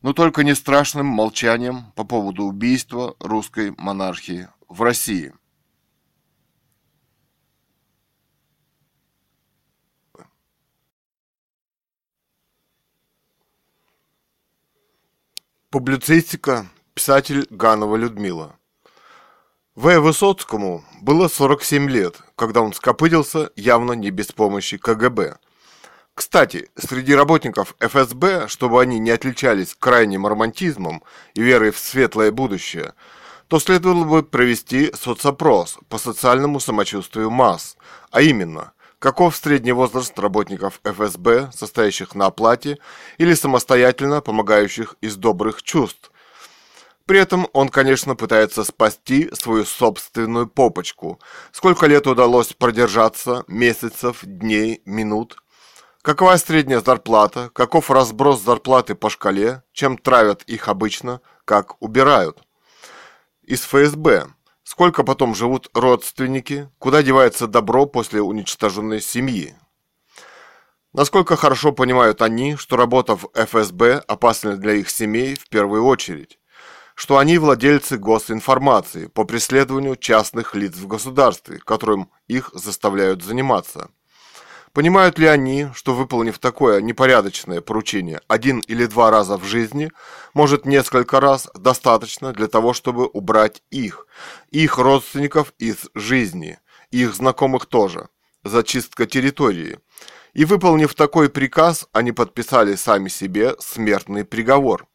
Но 0.00 0.12
только 0.12 0.44
не 0.44 0.54
страшным 0.54 1.06
молчанием 1.06 1.90
по 1.96 2.04
поводу 2.04 2.44
убийства 2.44 3.16
русской 3.18 3.74
монархии 3.76 4.48
в 4.68 4.82
России. 4.82 5.34
Публицистика. 15.70 16.68
Писатель 16.94 17.48
Ганова 17.50 17.96
Людмила. 17.96 18.59
В. 19.76 20.00
Высоцкому 20.00 20.84
было 21.00 21.28
47 21.28 21.88
лет, 21.88 22.20
когда 22.34 22.60
он 22.60 22.72
скопытился 22.72 23.50
явно 23.54 23.92
не 23.92 24.10
без 24.10 24.32
помощи 24.32 24.78
КГБ. 24.78 25.36
Кстати, 26.14 26.70
среди 26.76 27.14
работников 27.14 27.76
ФСБ, 27.78 28.48
чтобы 28.48 28.82
они 28.82 28.98
не 28.98 29.12
отличались 29.12 29.76
крайним 29.78 30.26
романтизмом 30.26 31.04
и 31.34 31.42
верой 31.42 31.70
в 31.70 31.78
светлое 31.78 32.32
будущее, 32.32 32.94
то 33.46 33.60
следовало 33.60 34.04
бы 34.04 34.22
провести 34.24 34.92
соцопрос 34.92 35.78
по 35.88 35.98
социальному 35.98 36.58
самочувствию 36.58 37.30
масс, 37.30 37.76
а 38.10 38.22
именно– 38.22 38.72
Каков 39.00 39.34
средний 39.34 39.72
возраст 39.72 40.18
работников 40.18 40.78
ФСБ, 40.84 41.52
состоящих 41.54 42.14
на 42.14 42.26
оплате 42.26 42.76
или 43.16 43.32
самостоятельно 43.32 44.20
помогающих 44.20 44.94
из 45.00 45.16
добрых 45.16 45.62
чувств? 45.62 46.09
При 47.10 47.18
этом 47.18 47.48
он, 47.54 47.70
конечно, 47.70 48.14
пытается 48.14 48.62
спасти 48.62 49.28
свою 49.34 49.64
собственную 49.64 50.46
попочку. 50.46 51.18
Сколько 51.50 51.86
лет 51.86 52.06
удалось 52.06 52.52
продержаться? 52.52 53.42
Месяцев, 53.48 54.20
дней, 54.22 54.80
минут? 54.84 55.42
Какова 56.02 56.36
средняя 56.36 56.78
зарплата? 56.78 57.50
Каков 57.52 57.90
разброс 57.90 58.40
зарплаты 58.40 58.94
по 58.94 59.10
шкале? 59.10 59.64
Чем 59.72 59.98
травят 59.98 60.44
их 60.44 60.68
обычно? 60.68 61.20
Как 61.44 61.82
убирают? 61.82 62.44
Из 63.42 63.62
ФСБ. 63.62 64.28
Сколько 64.62 65.02
потом 65.02 65.34
живут 65.34 65.68
родственники? 65.74 66.70
Куда 66.78 67.02
девается 67.02 67.48
добро 67.48 67.86
после 67.86 68.22
уничтоженной 68.22 69.00
семьи? 69.00 69.56
Насколько 70.92 71.34
хорошо 71.34 71.72
понимают 71.72 72.22
они, 72.22 72.54
что 72.54 72.76
работа 72.76 73.16
в 73.16 73.28
ФСБ 73.34 73.98
опасна 74.06 74.56
для 74.56 74.74
их 74.74 74.88
семей 74.88 75.34
в 75.34 75.48
первую 75.48 75.84
очередь? 75.86 76.39
Что 77.00 77.16
они 77.16 77.38
владельцы 77.38 77.96
госинформации 77.96 79.06
по 79.06 79.24
преследованию 79.24 79.96
частных 79.96 80.54
лиц 80.54 80.76
в 80.76 80.86
государстве, 80.86 81.56
которым 81.56 82.10
их 82.28 82.50
заставляют 82.52 83.24
заниматься? 83.24 83.88
Понимают 84.74 85.18
ли 85.18 85.26
они, 85.26 85.68
что 85.72 85.94
выполнив 85.94 86.38
такое 86.38 86.82
непорядочное 86.82 87.62
поручение 87.62 88.20
один 88.28 88.58
или 88.58 88.84
два 88.84 89.10
раза 89.10 89.38
в 89.38 89.44
жизни, 89.44 89.90
может 90.34 90.66
несколько 90.66 91.20
раз 91.20 91.48
достаточно 91.54 92.34
для 92.34 92.48
того, 92.48 92.74
чтобы 92.74 93.06
убрать 93.06 93.62
их, 93.70 94.06
их 94.50 94.76
родственников 94.76 95.54
из 95.58 95.88
жизни, 95.94 96.58
их 96.90 97.14
знакомых 97.14 97.64
тоже, 97.64 98.10
зачистка 98.44 99.06
территории. 99.06 99.78
И 100.34 100.44
выполнив 100.44 100.94
такой 100.94 101.30
приказ, 101.30 101.88
они 101.92 102.12
подписали 102.12 102.74
сами 102.74 103.08
себе 103.08 103.56
смертный 103.58 104.26
приговор. 104.26 104.86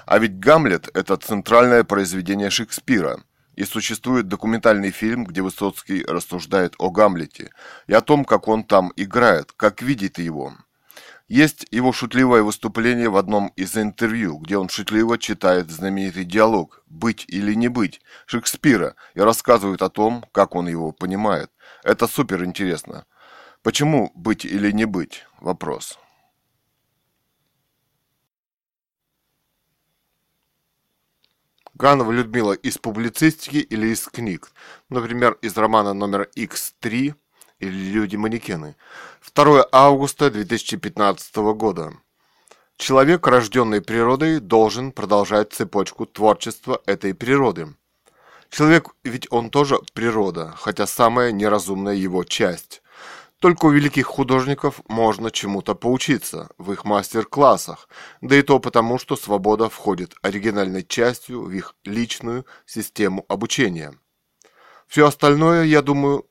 А 0.06 0.18
ведь 0.18 0.38
«Гамлет»– 0.38 0.88
это 0.94 1.16
центральное 1.16 1.84
произведение 1.84 2.50
Шекспира, 2.50 3.22
и 3.58 3.64
существует 3.64 4.28
документальный 4.28 4.92
фильм, 4.92 5.24
где 5.24 5.42
Высоцкий 5.42 6.04
рассуждает 6.04 6.74
о 6.78 6.90
Гамлете 6.90 7.50
и 7.88 7.92
о 7.92 8.00
том, 8.00 8.24
как 8.24 8.46
он 8.46 8.62
там 8.62 8.92
играет, 8.94 9.50
как 9.50 9.82
видит 9.82 10.18
его. 10.18 10.52
Есть 11.26 11.66
его 11.72 11.92
шутливое 11.92 12.44
выступление 12.44 13.08
в 13.08 13.16
одном 13.16 13.48
из 13.56 13.76
интервью, 13.76 14.38
где 14.38 14.58
он 14.58 14.68
шутливо 14.68 15.18
читает 15.18 15.72
знаменитый 15.72 16.24
диалог 16.24 16.84
«Быть 16.86 17.24
или 17.26 17.52
не 17.54 17.66
быть» 17.66 18.00
Шекспира 18.26 18.94
и 19.14 19.20
рассказывает 19.20 19.82
о 19.82 19.90
том, 19.90 20.24
как 20.30 20.54
он 20.54 20.68
его 20.68 20.92
понимает. 20.92 21.50
Это 21.82 22.06
супер 22.06 22.44
интересно. 22.44 23.06
Почему 23.64 24.12
быть 24.14 24.44
или 24.44 24.70
не 24.70 24.84
быть? 24.84 25.24
Вопрос. 25.40 25.98
Ганова 31.78 32.10
Людмила 32.10 32.54
из 32.54 32.76
публицистики 32.76 33.58
или 33.58 33.86
из 33.88 34.02
книг. 34.08 34.50
Например, 34.88 35.38
из 35.42 35.56
романа 35.56 35.94
номер 35.94 36.28
X3 36.34 37.14
или 37.60 37.90
«Люди-манекены». 37.92 38.74
2 39.32 39.68
августа 39.70 40.28
2015 40.28 41.36
года. 41.54 41.92
Человек, 42.78 43.24
рожденный 43.28 43.80
природой, 43.80 44.40
должен 44.40 44.90
продолжать 44.90 45.52
цепочку 45.52 46.04
творчества 46.04 46.82
этой 46.84 47.14
природы. 47.14 47.72
Человек 48.50 48.88
ведь 49.04 49.28
он 49.30 49.48
тоже 49.48 49.78
природа, 49.92 50.52
хотя 50.56 50.84
самая 50.84 51.30
неразумная 51.30 51.94
его 51.94 52.24
часть. 52.24 52.82
Только 53.40 53.66
у 53.66 53.70
великих 53.70 54.06
художников 54.06 54.80
можно 54.88 55.30
чему-то 55.30 55.76
поучиться 55.76 56.48
в 56.58 56.72
их 56.72 56.84
мастер-классах, 56.84 57.88
да 58.20 58.34
и 58.36 58.42
то 58.42 58.58
потому, 58.58 58.98
что 58.98 59.14
свобода 59.14 59.68
входит 59.68 60.14
оригинальной 60.22 60.82
частью 60.84 61.42
в 61.42 61.50
их 61.52 61.76
личную 61.84 62.46
систему 62.66 63.24
обучения. 63.28 63.94
Все 64.88 65.06
остальное, 65.06 65.64
я 65.64 65.82
думаю, 65.82 66.26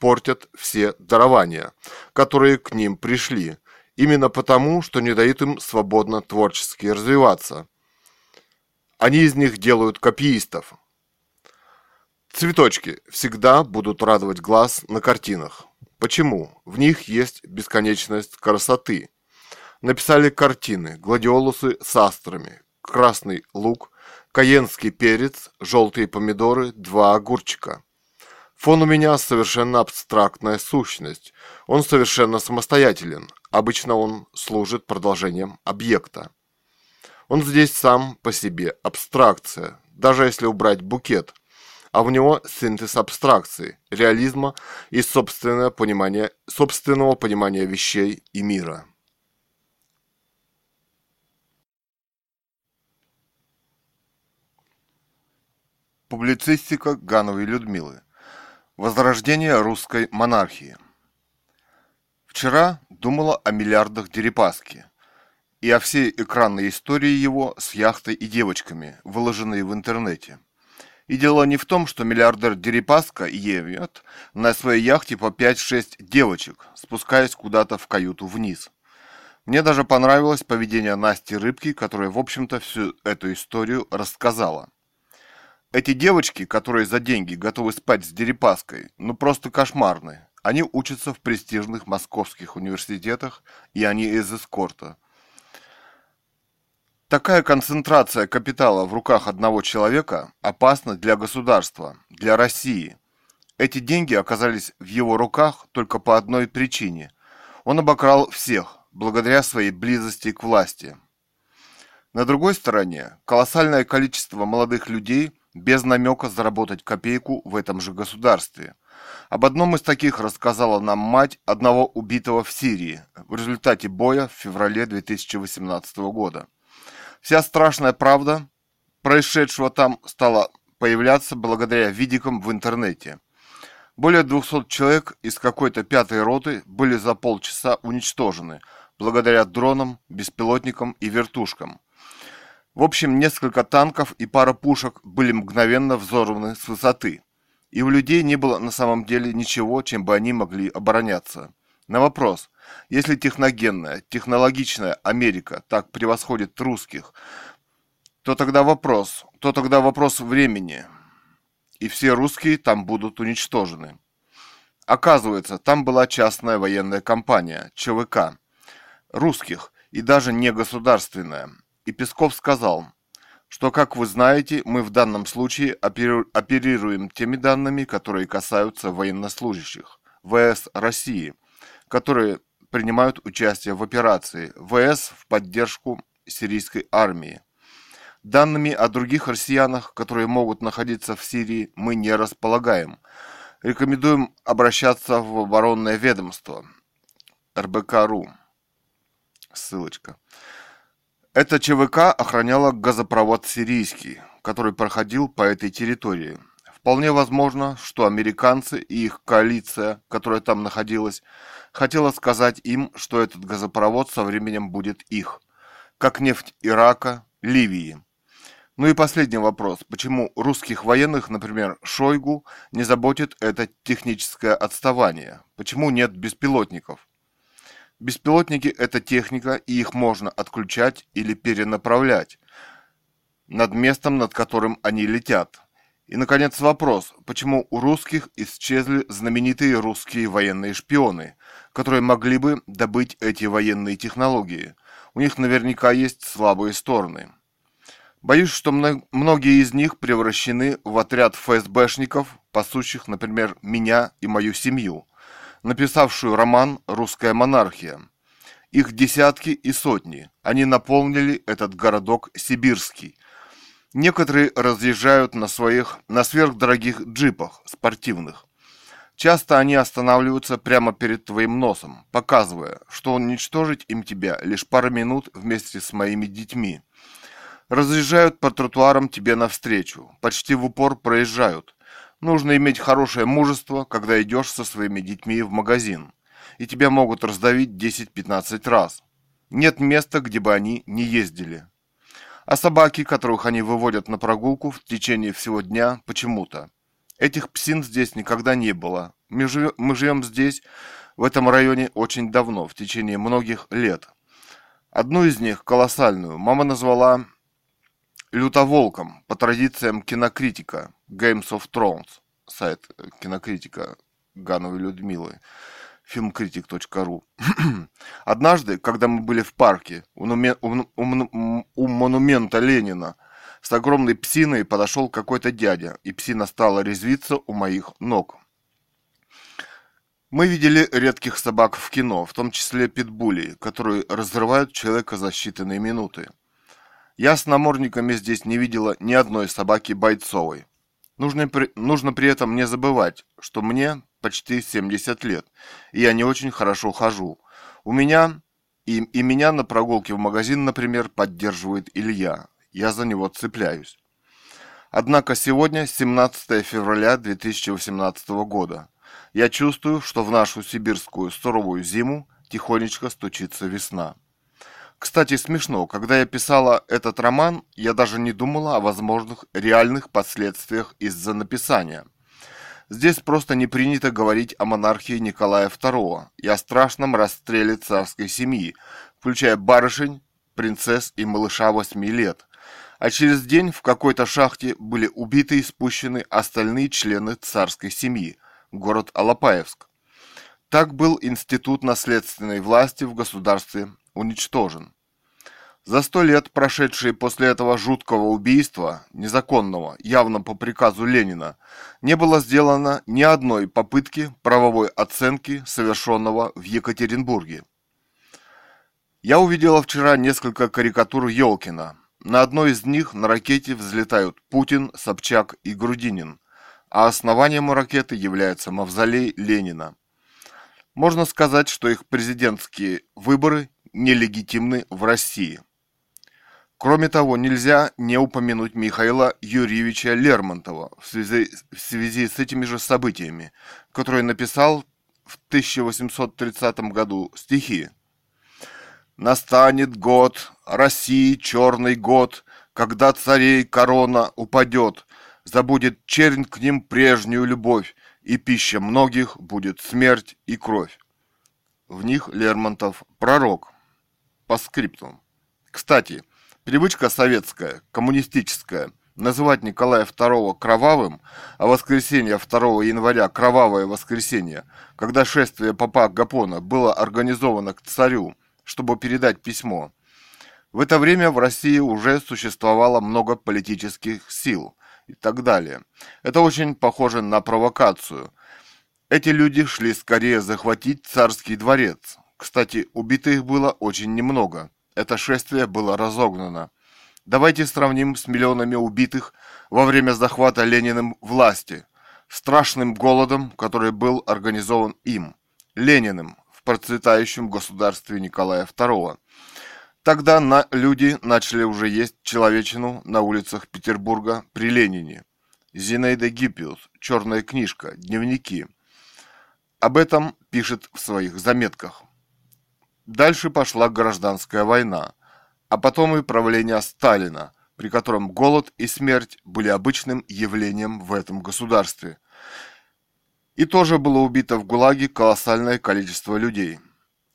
портят 0.00 0.48
все 0.56 0.94
дарования, 0.98 1.72
которые 2.12 2.58
к 2.58 2.74
ним 2.74 2.96
пришли, 2.96 3.58
именно 3.94 4.28
потому, 4.28 4.82
что 4.82 5.00
не 5.00 5.14
дают 5.14 5.42
им 5.42 5.60
свободно 5.60 6.20
творчески 6.20 6.86
развиваться. 6.86 7.68
Они 8.98 9.18
из 9.18 9.36
них 9.36 9.58
делают 9.58 10.00
копиистов. 10.00 10.74
Цветочки 12.32 13.00
всегда 13.08 13.62
будут 13.62 14.02
радовать 14.02 14.40
глаз 14.40 14.84
на 14.88 15.00
картинах. 15.00 15.69
Почему? 16.00 16.62
В 16.64 16.78
них 16.78 17.02
есть 17.08 17.44
бесконечность 17.44 18.36
красоты. 18.36 19.10
Написали 19.82 20.30
картины, 20.30 20.96
гладиолусы 20.96 21.76
с 21.82 21.94
астрами, 21.94 22.62
красный 22.80 23.44
лук, 23.52 23.90
каенский 24.32 24.92
перец, 24.92 25.50
желтые 25.60 26.08
помидоры, 26.08 26.72
два 26.72 27.14
огурчика. 27.14 27.84
Фон 28.56 28.80
у 28.80 28.86
меня 28.86 29.18
совершенно 29.18 29.80
абстрактная 29.80 30.58
сущность. 30.58 31.34
Он 31.66 31.82
совершенно 31.84 32.38
самостоятелен. 32.38 33.28
Обычно 33.50 33.94
он 33.94 34.26
служит 34.32 34.86
продолжением 34.86 35.58
объекта. 35.64 36.30
Он 37.28 37.42
здесь 37.42 37.72
сам 37.72 38.16
по 38.22 38.32
себе 38.32 38.74
абстракция, 38.82 39.78
даже 39.90 40.24
если 40.24 40.46
убрать 40.46 40.80
букет– 40.80 41.34
а 41.92 42.02
в 42.02 42.10
него 42.10 42.40
синтез 42.46 42.96
абстракции, 42.96 43.78
реализма 43.90 44.54
и 44.90 45.02
собственное 45.02 45.70
понимание, 45.70 46.30
собственного 46.46 47.14
понимания 47.14 47.66
вещей 47.66 48.22
и 48.32 48.42
мира. 48.42 48.86
Публицистика 56.08 56.96
Гановой 56.96 57.44
Людмилы. 57.44 58.02
Возрождение 58.76 59.60
русской 59.60 60.08
монархии. 60.10 60.76
Вчера 62.26 62.80
думала 62.88 63.36
о 63.44 63.50
миллиардах 63.50 64.08
Дерипаски 64.08 64.86
и 65.60 65.70
о 65.70 65.78
всей 65.78 66.10
экранной 66.10 66.68
истории 66.68 67.10
его 67.10 67.54
с 67.58 67.74
яхтой 67.74 68.14
и 68.14 68.26
девочками, 68.26 68.98
выложенной 69.04 69.62
в 69.62 69.72
интернете. 69.72 70.38
И 71.10 71.16
дело 71.16 71.42
не 71.42 71.56
в 71.56 71.64
том, 71.64 71.88
что 71.88 72.04
миллиардер 72.04 72.54
Дерипаска 72.54 73.24
евет 73.24 74.04
на 74.32 74.54
своей 74.54 74.80
яхте 74.80 75.16
по 75.16 75.30
5-6 75.30 75.96
девочек, 75.98 76.68
спускаясь 76.76 77.34
куда-то 77.34 77.78
в 77.78 77.88
каюту 77.88 78.28
вниз. 78.28 78.70
Мне 79.44 79.62
даже 79.62 79.82
понравилось 79.82 80.44
поведение 80.44 80.94
Насти 80.94 81.36
Рыбки, 81.36 81.72
которая, 81.72 82.10
в 82.10 82.18
общем-то, 82.18 82.60
всю 82.60 82.94
эту 83.02 83.32
историю 83.32 83.88
рассказала. 83.90 84.68
Эти 85.72 85.94
девочки, 85.94 86.44
которые 86.44 86.86
за 86.86 87.00
деньги 87.00 87.34
готовы 87.34 87.72
спать 87.72 88.04
с 88.04 88.10
Дерипаской, 88.10 88.92
ну 88.96 89.14
просто 89.16 89.50
кошмарные. 89.50 90.28
Они 90.44 90.62
учатся 90.62 91.12
в 91.12 91.18
престижных 91.18 91.88
московских 91.88 92.54
университетах, 92.54 93.42
и 93.74 93.82
они 93.82 94.04
из 94.04 94.32
эскорта– 94.32 94.96
Такая 97.10 97.42
концентрация 97.42 98.28
капитала 98.28 98.86
в 98.86 98.94
руках 98.94 99.26
одного 99.26 99.62
человека 99.62 100.32
опасна 100.42 100.96
для 100.96 101.16
государства, 101.16 101.96
для 102.08 102.36
России. 102.36 102.98
Эти 103.58 103.80
деньги 103.80 104.14
оказались 104.14 104.74
в 104.78 104.84
его 104.84 105.16
руках 105.16 105.66
только 105.72 105.98
по 105.98 106.16
одной 106.16 106.46
причине. 106.46 107.10
Он 107.64 107.80
обокрал 107.80 108.30
всех, 108.30 108.78
благодаря 108.92 109.42
своей 109.42 109.72
близости 109.72 110.30
к 110.30 110.44
власти. 110.44 110.96
На 112.12 112.24
другой 112.24 112.54
стороне, 112.54 113.16
колоссальное 113.24 113.82
количество 113.82 114.44
молодых 114.44 114.88
людей 114.88 115.32
без 115.52 115.82
намека 115.82 116.28
заработать 116.28 116.84
копейку 116.84 117.42
в 117.44 117.56
этом 117.56 117.80
же 117.80 117.92
государстве. 117.92 118.76
Об 119.30 119.44
одном 119.44 119.74
из 119.74 119.82
таких 119.82 120.20
рассказала 120.20 120.78
нам 120.78 121.00
мать 121.00 121.40
одного 121.44 121.86
убитого 121.88 122.44
в 122.44 122.52
Сирии 122.52 123.02
в 123.16 123.34
результате 123.34 123.88
боя 123.88 124.28
в 124.28 124.32
феврале 124.32 124.86
2018 124.86 125.96
года. 125.98 126.46
Вся 127.20 127.42
страшная 127.42 127.92
правда 127.92 128.48
происшедшего 129.02 129.70
там 129.70 129.98
стала 130.06 130.50
появляться 130.78 131.36
благодаря 131.36 131.90
видикам 131.90 132.40
в 132.40 132.50
интернете. 132.50 133.18
Более 133.96 134.22
200 134.22 134.64
человек 134.68 135.18
из 135.22 135.38
какой-то 135.38 135.82
пятой 135.82 136.22
роты 136.22 136.62
были 136.64 136.96
за 136.96 137.14
полчаса 137.14 137.76
уничтожены 137.82 138.60
благодаря 138.98 139.44
дронам, 139.44 139.98
беспилотникам 140.08 140.96
и 141.00 141.08
вертушкам. 141.08 141.80
В 142.74 142.82
общем, 142.82 143.18
несколько 143.18 143.64
танков 143.64 144.12
и 144.12 144.26
пара 144.26 144.52
пушек 144.52 145.00
были 145.02 145.32
мгновенно 145.32 145.96
взорваны 145.96 146.54
с 146.54 146.68
высоты. 146.68 147.22
И 147.70 147.82
у 147.82 147.90
людей 147.90 148.22
не 148.22 148.36
было 148.36 148.58
на 148.58 148.70
самом 148.70 149.04
деле 149.04 149.32
ничего, 149.32 149.82
чем 149.82 150.04
бы 150.04 150.14
они 150.14 150.32
могли 150.32 150.68
обороняться. 150.68 151.52
На 151.88 152.00
вопрос, 152.00 152.50
если 152.88 153.14
техногенная, 153.16 154.02
технологичная 154.08 154.94
Америка 155.02 155.62
так 155.68 155.90
превосходит 155.90 156.60
русских, 156.60 157.12
то 158.22 158.34
тогда 158.34 158.62
вопрос, 158.62 159.24
то 159.38 159.52
тогда 159.52 159.80
вопрос 159.80 160.20
времени, 160.20 160.84
и 161.78 161.88
все 161.88 162.12
русские 162.14 162.58
там 162.58 162.84
будут 162.84 163.20
уничтожены. 163.20 163.98
Оказывается, 164.86 165.58
там 165.58 165.84
была 165.84 166.06
частная 166.06 166.58
военная 166.58 167.00
компания, 167.00 167.70
ЧВК, 167.74 168.38
русских, 169.10 169.72
и 169.90 170.02
даже 170.02 170.32
не 170.32 170.52
государственная. 170.52 171.50
И 171.84 171.92
Песков 171.92 172.34
сказал, 172.34 172.86
что, 173.48 173.70
как 173.70 173.96
вы 173.96 174.06
знаете, 174.06 174.62
мы 174.64 174.82
в 174.82 174.90
данном 174.90 175.26
случае 175.26 175.74
оперируем 175.74 177.10
теми 177.10 177.36
данными, 177.36 177.84
которые 177.84 178.26
касаются 178.26 178.90
военнослужащих 178.90 180.00
ВС 180.22 180.68
России, 180.74 181.34
которые 181.88 182.40
принимают 182.70 183.20
участие 183.24 183.74
в 183.74 183.82
операции 183.82 184.52
ВС 184.56 185.12
в 185.16 185.26
поддержку 185.26 186.00
сирийской 186.26 186.88
армии. 186.90 187.40
Данными 188.22 188.70
о 188.70 188.88
других 188.88 189.28
россиянах, 189.28 189.94
которые 189.94 190.26
могут 190.26 190.62
находиться 190.62 191.16
в 191.16 191.24
Сирии, 191.24 191.72
мы 191.74 191.94
не 191.94 192.14
располагаем. 192.14 192.98
Рекомендуем 193.62 194.34
обращаться 194.44 195.20
в 195.20 195.38
оборонное 195.38 195.96
ведомство 195.96 196.64
РБК.ру. 197.56 198.28
Ссылочка. 199.52 200.16
Эта 201.32 201.58
ЧВК 201.58 202.14
охраняла 202.16 202.72
газопровод 202.72 203.46
сирийский, 203.46 204.20
который 204.42 204.72
проходил 204.72 205.28
по 205.28 205.42
этой 205.42 205.70
территории. 205.70 206.38
Вполне 206.74 207.12
возможно, 207.12 207.76
что 207.82 208.06
американцы 208.06 208.80
и 208.80 209.04
их 209.04 209.22
коалиция, 209.24 210.02
которая 210.08 210.40
там 210.40 210.62
находилась, 210.62 211.22
хотела 211.72 212.10
сказать 212.10 212.60
им, 212.64 212.90
что 212.94 213.20
этот 213.20 213.44
газопровод 213.44 214.10
со 214.10 214.24
временем 214.24 214.70
будет 214.70 215.02
их, 215.02 215.40
как 215.98 216.20
нефть 216.20 216.54
Ирака, 216.62 217.24
Ливии. 217.42 218.02
Ну 218.76 218.86
и 218.86 218.94
последний 218.94 219.38
вопрос. 219.38 219.80
Почему 219.90 220.32
русских 220.36 220.84
военных, 220.84 221.28
например, 221.28 221.78
Шойгу, 221.82 222.46
не 222.72 222.82
заботит 222.82 223.36
это 223.40 223.68
техническое 223.82 224.54
отставание? 224.54 225.42
Почему 225.56 225.90
нет 225.90 226.16
беспилотников? 226.16 227.06
Беспилотники– 227.98 228.68
это 228.78 229.00
техника, 229.00 229.56
и 229.56 229.78
их 229.78 229.92
можно 229.92 230.30
отключать 230.30 231.06
или 231.12 231.34
перенаправлять 231.34 232.38
над 233.46 233.74
местом, 233.74 234.16
над 234.16 234.32
которым 234.32 234.78
они 234.82 235.06
летят. 235.06 235.60
И, 236.06 236.16
наконец, 236.16 236.58
вопрос, 236.60 237.12
почему 237.26 237.66
у 237.68 237.80
русских 237.80 238.30
исчезли 238.36 239.04
знаменитые 239.08 239.78
русские 239.78 240.28
военные 240.28 240.72
шпионы, 240.72 241.36
которые 241.72 242.00
могли 242.00 242.38
бы 242.38 242.62
добыть 242.66 243.16
эти 243.20 243.44
военные 243.44 243.96
технологии. 243.96 244.74
У 245.14 245.20
них 245.20 245.38
наверняка 245.38 245.90
есть 245.90 246.22
слабые 246.22 246.72
стороны. 246.72 247.32
Боюсь, 248.22 248.50
что 248.50 248.70
многие 248.72 249.62
из 249.62 249.72
них 249.72 249.98
превращены 249.98 250.78
в 250.84 250.98
отряд 250.98 251.34
ФСБшников, 251.36 252.38
пасущих, 252.52 253.08
например, 253.08 253.56
меня 253.62 254.12
и 254.20 254.26
мою 254.26 254.52
семью, 254.52 255.06
написавшую 255.62 256.36
роман 256.36 256.80
«Русская 256.86 257.32
монархия». 257.32 258.00
Их 258.72 258.92
десятки 258.92 259.50
и 259.50 259.72
сотни. 259.72 260.30
Они 260.42 260.64
наполнили 260.64 261.42
этот 261.46 261.74
городок 261.74 262.30
Сибирский– 262.34 263.16
Некоторые 263.92 264.52
разъезжают 264.54 265.34
на 265.34 265.48
своих, 265.48 265.98
на 266.06 266.22
сверхдорогих 266.22 267.00
джипах 267.00 267.60
спортивных. 267.64 268.46
Часто 269.20 269.58
они 269.58 269.74
останавливаются 269.74 270.56
прямо 270.56 270.94
перед 270.94 271.26
твоим 271.26 271.60
носом, 271.60 272.06
показывая, 272.10 272.80
что 272.88 273.12
уничтожить 273.12 273.84
им 273.86 274.02
тебя 274.02 274.38
лишь 274.42 274.66
пару 274.66 274.88
минут 274.88 275.28
вместе 275.34 275.78
с 275.78 275.92
моими 275.92 276.24
детьми. 276.24 276.80
Разъезжают 277.68 278.40
по 278.40 278.50
тротуарам 278.50 279.10
тебе 279.10 279.34
навстречу, 279.36 280.10
почти 280.22 280.54
в 280.54 280.64
упор 280.64 280.96
проезжают. 280.96 281.74
Нужно 282.22 282.56
иметь 282.56 282.78
хорошее 282.78 283.26
мужество, 283.26 283.84
когда 283.84 284.22
идешь 284.22 284.50
со 284.50 284.64
своими 284.64 285.02
детьми 285.02 285.42
в 285.42 285.50
магазин, 285.50 286.14
и 286.56 286.66
тебя 286.66 286.88
могут 286.88 287.22
раздавить 287.22 287.72
10-15 287.72 288.66
раз. 288.70 289.02
Нет 289.50 289.80
места, 289.80 290.20
где 290.20 290.40
бы 290.40 290.54
они 290.54 290.82
не 290.86 291.02
ездили. 291.02 291.66
А 292.46 292.56
собаки, 292.56 293.04
которых 293.04 293.44
они 293.44 293.60
выводят 293.60 294.08
на 294.08 294.16
прогулку 294.16 294.70
в 294.70 294.82
течение 294.82 295.34
всего 295.34 295.60
дня, 295.60 296.00
почему-то. 296.06 296.70
Этих 297.20 297.50
псин 297.50 297.84
здесь 297.84 298.16
никогда 298.16 298.54
не 298.54 298.72
было. 298.72 299.12
Мы 299.28 299.46
живем, 299.46 299.72
мы 299.76 299.94
живем 299.94 300.24
здесь, 300.24 300.62
в 301.18 301.22
этом 301.22 301.50
районе, 301.50 301.90
очень 301.92 302.32
давно, 302.32 302.66
в 302.66 302.72
течение 302.72 303.18
многих 303.18 303.66
лет. 303.70 304.08
Одну 304.90 305.24
из 305.26 305.38
них, 305.38 305.62
колоссальную, 305.62 306.38
мама 306.38 306.64
назвала 306.64 307.26
лютоволком 308.32 309.22
по 309.26 309.36
традициям 309.36 310.00
кинокритика 310.00 310.94
Games 311.10 311.50
of 311.50 311.68
Thrones, 311.70 312.08
сайт 312.46 312.88
кинокритика 313.20 313.98
Гановой 314.34 314.78
Людмилы 314.78 315.40
filmcritic.ru. 316.10 317.22
Однажды, 318.24 318.78
когда 318.78 319.08
мы 319.08 319.20
были 319.20 319.42
в 319.42 319.52
парке 319.52 320.04
у, 320.14 320.24
у, 320.26 320.86
у, 320.96 321.64
у 321.74 321.86
монумента 321.86 322.60
Ленина, 322.60 323.16
с 323.60 323.72
огромной 323.72 324.14
псиной 324.14 324.64
подошел 324.64 325.08
какой-то 325.08 325.52
дядя, 325.52 325.98
и 326.02 326.12
псина 326.12 326.46
стала 326.46 326.80
резвиться 326.80 327.36
у 327.36 327.52
моих 327.52 327.92
ног. 328.00 328.36
Мы 330.30 330.46
видели 330.46 330.88
редких 330.92 331.38
собак 331.38 331.74
в 331.76 331.90
кино, 331.90 332.24
в 332.24 332.32
том 332.32 332.50
числе 332.52 332.88
питбулей, 332.88 333.56
которые 333.56 334.04
разрывают 334.08 334.72
человека 334.72 335.16
за 335.16 335.28
считанные 335.28 335.78
минуты. 335.78 336.28
Я 337.16 337.36
с 337.36 337.46
намордниками 337.46 338.12
здесь 338.12 338.44
не 338.44 338.56
видела 338.56 338.96
ни 339.00 339.12
одной 339.12 339.48
собаки 339.48 339.92
бойцовой. 339.92 340.66
Нужно 341.18 341.48
при, 341.48 341.70
нужно 341.74 342.12
при 342.12 342.28
этом 342.28 342.54
не 342.56 342.66
забывать, 342.66 343.26
что 343.40 343.60
мне 343.60 344.02
почти 344.20 344.62
70 344.62 345.22
лет, 345.24 345.46
и 345.92 346.00
я 346.00 346.12
не 346.12 346.24
очень 346.24 346.50
хорошо 346.50 346.92
хожу. 346.92 347.40
У 347.84 347.92
меня 347.92 348.40
и, 348.86 348.98
и 349.02 349.22
меня 349.22 349.52
на 349.52 349.64
прогулке 349.64 350.14
в 350.14 350.18
магазин, 350.18 350.64
например, 350.64 351.08
поддерживает 351.08 351.90
Илья. 351.92 352.46
Я 352.72 352.92
за 352.92 353.04
него 353.04 353.28
цепляюсь. 353.28 353.98
Однако 354.90 355.34
сегодня 355.34 355.86
17 355.86 356.64
февраля 356.64 357.16
2018 357.16 358.28
года. 358.44 358.88
Я 359.32 359.48
чувствую, 359.48 360.00
что 360.00 360.24
в 360.24 360.30
нашу 360.30 360.62
сибирскую 360.62 361.30
суровую 361.30 361.84
зиму 361.84 362.28
тихонечко 362.48 363.08
стучится 363.10 363.66
весна. 363.66 364.16
Кстати, 364.98 365.36
смешно, 365.36 365.86
когда 365.86 366.18
я 366.18 366.26
писала 366.26 366.84
этот 366.86 367.20
роман, 367.20 367.62
я 367.74 367.94
даже 367.94 368.20
не 368.20 368.32
думала 368.32 368.76
о 368.76 368.80
возможных 368.80 369.46
реальных 369.54 370.10
последствиях 370.10 370.94
из-за 370.98 371.32
написания. 371.32 372.04
Здесь 372.90 373.20
просто 373.20 373.54
не 373.54 373.66
принято 373.66 374.10
говорить 374.10 374.54
о 374.58 374.64
монархии 374.64 375.18
Николая 375.18 375.68
II 375.68 376.26
и 376.36 376.48
о 376.48 376.58
страшном 376.58 377.16
расстреле 377.16 377.76
царской 377.76 378.28
семьи, 378.28 378.74
включая 379.18 379.56
барышень, 379.56 380.22
принцесс 380.54 381.12
и 381.16 381.24
малыша 381.24 381.70
8 381.72 382.04
лет. 382.04 382.46
А 383.00 383.08
через 383.08 383.46
день 383.46 383.72
в 383.72 383.80
какой-то 383.80 384.26
шахте 384.26 384.76
были 384.78 385.08
убиты 385.14 385.58
и 385.58 385.62
спущены 385.62 386.22
остальные 386.28 386.90
члены 386.90 387.34
царской 387.34 387.90
семьи, 387.90 388.36
город 388.72 389.10
Алапаевск. 389.14 389.88
Так 390.68 390.94
был 390.94 391.18
институт 391.22 391.82
наследственной 391.82 392.60
власти 392.60 393.04
в 393.04 393.14
государстве 393.14 393.90
уничтожен. 394.12 394.92
За 395.86 396.02
сто 396.02 396.22
лет, 396.22 396.52
прошедшие 396.52 397.14
после 397.14 397.48
этого 397.48 397.78
жуткого 397.78 398.24
убийства, 398.24 399.06
незаконного, 399.14 399.96
явно 400.00 400.42
по 400.42 400.54
приказу 400.54 401.06
Ленина, 401.06 401.56
не 402.02 402.16
было 402.16 402.40
сделано 402.40 403.02
ни 403.06 403.22
одной 403.22 403.66
попытки 403.66 404.30
правовой 404.42 404.88
оценки 404.88 405.62
совершенного 405.64 406.52
в 406.54 406.64
Екатеринбурге. 406.64 407.62
Я 409.22 409.38
увидела 409.38 409.82
вчера 409.82 410.18
несколько 410.18 410.68
карикатур 410.68 411.28
Ёлкина. 411.28 411.96
На 412.22 412.42
одной 412.42 412.72
из 412.72 412.84
них 412.84 413.14
на 413.14 413.28
ракете 413.28 413.74
взлетают 413.74 414.38
Путин, 414.50 414.92
Собчак 414.94 415.56
и 415.62 415.72
Грудинин, 415.72 416.38
а 416.90 417.06
основанием 417.06 417.72
ракеты 417.72 418.14
является 418.14 418.70
мавзолей 418.70 419.32
Ленина. 419.38 419.96
Можно 420.94 421.24
сказать, 421.24 421.68
что 421.68 421.88
их 421.88 422.04
президентские 422.06 423.02
выборы 423.14 423.70
нелегитимны 423.94 424.84
в 424.90 425.04
России. 425.04 425.60
Кроме 426.76 427.08
того, 427.08 427.38
нельзя 427.38 427.92
не 427.96 428.18
упомянуть 428.18 428.74
Михаила 428.74 429.34
Юрьевича 429.40 430.12
Лермонтова 430.12 430.90
в 430.98 431.06
связи, 431.06 431.50
в 431.72 431.78
связи 431.78 432.28
с 432.28 432.38
этими 432.38 432.66
же 432.66 432.78
событиями, 432.78 433.52
который 433.92 434.22
написал 434.22 434.84
в 435.24 435.38
1830 435.48 436.80
году 436.92 437.32
стихи. 437.34 437.88
«Настанет 439.20 439.98
год, 439.98 440.50
России 440.64 441.34
черный 441.34 441.94
год, 441.94 442.42
когда 442.72 443.12
царей 443.12 443.64
корона 443.64 444.32
упадет, 444.34 445.06
забудет 445.44 446.06
чернь 446.06 446.46
к 446.46 446.56
ним 446.56 446.80
прежнюю 446.80 447.44
любовь, 447.44 447.94
и 448.22 448.38
пища 448.38 448.80
многих 448.80 449.36
будет 449.38 449.78
смерть 449.78 450.38
и 450.46 450.56
кровь». 450.56 450.98
В 451.86 452.02
них 452.02 452.30
Лермонтов 452.32 453.02
пророк 453.18 453.72
по 454.46 454.56
скрипту. 454.56 455.20
Кстати, 455.70 456.24
привычка 456.64 457.10
советская, 457.10 457.82
коммунистическая, 457.92 458.90
называть 459.16 459.62
Николая 459.62 460.06
II 460.06 460.58
кровавым, 460.58 461.20
а 461.58 461.66
воскресенье 461.66 462.38
2 462.38 462.84
января 462.84 463.28
кровавое 463.28 463.84
воскресенье, 463.84 464.64
когда 464.96 465.26
шествие 465.26 465.74
папа 465.74 466.08
Гапона 466.08 466.62
было 466.62 466.94
организовано 466.94 467.74
к 467.74 467.82
царю, 467.82 468.34
чтобы 468.70 468.96
передать 468.96 469.42
письмо. 469.42 469.92
В 470.72 470.78
это 470.78 471.00
время 471.00 471.32
в 471.32 471.38
России 471.40 471.80
уже 471.80 472.20
существовало 472.20 473.00
много 473.00 473.34
политических 473.34 474.30
сил 474.30 474.76
и 475.08 475.14
так 475.14 475.42
далее. 475.42 475.82
Это 476.22 476.40
очень 476.40 476.76
похоже 476.76 477.20
на 477.20 477.40
провокацию. 477.40 478.32
Эти 479.08 479.30
люди 479.30 479.64
шли 479.64 479.92
скорее 479.92 480.40
захватить 480.40 481.04
царский 481.04 481.56
дворец, 481.56 482.16
кстати, 482.36 482.86
убитых 482.92 483.44
было 483.44 483.72
очень 483.72 484.14
немного. 484.14 484.70
Это 484.94 485.16
шествие 485.16 485.66
было 485.66 485.96
разогнано. 485.96 486.70
Давайте 487.26 487.66
сравним 487.66 488.14
с 488.14 488.28
миллионами 488.28 488.76
убитых 488.76 489.34
во 489.68 489.84
время 489.84 490.12
захвата 490.12 490.62
Лениным 490.62 491.16
власти, 491.20 491.86
страшным 492.28 492.94
голодом, 492.94 493.50
который 493.50 493.90
был 493.90 494.22
организован 494.26 494.94
им, 495.02 495.34
Лениным, 495.74 496.36
процветающем 496.70 497.50
государстве 497.50 498.20
Николая 498.20 498.64
II. 498.64 499.18
Тогда 500.04 500.38
на, 500.38 500.68
люди 500.70 501.18
начали 501.20 501.64
уже 501.64 501.88
есть 501.88 502.14
человечину 502.22 503.02
на 503.04 503.22
улицах 503.22 503.66
Петербурга 503.66 504.44
при 504.52 504.70
Ленине. 504.70 505.24
Зинаида 505.74 506.30
Гиппиус, 506.30 506.78
черная 507.00 507.42
книжка, 507.42 507.96
дневники. 507.96 508.68
Об 509.80 509.96
этом 509.96 510.36
пишет 510.50 510.88
в 510.94 511.00
своих 511.00 511.40
заметках. 511.40 512.04
Дальше 513.04 513.50
пошла 513.50 513.88
гражданская 513.88 514.62
война, 514.62 515.14
а 515.70 515.76
потом 515.76 516.16
и 516.18 516.22
правление 516.22 516.80
Сталина, 516.82 517.52
при 517.74 517.88
котором 517.88 518.30
голод 518.30 518.72
и 518.78 518.86
смерть 518.86 519.38
были 519.42 519.66
обычным 519.66 520.24
явлением 520.28 521.00
в 521.00 521.14
этом 521.14 521.42
государстве. 521.42 522.18
И 523.60 523.66
тоже 523.66 523.98
было 523.98 524.20
убито 524.20 524.56
в 524.56 524.64
ГУЛАГе 524.64 525.08
колоссальное 525.08 525.78
количество 525.78 526.38
людей. 526.38 526.78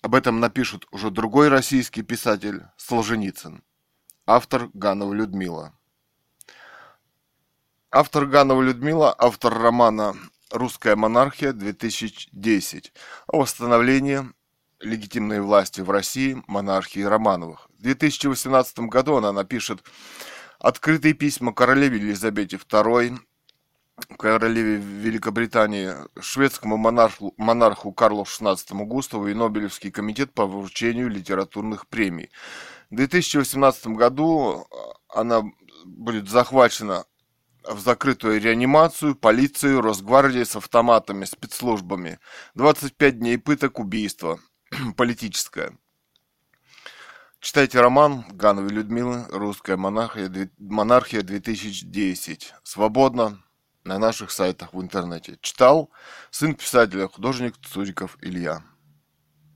Об 0.02 0.16
этом 0.16 0.40
напишет 0.40 0.88
уже 0.90 1.12
другой 1.12 1.50
российский 1.50 2.02
писатель 2.02 2.64
Солженицын. 2.78 3.62
Автор 4.26 4.72
Ганова 4.74 5.14
Людмила. 5.14 5.78
Автор 7.92 8.26
Ганова 8.26 8.60
Людмила, 8.64 9.14
автор 9.16 9.54
романа 9.54 10.16
«Русская 10.50 10.96
монархия 10.96 11.54
2010» 11.54 12.92
о 13.28 13.38
восстановлении 13.38 14.24
легитимной 14.80 15.42
власти 15.42 15.82
в 15.82 15.92
России 15.92 16.42
монархии 16.48 17.02
Романовых. 17.02 17.70
В 17.78 17.84
2018 17.84 18.80
году 18.90 19.18
она 19.18 19.32
напишет 19.32 19.84
открытые 20.58 21.14
письма 21.14 21.54
королеве 21.54 22.00
Елизавете 22.00 22.58
II, 22.58 23.20
королеве 24.18 24.78
Великобритании, 24.78 25.94
шведскому 26.20 26.78
монарху, 26.78 27.34
монарху 27.38 27.94
Карлу 27.94 28.24
XVI 28.24 28.58
Густаву 28.86 29.28
и 29.28 29.34
Нобелевский 29.34 29.92
комитет 29.92 30.34
по 30.34 30.46
вручению 30.46 31.10
литературных 31.10 31.88
премий. 31.88 32.30
В 32.90 32.96
2018 32.96 33.88
году 33.88 34.68
она 35.08 35.44
будет 35.86 36.30
захвачена 36.30 37.06
в 37.64 37.80
закрытую 37.80 38.40
реанимацию, 38.42 39.16
полицию, 39.16 39.82
Росгвардией 39.82 40.46
с 40.46 40.56
автоматами, 40.56 41.26
спецслужбами. 41.26 42.20
25 42.54 43.20
дней 43.20 43.38
пыток, 43.38 43.80
убийства. 43.80 44.40
Политическое. 44.98 45.78
Читайте 47.40 47.80
роман 47.80 48.26
Гановой 48.32 48.72
Людмилы 48.72 49.26
«Русская 49.30 49.78
монархия, 49.78 50.50
монархия 50.58 51.22
2010». 51.22 52.54
Свободно 52.64 53.45
на 53.86 54.00
наших 54.00 54.32
сайтах 54.32 54.74
в 54.74 54.82
интернете. 54.82 55.38
Читал 55.42 55.90
сын 56.32 56.56
писателя, 56.56 57.08
художник 57.08 57.56
Цуриков 57.62 58.18
Илья. 58.22 58.64